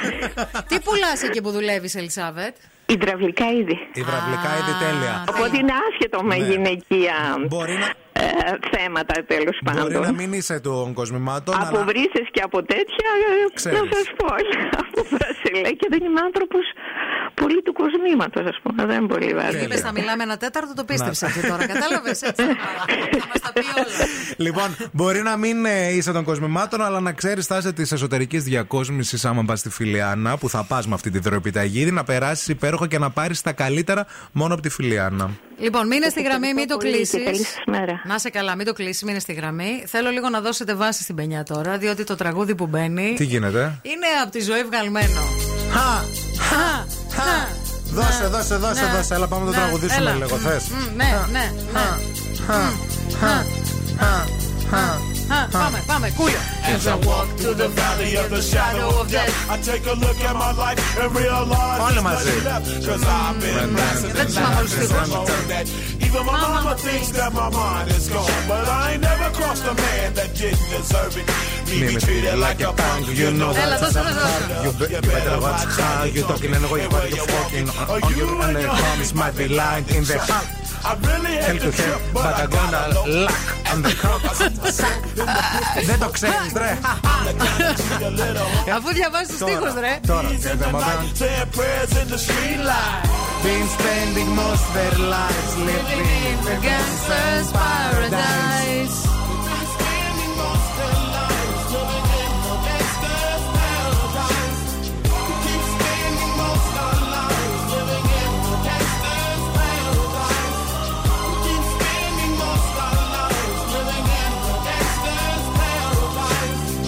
Τι 0.69 0.81
πουλάς 0.81 1.23
εκεί 1.23 1.41
που 1.43 1.51
δουλεύεις, 1.51 1.95
Ελισάβετ; 1.95 2.55
Υδραυλικά 2.87 3.45
είδη. 3.51 3.79
Υδραυλικά 3.93 4.51
είδη 4.59 4.73
τέλεια. 4.85 5.25
Οπότε 5.29 5.57
είναι 5.57 5.73
άσχετο 5.91 6.23
με 6.23 6.37
Ναι. 6.37 6.47
γυναικεία 6.47 7.15
Μπορεί 7.49 7.73
να- 7.73 7.87
ε, 8.10 8.10
θέματα 8.75 9.15
τέλος 9.27 9.57
Μπορεί 9.65 9.93
να 9.93 10.01
πάντων. 10.01 10.15
μην 10.15 10.33
είσαι 10.33 10.61
των 10.61 10.93
κοσμημάτων, 10.93 11.55
Από 11.55 11.77
αλλά 11.77 11.85
βρύσες 11.85 12.27
και 12.31 12.41
από 12.49 12.59
τέτοια, 12.63 13.09
ε, 13.31 13.55
Ξέρεις. 13.55 13.79
να 13.81 13.85
σας 13.93 14.07
πω, 14.19 14.27
από 14.83 15.01
Βρασιλέ 15.11 15.71
και 15.81 15.87
δεν 15.91 16.01
είμαι 16.07 16.21
άνθρωπος 16.29 16.65
πολύ 17.35 17.63
του 17.63 17.73
κοσμήματος, 17.73 18.45
ας 18.53 18.59
πούμε, 18.63 18.85
δεν 18.87 19.07
πολύ 19.07 19.35
βάζω. 19.35 19.59
Είπε 19.59 19.77
θα 19.77 19.93
μιλάμε 19.93 20.23
ένα 20.23 20.37
τέταρτο, 20.37 20.75
το 20.75 20.85
πίστεψε 20.85 21.27
αυτό 21.27 21.41
τώρα. 21.49 21.67
Κατάλαβες 21.67 22.23
έτσι. 22.23 22.43
Θα 23.21 23.27
μας 23.31 23.41
τα 23.41 23.53
πει 23.53 23.61
όλα. 23.77 24.07
Λοιπόν, 24.37 24.77
μπορεί 24.93 25.23
να 25.23 25.37
μην 25.37 25.65
ε, 25.65 25.93
είσαι 25.93 26.13
των 26.13 26.25
κοσμημάτων, 26.25 26.83
αλλά 26.83 27.01
να 27.01 27.13
ξέρεις 27.13 27.47
τάση 27.47 27.73
της 27.73 27.93
εσωτερικής 27.93 28.45
διακόσμησης 28.45 29.25
άμα 29.25 29.43
πας 29.45 29.59
στη 29.59 29.71
Φιλιάνα, 29.71 30.37
που 30.39 30.49
θα 30.49 30.65
πας 30.69 30.87
με 30.87 30.95
αυτή 30.95 31.11
τη 31.11 31.19
δροεπιταγίδη, 31.19 31.91
να 31.91 32.05
περάσεις 32.05 32.49
υπέροχα 32.49 32.87
και 32.87 32.99
να 32.99 33.11
πάρεις 33.11 33.41
τα 33.41 33.53
καλύτερα 33.53 34.07
μόνο 34.33 34.53
από 34.55 34.63
τη 34.63 34.69
Φιλιάνα. 34.69 35.31
Λοιπόν, 35.61 35.87
μείνε 35.87 36.09
στη 36.09 36.23
γραμμή, 36.23 36.55
μην 36.55 36.69
το 36.69 36.77
πολύ 36.77 36.91
και 36.91 36.97
κλείσεις. 36.97 37.25
καλή 37.25 37.37
σας 37.45 37.55
μέρα. 37.67 38.03
Να 38.05 38.19
σε 38.19 38.31
καλά, 38.31 38.55
μην 38.57 38.67
το 38.67 38.73
κλείσεις, 38.73 39.03
μείνε 39.03 39.19
στη 39.19 39.33
γραμμή. 39.33 39.85
Θέλω 39.87 40.11
λίγο 40.11 40.29
να 40.29 40.41
δώσετε 40.41 40.75
βάση 40.75 41.03
στην 41.03 41.15
πενιά 41.15 41.43
τώρα, 41.43 41.79
διότι 41.79 42.05
το 42.05 42.15
τραγούδι 42.15 42.55
που 42.55 42.67
μπαίνει 42.67 43.15
Τι 43.17 43.25
γίνεται; 43.25 43.79
είναι 43.83 44.07
από 44.23 44.31
τη 44.31 44.41
ζωή 44.41 44.65
βγαλμένο. 44.65 45.21
Χα! 45.73 45.91
Χα! 46.45 46.87
Χα! 47.23 47.49
Δώσε, 47.93 48.27
δώσε, 48.27 48.57
δώσε, 48.57 48.83
Ναι. 48.85 48.97
δώσε. 48.97 49.15
Έλα, 49.15 49.27
πάμε 49.29 49.45
να 49.45 49.51
το 49.51 49.57
Ναι, 49.57 49.63
τραγουδήσουμε 49.63 50.01
έλα. 50.11 50.15
λίγο. 50.15 50.37
Θες. 50.37 50.69
Μμ, 50.69 50.97
Ναι, 50.97 51.05
ναι, 51.33 51.53
As 56.63 56.87
I 56.87 56.95
walk 57.07 57.29
through 57.39 57.55
the 57.55 57.69
valley 57.69 58.15
of 58.17 58.31
the 58.31 58.43
shadow 58.43 59.01
of 59.01 59.11
death, 59.11 59.51
I 59.51 59.59
take 59.63 59.87
a 59.87 59.95
look 59.95 60.17
at 60.21 60.35
my 60.35 60.53
life 60.53 60.79
and 60.99 61.15
realize 61.15 61.79
that 61.95 62.03
nothing 62.03 62.45
left. 62.45 62.67
I've 63.07 63.41
been 63.41 63.75
blasting 63.75 64.11
and 64.11 64.29
that 65.51 65.67
Even 66.07 66.27
my 66.27 66.41
mama 66.41 66.77
thinks 66.77 67.09
that 67.11 67.33
my 67.33 67.51
mind 67.51 67.91
is 67.91 68.09
gone, 68.09 68.31
but 68.49 68.69
I 68.69 68.93
ain't 68.93 69.03
never 69.03 69.31
crossed 69.35 69.65
a 69.67 69.75
man 69.75 70.15
that 70.15 70.35
didn't 70.35 70.71
deserve 70.71 71.17
it. 71.19 71.27
Me 71.71 71.87
be 71.87 72.01
treated 72.01 72.39
like 72.39 72.61
a 72.61 72.73
punk, 72.73 73.07
you 73.17 73.31
know 73.33 73.53
that. 73.53 73.81
You, 74.65 74.71
you 74.87 75.01
better 75.03 75.41
watch 75.41 75.65
how 75.79 76.05
you 76.05 76.23
talking 76.23 76.53
and 76.55 76.65
what 76.71 76.81
you're 77.11 77.27
fucking. 77.27 77.69
Or 77.91 77.99
you 78.15 78.41
and 78.43 78.57
the 78.57 78.63
promise 78.69 79.15
might 79.15 79.37
be 79.37 79.49
lying 79.49 79.85
in 79.91 80.05
the 80.05 80.19
heart. 80.19 80.70
I 80.83 80.93
really 81.09 81.35
Hell 81.37 81.53
hate 81.53 81.61
to 81.61 81.71
the 81.71 81.83
hell, 81.83 81.99
trip, 81.99 82.13
but 82.15 82.33
I'm 82.41 82.51
gonna 82.57 82.83
luck 83.27 83.45
on 83.73 83.79
the 83.83 83.93
cross. 84.01 84.39
Δεν 85.87 85.99
το 85.99 86.09
ξέρεις, 86.11 86.53
ρε. 86.57 86.79
Αφού 88.77 88.93
διαβάζει 88.93 89.31
του 89.33 89.39
Τώρα, 89.39 89.53
στίχους, 89.53 89.75
ρε. 89.81 89.99
Τώρα, 90.07 90.29
δεν 90.41 90.59
το 90.63 90.71
μάθαμε. 90.71 91.09
saying 91.19 91.51
prayers 91.57 91.93
in 92.03 92.07
the 92.15 92.19
street 92.27 92.61
light. 92.71 93.03
Been 93.45 93.67
spending 93.77 94.31
most 94.43 94.65
their 94.77 94.97
lives 95.15 95.53
living 95.69 96.07
in 96.31 96.39
the 96.49 96.57
Gangsters 96.67 97.49
Paradise. 97.59 99.10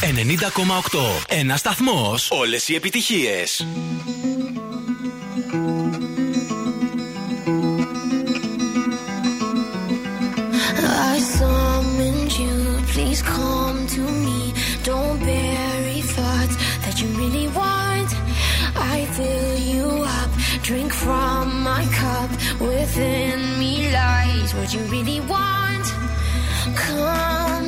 90,8. 0.00 1.24
Ένα 1.28 1.56
σταθμό. 1.56 2.14
Όλε 2.28 2.56
οι 2.66 2.74
επιτυχίε. 2.74 3.44
I 11.12 11.18
summoned 11.38 12.32
you, 12.42 12.54
please 12.92 13.20
come 13.22 13.78
to 13.96 14.02
me. 14.24 14.40
Don't 14.88 15.18
bury 15.30 16.00
thoughts 16.14 16.54
that 16.84 16.96
you 17.00 17.08
really 17.22 17.48
want. 17.60 18.10
I 18.94 18.98
fill 19.16 19.58
you 19.72 19.88
up, 20.18 20.30
drink 20.68 20.90
from 21.04 21.44
my 21.70 21.84
cup. 22.00 22.30
Within 22.70 23.38
me 23.60 23.72
lies 23.98 24.50
what 24.58 24.68
you 24.74 24.82
really 24.94 25.20
want. 25.34 25.86
Come, 26.84 27.66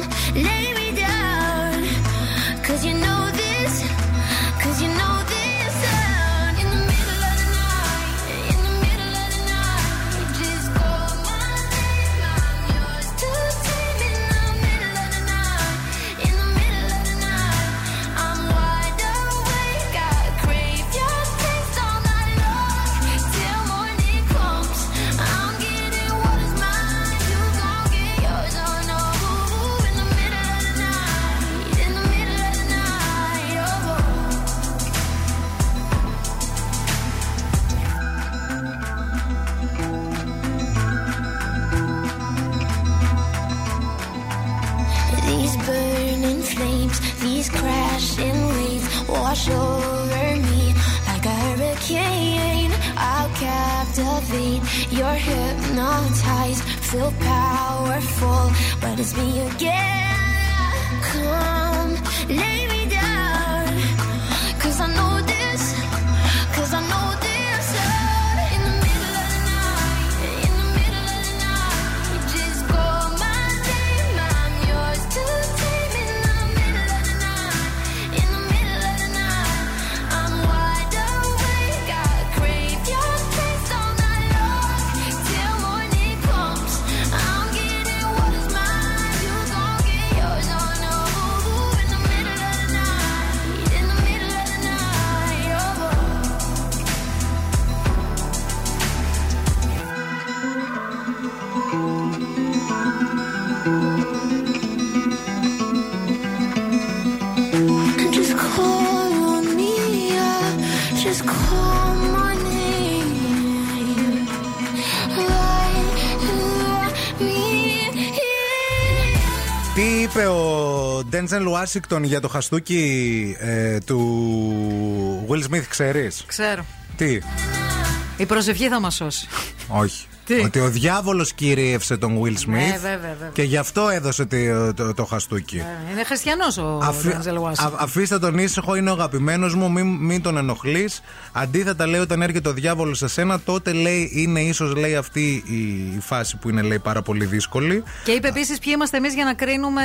feel 56.93 57.11
powerful, 57.21 58.53
but 58.83 59.01
it's 59.01 59.17
me 59.17 59.41
again. 59.41 60.02
Ο 121.33 121.35
Ντέντζεν 121.35 121.47
Ουάσιγκτον 121.53 122.03
για 122.05 122.21
το 122.21 122.29
χαστούκι 122.29 123.37
ε, 123.41 123.79
του 123.79 125.27
Will 125.29 125.43
Smith, 125.55 125.65
ξέρεις; 125.69 126.25
Ξέρω. 126.27 126.65
Τι, 126.97 127.19
Η 128.17 128.27
προσευχή 128.27 128.69
θα 128.69 128.81
μας 128.81 128.95
σώσει. 128.95 129.29
όχι. 129.69 130.07
Τι; 130.27 130.35
Ότι 130.35 130.59
ο 130.61 130.69
διάβολος 130.69 131.33
κυρίευσε 131.33 131.97
τον 131.97 132.21
Will 132.23 132.49
Smith 132.49 132.55
Ε, 132.75 132.79
βέβαια, 132.79 132.99
βέβαια. 132.99 133.31
και 133.33 133.43
γι' 133.43 133.57
αυτό 133.57 133.89
έδωσε 133.89 134.25
το, 134.27 134.75
το, 134.75 134.95
το 134.95 135.05
χαστούκι. 135.05 135.57
Ε, 135.59 135.93
Είναι 135.93 136.05
χριστιανός 136.05 136.57
ο 136.59 136.79
Αφή- 136.83 137.13
Ντέντζελ 137.13 137.37
Ουάσιγκτον. 137.37 137.79
α- 137.79 137.83
αφήστε 137.83 138.19
τον 138.19 138.39
ήσυχο, 138.39 138.75
είναι 138.75 138.91
ο 138.91 138.93
αγαπημένος 138.93 139.55
μου, 139.55 139.71
μην, 139.73 139.87
μην 139.87 140.23
τον 140.23 140.37
ενοχλείς. 140.37 141.03
Αντίθετα, 141.33 141.87
λέει, 141.87 142.01
όταν 142.01 142.23
έρχεται 142.23 142.49
ο 142.49 142.53
διάβολος 142.53 142.99
σε 142.99 143.09
σένα, 143.09 143.41
τότε 143.41 143.73
λέει, 143.73 144.11
είναι 144.15 144.41
ίσως 144.41 144.75
λέει 144.75 144.97
αυτή 144.97 145.43
η, 145.47 145.57
η 145.97 146.01
φάση 146.01 146.37
που 146.37 146.49
είναι 146.49 146.63
λέει 146.63 146.79
πάρα 146.79 147.03
πολύ 147.03 147.25
δύσκολη. 147.25 147.83
Και 148.05 148.13
είπε 148.13 148.29
επίσης 148.29 148.59
ποιοι 148.59 148.73
είμαστε 148.77 148.97
εμείς 148.97 149.15
για 149.15 149.25
να 149.25 149.35
κρίνουμε. 149.35 149.83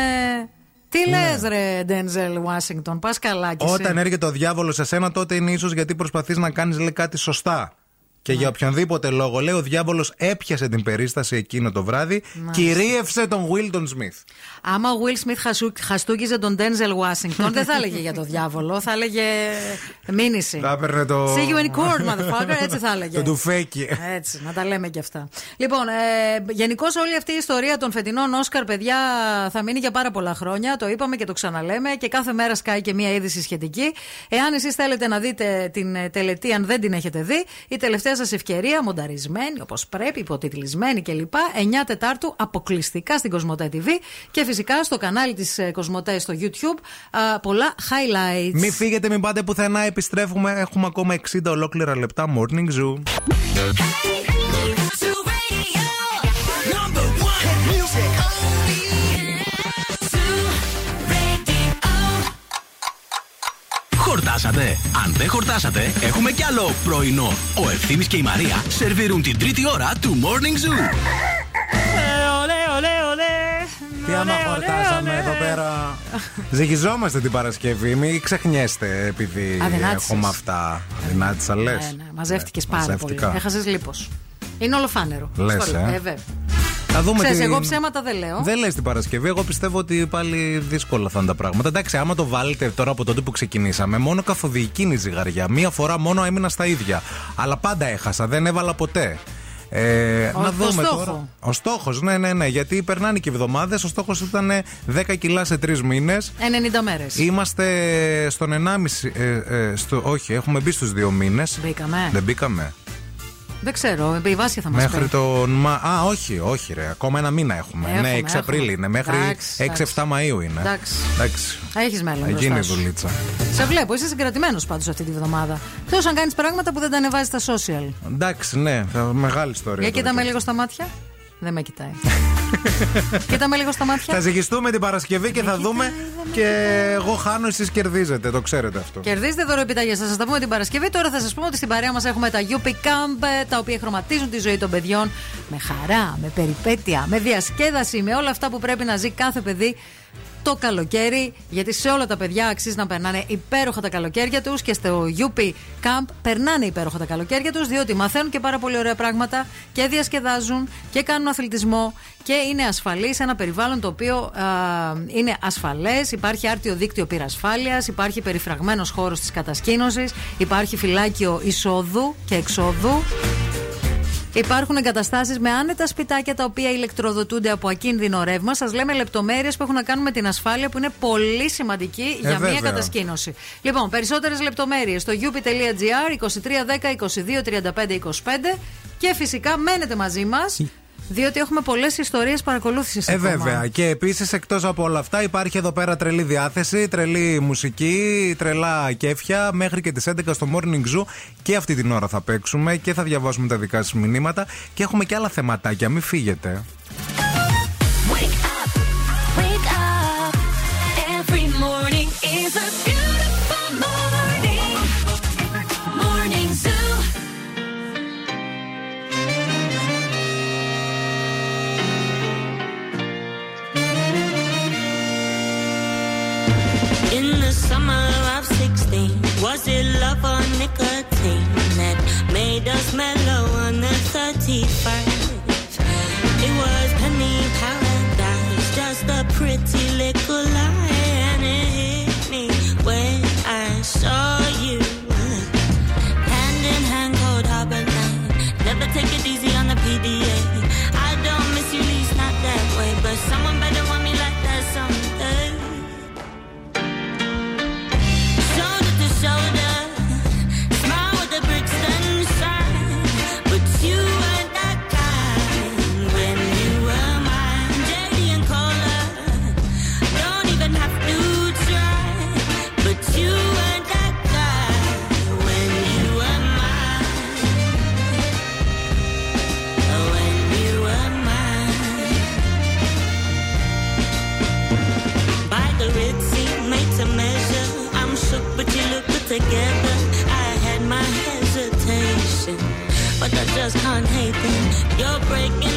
Τι 0.90 1.10
Ναι. 1.10 1.18
λες, 1.32 1.42
ρε 1.42 1.84
Ντέντζελ 1.86 2.38
Ουάσιγκτον, 2.38 3.00
πας 3.00 3.20
καλά 3.20 3.54
κι 3.54 3.66
εσύ. 3.66 3.74
Όταν 3.74 3.98
έρχεται 3.98 4.26
ο 4.26 4.32
διάβολος 4.32 4.76
σε 4.76 4.84
σένα, 4.84 5.12
τότε 5.12 5.36
είναι 5.36 5.52
ίσως 5.52 5.74
γιατί 5.74 5.96
προσπαθείς 5.96 6.38
να 6.38 6.50
κάνεις 6.52 6.78
κάτι 6.94 7.18
σωστά. 7.18 7.72
Και 8.22 8.34
Ναι. 8.34 8.40
για 8.40 8.48
οποιονδήποτε 8.48 9.10
λόγο, 9.10 9.40
λέει, 9.40 9.54
ο 9.54 9.62
διάβολος 9.62 10.14
έπιασε 10.18 10.68
την 10.70 10.84
περίσταση 10.84 11.36
εκείνο 11.36 11.72
το 11.72 11.84
βράδυ, 11.84 12.24
Μάλιστα. 12.34 12.52
κυρίευσε 12.62 13.28
τον 13.28 13.46
Βίλτον 13.54 13.88
Σμιθ. 13.88 14.18
Άμα 14.70 14.92
ο 14.92 14.98
Will 15.04 15.28
Smith 15.28 15.38
χασού, 15.38 15.72
χαστούκιζε 15.82 16.38
τον 16.38 16.56
Ντέντζελ 16.56 16.92
Ουάσιγκτον, 16.92 17.54
δεν 17.54 17.66
θα 17.66 17.74
έλεγε 17.74 18.00
για 18.00 18.14
το 18.14 18.24
διάβολο, 18.24 18.82
θα 18.82 18.92
έλεγε 18.92 19.24
μήνυση. 20.08 20.60
Θα 20.60 20.72
έπαιρνε 20.72 21.06
το. 21.06 21.36
See 21.36 21.38
you 21.38 21.66
in 21.66 21.80
court, 21.80 22.14
motherfucker, 22.14 22.62
έτσι 22.62 22.78
θα 22.78 22.92
έλεγε. 22.92 23.18
Το 23.18 23.24
τουφέκι. 23.24 23.88
Έτσι, 24.16 24.42
να 24.44 24.54
τα 24.54 24.66
λέμε 24.66 24.88
και 24.88 25.00
αυτά. 25.00 25.30
Λοιπόν, 25.58 25.88
ε, 25.88 25.94
γενικώς 26.50 26.96
όλη 26.96 27.16
αυτή 27.16 27.32
η 27.32 27.36
ιστορία 27.36 27.78
των 27.78 27.92
φετινών 27.92 28.34
Όσκαρ, 28.34 28.64
παιδιά, 28.64 28.96
θα 29.52 29.64
μείνει 29.64 29.80
για 29.80 29.92
πάρα 29.92 30.12
πολλά 30.12 30.34
χρόνια. 30.34 30.76
Το 30.78 30.88
είπαμε 30.88 31.16
και 31.16 31.26
το 31.26 31.34
ξαναλέμε 31.34 31.90
και 31.90 32.08
κάθε 32.08 32.34
μέρα 32.34 32.56
σκάει 32.56 32.82
και 32.82 32.94
μία 32.94 33.14
είδηση 33.14 33.42
σχετική. 33.42 33.94
Εάν 34.30 34.54
εσείς 34.54 34.76
θέλετε 34.76 35.08
να 35.08 35.20
δείτε 35.20 35.70
την 35.74 35.96
ε, 35.96 36.10
τελετή, 36.10 36.54
αν 36.54 36.66
δεν 36.66 36.82
την 36.82 36.94
έχετε 36.94 37.22
δει, 37.22 37.46
η 37.68 37.78
τελευταία 37.78 38.16
σας 38.16 38.32
ευκαιρία, 38.32 38.84
μονταρισμένη 38.84 39.62
όπως 39.62 39.88
πρέπει, 39.88 40.20
υποτιτλισμένη 40.20 41.02
κλπ. 41.02 41.34
9 41.34 41.38
Τετάρτου 41.86 42.34
αποκλειστικά 42.38 43.18
στην 43.18 43.32
Κοσμοτέ 43.32 43.70
TV 43.74 43.88
και 44.32 44.46
φυσικά 44.46 44.56
στο 44.84 44.98
κανάλι 44.98 45.34
της 45.34 45.60
Κοσμοτέ 45.72 46.20
στο 46.20 46.34
YouTube. 46.40 46.80
α, 47.12 47.40
πολλά 47.40 47.76
highlights. 47.90 48.52
Μην 48.54 48.74
φύγετε, 48.74 49.10
μην 49.10 49.22
πάτε 49.22 49.44
πουθενά. 49.44 49.80
Επιστρέφουμε. 49.80 50.52
Έχουμε 50.58 50.86
ακόμα 50.86 51.16
60 51.32 51.40
ολόκληρα 51.46 51.96
λεπτά 51.98 52.26
Morning 52.38 52.68
Zoo. 52.80 52.94
Number 56.78 57.08
one 57.32 57.46
hit 57.46 57.60
music 57.70 58.12
only. 58.28 58.82
Χορτάσατε. 63.98 64.78
Αν 65.06 65.14
δεν 65.18 65.30
χορτάσατε, 65.30 65.92
έχουμε 66.02 66.32
κι 66.32 66.44
άλλο 66.44 66.72
πρωινό. 66.86 67.32
Ο 67.66 67.70
Ευθύνη 67.70 68.06
και 68.06 68.18
η 68.18 68.22
Μαρία 68.22 68.64
σερβίρουν 68.68 69.22
την 69.22 69.40
τρίτη 69.40 69.68
ώρα 69.68 69.92
του 70.02 70.18
Morning 70.24 70.66
Zoo. 70.66 70.80
Ολέ, 72.42 72.56
ολέ, 72.78 73.12
ολέ. 73.12 73.37
Τι 74.08 74.14
άμα 74.14 74.34
χορτάσαμε 74.48 75.18
εδώ 75.20 75.32
πέρα. 75.40 75.98
Ζυγιζόμαστε 76.52 77.20
την 77.20 77.32
Παρασκευή, 77.32 77.96
μην 77.96 78.22
ξεχνιέστε 78.22 79.06
επειδή 79.06 79.60
Αδυνάτησες. 79.64 80.10
έχουμε 80.10 80.28
αυτά. 80.28 80.82
Αδυνάτησα 81.06 81.56
λες. 81.56 81.74
Ναι, 81.98 82.04
ναι, 82.04 82.10
μαζεύτηκε 82.16 82.62
πάρα 82.70 82.82
πολύ. 82.84 82.92
μαζεύτηκα. 83.00 83.36
Έχασες 83.36 83.66
λίπος. 83.66 84.10
Είναι 84.60 84.76
ολοφάνερο. 84.76 85.30
Λες, 85.36 85.64
Στο 85.64 85.72
λέω. 85.72 85.82
ε. 85.88 85.92
βέβαια. 85.92 86.16
Θα 86.88 87.02
δούμε 87.02 87.20
Ξέρεις, 87.20 87.38
τι- 87.38 87.44
εγώ 87.44 87.60
ψέματα 87.60 88.02
δεν 88.02 88.18
λέω. 88.18 88.42
Δεν 88.44 88.58
λες 88.60 88.74
την 88.74 88.84
Παρασκευή. 88.84 89.28
Εγώ 89.28 89.44
πιστεύω 89.44 89.78
ότι 89.78 90.08
πάλι 90.10 90.64
δύσκολα 90.70 91.10
θα 91.10 91.20
είναι 91.20 91.28
τα 91.28 91.36
πράγματα. 91.36 91.68
Εντάξει, 91.68 91.98
άμα 91.98 92.16
το 92.16 92.28
βάλετε 92.28 92.70
τώρα 92.70 92.92
από 92.92 93.04
τότε 93.04 93.22
που 93.22 93.32
ξεκινήσαμε, 93.32 93.98
μόνο 93.98 94.24
καθοδική 94.24 94.82
είναι 94.82 94.94
η 94.94 94.98
ζυγαριά. 94.98 95.46
Μία 95.50 95.70
φορά 95.70 96.00
μόνο 96.00 96.24
έμεινα 96.24 96.50
στα 96.50 96.66
ίδια. 96.66 97.02
Αλλά 97.36 97.58
πάντα 97.58 97.86
έχασα, 97.86 98.28
δεν 98.28 98.46
έβαλα 98.46 98.74
ποτέ. 98.74 99.18
Ε, 99.70 100.32
Ο- 100.36 100.40
να 100.42 100.46
το 100.46 100.52
δούμε 100.52 100.84
στόχο. 100.84 100.96
τώρα. 101.06 101.28
Ο 101.40 101.52
στόχος, 101.54 102.02
ναι, 102.02 102.18
ναι, 102.18 102.34
ναι. 102.34 102.48
Γιατί 102.48 102.82
περνάνε 102.84 103.20
και 103.20 103.30
εβδομάδες. 103.30 103.84
Ο 103.84 103.88
στόχος 103.88 104.22
ήταν 104.22 104.52
10 104.86 105.16
κιλά 105.16 105.44
σε 105.46 105.58
3 105.58 105.82
μήνες. 105.84 106.32
90 106.40 106.82
μέρες. 106.82 107.18
Είμαστε 107.18 107.66
στον 108.30 108.54
1,5. 108.54 109.12
Ε, 109.14 109.34
ε, 109.72 109.76
στο, 109.76 110.02
όχι, 110.06 110.34
έχουμε 110.34 110.60
μπει 110.60 110.72
στους 110.72 110.92
2 110.94 111.10
μήνες. 111.12 111.60
Μπήκαμε. 111.64 112.10
Δεν 112.14 112.24
μπήκαμε. 112.24 112.74
Δεν 113.62 113.74
ξέρω, 113.74 114.22
η 114.26 114.36
Βάσια 114.36 114.62
θα 114.62 114.70
μας 114.70 114.84
Μέχρι 114.84 115.02
πει. 115.04 115.08
τον. 115.10 115.50
Μα... 115.50 115.72
Α, 115.74 116.04
όχι, 116.04 116.40
όχι, 116.40 116.74
ρε. 116.74 116.88
Ακόμα 116.90 117.20
ένα 117.20 117.32
μήνα 117.32 117.58
έχουμε. 117.58 117.88
Έχουμε, 117.90 118.02
ναι, 118.02 118.14
6 118.20 118.24
έχουμε. 118.26 118.40
Απρίλη 118.40 118.72
είναι. 118.74 118.88
Μέχρι 118.88 119.16
Εντάξει, 119.18 119.92
6-7 119.96 120.04
Μαου 120.08 120.40
είναι. 120.42 120.60
Εντάξει. 120.60 120.94
Εντάξει. 121.14 121.58
Έχεις 121.76 122.04
μέλλον. 122.04 122.24
Θα 122.24 122.30
γίνει 122.30 122.54
μπροστά 122.54 122.74
σου. 122.74 122.80
δουλίτσα. 122.80 123.10
Σε 123.54 123.66
βλέπω, 123.66 123.94
είσαι 123.94 124.08
συγκρατημένος 124.08 124.66
πάντως 124.66 124.88
αυτή 124.88 125.04
τη 125.04 125.12
βδομάδα. 125.12 125.60
Εκτό 125.92 126.10
αν 126.10 126.16
κάνεις 126.16 126.34
πράγματα 126.34 126.74
που 126.74 126.80
δεν 126.80 126.90
τα 126.92 126.98
ανεβάζεις 126.98 127.28
στα 127.28 127.40
social. 127.56 127.94
Εντάξει, 128.08 128.60
ναι, 128.60 128.86
θα- 128.94 129.00
μεγάλη 129.04 129.52
ιστορία. 129.52 129.82
Για 129.84 129.92
το 129.92 129.98
κοίτα 129.98 130.14
με 130.14 130.22
16. 130.22 130.26
λίγο 130.26 130.40
στα 130.40 130.54
μάτια. 130.54 130.88
Δεν 131.40 131.54
με 131.54 131.62
κοιτάει. 131.62 131.92
κοίτα 133.30 133.48
με 133.48 133.56
λίγο 133.56 133.72
στα 133.72 133.86
μάτια. 133.86 134.14
Θα 134.14 134.20
ζυγιστούμε 134.20 134.72
την 134.72 134.80
Παρασκευή 134.80 135.32
και 135.32 135.44
θα 135.44 135.58
δούμε. 135.58 135.94
Και 136.32 136.46
εγώ 136.94 137.14
χάνω, 137.14 137.48
εσείς 137.48 137.72
κερδίζετε. 137.72 138.32
Το 138.32 138.42
ξέρετε 138.42 138.80
αυτό. 138.80 139.00
Κερδίζετε 139.00 139.44
δώρο 139.44 139.62
επιταγές. 139.62 140.00
Θα 140.00 140.08
σας 140.08 140.18
τα 140.18 140.26
πούμε 140.26 140.40
την 140.40 140.50
Παρασκευή. 140.50 140.90
Τώρα 140.90 141.10
θα 141.10 141.20
σας 141.20 141.34
πούμε 141.34 141.46
ότι 141.46 141.56
στην 141.56 141.68
παρέα 141.68 141.92
μας 141.92 142.06
έχουμε 142.06 142.30
τα 142.30 142.40
UP 142.40 142.68
Camp, 142.68 143.24
ε, 143.42 143.46
τα 143.46 143.58
οποία 143.58 143.78
χρωματίζουν 143.80 144.30
τη 144.30 144.40
ζωή 144.40 144.58
των 144.58 144.70
παιδιών 144.70 145.12
με 145.50 145.58
χαρά, 145.58 146.18
με 146.22 146.32
περιπέτεια, 146.36 147.06
με 147.08 147.20
διασκέδαση, 147.20 148.02
με 148.02 148.16
όλα 148.16 148.30
αυτά 148.30 148.50
που 148.50 148.60
πρέπει 148.60 148.84
να 148.84 148.98
ζει 148.98 149.10
κάθε 149.10 149.42
παιδί 149.42 149.76
το 150.48 150.56
καλοκαίρι. 150.60 151.34
Γιατί 151.50 151.74
σε 151.74 151.90
όλα 151.90 152.08
τα 152.08 152.18
παιδιά 152.18 152.48
αξίζει 152.48 152.76
να 152.76 152.88
περνάνε 152.88 153.24
υπέροχα 153.28 153.82
τα 153.82 153.90
καλοκαίρια 153.90 154.42
τους 154.42 154.62
και 154.62 154.74
στο 154.74 155.06
UP 155.18 155.40
Camp 155.84 156.06
περνάνε 156.22 156.66
υπέροχα 156.66 156.98
τα 156.98 157.06
καλοκαίρια 157.06 157.52
τους, 157.52 157.68
διότι 157.68 157.94
μαθαίνουν 157.94 158.32
και 158.32 158.40
πάρα 158.40 158.60
πολύ 158.60 158.78
ωραία 158.78 158.96
πράγματα 158.96 159.46
και 159.74 159.88
διασκεδάζουν 159.88 160.70
και 160.92 161.04
κάνουν 161.04 161.28
αθλητισμό 161.28 161.94
και 162.24 162.34
είναι 162.34 162.64
ασφαλή 162.64 163.14
σε 163.14 163.24
ένα 163.24 163.36
περιβάλλον 163.36 163.80
το 163.80 163.88
οποίο 163.88 164.18
α, 164.18 164.32
είναι 165.08 165.38
ασφαλές. 165.42 166.12
Υπάρχει 166.12 166.48
άρτιο 166.48 166.76
δίκτυο 166.76 167.06
πυρασφάλειας, 167.06 167.88
υπάρχει 167.88 168.22
περιφραγμένος 168.22 168.90
χώρος 168.90 169.20
της 169.20 169.32
κατασκήνωσης, 169.32 170.14
υπάρχει 170.38 170.78
φυλάκιο 170.78 171.42
εισόδου 171.44 172.16
και 172.26 172.36
εξόδου. 172.36 173.04
Υπάρχουν 174.38 174.76
εγκαταστάσεις 174.76 175.40
με 175.40 175.50
άνετα 175.50 175.88
σπιτάκια 175.88 176.36
τα 176.36 176.44
οποία 176.44 176.72
ηλεκτροδοτούνται 176.72 177.50
από 177.50 177.70
ακίνδυνο 177.70 178.24
ρεύμα. 178.24 178.56
Σας 178.56 178.74
λέμε 178.74 178.94
λεπτομέρειες 178.94 179.58
που 179.58 179.64
έχουν 179.64 179.76
να 179.76 179.84
κάνουν 179.84 180.04
με 180.04 180.12
την 180.12 180.28
ασφάλεια 180.28 180.70
που 180.70 180.78
είναι 180.78 180.90
πολύ 181.00 181.50
σημαντική 181.50 182.02
Ε, 182.02 182.20
για 182.20 182.30
μια 182.30 182.38
βέβαια. 182.40 182.60
κατασκήνωση. 182.62 183.36
Λοιπόν, 183.62 183.90
περισσότερες 183.90 184.42
λεπτομέρειες 184.42 185.02
στο 185.02 185.14
up.gr 185.14 186.12
2310 186.12 186.96
22 186.96 187.42
35 187.44 188.00
25 188.00 188.58
και 188.98 189.14
φυσικά 189.16 189.58
μένετε 189.58 189.96
μαζί 189.96 190.26
μας. 190.26 190.62
Διότι 191.10 191.40
έχουμε 191.40 191.62
πολλές 191.62 191.98
ιστορίες 191.98 192.44
παρακολούθησης. 192.44 193.08
Ε, 193.08 193.18
βέβαια. 193.18 193.68
Και 193.68 193.86
επίσης, 193.86 194.34
εκτός 194.34 194.64
από 194.64 194.84
όλα 194.84 195.00
αυτά, 195.00 195.24
υπάρχει 195.24 195.58
εδώ 195.58 195.72
πέρα 195.72 195.96
τρελή 195.96 196.24
διάθεση, 196.24 196.88
τρελή 196.88 197.40
μουσική, 197.40 198.36
τρελά 198.38 198.92
κέφια. 198.94 199.50
Μέχρι 199.54 199.82
και 199.82 199.92
τις 199.92 200.08
11 200.08 200.34
στο 200.34 200.48
Morning 200.54 200.98
Zoo 200.98 201.06
και 201.42 201.56
αυτή 201.56 201.76
την 201.76 201.92
ώρα 201.92 202.08
θα 202.08 202.22
παίξουμε 202.22 202.76
και 202.76 202.94
θα 202.94 203.04
διαβάσουμε 203.04 203.48
τα 203.48 203.58
δικά 203.58 203.78
σας 203.78 203.94
μηνύματα. 203.94 204.46
Και 204.74 204.84
έχουμε 204.84 205.06
και 205.06 205.16
άλλα 205.16 205.30
θεματάκια. 205.30 205.90
Μην 205.90 206.02
φύγετε. 206.02 206.64
Wake 209.40 209.68
up. 209.76 210.34
Every 211.18 211.48
morning 211.64 212.10
is 212.38 212.52
a 212.66 212.97
was 229.48 229.66
it 229.70 229.86
love 230.02 230.24
or 230.34 230.44
nicotine 230.60 231.52
that 231.80 231.98
made 232.34 232.68
us 232.68 232.94
mellow 232.94 233.44
on 233.66 233.80
the 233.80 233.96
31st? 234.14 235.40
It 236.48 236.54
was 236.64 236.88
penny 237.00 237.38
paradise, 237.62 238.68
just 238.76 239.06
a 239.20 239.24
pretty 239.38 239.86
little 240.04 240.27
just 293.70 293.84
can't 293.84 294.08
hate 294.08 294.32
them. 294.32 294.98
You're 294.98 295.20
breaking 295.28 295.77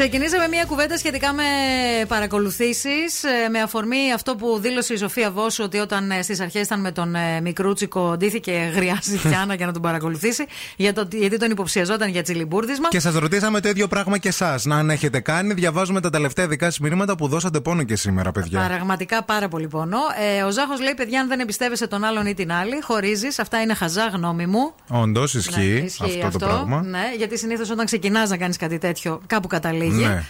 Ξεκινήσαμε 0.00 0.39
μια 0.62 0.68
κουβέντα 0.68 0.98
σχετικά 0.98 1.32
με 1.32 1.42
παρακολουθήσεις. 2.08 3.22
Με 3.50 3.60
αφορμή 3.60 4.12
αυτό 4.14 4.36
που 4.36 4.58
δήλωσε 4.60 4.92
η 4.92 4.96
Σοφία 4.96 5.30
Βόσου 5.30 5.64
ότι 5.64 5.78
όταν 5.78 6.12
στις 6.22 6.40
αρχές 6.40 6.66
ήταν 6.66 6.80
με 6.80 6.92
τον 6.92 7.14
ε, 7.14 7.40
Μικρούτσικο 7.40 8.16
ντύθηκε 8.16 8.72
γριάζει 8.74 9.18
Φιάννα 9.18 9.54
για 9.54 9.66
να 9.66 9.72
τον 9.72 9.82
παρακολουθήσει. 9.82 10.46
Για 10.76 10.92
το, 10.92 11.08
γιατί 11.12 11.36
τον 11.36 11.50
υποψιαζόταν 11.50 12.08
για 12.08 12.22
τσιλιμπούρδισμα. 12.22 12.88
Και 12.88 13.00
σας 13.00 13.14
ρωτήσαμε 13.14 13.60
το 13.60 13.68
ίδιο 13.68 13.88
πράγμα 13.88 14.18
και 14.18 14.28
εσάς. 14.28 14.64
Να 14.64 14.76
αν 14.76 14.90
έχετε 14.90 15.20
κάνει, 15.20 15.54
διαβάζουμε 15.54 16.00
τα 16.00 16.10
τελευταία 16.10 16.48
δικά 16.48 16.64
σας 16.64 16.78
μηνύματα 16.78 17.16
που 17.16 17.28
δώσατε 17.28 17.60
πόνο 17.60 17.82
και 17.82 17.96
σήμερα, 17.96 18.32
παιδιά. 18.32 18.66
Πραγματικά 18.66 19.24
πάρα 19.24 19.48
πολύ 19.48 19.68
πόνο. 19.68 19.98
Ε, 20.38 20.42
ο 20.42 20.50
Ζάχος 20.50 20.80
λέει: 20.80 20.94
Παιδιά, 20.94 21.20
αν 21.20 21.28
δεν 21.28 21.40
εμπιστεύεσαι 21.40 21.86
τον 21.86 22.04
άλλον 22.04 22.26
ή 22.26 22.34
την 22.34 22.52
άλλη, 22.52 22.80
χωρίζεις. 22.82 23.38
Αυτά 23.38 23.60
είναι 23.60 23.74
χαζά 23.74 24.06
γνώμη 24.06 24.46
μου. 24.46 24.74
Όντως, 24.88 25.34
ισχύει, 25.34 25.60
Ναι, 25.60 25.64
ισχύει 25.64 26.22
αυτό, 26.24 26.38
το 26.38 26.46
πράγμα. 26.46 26.82
Ναι, 26.82 27.12
γιατί 27.16 27.38
συνήθως 27.38 27.70
όταν 27.70 27.86
ξεκινάς 27.86 28.30
να 28.30 28.36
κάνεις 28.36 28.56
κάτι 28.56 28.78
τέτοιο, 28.78 29.20
κάπου 29.26 29.46
καταλήγει. 29.46 30.04
Ναι. 30.04 30.24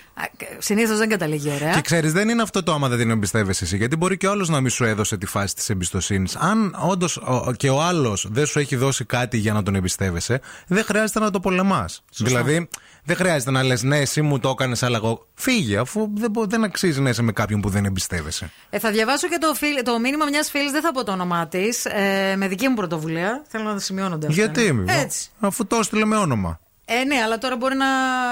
Συνήθως 0.59 0.99
δεν 0.99 1.09
καταλήγει 1.09 1.51
ωραία. 1.53 1.71
Και 1.75 1.81
ξέρεις, 1.81 2.13
δεν 2.13 2.29
είναι 2.29 2.43
αυτό 2.43 2.63
το 2.63 2.73
άμα 2.73 2.89
δεν 2.89 2.99
την 2.99 3.11
εμπιστεύεσαι 3.11 3.65
εσύ. 3.65 3.77
Γιατί 3.77 3.97
μπορεί 3.97 4.17
και 4.17 4.27
ο 4.27 4.31
άλλος 4.31 4.49
να 4.49 4.61
μην 4.61 4.71
σου 4.71 4.85
έδωσε 4.85 5.17
τη 5.17 5.27
φάση 5.27 5.55
της 5.55 5.69
εμπιστοσύνης. 5.71 6.37
Αν 6.37 6.77
όντως 6.89 7.21
και 7.57 7.71
ο 7.71 7.83
άλλος 7.83 8.27
δεν 8.31 8.47
σου 8.47 8.59
έχει 8.59 8.77
δώσει 8.77 9.05
κάτι 9.05 9.37
για 9.37 9.53
να 9.53 9.63
τον 9.63 9.75
εμπιστεύεσαι, 9.75 10.41
δεν 10.67 10.85
χρειάζεται 10.85 11.19
να 11.21 11.31
το 11.31 11.41
πολεμάς. 11.41 12.03
Δηλαδή, 12.17 12.69
δεν 13.05 13.17
χρειάζεται 13.17 13.51
να 13.51 13.63
λες, 13.63 13.83
ναι, 13.83 13.99
εσύ 13.99 14.23
μου 14.23 14.39
το 14.39 14.49
έκανες, 14.49 14.83
αλλά 14.83 14.97
εγώ. 14.97 15.27
Φύγε, 15.35 15.79
αφού 15.79 16.09
δεν, 16.15 16.31
μπο- 16.31 16.47
δεν 16.47 16.65
αξίζει 16.65 17.01
να 17.01 17.09
είσαι 17.11 17.23
με 17.23 17.33
κάποιον 17.33 17.61
που 17.61 17.69
δεν 17.69 17.85
εμπιστεύεσαι. 17.85 18.51
Ε, 18.71 18.79
θα 18.79 18.91
διαβάσω 18.91 19.29
και 19.29 19.39
το, 19.41 19.55
φίλ- 19.55 19.83
το 19.85 19.99
μήνυμα 19.99 20.25
μιας 20.31 20.51
φίλης, 20.51 20.71
δεν 20.73 20.83
θα 20.83 20.93
πω 20.93 21.05
το 21.05 21.13
όνομά 21.13 21.47
της, 21.49 21.85
ε, 21.85 22.35
με 22.37 22.49
δική 22.49 22.69
μου 22.69 22.75
πρωτοβουλία. 22.75 23.43
Θέλω 23.49 23.65
να 23.65 23.73
τα 23.73 23.79
σημειώνονται 23.81 24.27
αυτά. 24.27 24.39
Γιατί, 24.43 24.73
μη- 24.73 24.91
Έτσι. 24.91 25.29
αφού 25.41 25.67
το 25.67 25.77
έστειλε 25.77 26.05
με 26.05 26.17
όνομα. 26.17 26.61
Ε, 26.93 27.05
ναι, 27.05 27.15
αλλά 27.25 27.39
τώρα 27.39 27.57
μπορεί 27.57 27.77
να. 27.77 27.87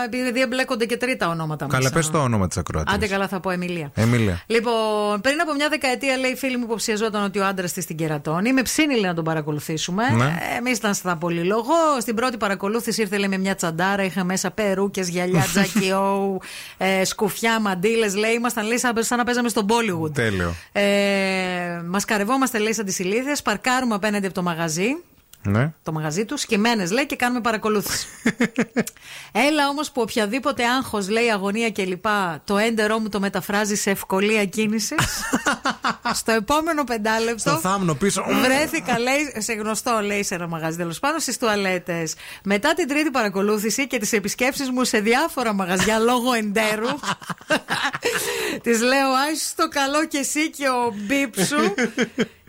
επειδή 0.05 0.41
εμπλέκονται 0.41 0.85
και 0.85 0.97
τρίτα 0.97 1.29
ονόματα 1.29 1.67
Καλά, 1.67 1.83
μέσα. 1.83 1.95
πες 1.95 2.11
το 2.11 2.19
όνομα 2.19 2.49
της 2.49 2.57
ακροατής. 2.57 2.95
Άντε 2.95 3.07
καλά, 3.07 3.29
θα 3.29 3.41
πω 3.41 3.51
Εμιλία. 3.51 3.91
Εμίλια. 3.95 4.43
Λοιπόν, 4.47 5.21
πριν 5.21 5.41
από 5.41 5.55
μια 5.55 5.69
δεκαετία, 5.69 6.17
λέει 6.17 6.31
η 6.31 6.37
φίλη 6.37 6.57
μου, 6.57 6.65
υποψιαζόταν 6.65 7.25
ότι 7.25 7.39
ο 7.39 7.47
άντρας 7.47 7.73
της 7.73 7.87
την 7.87 7.97
κερατώνει. 7.97 8.53
Με 8.53 8.63
ψήνει, 8.63 8.95
λέει, 8.95 9.03
να 9.11 9.15
τον 9.15 9.25
παρακολουθήσουμε. 9.25 10.03
Ναι. 10.17 10.39
Εμείς 10.59 10.79
ήταν 10.79 10.95
στα 10.95 11.17
πολυλογό. 11.17 12.01
Στην 12.01 12.15
πρώτη 12.15 12.37
παρακολούθηση 12.37 13.01
ήρθε, 13.01 13.17
λέει, 13.19 13.29
με 13.29 13.39
μια 13.39 13.55
τσαντάρα. 13.55 14.03
Είχα 14.03 14.25
μέσα 14.25 14.51
περούκες, 14.51 15.09
γυαλιά, 15.09 15.45
τζακιό, 15.53 16.39
ε, 16.77 17.05
σκουφιά, 17.05 17.61
μαντίλε. 17.61 18.09
Λέει, 18.09 18.33
ήμασταν, 18.33 18.67
λέει, 18.67 18.79
σαν, 18.79 18.93
σαν 18.99 19.19
να 19.19 19.25
παίζαμε 19.25 19.49
στον 19.49 19.67
Bollywood. 19.69 20.13
Τέλειο. 20.15 20.55
Ε, 20.73 20.83
Μας 21.87 22.05
καρευόμαστε, 22.05 22.59
λέει, 22.59 22.73
σαν 22.73 22.85
τις 22.85 22.99
ηλίθιες. 22.99 23.43
Παρκάρουμε 23.43 23.95
απέναντι 23.95 24.27
από 24.27 24.35
το 24.35 24.43
μαγαζί. 24.43 24.97
Ναι. 25.51 25.73
Το 25.83 25.93
μαγαζί 25.93 26.25
τους, 26.25 26.41
σκεμμένε 26.41 26.87
λέει 26.87 27.07
και 27.07 27.16
κάνουμε 27.16 27.41
παρακολούθηση. 27.41 28.07
Έλα 29.49 29.69
όμως 29.69 29.91
που 29.91 30.01
οποιαδήποτε 30.01 30.65
άγχος 30.65 31.09
λέει 31.09 31.31
αγωνία 31.31 31.70
κλπ. 31.70 32.07
Το 32.45 32.57
έντερό 32.57 32.99
μου 32.99 33.09
το 33.09 33.20
μεταφράζει 33.20 33.75
σε 33.75 33.91
ευκολία 33.91 34.45
κίνησης. 34.45 34.99
Στο 36.12 36.33
επόμενο 36.33 36.85
πεντάλεπτο. 36.85 37.39
Στο 37.39 37.59
θάμνο 37.59 37.95
πίσω. 37.95 38.25
Βρέθηκα, 38.43 38.99
λέει, 38.99 39.35
σε 39.39 39.53
γνωστό, 39.53 40.01
λέει, 40.03 40.23
σε 40.23 40.35
ένα 40.35 40.47
μαγαζί 40.47 40.77
τέλος 40.77 40.99
πάντων, 40.99 41.20
στις 41.20 41.39
τουαλέτες. 41.39 42.15
Μετά 42.45 42.75
την 42.75 42.89
τρίτη 42.89 43.11
παρακολούθηση 43.11 43.87
και 43.87 43.99
τις 43.99 44.12
επισκέψεις 44.12 44.70
μου 44.70 44.85
σε 44.85 45.01
διάφορα 45.01 45.53
μαγαζιά 45.53 45.99
λόγω 45.99 46.33
εντέρου. 46.33 46.89
τη 48.62 48.79
λέω, 48.79 49.09
Άι 49.09 49.35
το 49.57 49.69
καλό 49.69 50.07
και 50.07 50.19
εσύ 50.19 50.51
και 50.51 50.69
ο 50.69 50.95
μπίπ 50.95 51.35
σου. 51.41 51.75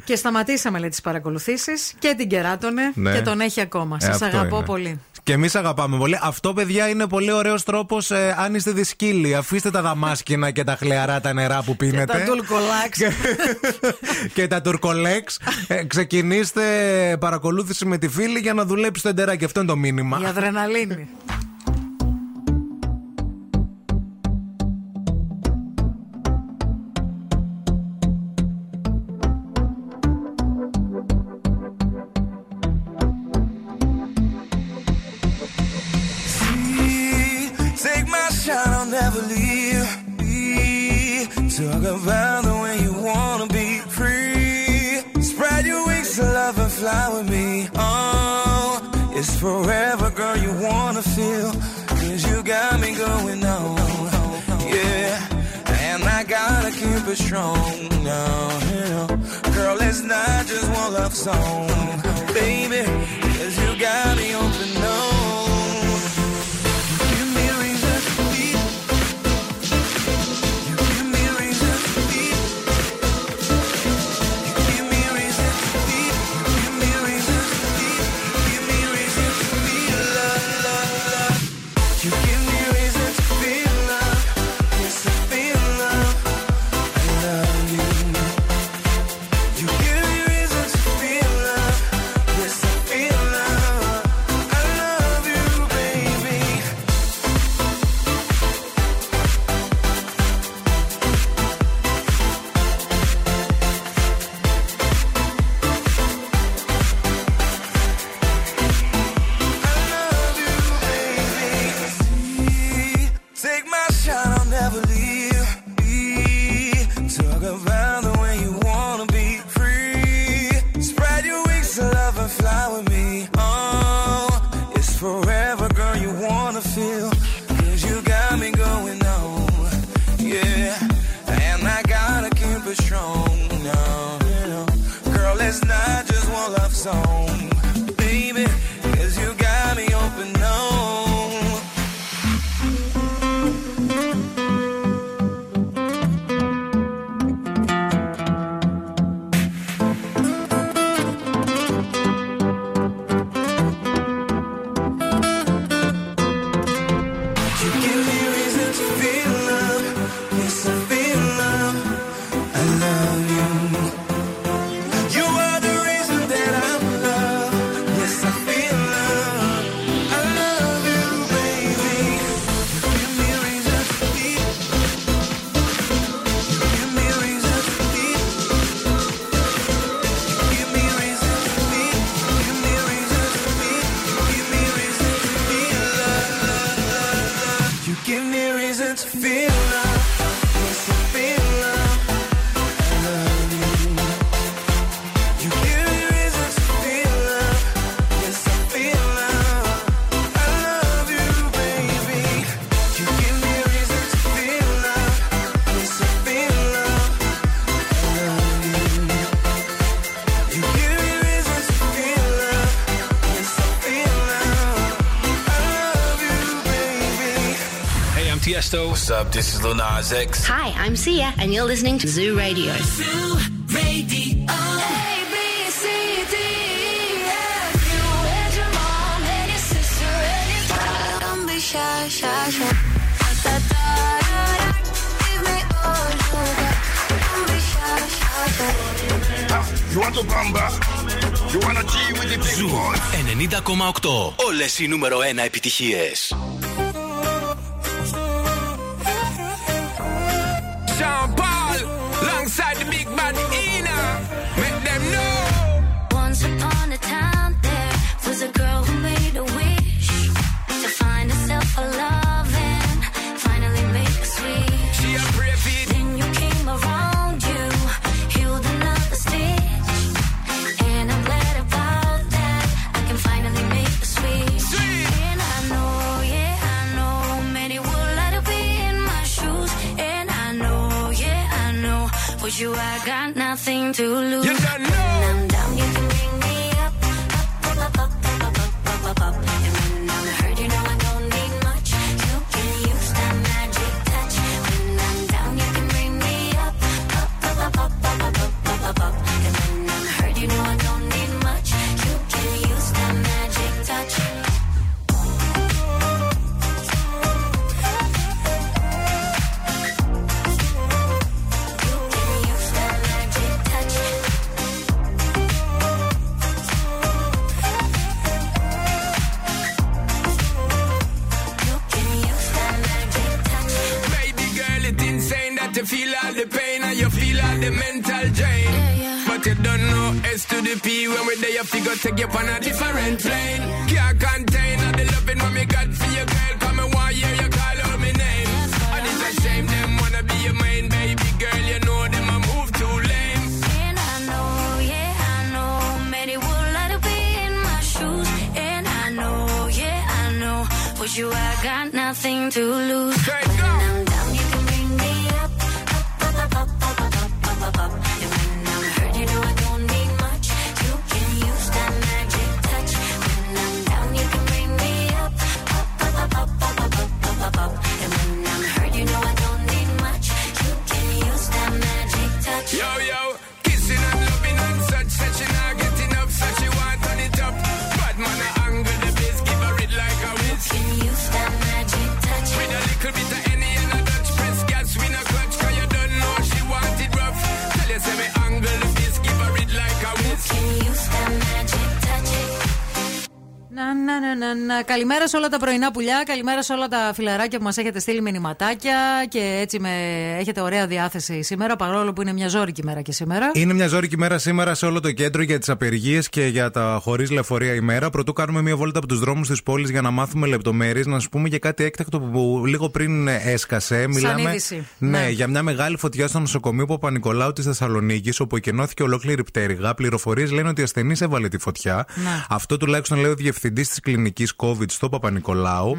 Και 0.10 0.16
σταματήσαμε 0.16 0.80
λέει 0.80 0.90
τις 0.90 1.02
παρακολουθήσεις 1.02 1.94
και 2.00 2.14
την 2.18 2.30
κεράτωνε 2.30 2.92
Ναι. 2.96 3.14
και 3.14 3.22
τον 3.22 3.40
έχει 3.40 3.62
ακόμα. 3.62 3.98
Ε, 4.02 4.06
Σας 4.06 4.22
αυτό 4.22 4.26
αγαπώ 4.38 4.56
είναι. 4.56 4.66
πολύ. 4.66 5.00
Και 5.24 5.34
εμείς 5.34 5.56
αγαπάμε 5.56 5.98
πολύ. 5.98 6.20
Αυτό, 6.22 6.54
παιδιά, 6.54 6.90
είναι 6.90 7.08
πολύ 7.08 7.32
ωραίος 7.32 7.64
τρόπος 7.64 8.12
ε, 8.12 8.36
αν 8.40 8.56
είστε 8.56 8.72
δυσκύλοι. 8.72 9.36
Αφήστε 9.36 9.72
τα 9.72 9.82
δαμάσκηνα 9.82 10.52
και 10.52 10.64
τα 10.64 10.76
χλιαρά 10.76 11.22
τα 11.22 11.34
νερά 11.34 11.64
που 11.64 11.76
πίνετε. 11.76 12.06
Τα 12.18 12.20
τουλκολάξ. 12.24 12.98
και 14.34 14.48
τα 14.48 14.62
τουρκολέξ. 14.62 15.40
Ε, 15.68 15.84
ξεκινήστε 15.84 16.62
παρακολούθηση 17.20 17.86
με 17.86 17.98
τη 17.98 18.08
φίλη 18.10 18.40
για 18.40 18.54
να 18.54 18.66
δουλέψει 18.66 19.04
το 19.04 19.10
εντεράκι. 19.10 19.46
Αυτό 19.46 19.60
είναι 19.60 19.70
το 19.70 19.76
μήνυμα. 19.76 20.20
Η 20.22 20.26
αδρεναλίνη. 20.26 21.08
Going 53.10 53.44
on. 53.44 53.78
Yeah, 54.68 55.28
and 55.66 56.04
I 56.04 56.24
gotta 56.24 56.72
keep 56.72 57.04
it 57.14 57.18
strong 57.18 57.90
now. 58.04 59.08
Girl, 59.56 59.78
it's 59.82 60.02
not 60.02 60.46
just 60.46 60.68
one 60.80 60.94
love 60.94 61.16
song, 61.16 61.68
baby. 62.34 62.84
Cause 63.36 63.56
you 63.64 63.80
got 63.80 64.18
me 64.18 64.36
open, 64.36 64.70
no. 64.82 65.19
Tiesto. 218.69 218.91
What's 218.91 219.11
up? 219.11 219.33
This 219.33 219.55
is 219.55 219.63
Lil 219.65 219.75
Nas 219.75 220.13
X. 220.13 220.45
Hi, 220.45 220.69
I'm 220.77 220.97
Sia, 220.97 221.33
and 221.41 221.55
you're 221.55 221.65
listening 221.65 221.97
to 222.01 222.07
Zoo 222.07 222.37
Radio. 222.37 222.75
Zoo 222.77 223.39
Radio. 223.73 224.45
A, 224.45 224.65
B, 225.33 225.37
C, 225.81 225.85
D, 226.29 226.37
E, 226.37 227.25
F. 227.25 227.81
You 227.89 228.05
and 228.37 228.53
your 228.59 228.71
mom 228.77 229.23
and 229.37 229.49
your 229.49 229.65
sister 229.73 230.13
and 230.37 230.47
your 230.53 230.65
dad. 230.77 231.21
Don't 231.25 231.47
be 231.47 231.59
shy, 231.59 232.09
shy, 232.19 232.51
shy. 232.57 232.69
Da, 233.21 233.31
da, 233.45 233.55
da, 233.73 233.85
da, 234.13 234.45
da. 234.61 234.77
Give 235.25 235.43
me 235.49 235.59
all 235.89 236.09
you 236.13 236.29
got. 236.61 236.77
Don't 237.25 237.45
be 237.49 237.59
shy, 237.73 237.97
shy, 238.19 238.45
shy. 238.61 239.65
You 239.93 239.99
want 240.05 240.15
to 240.17 240.25
bamba? 240.33 240.67
You 241.51 241.61
wanna 241.61 241.85
G 241.85 241.95
with 242.19 242.29
the 242.29 242.39
big 242.45 242.57
Ζου 242.59 242.69
90,8. 242.69 244.33
Όλες 244.37 244.79
οι 244.79 244.89
νούμερο 244.89 245.19
1 245.19 245.39
επιτυχίες. 245.45 246.28
to 332.18 332.39
Καλημέρα 395.00 395.28
σε 395.28 395.38
όλα 395.38 395.48
τα 395.48 395.60
πρωινά 395.60 395.92
πουλιά, 395.92 396.24
καλημέρα 396.26 396.64
σε 396.64 396.74
όλα 396.74 396.88
τα 396.88 397.12
φιλαράκια 397.14 397.58
που 397.58 397.64
μας 397.64 397.78
έχετε 397.78 398.00
στείλει 398.00 398.22
μηνυματάκια 398.22 399.26
και 399.30 399.58
έτσι 399.62 399.80
με... 399.80 399.90
έχετε 400.40 400.62
ωραία 400.62 400.88
διάθεση 400.88 401.44
σήμερα, 401.44 401.76
παρόλο 401.76 402.14
που 402.14 402.22
είναι 402.22 402.34
μια 402.34 402.48
ζώρικη 402.48 402.84
μέρα 402.84 403.02
και 403.02 403.12
σήμερα. 403.12 403.52
Είναι 403.54 403.74
μια 403.74 403.88
ζώρικη 403.88 404.18
μέρα 404.18 404.38
σήμερα 404.38 404.74
σε 404.76 404.86
όλο 404.86 405.00
το 405.00 405.12
κέντρο 405.12 405.42
για 405.42 405.60
τις 405.60 405.70
απεργίες 405.70 406.30
και 406.30 406.46
για 406.46 406.72
τα 406.72 407.00
χωρίς 407.02 407.32
λεωφορεία 407.32 407.74
ημέρα. 407.74 408.10
Πρωτού 408.10 408.34
κάνουμε 408.34 408.62
μια 408.62 408.76
βόλτα 408.76 408.98
από 408.98 409.08
τους 409.08 409.20
δρόμους 409.20 409.48
της 409.48 409.64
πόλης 409.64 409.90
για 409.90 410.02
να 410.02 410.12
μάθουμε 410.12 410.48
λεπτομέρειες, 410.48 411.06
να 411.06 411.20
σου 411.20 411.30
πούμε 411.30 411.50
και 411.50 411.60
κάτι 411.60 411.84
έκτακτο 411.84 412.20
που 412.20 412.64
λίγο 412.66 412.90
πριν 412.90 413.28
έσκασε. 413.28 414.08
Μιλάμε 414.08 414.42
είδηση. 414.42 414.88
ναι, 414.98 415.20
Ναι. 415.20 415.30
για 415.30 415.48
μια 415.48 415.64
μεγάλη 415.64 415.98
φωτιά 415.98 416.28
στο 416.28 416.40
νοσοκομείο 416.40 416.86
Παπα-Νικολάου 416.86 417.54
της 417.54 417.66
Θεσσαλονίκης, 417.66 418.40
όπου 418.40 418.56
εκενώθηκε 418.56 419.04
ολόκληρη 419.04 419.44
πτέρυγα. 419.44 419.94
Πληροφορίες 419.94 420.52
λένε 420.52 420.70
ότι 420.70 420.82
ασθενή 420.82 421.16
έβαλε 421.20 421.48
τη 421.48 421.58
φωτιά. 421.58 422.06
Ναι. 422.16 422.46
Αυτό 422.50 422.78
τουλάχιστον 422.78 423.20
λέει 423.20 423.32
ο 423.32 423.36
διευθυντής 423.36 423.90
της 423.90 424.00
κλινικής 424.00 424.54
COVID 424.58 424.88
στο 424.94 425.10
Παπα-Νικολάου. 425.10 425.98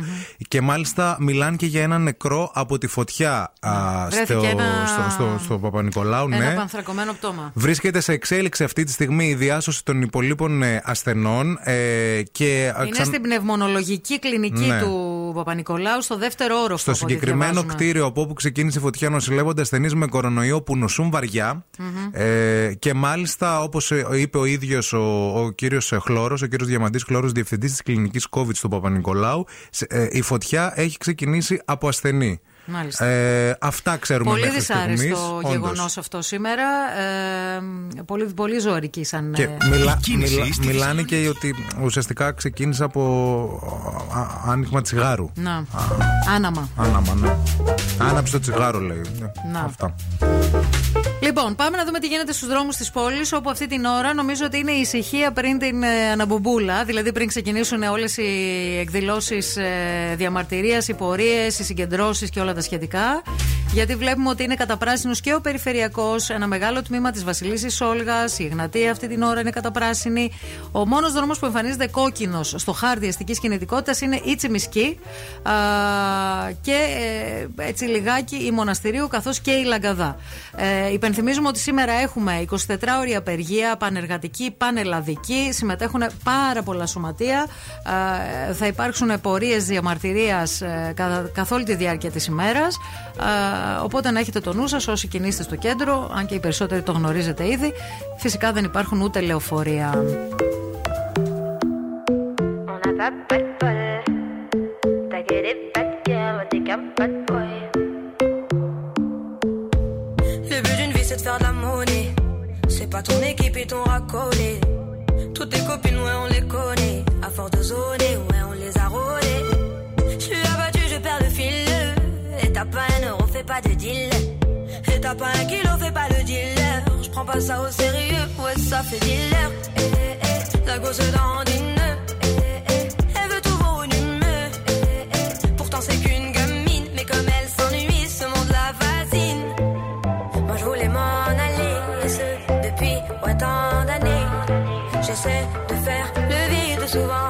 Και 0.48 0.60
μάλιστα 0.60 1.16
μιλάνε 1.20 1.56
και 1.56 1.66
για 1.66 1.82
ένα 1.82 1.98
νεκρό 1.98 2.50
από 2.54 2.78
τη 2.78 2.86
φωτιά 2.86 3.52
α, 3.60 4.06
Βρέθηκε 4.10 4.32
στο, 4.38 4.46
ένα- 4.48 4.86
στο, 4.86 5.10
στο, 5.10 5.38
στο 5.44 5.58
Παπα-Νικολάου. 5.58 6.28
Ένα 6.32 6.48
ναι. 6.48 6.54
πανθρακωμένο 6.54 7.12
πτώμα. 7.12 7.50
Βρίσκεται 7.54 8.00
σε 8.00 8.12
εξέλιξη 8.12 8.64
αυτή 8.64 8.84
τη 8.84 8.92
στιγμή 8.92 9.26
η 9.28 9.34
διάσωση 9.34 9.84
των 9.84 10.02
υπολείπων 10.02 10.62
ε, 10.62 10.82
ασθενών 10.84 11.58
ε, 11.62 12.22
και 12.32 12.72
α, 12.76 12.80
Είναι 12.82 12.90
ξαν- 12.90 13.06
στην 13.06 13.22
πνευμονολογική 13.22 14.18
κλινική 14.18 14.66
Ναι. 14.66 14.80
του 14.80 15.32
Παπα-Νικολάου 15.34 16.02
στο 16.02 16.16
δεύτερο 16.18 16.56
όροφο. 16.56 16.76
στο 16.76 16.90
από 16.90 17.00
ό,τι 17.02 17.12
συγκεκριμένο 17.12 17.50
διαβάζουμε. 17.52 17.74
κτίριο 17.74 18.04
από 18.06 18.20
όπου 18.20 18.32
ξεκίνησε 18.34 18.78
η 18.78 18.82
φωτιά 18.82 19.10
νοσηλεύονται 19.10 19.60
ασθενείς 19.60 19.94
με 19.94 20.06
κορονοϊό 20.06 20.62
που 20.62 20.76
νοσούν 20.76 21.10
βαριά. 21.10 21.64
Ε, 22.12 22.72
και 22.78 22.94
μάλιστα, 22.94 23.60
όπως 23.62 23.90
είπε 24.16 24.38
ο 24.38 24.44
ίδιος 24.44 24.92
ο, 24.92 24.98
ο 25.42 25.50
κύριος 25.50 25.92
Χλώρος, 26.02 26.42
ο 26.42 26.46
κύριος 26.46 26.68
Διαμαντής 26.68 27.02
Χλώρος, 27.02 27.32
διευθυντής 27.32 27.70
της 27.70 27.82
κλινικής 27.82 28.26
COVID 28.30 28.54
του 28.60 28.68
Παπα-Νικολάου, 28.80 29.44
σε- 29.70 29.86
ε, 29.90 30.08
η 30.10 30.22
φωτιά 30.22 30.72
έχει 30.76 30.98
ξεκινήσει 30.98 31.60
από 31.64 31.88
ασθενή. 31.88 32.40
Μάλιστα. 32.64 33.04
Ε, 33.04 33.56
αυτά 33.60 33.96
ξέρουμε 33.96 34.30
Πολύ 34.30 34.42
μέχρι 34.42 34.58
δυσάρεστο 34.58 34.96
στιγμής, 34.96 35.18
γεγονός 35.50 35.78
όντως. 35.78 35.96
αυτό 35.98 36.22
σήμερα. 36.22 36.64
Ε, 37.00 37.60
πολύ, 38.06 38.24
πολύ 38.24 38.58
ζώρικη 38.58 39.04
σαν. 39.04 39.32
Και 39.32 39.42
ε, 39.42 39.56
μιλά, 39.70 39.98
κίνηση 40.02 40.34
μιλά- 40.34 40.52
στη 40.52 40.66
μιλάνε 40.66 41.02
και 41.02 41.28
ότι 41.28 41.54
ουσιαστικά 41.82 42.32
ξεκίνησε 42.32 42.84
από 42.84 43.00
α, 44.14 44.50
άνοιγμα 44.52 44.80
τσιγάρου. 44.82 45.30
Να. 45.34 45.64
Άναμα. 46.34 46.68
Άναμα, 46.76 47.14
ναι. 47.14 47.36
Άναψε 47.98 48.32
το 48.32 48.40
τσιγάρο, 48.40 48.78
λέει. 48.80 49.00
Ναι, 49.20 49.30
Να. 49.52 49.60
Αυτά. 49.60 49.94
Λοιπόν, 51.22 51.54
πάμε 51.54 51.76
να 51.76 51.84
δούμε 51.84 51.98
τι 51.98 52.06
γίνεται 52.06 52.32
στους 52.32 52.48
δρόμους 52.48 52.76
της 52.76 52.90
πόλης, 52.90 53.32
όπου 53.32 53.50
αυτή 53.50 53.66
την 53.66 53.84
ώρα 53.84 54.14
νομίζω 54.14 54.44
ότι 54.44 54.58
είναι 54.58 54.72
η 54.72 54.80
ησυχία 54.80 55.32
πριν 55.32 55.58
την 55.58 55.82
ε, 55.82 56.10
αναμπομπούλα. 56.12 56.84
Δηλαδή 56.84 57.12
πριν 57.12 57.26
ξεκινήσουν 57.26 57.82
όλες 57.82 58.16
οι 58.16 58.78
εκδηλώσεις 58.80 59.56
ε, 59.56 60.14
διαμαρτυρίας, 60.16 60.88
οι 60.88 60.94
πορείες, 60.94 61.58
οι 61.58 61.64
συγκεντρώσεις 61.64 62.30
και 62.30 62.40
όλα 62.40 62.54
τα 62.54 62.60
σχετικά. 62.60 63.22
Γιατί 63.72 63.94
βλέπουμε 63.94 64.28
ότι 64.28 64.42
είναι 64.42 64.54
καταπράσινο 64.54 65.14
και 65.22 65.34
ο 65.34 65.40
περιφερειακός, 65.40 66.30
ένα 66.30 66.46
μεγάλο 66.46 66.82
τμήμα 66.82 67.10
της 67.10 67.24
Βασιλίση 67.24 67.84
Όλγας, 67.84 68.38
η 68.38 68.44
Εγνατία 68.44 68.90
αυτή 68.90 69.08
την 69.08 69.22
ώρα 69.22 69.40
είναι 69.40 69.50
καταπράσινη. 69.50 70.30
Ο 70.72 70.86
μόνος 70.86 71.12
δρόμος 71.12 71.38
που 71.38 71.46
εμφανίζεται 71.46 71.86
κόκκινος 71.86 72.54
στο 72.56 72.72
χάρτη 72.72 73.08
αστικής 73.08 73.40
κινητικότητας 73.40 74.00
είναι 74.00 74.20
η 74.24 74.34
Τσιμισκή 74.34 74.98
α, 75.42 75.52
και 76.60 76.76
ε, 77.56 77.68
έτσι 77.68 77.84
λιγάκι 77.84 78.44
η 78.44 78.50
Μοναστηρίου 78.50 79.08
καθώς 79.08 79.40
και 79.40 79.50
η 79.50 79.64
Λαγκαδά. 79.64 80.16
Ε, 80.56 80.92
υπενθυμίζουμε 81.10 81.48
ότι 81.48 81.58
σήμερα 81.58 81.92
έχουμε 81.92 82.44
24 82.50 82.56
ώρια 83.00 83.18
απεργία, 83.18 83.76
πανεργατική, 83.76 84.54
πανελλαδική. 84.58 85.48
Συμμετέχουν 85.52 86.02
πάρα 86.24 86.62
πολλά 86.62 86.86
σωματεία. 86.86 87.46
Ε, 88.48 88.52
θα 88.52 88.66
υπάρξουν 88.66 89.20
πορείες 89.20 89.64
διαμαρτυρίας 89.64 90.60
ε, 90.60 90.92
καθ' 90.96 91.30
καθ' 91.32 91.52
όλη 91.52 91.64
τη 91.64 91.74
διάρκεια 91.74 92.10
της 92.10 92.26
ημέρας. 92.26 92.76
Ε, 93.20 93.82
οπότε 93.82 94.10
να 94.10 94.18
έχετε 94.20 94.40
το 94.40 94.52
νου 94.52 94.66
σας 94.66 94.88
όσοι 94.88 95.08
κινείστε 95.08 95.42
στο 95.42 95.56
κέντρο, 95.56 96.10
αν 96.14 96.26
και 96.26 96.34
οι 96.34 96.40
περισσότεροι 96.40 96.82
το 96.82 96.92
γνωρίζετε 96.92 97.48
ήδη. 97.48 97.72
Φυσικά 98.18 98.52
δεν 98.52 98.64
υπάρχουν 98.64 99.00
ούτε 99.00 99.20
λεωφορεία. 99.20 100.04
Le 106.70 106.76
but 106.98 107.29
c'est 111.10 111.16
de 111.16 111.22
faire 111.22 111.38
de 111.38 111.42
la 111.42 111.52
monnaie. 111.52 112.14
C'est 112.68 112.88
pas 112.88 113.02
ton 113.02 113.20
équipe 113.22 113.56
et 113.56 113.66
ton 113.66 113.82
racolé. 113.82 114.60
Toutes 115.34 115.50
tes 115.50 115.58
copines, 115.64 115.98
ouais, 115.98 116.16
on 116.22 116.26
les 116.26 116.42
connaît. 116.42 117.04
À 117.20 117.30
force 117.30 117.50
de 117.50 117.62
zoner, 117.62 118.14
ouais, 118.28 118.42
on 118.48 118.52
les 118.52 118.78
a 118.78 118.86
rôlées. 118.86 119.44
Je 120.18 120.24
suis 120.24 120.40
abattu, 120.54 120.82
je 120.88 120.98
perds 120.98 121.18
le 121.20 121.30
fil. 121.30 121.68
Et 122.44 122.52
t'as 122.52 122.64
pas 122.64 122.86
un 122.96 123.08
euro, 123.08 123.26
fais 123.26 123.42
pas 123.42 123.60
de 123.60 123.74
deal. 123.74 124.10
Et 124.92 125.00
t'as 125.00 125.16
pas 125.16 125.32
un 125.40 125.44
kilo, 125.46 125.70
fais 125.80 125.90
pas 125.90 126.08
le 126.10 126.22
dealer. 126.22 126.84
Je 127.02 127.10
prends 127.10 127.24
pas 127.24 127.40
ça 127.40 127.60
au 127.60 127.70
sérieux, 127.72 128.26
ouais, 128.44 128.56
ça 128.60 128.80
fait 128.84 129.00
dealer. 129.00 129.50
Eh, 129.78 129.80
eh, 129.80 130.18
eh, 130.22 130.66
la 130.66 130.78
gosse 130.78 130.98
dans 130.98 131.52
une. 131.52 131.79
Souvent 146.90 147.29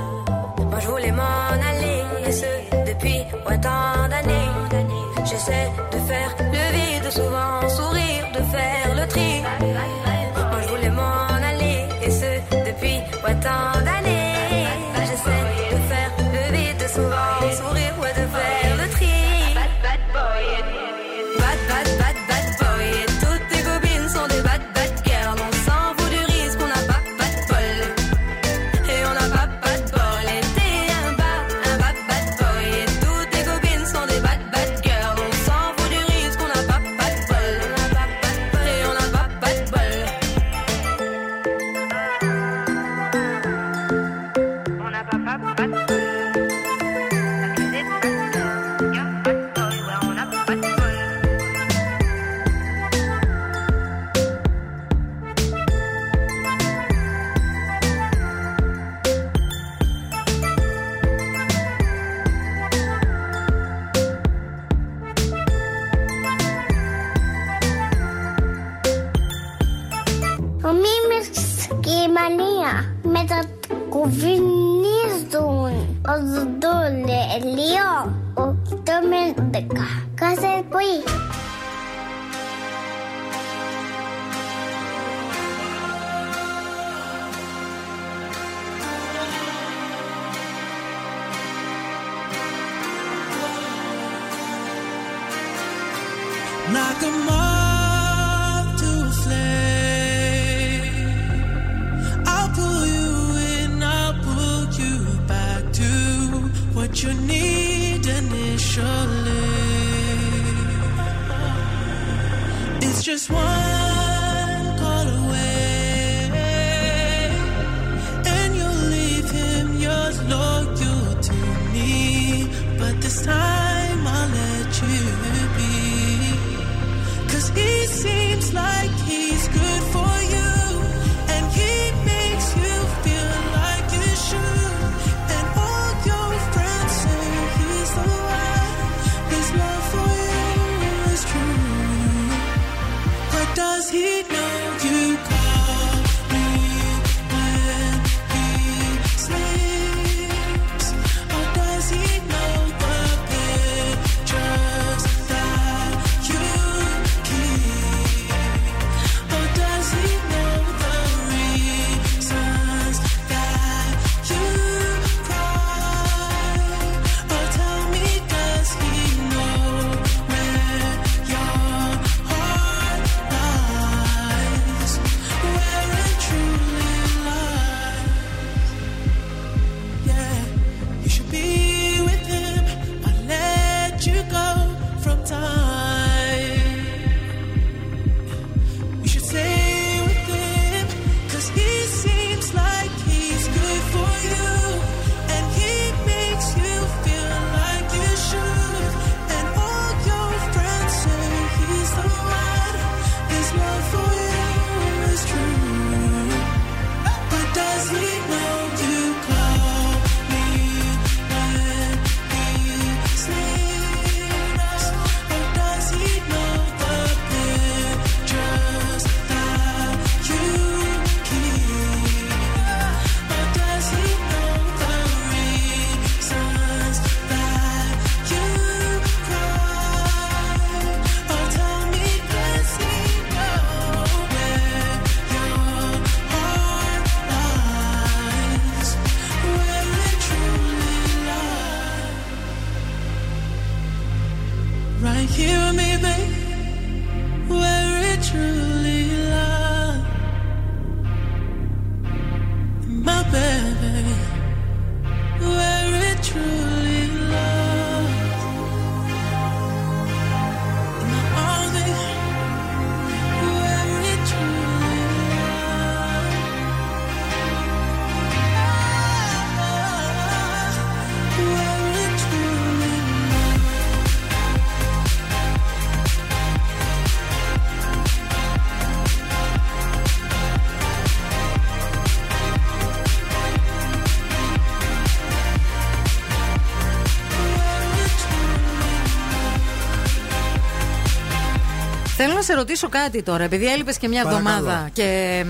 Να 292.41 292.47
σε 292.47 292.53
ρωτήσω 292.53 292.89
κάτι 292.89 293.23
τώρα, 293.23 293.43
επειδή 293.43 293.71
έλειπες 293.71 293.97
και 293.97 294.07
μια 294.07 294.23
Παρακαλώ. 294.23 294.49
εβδομάδα 294.49 294.89
και 294.93 295.45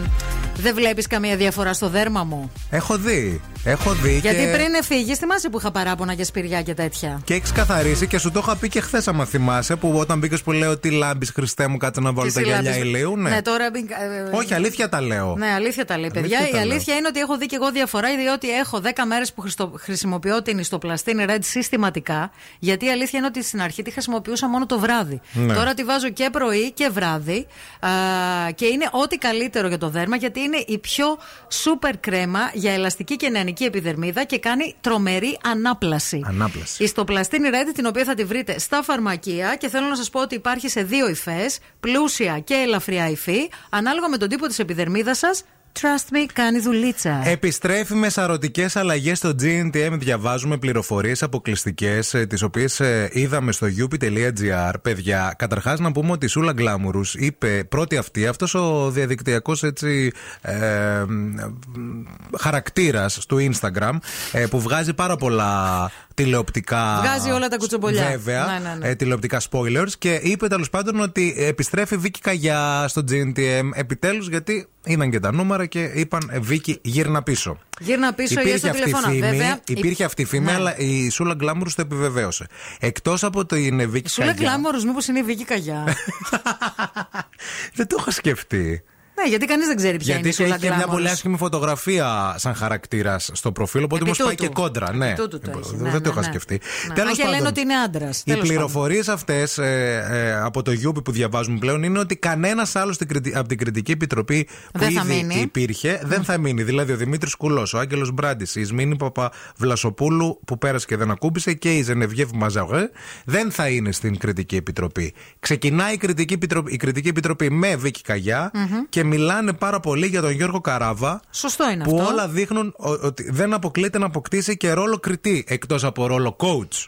δεν 0.56 0.76
βλέπεις 0.76 1.08
καμία 1.08 1.36
διαφορά 1.36 1.74
στο 1.74 1.90
δέρμα 1.90 2.24
μου. 2.24 2.52
Έχω 2.70 2.98
δει. 2.98 3.42
Έχω 3.64 3.94
δει. 3.94 4.18
Γιατί 4.18 4.38
και... 4.38 4.52
πριν 4.52 4.84
φύγεις, 4.84 5.18
θυμάσαι 5.18 5.50
που 5.50 5.58
είχα 5.58 5.72
παράπονα 5.72 6.14
για 6.14 6.26
σπηριά 6.26 6.62
και 6.62 6.74
τέτοια; 6.74 7.22
Και 7.24 7.34
έχεις 7.34 7.52
καθαρίσει 7.52 8.08
και 8.08 8.18
σου 8.18 8.32
το 8.32 8.40
είχα 8.44 8.56
πει 8.56 8.70
και 8.70 8.82
χθες, 8.82 9.08
άμα 9.08 9.26
θυμάσαι, 9.26 9.76
που 9.76 9.94
όταν 9.98 10.20
μπήκες 10.20 10.42
που 10.42 10.52
λέω 10.52 10.78
τι 10.78 10.90
λάμπεις, 10.92 11.30
Χριστέ 11.32 11.68
μου, 11.68 11.78
κάτσε 11.78 12.02
να 12.02 12.14
βάλω 12.14 12.28
Και 12.28 12.34
τα 12.34 12.40
εσύ 12.40 12.50
γυαλιά 12.50 12.72
λάμπεις. 12.72 12.86
ηλίου. 12.88 13.18
Ναι. 13.18 13.30
Ναι, 13.30 13.42
τώρα. 13.42 13.70
μην- 13.72 13.88
ε, 14.32 14.36
Όχι, 14.38 14.54
αλήθεια 14.54 14.90
τα 14.90 15.02
λέω. 15.02 15.36
Ναι, 15.38 15.48
αλήθεια 15.54 15.86
τα 15.86 15.98
λέει, 15.98 16.10
παιδιά. 16.14 16.38
Αλήθεια 16.38 16.52
τα 16.58 16.62
η 16.62 16.66
λέω. 16.66 16.72
αλήθεια 16.72 16.96
είναι 16.96 17.08
ότι 17.08 17.20
έχω 17.20 17.38
δει 17.38 17.46
και 17.46 17.56
εγώ 17.56 17.72
διαφορά, 17.72 18.16
διότι 18.18 18.50
έχω 18.58 18.80
10 18.82 19.06
μέρες 19.08 19.34
που 19.34 19.42
χρηστο- 19.42 19.74
χρησιμοποιώ 19.78 20.42
την 20.42 20.58
ιστοπλαστίνη 20.58 21.26
Red 21.28 21.38
συστηματικά. 21.40 22.32
Γιατί 22.60 22.86
η 22.86 22.90
αλήθεια 22.92 23.20
είναι 23.20 23.28
ότι 23.28 23.44
στην 23.44 23.62
αρχή 23.62 23.82
τη 23.82 23.92
χρησιμοποιούσα 23.92 24.48
μόνο 24.50 24.66
το 24.66 24.80
βράδυ. 24.80 25.22
Ναι. 25.34 25.54
Τώρα 25.54 25.74
τη 25.74 25.84
βάζω 25.84 26.10
και 26.10 26.30
πρωί 26.32 26.72
και 26.72 26.90
βράδυ. 26.94 27.48
Α, 27.80 27.90
και 28.56 28.66
είναι 28.66 28.88
ό,τι 28.92 29.18
καλύτερο 29.18 29.68
για 29.68 29.78
το 29.78 29.90
δέρμα, 29.90 30.16
γιατί 30.16 30.40
είναι 30.40 30.64
η 30.68 30.78
πιο 30.78 31.06
σούπερ 31.50 31.98
κρέμα 31.98 32.40
για 32.54 32.72
ελαστική 32.74 33.16
και 33.16 33.30
νεανική 33.30 33.50
επιδερμίδα 33.60 34.24
και 34.24 34.40
κάνει 34.40 34.76
τρομερή 34.82 35.38
ανάπλαση. 35.44 36.22
Ανάπλαση. 36.28 36.84
Η 36.84 36.88
στοπλαστίνη 36.88 37.50
Red, 37.52 37.72
την 37.74 37.86
οποία 37.86 38.04
θα 38.04 38.14
τη 38.14 38.24
βρείτε 38.24 38.60
στα 38.60 38.84
φαρμακεία 38.84 39.56
και 39.56 39.70
θέλω 39.70 39.88
να 39.88 39.96
σας 39.96 40.10
πω 40.10 40.22
ότι 40.22 40.36
υπάρχει 40.36 40.70
σε 40.70 40.84
δύο 40.84 41.10
υφές, 41.10 41.60
πλούσια 41.80 42.40
και 42.40 42.54
ελαφριά 42.54 43.10
υφή, 43.10 43.50
ανάλογα 43.70 44.10
με 44.10 44.18
τον 44.18 44.30
τύπο 44.30 44.48
της 44.48 44.60
επιδερμίδας 44.60 45.18
σας. 45.18 45.44
Trust 45.80 46.14
me, 46.14 46.30
κάνει 46.34 46.60
δουλίτσα. 46.60 47.22
Επιστρέφει 47.26 47.94
με 47.94 48.10
σαρωτικές 48.10 48.76
αλλαγές 48.76 49.18
στο 49.18 49.36
GNTM. 49.42 49.92
Διαβάζουμε 49.92 50.58
πληροφορίες 50.58 51.24
αποκλειστικές, 51.24 52.16
τις 52.28 52.42
οποίες 52.42 52.82
είδαμε 53.12 53.52
στο 53.52 53.68
yupi.gr. 53.68 54.74
Παιδιά, 54.82 55.34
καταρχάς 55.38 55.80
να 55.80 55.92
πούμε 55.92 56.12
ότι 56.12 56.26
η 56.26 56.30
Σούλα 56.30 56.54
Γκλάμουρους 56.54 57.16
είπε 57.16 57.64
πρώτη 57.70 57.98
αυτή, 57.98 58.28
αυτός 58.28 58.54
ο 58.54 58.92
διαδικτυακός 58.92 59.64
έτσι. 59.64 60.12
Ε, 60.42 61.06
χαρακτήρας 62.40 63.18
στο 63.22 63.38
Instagram 63.40 63.98
ε, 64.32 64.46
που 64.46 64.60
βγάζει 64.60 64.94
πάρα 64.94 65.16
πολλά 65.16 65.92
τηλεοπτικά. 66.14 67.00
Βγάζει 67.04 67.32
όλα 67.32 67.48
τα 67.48 67.58
κουτσομπολιά. 67.58 68.08
Βέβαια. 68.10 68.46
Ναι, 68.46 68.70
ναι, 68.70 68.76
ναι. 68.80 68.88
ε, 68.88 68.96
τηλεοπτικά 68.96 69.42
spoilers 69.50 69.92
και 69.98 70.20
είπε 70.24 70.48
τέλος 70.48 70.70
πάντων 70.70 71.00
ότι 71.00 71.34
επιστρέφει 71.38 71.98
Βίκυ 71.98 72.20
Καγιά 72.20 72.86
στο 72.88 73.04
GNTM 73.12 73.70
επιτέλους 73.74 74.30
γιατί 74.30 74.68
είδαν 74.86 75.12
και 75.12 75.20
τα 75.20 75.32
νούμερα 75.34 75.66
και 75.66 75.84
είπαν 75.84 76.30
ε, 76.32 76.40
Βίκυ 76.40 76.80
γύρνα 76.82 77.24
πίσω. 77.24 77.58
Γύρνα 77.80 78.14
πίσω 78.14 78.34
ή 78.40 78.44
Υπήρχε 78.44 78.54
έστω 78.56 78.68
αυτή, 78.68 78.80
η 78.82 78.84
τηλεφώνα. 78.84 79.08
φήμη, 79.14 79.20
Βέβαια, 79.30 79.60
υπήρχε 79.68 80.04
αυτή 80.04 80.22
η 80.22 80.26
φήμη, 80.26 80.46
Ναι. 80.46 80.52
αλλά 80.54 80.78
η 80.78 81.10
Σούλα 81.10 81.34
Glamorous 81.34 81.70
το 81.70 81.82
επιβεβαίωσε. 81.82 82.46
Εκτός 82.80 83.24
από 83.24 83.46
την 83.46 83.90
Βίκυ 83.90 84.10
Σου 84.10 84.22
λέει 84.22 84.30
Καγιά. 84.34 84.48
Glamorous, 84.50 84.78
μήπως 84.86 85.08
είναι 85.08 85.20
η 85.20 85.24
Βίκη 85.24 85.44
Καγιά. 85.46 85.84
Δεν 87.76 87.88
το 87.88 87.96
είχα 88.00 88.12
σκεφτεί. 88.12 88.84
Ναι, 89.24 89.30
γιατί 89.30 89.46
κανείς 89.46 89.68
δεν 89.68 89.76
ξέρει 89.76 89.98
ποια 89.98 90.06
Γιατί 90.06 90.20
είναι 90.22 90.30
η 90.30 90.32
Σούλα 90.34 90.48
έχει 90.56 90.58
και 90.58 90.68
μια 90.68 90.76
πολύ 90.76 90.86
Glamorous. 90.88 91.12
άσχημη 91.12 91.38
φωτογραφία 91.38 92.36
σαν 92.38 92.54
χαρακτήρας 92.56 93.30
στο 93.34 93.52
προφίλ, 93.52 93.84
οπότε 93.84 94.02
Επί 94.02 94.12
όμως 94.22 94.26
πάει 94.28 94.36
τούτου. 94.36 94.48
και 94.54 94.62
κόντρα. 94.62 94.94
Ναι, 94.96 95.08
Επί 95.08 95.16
τούτου 95.22 95.40
το 95.40 95.52
έχει, 95.64 95.76
δεν 95.76 95.92
ναι, 95.92 95.92
το 95.92 96.00
ναι, 96.00 96.10
είχα 96.10 96.20
ναι. 96.20 96.26
σκεφτεί. 96.26 96.62
Ναι. 96.88 96.94
Τέλος 96.94 97.10
Αν 97.10 97.16
και 97.16 97.24
λένε 97.24 97.34
πάντων, 97.36 97.48
ότι 97.48 97.62
είναι 97.62 97.74
άντρας. 97.76 98.22
Οι 98.26 98.36
πληροφορίες 98.36 99.08
αυτές 99.08 99.60
από 100.44 100.62
το 100.62 100.72
Γιούπι 100.72 101.02
που 101.02 101.12
διαβάζουμε 101.12 101.58
πλέον 101.60 101.84
είναι 101.84 102.00
ότι 102.00 102.16
κανένας 102.16 102.76
άλλος 102.76 102.98
από 103.36 103.48
την 103.48 103.58
κριτική 103.58 103.92
επιτροπή 103.92 104.48
που 104.74 104.80
Δεν 104.80 104.92
θα 104.92 105.04
ήδη 105.06 105.14
μείνει. 105.24 105.42
υπήρχε 105.42 106.02
δεν 106.04 106.24
θα 106.24 106.38
μείνει. 106.38 106.64
Δηλαδή 106.64 106.92
ο 106.92 106.96
Δημήτρης 106.96 107.36
Κουλός, 107.36 107.74
ο 107.74 107.80
Άγγελος 107.80 108.12
Μπράντης, 108.12 108.56
η 108.56 108.62
Ισμήνη 108.62 108.96
Παπαβλασοπούλου 108.96 110.40
που 110.46 110.58
πέρασε 110.58 110.86
και 110.86 110.96
δεν 110.98 111.12
ακούμπησε 111.12 111.54
και 111.54 111.76
η 111.78 111.82
Ζενεβιέβ 111.84 112.30
Μαζαγέ 112.34 112.90
δεν 113.26 113.52
θα 113.52 113.68
είναι 113.68 113.92
στην 113.92 114.18
κριτική 114.18 114.56
επιτροπή. 114.56 115.14
Ξεκινάει 115.40 115.94
η 115.94 115.98
κριτική 115.98 116.34
επιτροπή, 116.34 116.74
η 116.74 116.78
κριτική 116.78 117.08
επιτροπή 117.08 117.50
με 117.52 117.76
Βίκυ 117.76 118.02
Καγιά 118.02 118.52
Μμμ. 118.54 118.66
και 118.90 119.04
μιλάνε 119.16 119.54
πάρα 119.54 119.80
πολύ 119.80 120.08
για 120.08 120.22
τον 120.22 120.32
Γιώργο 120.32 120.62
Καράβα. 120.62 121.22
Σωστό 121.32 121.70
είναι 121.70 121.84
που 121.84 121.98
αυτό. 122.00 122.12
όλα 122.12 122.28
δείχνουν 122.28 122.74
ο- 122.78 122.90
ότι 123.06 123.32
δεν 123.32 123.54
αποκλείεται 123.54 123.98
να 123.98 124.06
αποκτήσει 124.06 124.58
και 124.58 124.72
ρόλο 124.72 124.98
κριτή 125.00 125.44
εκτός 125.48 125.84
από 125.84 126.08
ρόλο 126.08 126.36
coach. 126.40 126.86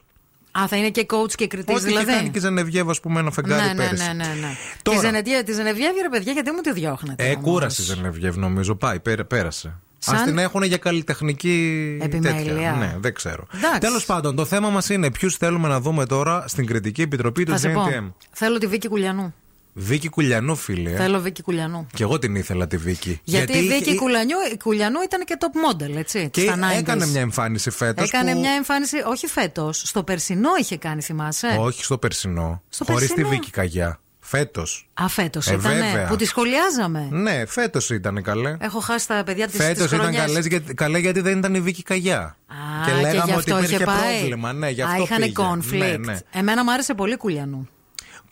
Α, 0.59 0.67
θα 0.67 0.75
είναι 0.77 0.89
και 0.89 1.05
coach 1.09 1.31
και 1.35 1.47
κριτής 1.47 1.75
Ό,τι 1.75 1.85
δηλαδή. 1.85 2.05
είχε 2.09 2.15
κάνει 2.17 2.29
και 2.29 2.37
η 2.37 2.41
Ζενεβιέβ, 2.41 2.89
ας 2.89 2.99
πούμε, 2.99 3.19
ένα 3.19 3.31
φεγγάρι 3.31 3.61
ναι, 3.67 3.73
ναι, 3.73 3.83
πέρυσι. 3.83 4.03
ναι, 4.07 4.13
ναι, 4.13 4.23
ναι. 4.41 4.55
Τώρα. 4.81 4.99
Τη 4.99 5.05
Ζενεβιέβη, 5.05 5.43
τη 5.43 5.53
Ζενεβιέβη, 5.53 6.01
ρε 6.01 6.09
παιδιά, 6.09 6.31
γιατί 6.31 6.51
μου 6.51 6.61
τη 6.61 6.73
διώχνετε. 6.73 7.23
Ε, 7.23 7.29
όμως. 7.31 7.43
κούρασε 7.43 7.81
η 7.81 7.85
Ζενεβιέβ, 7.85 8.35
νομίζω. 8.35 8.75
Πάει, 8.75 8.99
πέρα- 8.99 9.25
πέρασε. 9.25 9.75
Σαν- 9.99 10.15
Α 10.15 10.23
την 10.23 10.37
έχουν 10.37 10.63
για 10.63 10.77
καλλιτεχνική 10.77 11.97
Επιμέλεια. 12.01 12.43
τέτοια. 12.53 12.71
Ναι, 12.79 12.95
δεν 12.99 13.13
ξέρω. 13.13 13.47
Εντάξει. 13.55 13.79
Τέλος 13.79 14.05
πάντων, 14.05 14.35
το 14.35 14.45
θέμα 14.45 14.69
μας 14.69 14.89
είναι 14.89 15.11
ποιους 15.11 15.35
θέλουμε 15.37 15.67
να 15.67 15.79
δούμε 15.79 16.05
τώρα 16.05 16.43
στην 16.47 16.65
κριτική 16.65 17.01
επιτροπή 17.01 17.43
του 17.43 17.51
Θα 17.51 17.57
σε 17.57 17.69
πω. 17.69 17.83
GNTM. 17.87 18.11
Θέλω 18.31 18.57
τη 18.57 18.67
Βίκη 18.67 18.87
Κουλιανού. 18.87 19.33
Βίκη 19.73 20.09
Κουλιανού, 20.09 20.55
φίλε. 20.55 20.95
Θέλω 20.95 21.19
Βίκη 21.19 21.41
Κουλιανού. 21.41 21.87
Και 21.93 22.03
εγώ 22.03 22.19
την 22.19 22.35
ήθελα 22.35 22.67
τη 22.67 22.77
Βίκη. 22.77 23.19
Γιατί, 23.23 23.57
η 23.57 23.67
Βίκη 23.67 23.89
είχε- 23.89 23.95
Κουλιανού, 23.95 24.35
Κουλιανού 24.63 25.01
ήταν 25.01 25.23
και 25.25 25.37
top 25.39 25.71
model, 25.71 25.95
έτσι. 25.97 26.29
Και 26.31 26.41
στα 26.41 26.55
90s. 26.55 26.77
έκανε 26.79 27.05
μια 27.07 27.21
εμφάνιση 27.21 27.69
φέτος. 27.69 28.07
Έκανε 28.07 28.33
μια 28.33 28.51
εμφάνιση, 28.51 28.97
όχι 29.05 29.27
φέτος, 29.27 29.81
στο 29.85 30.03
περσινό 30.03 30.49
είχε 30.59 30.77
κάνει, 30.77 31.01
θυμάσαι; 31.01 31.55
Όχι 31.59 31.83
στο 31.83 31.97
περσινό. 31.97 32.61
Στο 32.69 32.85
Χωρίς 32.85 33.07
τη 33.07 33.13
περσινό. 33.13 33.29
Βίκη 33.35 33.51
Καγιά. 33.51 33.97
Φέτος. 34.25 34.89
Α, 34.93 35.07
φέτος 35.07 35.47
Ε, 35.47 35.53
ήταν. 35.53 35.71
βέβαια. 35.71 36.07
Που 36.07 36.15
τη 36.15 36.25
σχολιάζαμε. 36.25 37.07
Ναι, 37.11 37.45
φέτος 37.45 37.89
ήταν 37.89 38.21
καλέ. 38.23 38.57
Έχω 38.59 38.79
χάσει 38.79 39.07
τα 39.07 39.23
παιδιά 39.25 39.47
τη 39.47 39.57
Φέτος 39.57 39.91
ήταν 39.91 40.13
καλές, 40.15 40.45
γιατί, 40.45 40.73
καλέ 40.73 40.97
γιατί 40.99 41.19
δεν 41.19 41.37
ήταν 41.37 41.55
η 41.55 41.59
Βίκη 41.61 41.83
Καγιά. 41.83 42.19
Α, 42.19 42.85
και 42.85 42.91
και 42.91 43.01
λέγαμε 43.01 43.23
γι' 43.25 43.31
ότι 43.31 43.33
αυτό 43.33 43.57
υπήρχε 43.57 43.75
είχε 43.75 43.83
πάει. 43.83 44.17
πρόβλημα. 44.17 44.53
Ναι, 44.53 44.69
γι' 44.69 44.81
Α, 44.81 44.85
αυτό 44.89 45.03
είχαν 45.03 45.17
πήγε. 45.21 45.33
conflict. 45.37 45.77
Ναι, 45.77 45.97
ναι. 45.97 46.17
Εμένα 46.31 46.63
μου 46.63 46.71
άρεσε 46.71 46.93
πολύ 46.93 47.17
Κουλιανού. 47.17 47.67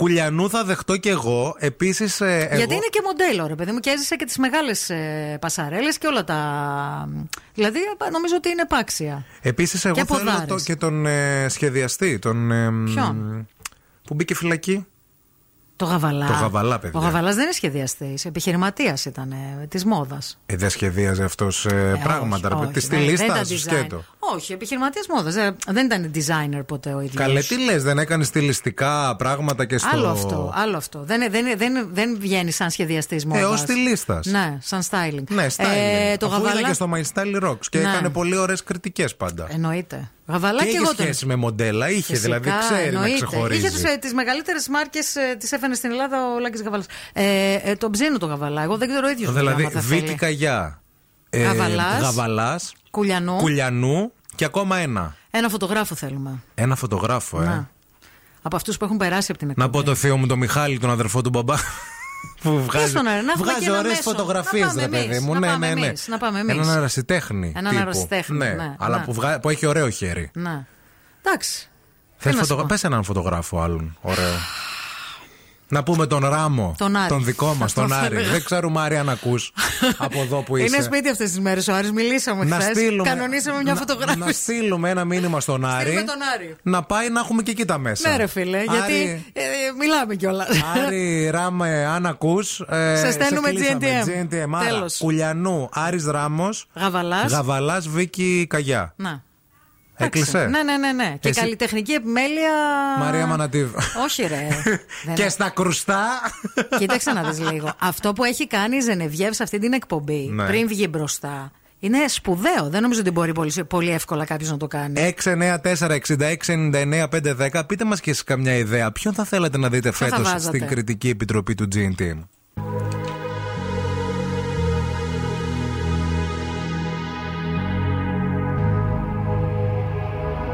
Κουλιανού 0.02 0.49
θα 0.49 0.64
δεχτώ 0.64 0.98
κι 0.98 1.10
εγώ. 1.10 1.56
Επίσης. 1.60 2.18
Γιατί 2.18 2.73
είναι 2.73 2.90
και 2.90 3.02
μοντέλο, 3.03 3.48
ρε 3.48 3.56
παιδί 3.56 3.72
μου, 3.72 3.80
και 3.80 3.90
έζησε 3.90 4.15
και 4.15 4.26
τις 4.26 4.38
μεγάλες 4.38 4.90
ε, 4.90 5.38
πασαρέλες 5.41 5.98
και 5.98 6.07
όλα 6.07 6.23
τα. 6.23 7.10
Δηλαδή, 7.53 7.80
ε, 7.80 8.10
νομίζω 8.10 8.36
ότι 8.36 8.49
είναι 8.49 8.61
επάξια. 8.61 9.26
Επίσης, 9.41 9.86
εγώ 9.86 9.95
Και 9.95 10.06
θέλω 10.06 10.19
ποδάρες. 10.19 10.48
το, 10.48 10.56
και 10.56 10.76
τον 10.76 11.06
ε, 11.06 11.49
σχεδιαστή. 11.49 12.19
Τον, 12.19 12.52
ε, 12.52 12.69
μ, 12.69 12.86
Ποιον; 12.94 13.48
Που 14.03 14.14
μπήκε 14.14 14.36
φυλακή. 14.36 14.86
Το 15.82 15.88
Γαβαλά. 15.88 16.26
Το 16.28 16.34
Γαβαλά, 16.34 16.80
παιδιά. 16.80 16.99
Ο 16.99 17.03
Γαβαλάς 17.03 17.36
δεν 17.36 17.44
είναι 17.44 17.53
σχεδιαστής. 17.53 18.26
Επιχειρηματίας 18.26 19.06
ήταν 19.06 19.34
της 19.68 19.86
μόδας. 19.86 20.38
Ε, 20.45 20.56
δεν 20.56 20.70
σχεδίαζε 20.70 21.24
αυτός 21.24 21.68
πράγματα. 22.03 22.49
ρε 22.49 22.56
παιδί. 22.56 22.74
Τη 22.74 22.80
στη 22.80 22.95
λίστα 22.95 23.45
σου 23.45 23.58
σκέτο. 23.60 24.03
Όχι, 24.20 24.53
επιχειρηματίας 24.53 25.06
μόδας. 25.08 25.34
Δεν 25.68 25.86
ήταν 25.86 26.12
designer 26.16 26.62
ποτέ 26.66 26.94
ο 26.94 26.99
ίδιος. 27.02 27.16
Καλέ, 27.16 27.41
τι 27.41 27.64
λες, 27.64 27.84
δεν 27.84 27.98
έκανε 27.98 28.24
στιλιστικά 28.24 29.16
πράγματα 29.16 29.66
και 29.66 29.78
στο. 29.78 29.90
Άλλο 29.94 30.08
αυτό, 30.08 30.53
άλλο 30.56 30.78
αυτό. 30.78 31.03
Δεν, 31.03 31.32
δεν, 31.32 31.58
δεν, 31.58 31.90
δεν 31.94 32.18
βγαίνει 32.20 32.52
σαν 32.52 32.70
σχεδιαστής 32.70 33.26
μόδας. 33.26 33.41
Ε, 33.41 33.45
ως 33.45 33.60
στιλίστας. 33.60 34.26
Ναι, 34.26 34.58
σαν 34.62 34.82
styling. 34.90 35.24
Ναι, 35.30 35.45
styling. 35.58 35.66
Ε, 36.14 36.18
το 36.18 36.26
Αφού 36.26 36.36
ήταν 36.36 36.48
Γαβαλά. 36.48 36.68
και 36.68 36.74
στο 36.74 36.90
My 36.94 37.02
Style 37.14 37.44
Rocks 37.49 37.66
και 37.70 37.80
Ναι. 37.80 37.90
έκανε 37.90 38.10
πολύ 38.10 38.38
ωραίες 38.38 38.64
κριτικές 38.64 39.16
πάντα. 39.16 39.48
Εννοείται. 39.49 40.10
Γαβαλά 40.27 40.57
και 40.60 40.64
και, 40.64 40.69
είχε 40.69 40.77
εγώ 40.77 40.85
τον. 40.95 41.06
σχέση 41.06 41.26
με 41.26 41.35
μοντέλα, 41.35 41.89
είχε 41.89 42.14
Φυσικά, 42.14 42.39
δηλαδή, 42.39 42.49
ξέρει 42.60 42.91
να 42.91 42.98
εννοείται. 43.03 43.26
ξεχωρίζει. 43.26 43.65
Είχε 43.65 43.98
τις 43.98 44.14
μεγαλύτερες 44.14 44.68
μάρκες, 44.68 45.15
τις 45.38 45.52
έφερε 45.52 45.73
στην 45.73 45.91
Ελλάδα 45.91 46.34
ο 46.35 46.39
Λάκης 46.39 46.61
Γαβαλά. 46.61 46.84
Ε, 47.14 47.53
ε, 47.64 47.76
τον 47.76 47.91
ψήνω 47.91 48.18
το 48.18 48.26
Γαβαλά. 48.26 48.64
Εγώ 48.64 48.77
δεν 48.77 48.88
ξέρω 48.88 49.07
ο 49.07 49.10
ίδιος. 49.10 49.34
Δηλαδή, 49.34 49.68
Βίκη 49.76 50.15
Καγιά. 50.15 50.81
ε, 51.30 51.41
Γαβαλάς. 51.43 52.02
Γαβαλάς, 52.02 52.73
Κουλιανού. 52.91 53.35
Κουλιανού 53.35 54.11
και 54.35 54.45
ακόμα 54.45 54.77
ένα. 54.77 55.15
Ένα 55.31 55.49
φωτογράφο 55.49 55.95
θέλουμε. 55.95 56.43
Ένα 56.56 56.76
φωτογράφο, 56.76 57.41
ε. 57.41 57.45
Να. 57.45 57.69
Από 58.41 58.56
αυτούς 58.56 58.77
που 58.77 58.85
έχουν 58.85 58.98
περάσει 58.98 59.31
από 59.31 59.39
την 59.39 59.49
εκπομπή. 59.49 59.68
Να 59.68 59.73
πω 59.73 59.84
το 59.84 59.95
θείο 59.95 60.18
μου 60.18 60.27
τον 60.27 60.38
Μιχάλη, 60.38 60.80
τον 60.80 60.89
αδερφό 60.89 61.22
του 61.22 61.30
μπαμπά. 61.30 61.56
Που 62.43 62.64
βγάζει, 62.64 62.93
τον 62.93 63.07
αέρα, 63.07 63.22
να 63.22 63.31
έχουμε 63.31 63.45
και 63.48 63.52
βγάζει 63.52 63.65
ένα 63.65 63.77
ωραίες 63.77 63.95
μέσο. 63.95 64.10
φωτογραφίες, 64.10 64.61
Να 64.61 64.68
πάμε 64.68 64.81
ρε 64.81 64.88
παιδί 64.88 65.03
εμείς, 65.03 65.19
μου. 65.19 65.34
να 65.34 65.39
ναι, 65.39 65.48
πάμε 65.48 65.68
ναι, 65.68 65.73
ναι. 65.80 65.85
εμείς, 65.88 66.07
να 66.07 66.18
πάμε 66.18 66.39
εμείς. 66.39 66.56
Έναν 66.56 66.77
ερασιτέχνη. 66.77 67.52
Έναν 67.56 67.72
τύπου. 67.72 67.81
ερασιτέχνη, 67.84 68.38
ναι, 68.38 68.76
αλλά 68.80 68.98
ναι. 68.98 69.03
Που, 69.06 69.14
βγα... 69.14 69.39
που 69.39 69.49
έχει 69.49 69.65
ωραίο 69.65 69.89
χέρι. 69.89 70.31
Ναι. 70.34 70.65
Εντάξει. 71.23 71.69
Θες 72.18 72.31
Τι 72.31 72.38
να 72.38 72.43
σου 72.43 72.48
φωτογρα... 72.48 72.61
πω. 72.61 72.68
Πες 72.68 72.84
έναν 72.84 73.03
φωτογράφο 73.03 73.61
άλλον. 73.61 73.98
Ωραίο. 74.02 74.34
Να 75.73 75.84
πούμε 75.84 76.07
τον 76.07 76.26
Ράμο. 76.30 76.76
Τον 76.77 76.95
Άρη. 76.95 77.15
δικό 77.23 77.45
μας, 77.48 77.61
Αυτό 77.64 77.81
τον 77.81 77.89
θα 77.89 77.98
Άρη. 77.98 78.15
έλεγα. 78.15 78.31
Δεν 78.31 78.43
ξέρουμε, 78.43 78.81
Άρη, 78.81 78.98
αν 78.98 79.10
ακούς 79.10 79.52
από 79.98 80.22
εδώ 80.22 80.41
που 80.41 80.57
είσαι. 80.57 80.65
Είναι 80.76 80.84
σπίτι 80.84 81.10
αυτές 81.10 81.30
τις 81.30 81.39
μέρες 81.39 81.68
ο 81.68 81.73
Άρης, 81.73 81.91
μιλήσαμε 81.91 82.45
να 82.45 82.56
χθες. 82.60 82.77
στείλουμε, 82.77 83.10
Κανονίσαμε 83.10 83.61
μια 83.64 83.73
να- 83.73 83.80
φωτογράφηση. 83.80 84.19
Να 84.26 84.31
στείλουμε 84.31 84.89
ένα 84.89 85.06
μήνυμα 85.06 85.39
στον 85.39 85.65
Άρη. 85.65 85.81
Στείλουμε 85.85 86.03
τον 86.06 86.15
Άρη. 86.35 86.56
Να 86.64 86.84
πάει 86.84 87.10
να 87.10 87.19
έχουμε 87.19 87.41
και 87.41 87.52
εκεί 87.52 87.65
τα 87.65 87.77
μέσα. 87.77 88.10
Ναι, 88.10 88.15
ρε 88.18 88.27
φίλε, 88.27 88.57
Άρη, 88.57 88.68
γιατί 88.72 89.26
ε, 89.34 89.41
μιλάμε 89.80 90.15
κιόλας. 90.15 90.48
Άρη, 90.85 91.30
Ράμε, 91.35 91.85
αν 91.85 92.06
ακούς. 92.06 92.60
Ε, 92.60 92.95
Σε 92.95 93.11
στέλνουμε 93.11 93.49
κλείσαμε. 93.49 93.80
GNTM. 94.06 94.34
GNTM. 94.34 94.49
Άρα, 94.56 94.65
Τέλος. 94.69 94.98
Κουλιανού, 94.98 95.69
Άρης 95.73 96.06
Ράμος. 96.06 96.65
Γαβαλάς. 96.76 97.31
Γαβαλάς, 97.31 97.88
Βίκη 97.88 98.45
Καγιά. 98.49 98.93
Να. 98.95 99.23
Έκλεισε. 100.06 100.45
Ναι, 100.45 100.64
ναι, 100.64 100.78
ναι. 100.78 100.91
ναι. 100.91 101.15
Και 101.19 101.30
Εσύ- 101.30 101.40
καλλιτεχνική 101.40 101.91
επιμέλεια. 101.91 102.52
Μαρία 102.99 103.26
Μανατίδου. 103.26 103.72
Όχι, 104.03 104.22
ρε. 104.28 104.48
Δεν- 105.06 105.15
Και 105.15 105.30
στα 105.30 105.49
κρουστά. 105.49 106.06
Κοίταξε 106.78 107.11
να 107.11 107.23
δεις 107.23 107.40
λίγο. 107.52 107.73
Αυτό 107.80 108.14
που 108.14 108.23
έχει 108.23 108.48
κάνει 108.48 108.76
η 108.76 108.80
Ζενεβιέβ 108.80 109.34
σε 109.34 109.44
αυτή 109.44 109.60
την 109.60 109.73
εκπομπή, 109.73 110.30
Ναι. 110.34 110.45
πριν 110.45 110.68
βγει 110.68 110.88
μπροστά, 110.90 111.52
Είναι 111.84 112.07
σπουδαίο. 112.07 112.69
Δεν 112.69 112.82
νομίζω 112.82 112.99
ότι 112.99 113.11
μπορεί 113.11 113.32
πολύ, 113.34 113.52
πολύ 113.68 113.91
εύκολα 113.91 114.26
κάποιος 114.26 114.49
να 114.52 114.57
το 114.57 114.68
κάνει. 114.68 114.99
694-6699-510. 115.02 117.64
Πείτε 117.68 117.86
μας 117.86 117.99
και 117.99 118.10
εσείς 118.10 118.23
καμιά 118.23 118.56
ιδέα. 118.56 118.91
Ποιον 118.91 119.14
θα 119.14 119.23
θέλατε 119.23 119.57
να 119.57 119.69
δείτε 119.69 119.91
Ποιο 119.91 120.07
θα 120.07 120.15
φέτος 120.15 120.32
βάζατε; 120.32 120.57
στην 120.57 120.68
κριτική 120.69 121.10
επιτροπή 121.10 121.56
του 121.56 121.68
Dream 121.76 121.94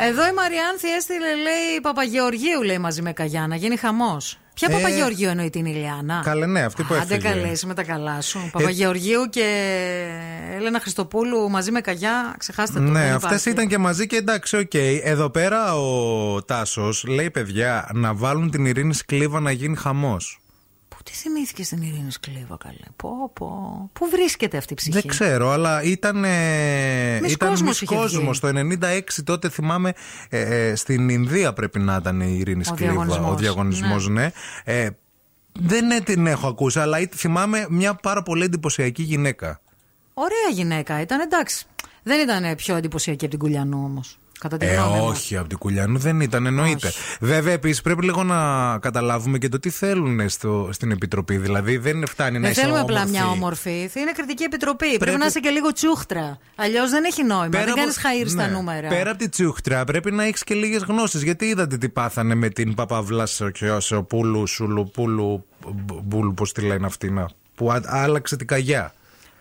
Εδώ 0.00 0.26
η 0.28 0.32
Μαριάνθη 0.32 0.88
έστειλε, 0.88 1.34
λέει, 1.34 1.80
Παπαγεωργίου, 1.82 2.62
λέει, 2.62 2.78
μαζί 2.78 3.02
με 3.02 3.12
Καγιάνα. 3.12 3.56
Γίνει 3.56 3.76
χαμός. 3.76 4.38
Ποια 4.54 4.68
Ε, 4.70 4.74
Παπαγεωργίου 4.74 5.28
εννοεί 5.28 5.50
την 5.50 5.64
Ηλιάνα. 5.64 6.20
Καλέ, 6.24 6.46
ναι, 6.46 6.60
αυτή 6.60 6.82
που 6.82 6.94
Άντε 6.94 7.14
έφυγε. 7.14 7.28
καλέ, 7.32 7.48
είσαι 7.48 7.66
με 7.66 7.74
τα 7.74 7.82
καλά 7.82 8.20
σου. 8.20 8.48
Παπαγεωργίου 8.52 9.28
και 9.30 9.44
Έλενα 10.56 10.80
Χριστοπούλου 10.80 11.50
μαζί 11.50 11.70
με 11.70 11.80
Καγιά, 11.80 12.34
ξεχάστε 12.38 12.78
το. 12.78 12.84
Ναι, 12.84 13.00
δεν 13.00 13.14
αυτές 13.14 13.24
υπάρχει. 13.28 13.50
ήταν 13.50 13.68
και 13.68 13.78
μαζί 13.78 14.06
και 14.06 14.16
εντάξει, 14.16 14.56
οκ. 14.56 14.74
Εδώ 15.02 15.30
πέρα 15.30 15.74
ο 15.76 16.42
Τάσος 16.42 17.04
λέει, 17.08 17.30
παιδιά, 17.30 17.88
να 17.94 18.14
βάλουν 18.14 18.50
την 18.50 18.66
Ειρήνη 18.66 18.94
Σκλίβα 18.94 19.40
να 19.40 19.50
γίνει 19.50 19.76
χαμός. 19.76 20.40
Πού 21.08 21.14
τι 21.14 21.20
θυμήθηκε 21.20 21.64
στην 21.64 21.82
Ειρήνη 21.82 22.10
Σκλίβα, 22.12 22.56
καλέ; 22.56 22.76
Πω, 22.96 23.30
πω. 23.34 23.90
Πού 23.92 24.08
βρίσκεται 24.10 24.56
αυτή 24.56 24.72
η 24.72 24.76
ψυχή; 24.76 24.92
Δεν 24.92 25.06
ξέρω, 25.06 25.50
αλλά 25.50 25.82
ήταν. 25.82 26.24
Ε, 26.24 27.18
Μις 27.22 27.32
ήταν 27.32 27.48
Κόσμος 27.48 27.68
μις 27.68 27.80
είχε 27.80 27.94
Κόσμος. 27.94 28.40
Το 28.40 28.48
96 28.48 29.00
τότε 29.24 29.48
θυμάμαι 29.48 29.92
ε, 30.28 30.68
ε, 30.68 30.74
στην 30.74 31.08
Ινδία 31.08 31.52
πρέπει 31.52 31.78
να 31.78 31.96
ήταν 32.00 32.20
η 32.20 32.36
Ειρήνη 32.38 32.60
Ο 32.60 32.64
Σκλίβα. 32.64 32.92
διαγωνισμός. 32.92 33.30
Ο 33.30 33.34
διαγωνισμός, 33.34 34.08
ναι. 34.08 34.30
Ε, 34.64 34.88
δεν 35.52 35.90
ε, 35.90 36.00
την 36.00 36.26
έχω 36.26 36.48
ακούσει, 36.48 36.78
αλλά 36.80 37.00
ή- 37.00 37.08
θυμάμαι 37.14 37.66
μια 37.70 37.94
πάρα 37.94 38.22
πολύ 38.22 38.44
εντυπωσιακή 38.44 39.02
γυναίκα. 39.02 39.60
Ωραία 40.14 40.48
γυναίκα 40.52 41.00
ήταν, 41.00 41.20
εντάξει. 41.20 41.66
Δεν 42.02 42.20
ήταν 42.20 42.54
πιο 42.56 42.76
εντυπωσιακή 42.76 43.24
από 43.24 43.34
την 43.34 43.42
Κουλιανού 43.44 43.82
όμως. 43.84 44.18
Κατά 44.38 44.56
τη 44.56 44.66
Ε, 44.66 44.74
γνώμη 44.74 44.96
μου. 44.98 45.06
όχι, 45.06 45.36
από 45.36 45.48
την 45.48 45.58
Κουλιανού 45.58 45.98
δεν 45.98 46.20
ήταν, 46.20 46.46
εννοείται. 46.46 46.92
Βέβαια, 47.20 47.52
επίσης 47.52 47.80
πρέπει 47.80 48.04
λίγο 48.04 48.22
να 48.24 48.38
καταλάβουμε 48.78 49.38
και 49.38 49.48
το 49.48 49.58
τι 49.58 49.70
θέλουν 49.70 50.28
στο, 50.28 50.68
στην 50.72 50.90
Επιτροπή. 50.90 51.36
Δηλαδή, 51.36 51.76
δεν 51.76 52.06
φτάνει 52.06 52.32
να 52.34 52.40
Δεν 52.40 52.50
είσαι 52.50 52.60
θέλουμε 52.60 52.80
απλά 52.80 52.96
όμορφη. 53.00 53.12
μια 53.18 53.26
όμορφη. 53.30 53.90
Είναι 53.94 54.12
κριτική 54.14 54.42
επιτροπή. 54.42 54.86
Πρέπει, 54.86 54.98
Πρέπει- 54.98 55.18
να 55.18 55.26
είσαι 55.26 55.40
και 55.40 55.48
λίγο 55.50 55.72
τσούχτρα. 55.72 56.38
Αλλιώς 56.54 56.90
δεν 56.90 57.04
έχει 57.04 57.24
νόημα. 57.24 57.48
δεν 57.48 57.62
από- 57.68 57.74
κάνεις 57.78 57.96
χαΐρ 57.98 58.28
στα 58.28 58.46
ναι, 58.46 58.52
νούμερα. 58.52 58.88
Πέρα 58.88 59.10
από 59.10 59.18
τη 59.18 59.28
τσούχτρα, 59.28 59.84
πρέπει 59.84 60.10
να 60.10 60.24
έχεις 60.24 60.44
και 60.44 60.54
λίγες 60.54 60.82
γνώσεις. 60.82 61.22
Γιατί 61.22 61.44
είδατε 61.44 61.76
τι 61.78 61.88
πάθανε 61.88 62.34
με 62.34 62.48
την 62.48 62.74
Παπαβλάσσο 62.74 63.50
Σουλου, 64.46 64.90
Πούλου, 64.90 65.44
Μπούλου, 66.04 66.34
πώς 66.34 66.52
τη 66.52 66.60
λένε 66.60 66.86
αυτή, 66.86 67.10
να, 67.10 67.28
που 67.54 67.72
α- 67.72 67.82
άλλαξε 67.86 68.36
την 68.36 68.46
καγιά. 68.46 68.92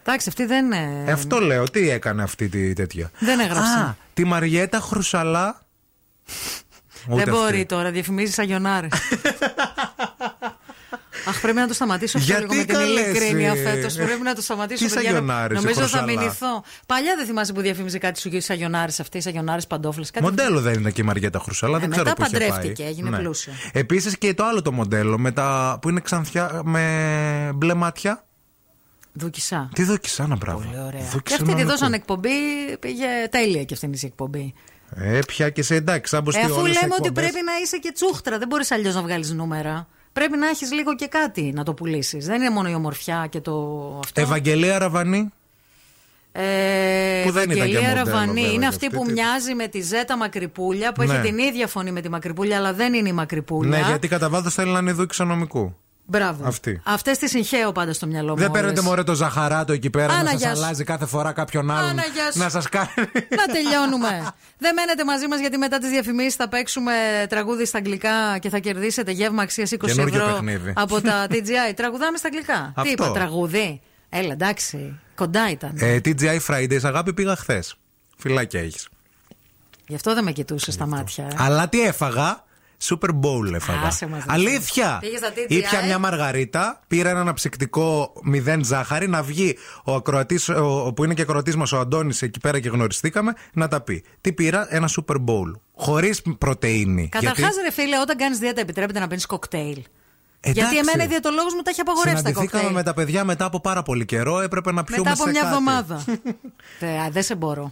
Εντάξει, 0.10 0.30
αυτή 0.30 0.46
δεν. 0.46 0.72
ε, 0.72 1.04
Ε, 1.08 1.12
Αυτό 1.12 1.40
λέω, 1.40 1.64
τι 1.64 1.90
έκανε 1.90 2.24
αυτή 2.24 2.50
τη 2.50 2.74
τέτοια; 2.74 3.12
Δεν 3.20 3.40
έγραψε. 3.40 3.80
Α, 3.80 3.96
τη 4.14 4.24
Μαριέτα 4.26 4.80
Χρυσαλά. 4.80 5.62
δεν 7.08 7.16
Ούτε 7.20 7.32
μπορεί 7.32 7.44
αυτή. 7.54 7.66
τώρα, 7.66 7.92
διαφημίζεις 7.92 8.40
αγιονάρε. 8.40 8.88
Αχ, 11.28 11.40
πρέπει 11.42 11.58
να 11.58 11.68
το 11.68 11.74
σταματήσω 11.74 12.18
αυτό 12.18 12.30
Γιατί 12.32 12.44
λίγο 12.48 12.56
με 12.56 12.64
την 12.66 12.76
καλέ, 12.76 13.00
ειλικρίνεια 13.02 13.52
εσύ; 13.52 13.64
φέτος. 13.64 13.94
Πρέπει 13.96 14.22
να 14.22 14.36
το 14.36 14.42
σταματήσω. 14.42 14.86
Τι 14.88 14.94
παιδιά, 14.94 15.10
σαγιονάρες, 15.10 15.58
Νομίζω 15.62 15.82
η 15.82 15.84
θα 15.84 15.98
Χρυσαλά; 16.00 16.06
μηνυθώ. 16.22 16.64
Παλιά 16.86 17.16
δεν 17.16 17.26
θυμάσαι 17.26 17.54
που 17.54 17.62
διαφήμιζε 17.62 17.98
κάτι 17.98 18.20
σου 18.20 18.30
σαγιονάρε 18.42 18.92
αυτή, 19.02 19.22
σαγιονάρε 19.22 19.62
παντόφλε. 19.68 20.06
Μοντέλο 20.22 20.62
δεν 20.62 20.74
είναι 20.74 20.92
και 20.92 21.02
η 21.02 21.04
Μαριέτα 21.04 21.40
Χρυσαλά, 21.40 21.80
δεν 21.80 21.88
Ε, 21.88 21.92
ξέρω 21.92 22.08
μετά 22.10 22.16
πού 22.24 22.30
είχε 22.30 22.38
πάει. 22.38 22.50
παντρεύτηκε, 22.50 22.84
έγινε 22.88 23.18
πλούσια. 23.18 23.54
Επίσης 23.72 24.18
και 24.18 24.34
το 24.34 24.46
άλλο 24.46 24.62
το 24.62 24.72
μοντέλο 24.72 25.18
με 25.20 25.32
τα, 25.32 25.78
που 25.82 25.90
είναι 25.90 26.00
ξανθιά 26.00 26.62
με 26.64 27.52
μπλε 27.56 27.74
μάτια. 27.74 28.27
Δούκισά. 29.20 29.70
Τι 29.74 29.84
δόκισα, 29.84 30.28
να 30.28 30.36
μπράβο. 30.36 30.58
Πολύ 30.60 30.80
ωραία. 30.80 31.02
Δούκισα 31.02 31.20
Και 31.24 31.34
αυτή 31.34 31.44
τη 31.44 31.52
Νανακού. 31.52 31.70
δώσαν 31.70 31.94
εκπομπή, 31.94 32.30
πήγε 32.80 33.06
τέλεια 33.30 33.64
και 33.64 33.74
αυτήν 33.74 33.94
η 33.94 34.00
εκπομπή. 34.04 34.54
Ε, 34.96 35.20
πια 35.28 35.50
και 35.50 35.64
σε 35.64 35.76
εντάξει, 35.76 36.16
σαν 36.16 36.26
Ε, 36.36 36.40
αφού 36.42 36.66
λέμε 36.66 36.96
ότι 37.00 37.12
πρέπει 37.12 37.40
να 37.46 37.52
είσαι 37.64 37.78
και 37.78 37.92
τσούχτρα, 37.92 38.38
δεν 38.38 38.48
μπορείς 38.48 38.72
αλλιώς 38.72 38.96
να 38.96 39.02
βγάλεις 39.02 39.32
νούμερα. 39.34 39.88
Πρέπει 40.14 40.38
να 40.38 40.48
έχεις 40.48 40.72
λίγο 40.72 40.96
και 40.96 41.08
κάτι 41.08 41.52
να 41.56 41.64
το 41.64 41.74
πουλήσεις. 41.74 42.26
Δεν 42.26 42.36
είναι 42.42 42.50
μόνο 42.50 42.70
η 42.70 42.74
ομορφιά 42.74 43.28
και 43.30 43.40
το 43.42 43.54
αυτό. 44.04 44.22
Ευαγγελία 44.22 44.78
Ραβανή; 44.80 45.30
Ε, 46.32 47.22
Που 47.26 47.32
δεν 47.32 47.44
ήταν 47.44 47.56
και 47.56 47.62
Ευαγγελία 47.62 47.88
μοντέλο, 47.90 48.06
Ραβανή 48.06 48.34
βέβαια, 48.34 48.52
είναι 48.52 48.60
και 48.60 48.66
αυτή 48.66 48.86
αυτή, 48.86 48.98
που 48.98 49.06
τι- 49.06 49.12
μοιάζει 49.12 49.54
με 49.54 49.68
τη 49.68 49.82
Ζέτα 49.82 50.18
Μακρυπούλια, 50.18 50.92
που 50.92 51.04
Ναι. 51.04 51.14
έχει 51.14 51.22
την 51.22 51.38
ίδια 51.38 51.68
φωνή 51.68 51.92
με 51.92 52.02
τη 52.02 52.10
Μακρυπούλια, 52.10 52.58
αλλά 52.58 52.74
δεν 52.74 52.94
είναι 52.94 53.10
η 53.10 53.14
Μακρυπούλια. 53.14 53.80
Ναι, 53.80 53.86
γιατί 53.88 54.08
κατά 54.08 54.30
βάθος 54.30 54.54
θέλει 54.54 54.72
να 54.72 54.80
είναι 54.80 54.92
δούκισα 54.92 55.24
νομικού. 55.24 55.76
Μπράβο. 56.10 56.46
Αυτή. 56.48 56.82
Αυτές 56.84 57.18
τις 57.18 57.30
συγχαίω 57.30 57.72
πάντα 57.72 57.94
στο 57.94 58.08
μυαλό 58.08 58.30
μου. 58.32 58.38
Δεν 58.38 58.52
παίρνετε 58.52 58.74
όλες. 58.80 58.84
μωρέ 58.90 59.04
το 59.04 59.14
ζαχαράτο 59.14 59.74
εκεί 59.74 59.90
πέρα 59.90 60.14
Άνα, 60.14 60.24
να 60.24 60.32
γεια 60.32 60.48
σας 60.48 60.58
σου. 60.58 60.64
αλλάζει 60.64 60.84
κάθε 60.84 61.06
φορά 61.06 61.32
κάποιον 61.32 61.72
άλλον. 61.72 61.90
Άνα, 61.90 62.04
γεια 62.14 62.32
σου. 62.32 62.40
να 62.40 62.50
σας 62.50 62.70
κάνει. 62.70 62.88
Να 63.30 63.54
τελειώνουμε. 63.54 64.28
Δεν 64.58 64.74
μένετε 64.74 65.04
μαζί 65.06 65.28
μας 65.28 65.40
γιατί 65.40 65.58
μετά 65.58 65.78
τις 65.78 65.90
διαφημίσεις 65.90 66.36
θα 66.36 66.50
παίξουμε 66.50 66.92
τραγούδι 67.30 67.66
στα 67.66 67.78
αγγλικά 67.78 68.38
και 68.38 68.50
θα 68.50 68.60
κερδίσετε 68.60 69.12
γεύμα 69.12 69.42
αξίας 69.42 69.72
20 69.72 69.78
Καινούργιο 69.86 70.20
ευρώ 70.22 70.34
παιχνίδι. 70.34 70.74
από 70.76 71.02
τα 71.02 71.26
TGI. 71.30 71.74
Τραγουδάμε 71.76 72.18
στα 72.18 72.28
αγγλικά. 72.28 72.72
Τι 72.76 72.82
Αυτό. 72.82 72.92
είπα, 72.92 73.12
τραγούδι; 73.12 73.82
Έλα, 74.10 74.32
εντάξει. 74.32 75.00
Κοντά 75.16 75.50
ήταν. 75.52 75.72
Ε, 75.80 76.00
TGI 76.06 76.38
Fridays, 76.48 76.84
αγάπη 76.84 77.14
πήγα 77.14 77.36
χθες. 77.36 77.76
Φυλάκια 78.18 78.60
έχεις. 78.60 78.88
Γι' 79.88 79.96
αυτό 79.96 80.14
δεν 80.14 80.24
με 80.24 80.32
κοιτούσες 80.32 80.74
στα 80.74 80.86
μάτια. 80.86 81.26
ε. 81.26 81.36
Αλλά 81.38 81.70
τι 81.70 81.82
έφαγα; 81.82 82.44
Super 82.84 83.10
Bowl 83.10 83.54
έφαγα. 83.54 83.82
Άσε 83.88 84.08
μας, 84.08 84.24
δεν 84.26 84.36
Αλήθεια! 84.36 84.98
Πήγες 85.02 85.20
στα 85.20 85.30
TGI. 85.30 85.46
Ήπια 85.48 85.84
μια 85.86 86.00
μαργαρίτα, 86.00 86.80
πήρα 86.88 87.10
ένα 87.10 87.20
αναψυκτικό 87.20 88.14
μηδέν 88.24 88.64
ζάχαρη 88.66 89.08
να 89.08 89.24
βγει 89.24 89.58
ο 89.84 89.94
ακροατής, 89.94 90.50
ο, 90.50 90.94
που 90.96 91.04
είναι 91.04 91.14
και 91.14 91.22
ακροατής 91.22 91.56
μας 91.56 91.72
ο 91.72 91.80
Αντώνης 91.80 92.22
εκεί 92.22 92.40
πέρα 92.40 92.60
και 92.60 92.70
γνωριστήκαμε, 92.70 93.34
να 93.54 93.68
τα 93.68 93.82
πει. 93.82 94.04
Τι 94.22 94.34
πήρα, 94.34 94.68
ένα 94.70 94.90
Super 94.90 95.16
Bowl. 95.16 95.52
Χωρίς 95.76 96.22
πρωτενη. 96.38 97.10
Καταρχάς, 97.10 97.40
Γιατί 97.40 97.62
ρε 97.62 97.72
φίλε, 97.72 98.00
όταν 98.00 98.18
κάνεις 98.18 98.38
δίαιτα 98.38 98.62
επιτρέπεται 98.62 99.00
να 99.00 99.08
παίρνει 99.08 99.24
κοκτέιλ. 99.24 99.84
Εντάξει. 100.40 100.62
Γιατί 100.62 100.78
εμένα 100.78 101.04
η 101.04 101.08
διαιτολόγο 101.08 101.48
μου 101.56 101.62
τα 101.62 101.70
έχει 101.70 101.82
απαγορεύσει 101.82 102.24
τα 102.24 102.30
συναντηθήκαμε 102.30 102.64
κοκτέιλ. 102.64 102.84
με 102.84 102.84
τα 102.84 102.94
παιδιά 102.94 103.24
μετά 103.24 103.46
από 103.46 103.60
πάρα 103.60 103.84
πολύ 103.84 104.06
καιρό, 104.06 104.40
έπρεπε 104.40 104.72
να 104.72 104.84
πιούμε 104.84 105.10
Μετά 105.10 105.14
από 105.14 105.24
σε 105.24 105.30
μια 105.30 105.42
κάτι. 105.42 105.54
εβδομάδα. 105.54 106.04
Τε, 106.80 106.88
Δεν 107.12 107.24
σε 107.24 107.36
μπορώ. 107.36 107.72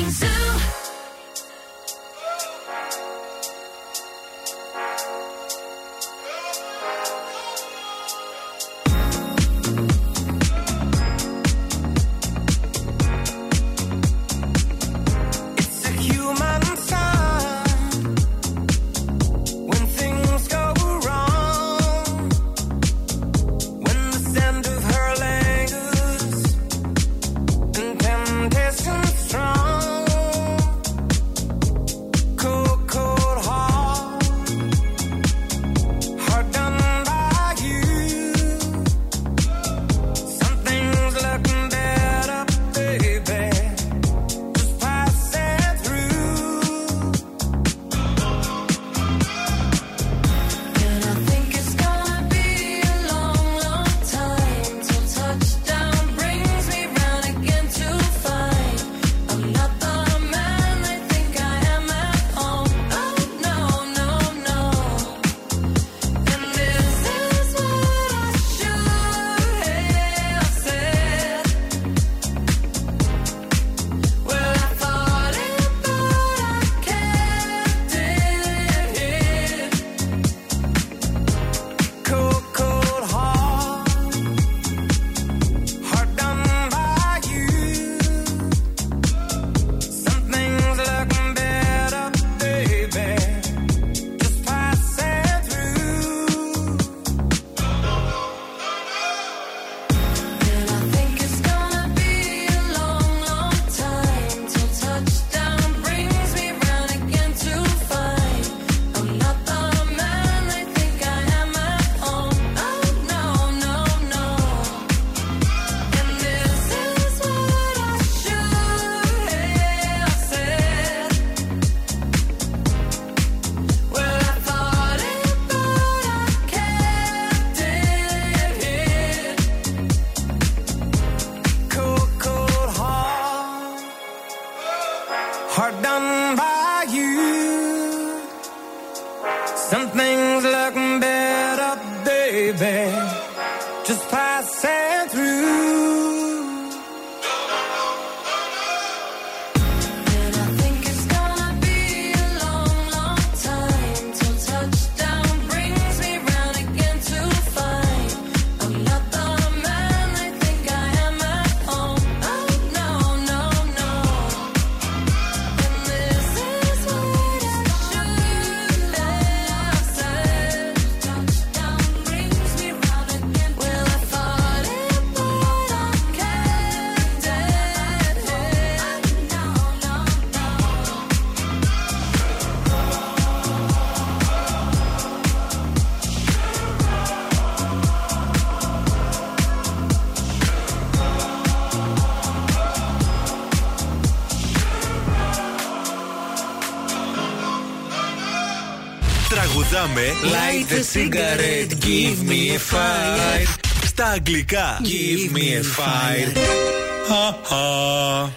a 200.81 200.83
cigarette, 200.83 201.73
give 201.79 202.23
me 202.23 202.55
a 202.55 202.59
fire 202.59 203.47
Στα 203.85 204.05
αγγλικά 204.05 204.81
Give 204.83 205.37
me 205.37 205.59
a 205.59 205.63
fire 205.77 206.31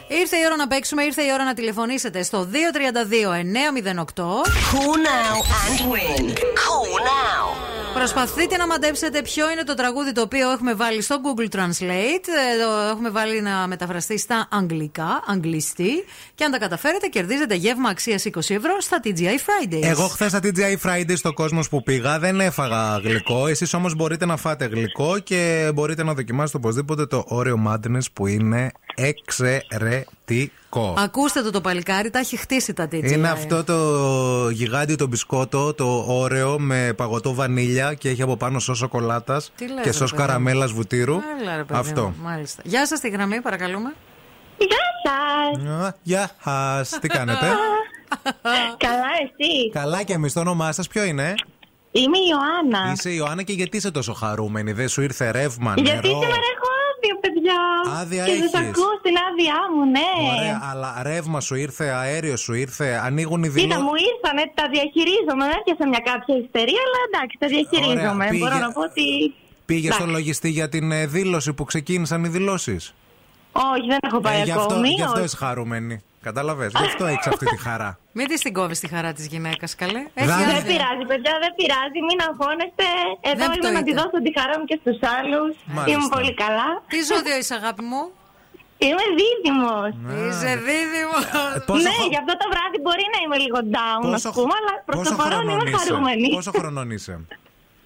Ήρθε 0.09 0.37
η 0.37 0.45
ώρα 0.47 0.57
να 0.57 0.67
παίξουμε, 0.67 1.03
ήρθε 1.03 1.23
η 1.23 1.33
ώρα 1.33 1.45
να 1.45 1.55
τηλεφωνήσετε 1.55 2.23
στο 2.23 2.49
232-908. 2.53 4.23
Call 4.73 4.97
now 5.11 5.37
and 5.63 5.81
win. 5.93 6.54
Call 7.95 8.01
now. 8.01 8.05
Προσπαθείτε 8.05 8.57
να 8.57 8.67
μαντέψετε 8.67 9.23
ποιο 9.23 9.51
είναι 9.51 9.63
το 9.63 9.75
τραγούδι 9.75 10.13
το 10.13 10.21
οποίο 10.21 10.51
έχουμε 10.51 10.75
βάλει 10.75 11.03
στο 11.03 11.17
Google 11.25 11.55
Translate. 11.57 12.27
Ε, 12.29 12.65
Το 12.65 12.89
έχουμε 12.91 13.11
βάλει 13.11 13.41
να 13.41 13.67
μεταφραστεί 13.67 14.19
στα 14.19 14.49
αγγλικά, 14.51 15.23
αγγλιστή. 15.27 16.05
Και 16.35 16.45
αν 16.45 16.51
τα 16.51 16.59
καταφέρετε, 16.59 17.07
κερδίζετε 17.07 17.55
γεύμα 17.55 17.89
αξίας 17.89 18.25
20 18.25 18.31
ευρώ 18.37 18.81
στα 18.81 19.01
TGI 19.05 19.21
Fridays. 19.21 19.83
Εγώ 19.83 20.07
χθες 20.09 20.31
στα 20.31 20.41
TGI 20.43 20.77
Friday 20.89 21.17
στο 21.17 21.33
κόσμος 21.33 21.69
που 21.69 21.83
πήγα 21.83 22.19
δεν 22.19 22.41
έφαγα 22.41 22.99
γλυκό. 22.99 23.47
Εσείς 23.47 23.75
όμως 23.75 23.95
μπορείτε 23.95 24.27
να 24.27 24.37
φάτε 24.37 24.65
γλυκό 24.67 25.19
και 25.19 25.71
μπορείτε 25.75 26.05
να 26.05 26.15
δοκιμάσετε 26.15 26.57
οπωσδήποτε 26.57 27.07
το 27.07 27.25
Oreo 27.31 27.73
Madness 27.73 28.05
που 28.13 28.27
είναι 28.27 28.73
Εξαιρετικό. 28.95 30.53
Ακούστε 30.99 31.43
το 31.43 31.51
το 31.51 31.61
παλικάρι, 31.61 32.11
τα 32.11 32.19
έχει 32.19 32.37
χτίσει 32.37 32.73
τα 32.73 32.85
TGI. 32.85 33.11
Είναι 33.11 33.29
αυτό 33.29 33.65
το 33.65 34.49
γιγάντιο 34.51 34.97
το 34.97 35.07
μπισκότο, 35.07 35.75
το 35.75 36.05
όρεο 36.09 36.59
με 36.59 36.93
παγωτό 36.97 37.35
βανίλια 37.35 37.95
και 37.95 38.09
έχει 38.09 38.23
από 38.23 38.37
πάνω 38.37 38.59
σος 38.59 38.79
σοκολάτας 38.79 39.53
Τι 39.57 39.67
λες, 39.69 39.77
και 39.83 39.91
ρε 39.91 39.93
σος 39.93 40.11
παιδί 40.11 40.23
καραμέλας 40.23 40.73
βουτύρου. 40.73 41.15
Έλα, 41.41 41.57
ρε 41.57 41.65
παιδί 41.65 41.81
Αυτό. 41.81 42.03
μου, 42.03 42.15
Μάλιστα. 42.23 42.63
Γεια 42.65 42.87
σας 42.87 43.01
τη 43.01 43.09
γραμμή, 43.09 43.41
παρακαλούμε. 43.41 43.93
Γεια 44.59 44.77
σας! 45.05 45.87
Α, 45.87 45.95
Γεια 46.03 46.31
σας, 46.45 46.99
τι 47.01 47.09
κάνετε; 47.09 47.47
Καλά, 48.87 49.11
εσύ; 49.23 49.71
Καλά 49.73 50.03
και 50.03 50.13
εμείς 50.13 50.33
το 50.33 50.41
όνομά 50.41 50.73
σας 50.73 50.89
ποιο 50.89 51.05
είναι; 51.05 51.35
Είμαι 51.93 52.19
η 52.19 52.27
Ιωάννα. 52.31 52.93
Είσαι 52.93 53.11
η 53.11 53.15
Ιωάννα 53.17 53.43
και 53.43 53.53
γιατί 53.53 53.77
είσαι 53.77 53.91
τόσο 53.91 54.13
χαρούμενη, 54.13 54.73
δεν 54.73 54.89
σου 54.89 55.03
ήρθε 55.03 55.31
ρεύμα, 55.31 55.75
Γιατί 55.77 55.91
νερό; 56.09 56.21
σήμερα 56.21 56.35
έχω 56.55 56.69
άδεια, 57.05 57.15
παιδιά. 57.25 57.59
Άδεια 58.01 58.25
και 58.29 58.35
σας 58.43 58.53
έχεις. 58.53 58.55
ακούω 58.71 58.93
στην 59.03 59.15
άδειά 59.27 59.61
μου, 59.73 59.83
ναι. 59.97 60.11
Ωραία, 60.37 60.59
αλλά 60.71 60.89
ρεύμα 61.09 61.41
σου 61.47 61.55
ήρθε, 61.65 61.87
αέριο 62.03 62.37
σου 62.45 62.53
ήρθε, 62.65 62.89
ανοίγουν 63.07 63.41
οι 63.45 63.49
Κοίτα, 63.49 63.61
δηλώσει. 63.61 63.83
μου 63.87 63.95
ήρθανε, 64.11 64.43
τα 64.59 64.65
διαχειρίζομαι. 64.75 65.43
Δεν 65.51 65.57
έπιασα 65.61 65.85
μια 65.93 66.03
κάποια 66.11 66.35
ιστερία, 66.45 66.83
αλλά 66.87 67.01
εντάξει, 67.09 67.35
τα 67.43 67.47
διαχειρίζομαι. 67.55 68.25
Ωραία, 68.25 68.39
Μπορώ 68.41 68.55
πήγε- 68.55 68.65
να 68.67 68.73
πω 68.77 68.81
ότι. 68.91 69.07
Πήγε 69.71 69.87
στο 69.93 70.03
Εντάξει. 70.03 70.13
λογιστή 70.17 70.49
για 70.59 70.69
την 70.75 70.87
ε, 70.93 71.07
δήλωση 71.07 71.51
που 71.53 71.65
ξεκίνησαν 71.65 72.25
οι 72.25 72.29
δηλώσεις. 72.29 72.95
Όχι, 73.53 73.87
δεν 73.93 73.99
έχω 74.09 74.21
πάει 74.21 74.43
γι' 74.43 74.51
αυτό, 74.51 74.63
ακόμη. 74.75 74.89
γι' 74.89 75.03
αυτό 75.03 75.17
όχι. 75.17 75.25
είσαι 75.25 75.37
χαρούμενη. 75.37 76.03
Κατάλαβες; 76.29 76.71
Γι' 76.79 76.87
αυτό 76.91 77.05
έχεις 77.13 77.27
αυτή 77.33 77.45
τη 77.47 77.59
χαρά. 77.67 77.91
Μην 78.17 78.27
της 78.31 78.41
την 78.41 78.53
κόβεις 78.59 78.79
τη 78.83 78.89
χαρά 78.95 79.11
της 79.19 79.27
γυναίκας, 79.33 79.71
καλέ. 79.83 79.93
Δεν 79.93 80.11
Έχει 80.15 80.27
Δεν 80.27 80.49
άδεια. 80.57 80.71
πειράζει, 80.73 81.05
παιδιά, 81.11 81.33
δεν 81.45 81.53
πειράζει. 81.59 81.99
Μην 82.09 82.19
αγχώνεστε. 82.29 82.87
Εδώ 83.31 83.43
Δεν 83.43 83.51
είμαι 83.57 83.71
να 83.79 83.83
τη 83.87 83.91
πτωείτε. 83.91 84.01
δώσω 84.01 84.19
τη 84.27 84.31
χαρά 84.39 84.55
μου 84.59 84.65
και 84.71 84.77
στους 84.83 84.99
άλλους. 85.19 85.53
Μάλιστα. 85.77 85.91
Είμαι 85.91 86.07
πολύ 86.17 86.33
καλά. 86.43 86.69
Τι 86.93 86.99
ζώδιο 87.11 87.35
είσαι, 87.41 87.55
αγάπη 87.61 87.83
μου; 87.91 88.03
Είμαι 88.87 89.05
δίδυμος. 89.19 89.91
Είσαι 90.27 90.51
δίδυμος. 90.69 91.25
Ε, 91.57 91.61
Πόσο 91.69 91.87
Ναι, 91.89 91.95
χρο- 91.99 92.11
γι' 92.15 92.21
αυτό 92.23 92.35
το 92.43 92.47
βράδυ 92.53 92.79
μπορεί 92.85 93.05
να 93.15 93.19
είμαι 93.25 93.39
λίγο 93.45 93.61
down, 93.77 94.03
ας 94.19 94.23
Πόσο, 94.23 94.31
πούμε, 94.39 94.55
αλλά 94.61 94.73
προς 94.89 94.97
το 94.97 95.03
πόσο 95.03 95.15
παρόν 95.23 95.39
χρονών 95.41 95.59
είμαι 95.61 95.71
είσαι; 95.71 95.79
χαρούμενη. 95.83 96.29
Πόσο 96.39 96.53
χρονών 96.61 96.89
είσαι; 96.97 97.15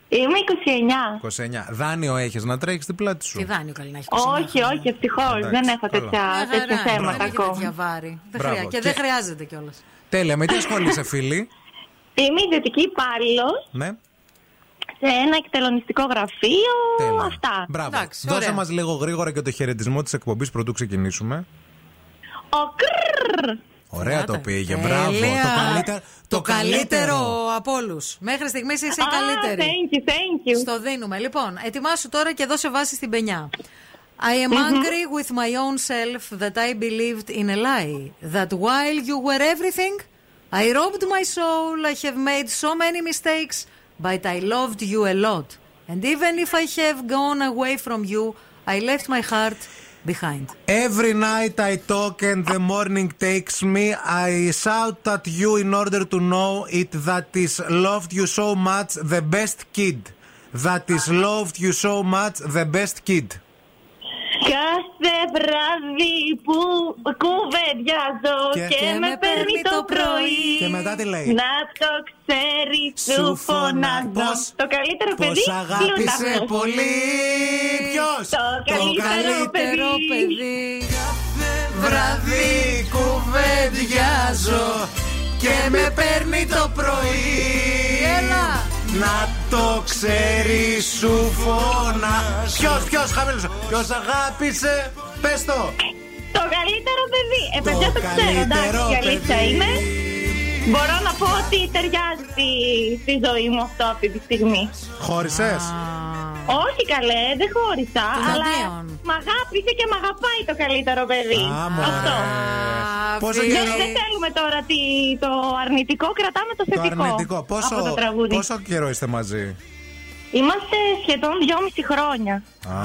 Είμαι 0.08 0.38
29. 0.38 1.68
29. 1.70 1.72
Δάνειο 1.74 2.16
έχεις 2.16 2.44
να 2.44 2.58
τρέχεις 2.58 2.82
στην 2.84 2.94
πλάτη 2.94 3.24
σου. 3.24 3.38
Τι 3.38 3.44
δάνειο 3.44 3.72
καλή 3.72 3.90
να 3.90 3.98
έχεις 3.98 4.08
Όχι, 4.10 4.62
όχι, 4.62 4.88
ευτυχώς. 4.88 5.24
Εντάξει, 5.36 5.50
Δεν 5.50 5.68
έχω 5.68 5.88
καλά. 5.88 6.02
τέτοια, 6.04 6.20
Μια 6.20 6.48
τέτοια 6.50 6.76
χαρά, 6.76 6.90
θέματα 6.90 7.16
δεν 7.16 7.26
έχει 7.26 7.36
τέτοια 7.36 7.44
ακόμα. 7.68 7.72
βάρη. 7.72 8.20
Δεν 8.30 8.40
Μπράβο. 8.40 8.54
χρειά- 8.54 8.70
Και 8.70 8.76
Και- 8.76 8.82
δεν 8.82 8.94
χρειάζεται 8.94 9.44
κιόλας. 9.44 9.84
Τέλεια. 10.08 10.36
Με 10.36 10.46
τι 10.46 10.56
ασχολείσαι, 10.56 11.02
φίλη; 11.12 11.48
Είμαι 12.14 12.40
ιδιωτική 12.46 12.80
υπάλληλος 12.80 13.68
Ναι. 13.70 13.86
σε 15.00 15.06
ένα 15.24 15.36
εκτελονιστικό 15.44 16.02
γραφείο. 16.02 16.74
Τέλεια. 16.98 17.22
Αυτά. 17.24 17.66
Μπράβο. 17.68 17.96
Εντάξει, 17.96 18.26
Δώσε 18.28 18.40
ωραία. 18.40 18.52
μας 18.52 18.70
λίγο 18.70 18.92
γρήγορα 18.92 19.32
και 19.32 19.42
το 19.42 19.50
χαιρετισμό 19.50 20.02
της 20.02 20.12
εκπομπής 20.12 20.50
πρωτού 20.50 20.72
ξεκινήσουμε. 20.72 21.44
Ο 22.50 22.58
κρρρρ. 22.76 23.56
Ωραία 23.89 24.25
το 24.25 24.39
πήγε. 24.39 24.75
Τέλεια. 24.75 24.89
Μπράβο. 24.89 25.18
Το 25.18 25.20
καλύτερο. 25.75 26.00
Το 26.28 26.41
καλύτερο 26.41 27.17
από 27.57 27.73
όλου. 27.73 27.99
Μέχρι 28.18 28.49
στιγμή 28.49 28.73
είσαι 28.75 28.86
η 28.86 28.91
Ah, 28.97 29.02
καλύτερη. 29.17 29.70
thank 29.70 29.94
you, 29.97 30.08
thank 30.10 30.57
you. 30.57 30.60
Στο 30.60 30.81
δίνουμε. 30.81 31.18
Λοιπόν, 31.18 31.58
ετοιμάσου 31.65 32.08
τώρα 32.08 32.33
και 32.33 32.47
δώσε 32.47 32.70
βάση 32.70 32.94
στην 32.94 33.10
πενιά. 33.10 33.50
I 34.20 34.34
am 34.49 34.52
angry 34.52 35.02
with 35.17 35.31
my 35.42 35.50
own 35.65 35.76
self 35.92 36.39
that 36.42 36.57
I 36.67 36.75
believed 36.86 37.28
in 37.41 37.49
a 37.50 37.57
lie. 37.68 38.10
That 38.36 38.50
while 38.67 38.99
you 39.10 39.17
were 39.26 39.42
everything, 39.55 39.94
I 40.62 40.65
robbed 40.78 41.05
my 41.17 41.23
soul. 41.36 41.76
I 41.92 41.94
have 42.05 42.18
made 42.33 42.49
so 42.65 42.70
many 42.84 43.00
mistakes, 43.10 43.57
but 44.07 44.23
I 44.34 44.39
loved 44.57 44.81
you 44.92 45.00
a 45.15 45.17
lot. 45.28 45.49
And 45.91 46.00
even 46.15 46.33
if 46.44 46.50
I 46.62 46.65
have 46.83 46.99
gone 47.18 47.41
away 47.52 47.75
from 47.86 48.00
you, 48.15 48.25
I 48.75 48.76
left 48.91 49.07
my 49.17 49.23
heart 49.33 49.60
behind. 50.12 50.44
Every 50.66 51.14
night 51.30 51.56
I 51.70 51.72
talk 51.94 52.16
and 52.30 52.40
the 52.52 52.60
morning 52.72 53.08
takes 53.28 53.56
me. 53.62 53.86
I 53.94 54.50
shout 54.62 55.06
at 55.14 55.24
you 55.40 55.50
in 55.64 55.70
order 55.82 56.02
to 56.12 56.18
know 56.32 56.52
it 56.80 56.90
that 57.08 57.28
is 57.44 57.54
loved 57.86 58.10
you 58.18 58.26
so 58.26 58.48
much, 58.70 58.90
the 59.14 59.22
best 59.36 59.58
kid. 59.76 59.98
That 60.66 60.84
is 60.96 61.04
loved 61.28 61.56
you 61.64 61.72
so 61.86 61.94
much, 62.02 62.36
the 62.56 62.64
best 62.78 62.96
kid. 63.08 63.26
Κάθε 64.52 65.17
βράδυ 65.34 66.17
που 66.47 66.58
κουβεντιάζω 67.23 68.39
Και- 68.57 68.67
και, 68.73 68.78
και 68.83 68.91
με 69.02 69.10
παίρνει 69.25 69.57
το 69.70 69.78
πρωί. 69.92 70.42
Και 70.62 70.68
μετά 70.76 70.92
τι 70.99 71.05
λέει; 71.15 71.26
Να 71.42 71.52
το 71.83 71.91
ξέρει, 72.18 72.83
Σου 73.05 73.12
σου 73.12 73.36
φωνάζω. 73.47 74.10
φωνάζω. 74.15 74.47
Το 74.60 74.67
καλύτερο 74.76 75.12
Πως 75.20 75.26
παιδί. 75.26 75.44
αγάπησε 75.62 76.31
Πλούταρχος. 76.33 76.49
πολύ. 76.55 76.94
Ποιος; 77.91 78.25
Το 78.36 78.44
καλύτερο 78.73 79.10
Καλύτερο 79.10 79.89
παιδί. 80.08 80.08
παιδί. 80.10 80.60
Βραδύ 81.83 82.57
κουβεντιάζω 82.94 84.67
και 85.42 85.55
με 85.75 85.84
παίρνει 85.99 86.42
το 86.55 86.62
πρωί. 86.78 87.28
Έλα. 88.18 88.47
Να 89.02 89.28
το 89.50 89.83
ξέρει 89.84 90.81
σου 90.99 91.33
φώνα. 91.41 92.15
Ποιος, 92.58 92.84
ποιος, 92.89 93.10
χαμήλωσε. 93.10 93.49
Ποιος 93.68 93.91
αγάπησε, 93.91 94.92
πες 95.20 95.44
το. 95.44 95.58
Το 96.33 96.42
καλύτερο 96.57 97.02
παιδί. 97.12 97.44
Ε, 97.57 97.60
παιδιά, 97.67 97.92
το 97.92 98.00
ξέρω, 98.08 98.41
εντάξει, 98.41 98.70
καλύτερο 98.70 98.91
η 98.91 98.94
αλήθεια 98.94 99.36
παιδί. 99.36 99.50
είναι. 99.50 99.70
Μπορώ 100.70 100.97
να 101.07 101.12
πω 101.20 101.26
ότι 101.42 101.58
ταιριάζει 101.73 102.25
στη, 102.33 102.49
στη 103.02 103.15
ζωή 103.26 103.49
μου 103.49 103.62
αυτό 103.62 103.84
αυτή 103.84 104.08
τη 104.08 104.18
στιγμή. 104.26 104.70
Χώρισες. 105.00 105.62
Όχι 106.65 106.83
καλέ, 106.94 107.23
δεν 107.41 107.49
χώρισα. 107.57 108.05
Τον 108.17 108.27
αλλά 108.33 108.47
αντίον. 108.52 108.85
μ' 109.09 109.15
αγάπησε 109.20 109.70
και 109.78 109.86
μ' 109.91 109.97
αγαπάει 110.01 110.41
το 110.51 110.55
καλύτερο 110.62 111.02
παιδί. 111.10 111.43
Α, 111.60 111.65
μωρέ. 111.75 111.89
αυτό. 111.93 112.15
Πόσο 113.25 113.41
Δεν, 113.41 113.51
καιρό- 113.55 113.78
δεν 113.83 113.91
θέλουμε 113.99 114.28
τώρα 114.41 114.59
τι, 114.70 114.81
το 115.25 115.31
αρνητικό, 115.65 116.07
κρατάμε 116.20 116.52
το 116.60 116.65
Το 116.65 116.70
θετικό. 116.70 117.02
αρνητικό. 117.02 117.36
Πόσο, 117.52 117.75
Από 117.75 117.85
το 117.89 117.94
τραγούδι. 118.01 118.35
πόσο 118.39 118.55
καιρό 118.68 118.89
είστε 118.93 119.07
μαζί; 119.17 119.44
Είμαστε 120.41 120.77
σχεδόν 121.02 121.35
δυόμιση 121.44 121.83
χρόνια. 121.91 122.35
Α, 122.77 122.78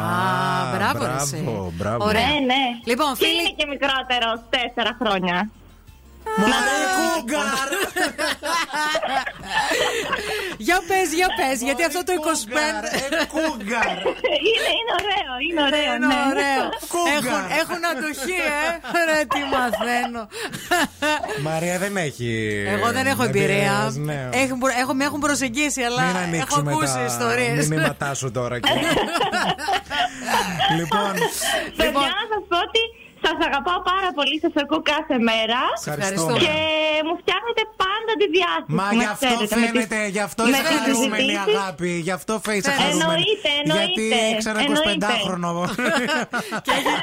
μπράβο, 0.75 1.01
ρε, 1.11 1.15
εσύ. 1.21 1.41
μπράβο, 1.45 1.71
μπράβο. 1.79 2.01
Ωραία. 2.09 2.27
Ναι, 2.27 2.33
ναι. 2.51 2.63
Λοιπόν, 2.91 3.09
και 3.17 3.25
φίλοι- 3.25 3.39
είναι 3.39 3.53
και 3.59 3.67
μικρότερο, 3.73 4.29
τέσσερα 4.55 4.91
χρόνια. 5.01 5.37
Μωρέ, 6.37 6.79
κούγκαρ. 6.97 7.69
Για 10.57 10.79
πες, 10.87 11.07
για 11.19 11.27
πες, 11.37 11.61
γιατί 11.61 11.83
αυτό 11.83 12.03
το 12.03 12.13
25... 12.13 12.15
Ε, 13.21 13.25
κούγκαρ. 13.33 13.87
είναι, 14.49 14.69
είναι 14.79 14.93
ωραίο, 15.01 15.33
είναι 15.49 15.61
ωραίο. 15.67 15.93
Είναι 15.95 16.05
ναι. 16.07 16.21
ωραίο. 16.31 16.63
Κούγκα. 16.93 17.15
Έχουν, 17.17 17.41
έχουν 17.61 17.81
αντοχή, 17.91 18.39
ε. 18.57 18.61
Ρε, 19.07 19.19
τι 19.33 19.39
μαθαίνω. 19.53 20.27
Μαρία 21.41 21.77
δεν 21.79 21.97
έχει. 21.97 22.29
Εγώ 22.67 22.91
δεν 22.91 23.05
έχω 23.07 23.23
εμπειρία. 23.23 23.45
εμπειρίας, 23.55 23.95
ναι. 23.95 24.29
Έχουν, 24.31 24.57
προ- 24.59 24.75
έχω, 24.79 24.93
με 24.93 25.03
έχουν 25.03 25.19
προσεγγίσει, 25.19 25.81
αλλά 25.81 26.01
Μην 26.01 26.15
έχω 26.15 26.23
ανοίξουμε 26.25 26.71
ακούσει 26.71 26.93
τα 26.93 27.03
ιστορίες. 27.05 27.67
μηνύματά 27.67 28.13
σου 28.13 28.31
τώρα. 28.31 28.55
εκεί. 28.55 28.71
λοιπόν, 30.77 31.11
Παιδιά, 31.77 32.09
να 32.19 32.25
σας 32.31 32.43
πω 32.49 32.57
ότι 32.67 32.81
σας 33.25 33.37
αγαπάω 33.47 33.79
πάρα 33.91 34.09
πολύ, 34.17 34.35
σας 34.45 34.53
ακούω 34.61 34.81
κάθε 34.93 35.15
μέρα. 35.29 35.61
Ευχαριστούμε. 35.79 36.37
Και 36.43 36.55
μου 37.07 37.15
φτιάχνετε 37.21 37.63
πάντα 37.83 38.11
τη 38.21 38.27
διάθεση. 38.37 38.73
Μα 38.79 38.85
να 38.89 39.01
γι' 39.01 39.09
αυτό 39.13 39.25
ξέρετε, 39.25 39.55
με 39.55 39.65
τις- 39.65 39.87
φαίνεται, 39.87 39.99
γι' 40.15 40.23
αυτό 40.27 40.41
με 40.43 40.49
είσαι 40.49 40.61
τις 40.67 40.77
χαρούμενη 40.77 41.23
συζητήσεις. 41.23 41.57
αγάπη. 41.59 41.91
Γι' 42.07 42.15
αυτό 42.19 42.33
είσαι 42.57 42.71
Εννοείται, 42.71 42.83
χαρούμενη. 42.83 43.23
εννοείται, 43.61 44.01
Γιατί 44.11 44.31
ήξερα 44.33 44.59
εννοείται. 44.65 45.07
25χρονο. 45.13 45.51
Και 46.65 46.73
έχει- 46.79 46.97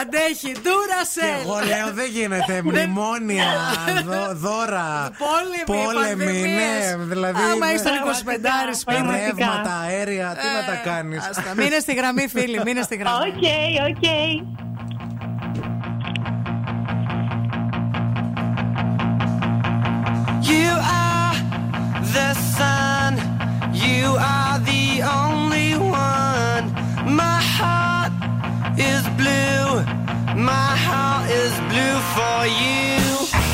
Αντέχει, 0.00 0.50
Duracell. 0.62 1.26
Και 1.32 1.40
εγώ 1.44 1.56
λέω 1.70 1.88
δεν 2.00 2.08
γίνεται. 2.16 2.54
Μνημόνια, 2.66 3.50
δω- 4.10 4.32
δώρα. 4.44 4.88
Πόλεμοι, 5.24 5.62
Πόλεμοι, 5.72 6.14
ναι. 6.16 6.24
πανδημίες. 6.24 6.84
Δηλαδή. 7.12 7.40
Άμα 7.52 7.66
είσαι 7.72 7.84
τον 7.88 7.92
Πραγματικά, 8.06 8.54
25 8.68 8.74
σπίτι. 8.82 9.00
πραγματικά. 9.00 9.26
Ρεύματα, 9.26 9.72
αέρια, 9.86 10.28
τι 10.40 10.46
να 10.56 10.62
τα 10.70 10.76
κάνεις; 10.90 11.22
Ε, 11.24 11.28
Άστα, 11.30 11.50
μείνε 11.56 11.78
στη 11.84 11.92
γραμμή, 11.98 12.24
φίλοι, 12.34 12.58
μείνε 12.66 12.82
στη 12.88 12.96
γραμμή. 13.00 13.16
OK, 13.28 13.44
OK. 13.90 14.06
You 20.52 20.72
are 21.04 21.34
the 22.16 22.34
sun. 22.56 23.12
You 23.72 24.16
are 24.18 24.58
the 24.70 25.02
only 25.22 25.70
one. 25.78 26.64
My 27.22 27.40
heart 27.56 28.12
is 28.78 29.02
blue. 29.20 29.64
My 30.52 30.70
heart 30.86 31.30
is 31.30 31.52
blue 31.70 31.96
for 32.14 32.38
you. 32.62 33.51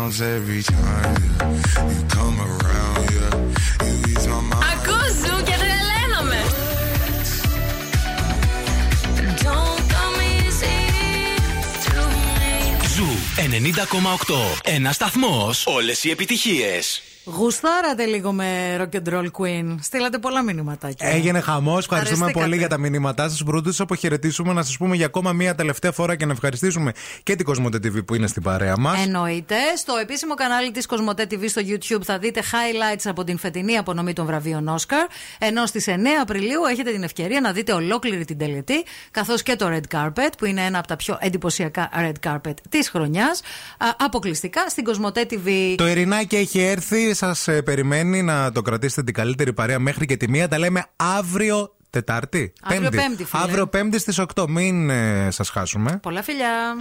Goosebumps 0.00 0.20
every 0.20 0.62
time 0.62 1.14
yeah. 1.14 1.90
you 1.90 2.06
come 2.08 2.40
around. 2.40 3.10
Yeah, 3.10 3.86
you 3.86 4.12
ease 4.12 4.26
my 4.26 4.40
mind. 4.40 4.64
Ακούς 4.72 5.12
Zoo 5.12 5.42
και 5.44 5.54
τρελαίνομαι. 5.60 6.40
Don't 9.42 9.82
come 9.94 10.20
easy 10.34 10.78
to 11.84 11.94
me. 12.12 12.88
Zoo 12.94 13.08
90,8. 14.26 14.60
Ένας 14.64 14.92
σταθμός. 14.92 15.50
Όλες 15.64 15.92
οι 16.02 16.10
επιτυχίες. 16.10 16.80
Γουστάρατε 17.24 18.04
λίγο 18.04 18.32
με 18.32 18.76
rock 18.80 18.96
and 18.96 19.12
roll 19.14 19.26
queen. 19.38 19.74
Στείλατε 19.80 20.18
πολλά 20.18 20.42
μηνυματάκια. 20.42 21.08
Έγινε 21.08 21.40
χαμός. 21.40 21.78
Ευχαριστούμε 21.78 22.22
Αρεστήκατε. 22.24 22.44
πολύ 22.44 22.56
για 22.56 22.68
τα 22.68 22.78
μηνύματά 22.78 23.28
σας. 23.28 23.42
Προτού 23.42 23.62
τους 23.62 23.80
αποχαιρετήσουμε 23.80 24.52
να 24.52 24.62
σας 24.62 24.76
πούμε 24.76 24.96
για 24.96 25.06
ακόμα 25.06 25.32
μία 25.32 25.54
τελευταία 25.54 25.92
φορά 25.92 26.16
και 26.16 26.26
να 26.26 26.32
ευχαριστήσουμε 26.32 26.92
και 27.22 27.36
την 27.36 27.44
Κοσμοτέ 27.44 27.78
TV 27.82 28.04
που 28.04 28.14
είναι 28.14 28.26
στην 28.26 28.42
παρέα 28.42 28.78
μας. 28.78 29.04
Εννοείται. 29.04 29.54
Στο 29.76 29.96
επίσημο 29.96 30.34
κανάλι 30.34 30.70
της 30.70 30.86
Κοσμοτέ 30.86 31.26
TV 31.30 31.44
στο 31.48 31.62
YouTube 31.64 32.02
θα 32.02 32.18
δείτε 32.18 32.40
highlights 32.40 33.02
από 33.04 33.24
την 33.24 33.38
φετινή 33.38 33.76
απονομή 33.76 34.12
των 34.12 34.26
βραβείων 34.26 34.68
Όσκαρ. 34.68 35.06
Ενώ 35.38 35.66
στις 35.66 35.86
9 35.88 35.92
Απριλίου 36.20 36.64
έχετε 36.70 36.90
την 36.90 37.02
ευκαιρία 37.02 37.40
να 37.40 37.52
δείτε 37.52 37.72
ολόκληρη 37.72 38.24
την 38.24 38.38
τελετή, 38.38 38.84
καθώς 39.10 39.42
και 39.42 39.56
το 39.56 39.66
Red 39.68 39.96
Carpet, 39.96 40.30
που 40.38 40.44
είναι 40.44 40.64
ένα 40.64 40.78
από 40.78 40.88
τα 40.88 40.96
πιο 40.96 41.18
εντυπωσιακά 41.20 41.90
Red 41.96 42.28
Carpet 42.30 42.54
της 42.68 42.88
χρονιάς, 42.88 43.40
αποκλειστικά 43.96 44.68
στην 44.68 44.84
Κοσμοτέ 44.84 45.26
TV. 45.30 45.74
Το 45.76 45.86
Ειρηνάκι 45.86 46.36
έχει 46.36 46.60
έρθει. 46.60 47.09
Σας 47.14 47.48
περιμένει 47.64 48.22
να 48.22 48.52
το 48.52 48.62
κρατήσετε 48.62 49.02
την 49.02 49.14
καλύτερη 49.14 49.52
παρέα 49.52 49.78
μέχρι 49.78 50.06
και 50.06 50.16
τη 50.16 50.28
μία. 50.28 50.48
Τα 50.48 50.58
λέμε 50.58 50.84
αύριο 50.96 51.74
Τετάρτη. 51.90 52.52
Αύριο 52.62 52.90
Πέμπτη, 52.90 53.24
φίλε. 53.24 53.42
Αύριο 53.42 53.66
Πέμπτη 53.66 53.98
στις 53.98 54.20
8. 54.34 54.46
Μην 54.48 54.90
ε, 54.90 55.30
σας 55.30 55.48
χάσουμε. 55.48 55.98
Πολλά 56.02 56.22
φιλιά. 56.22 56.76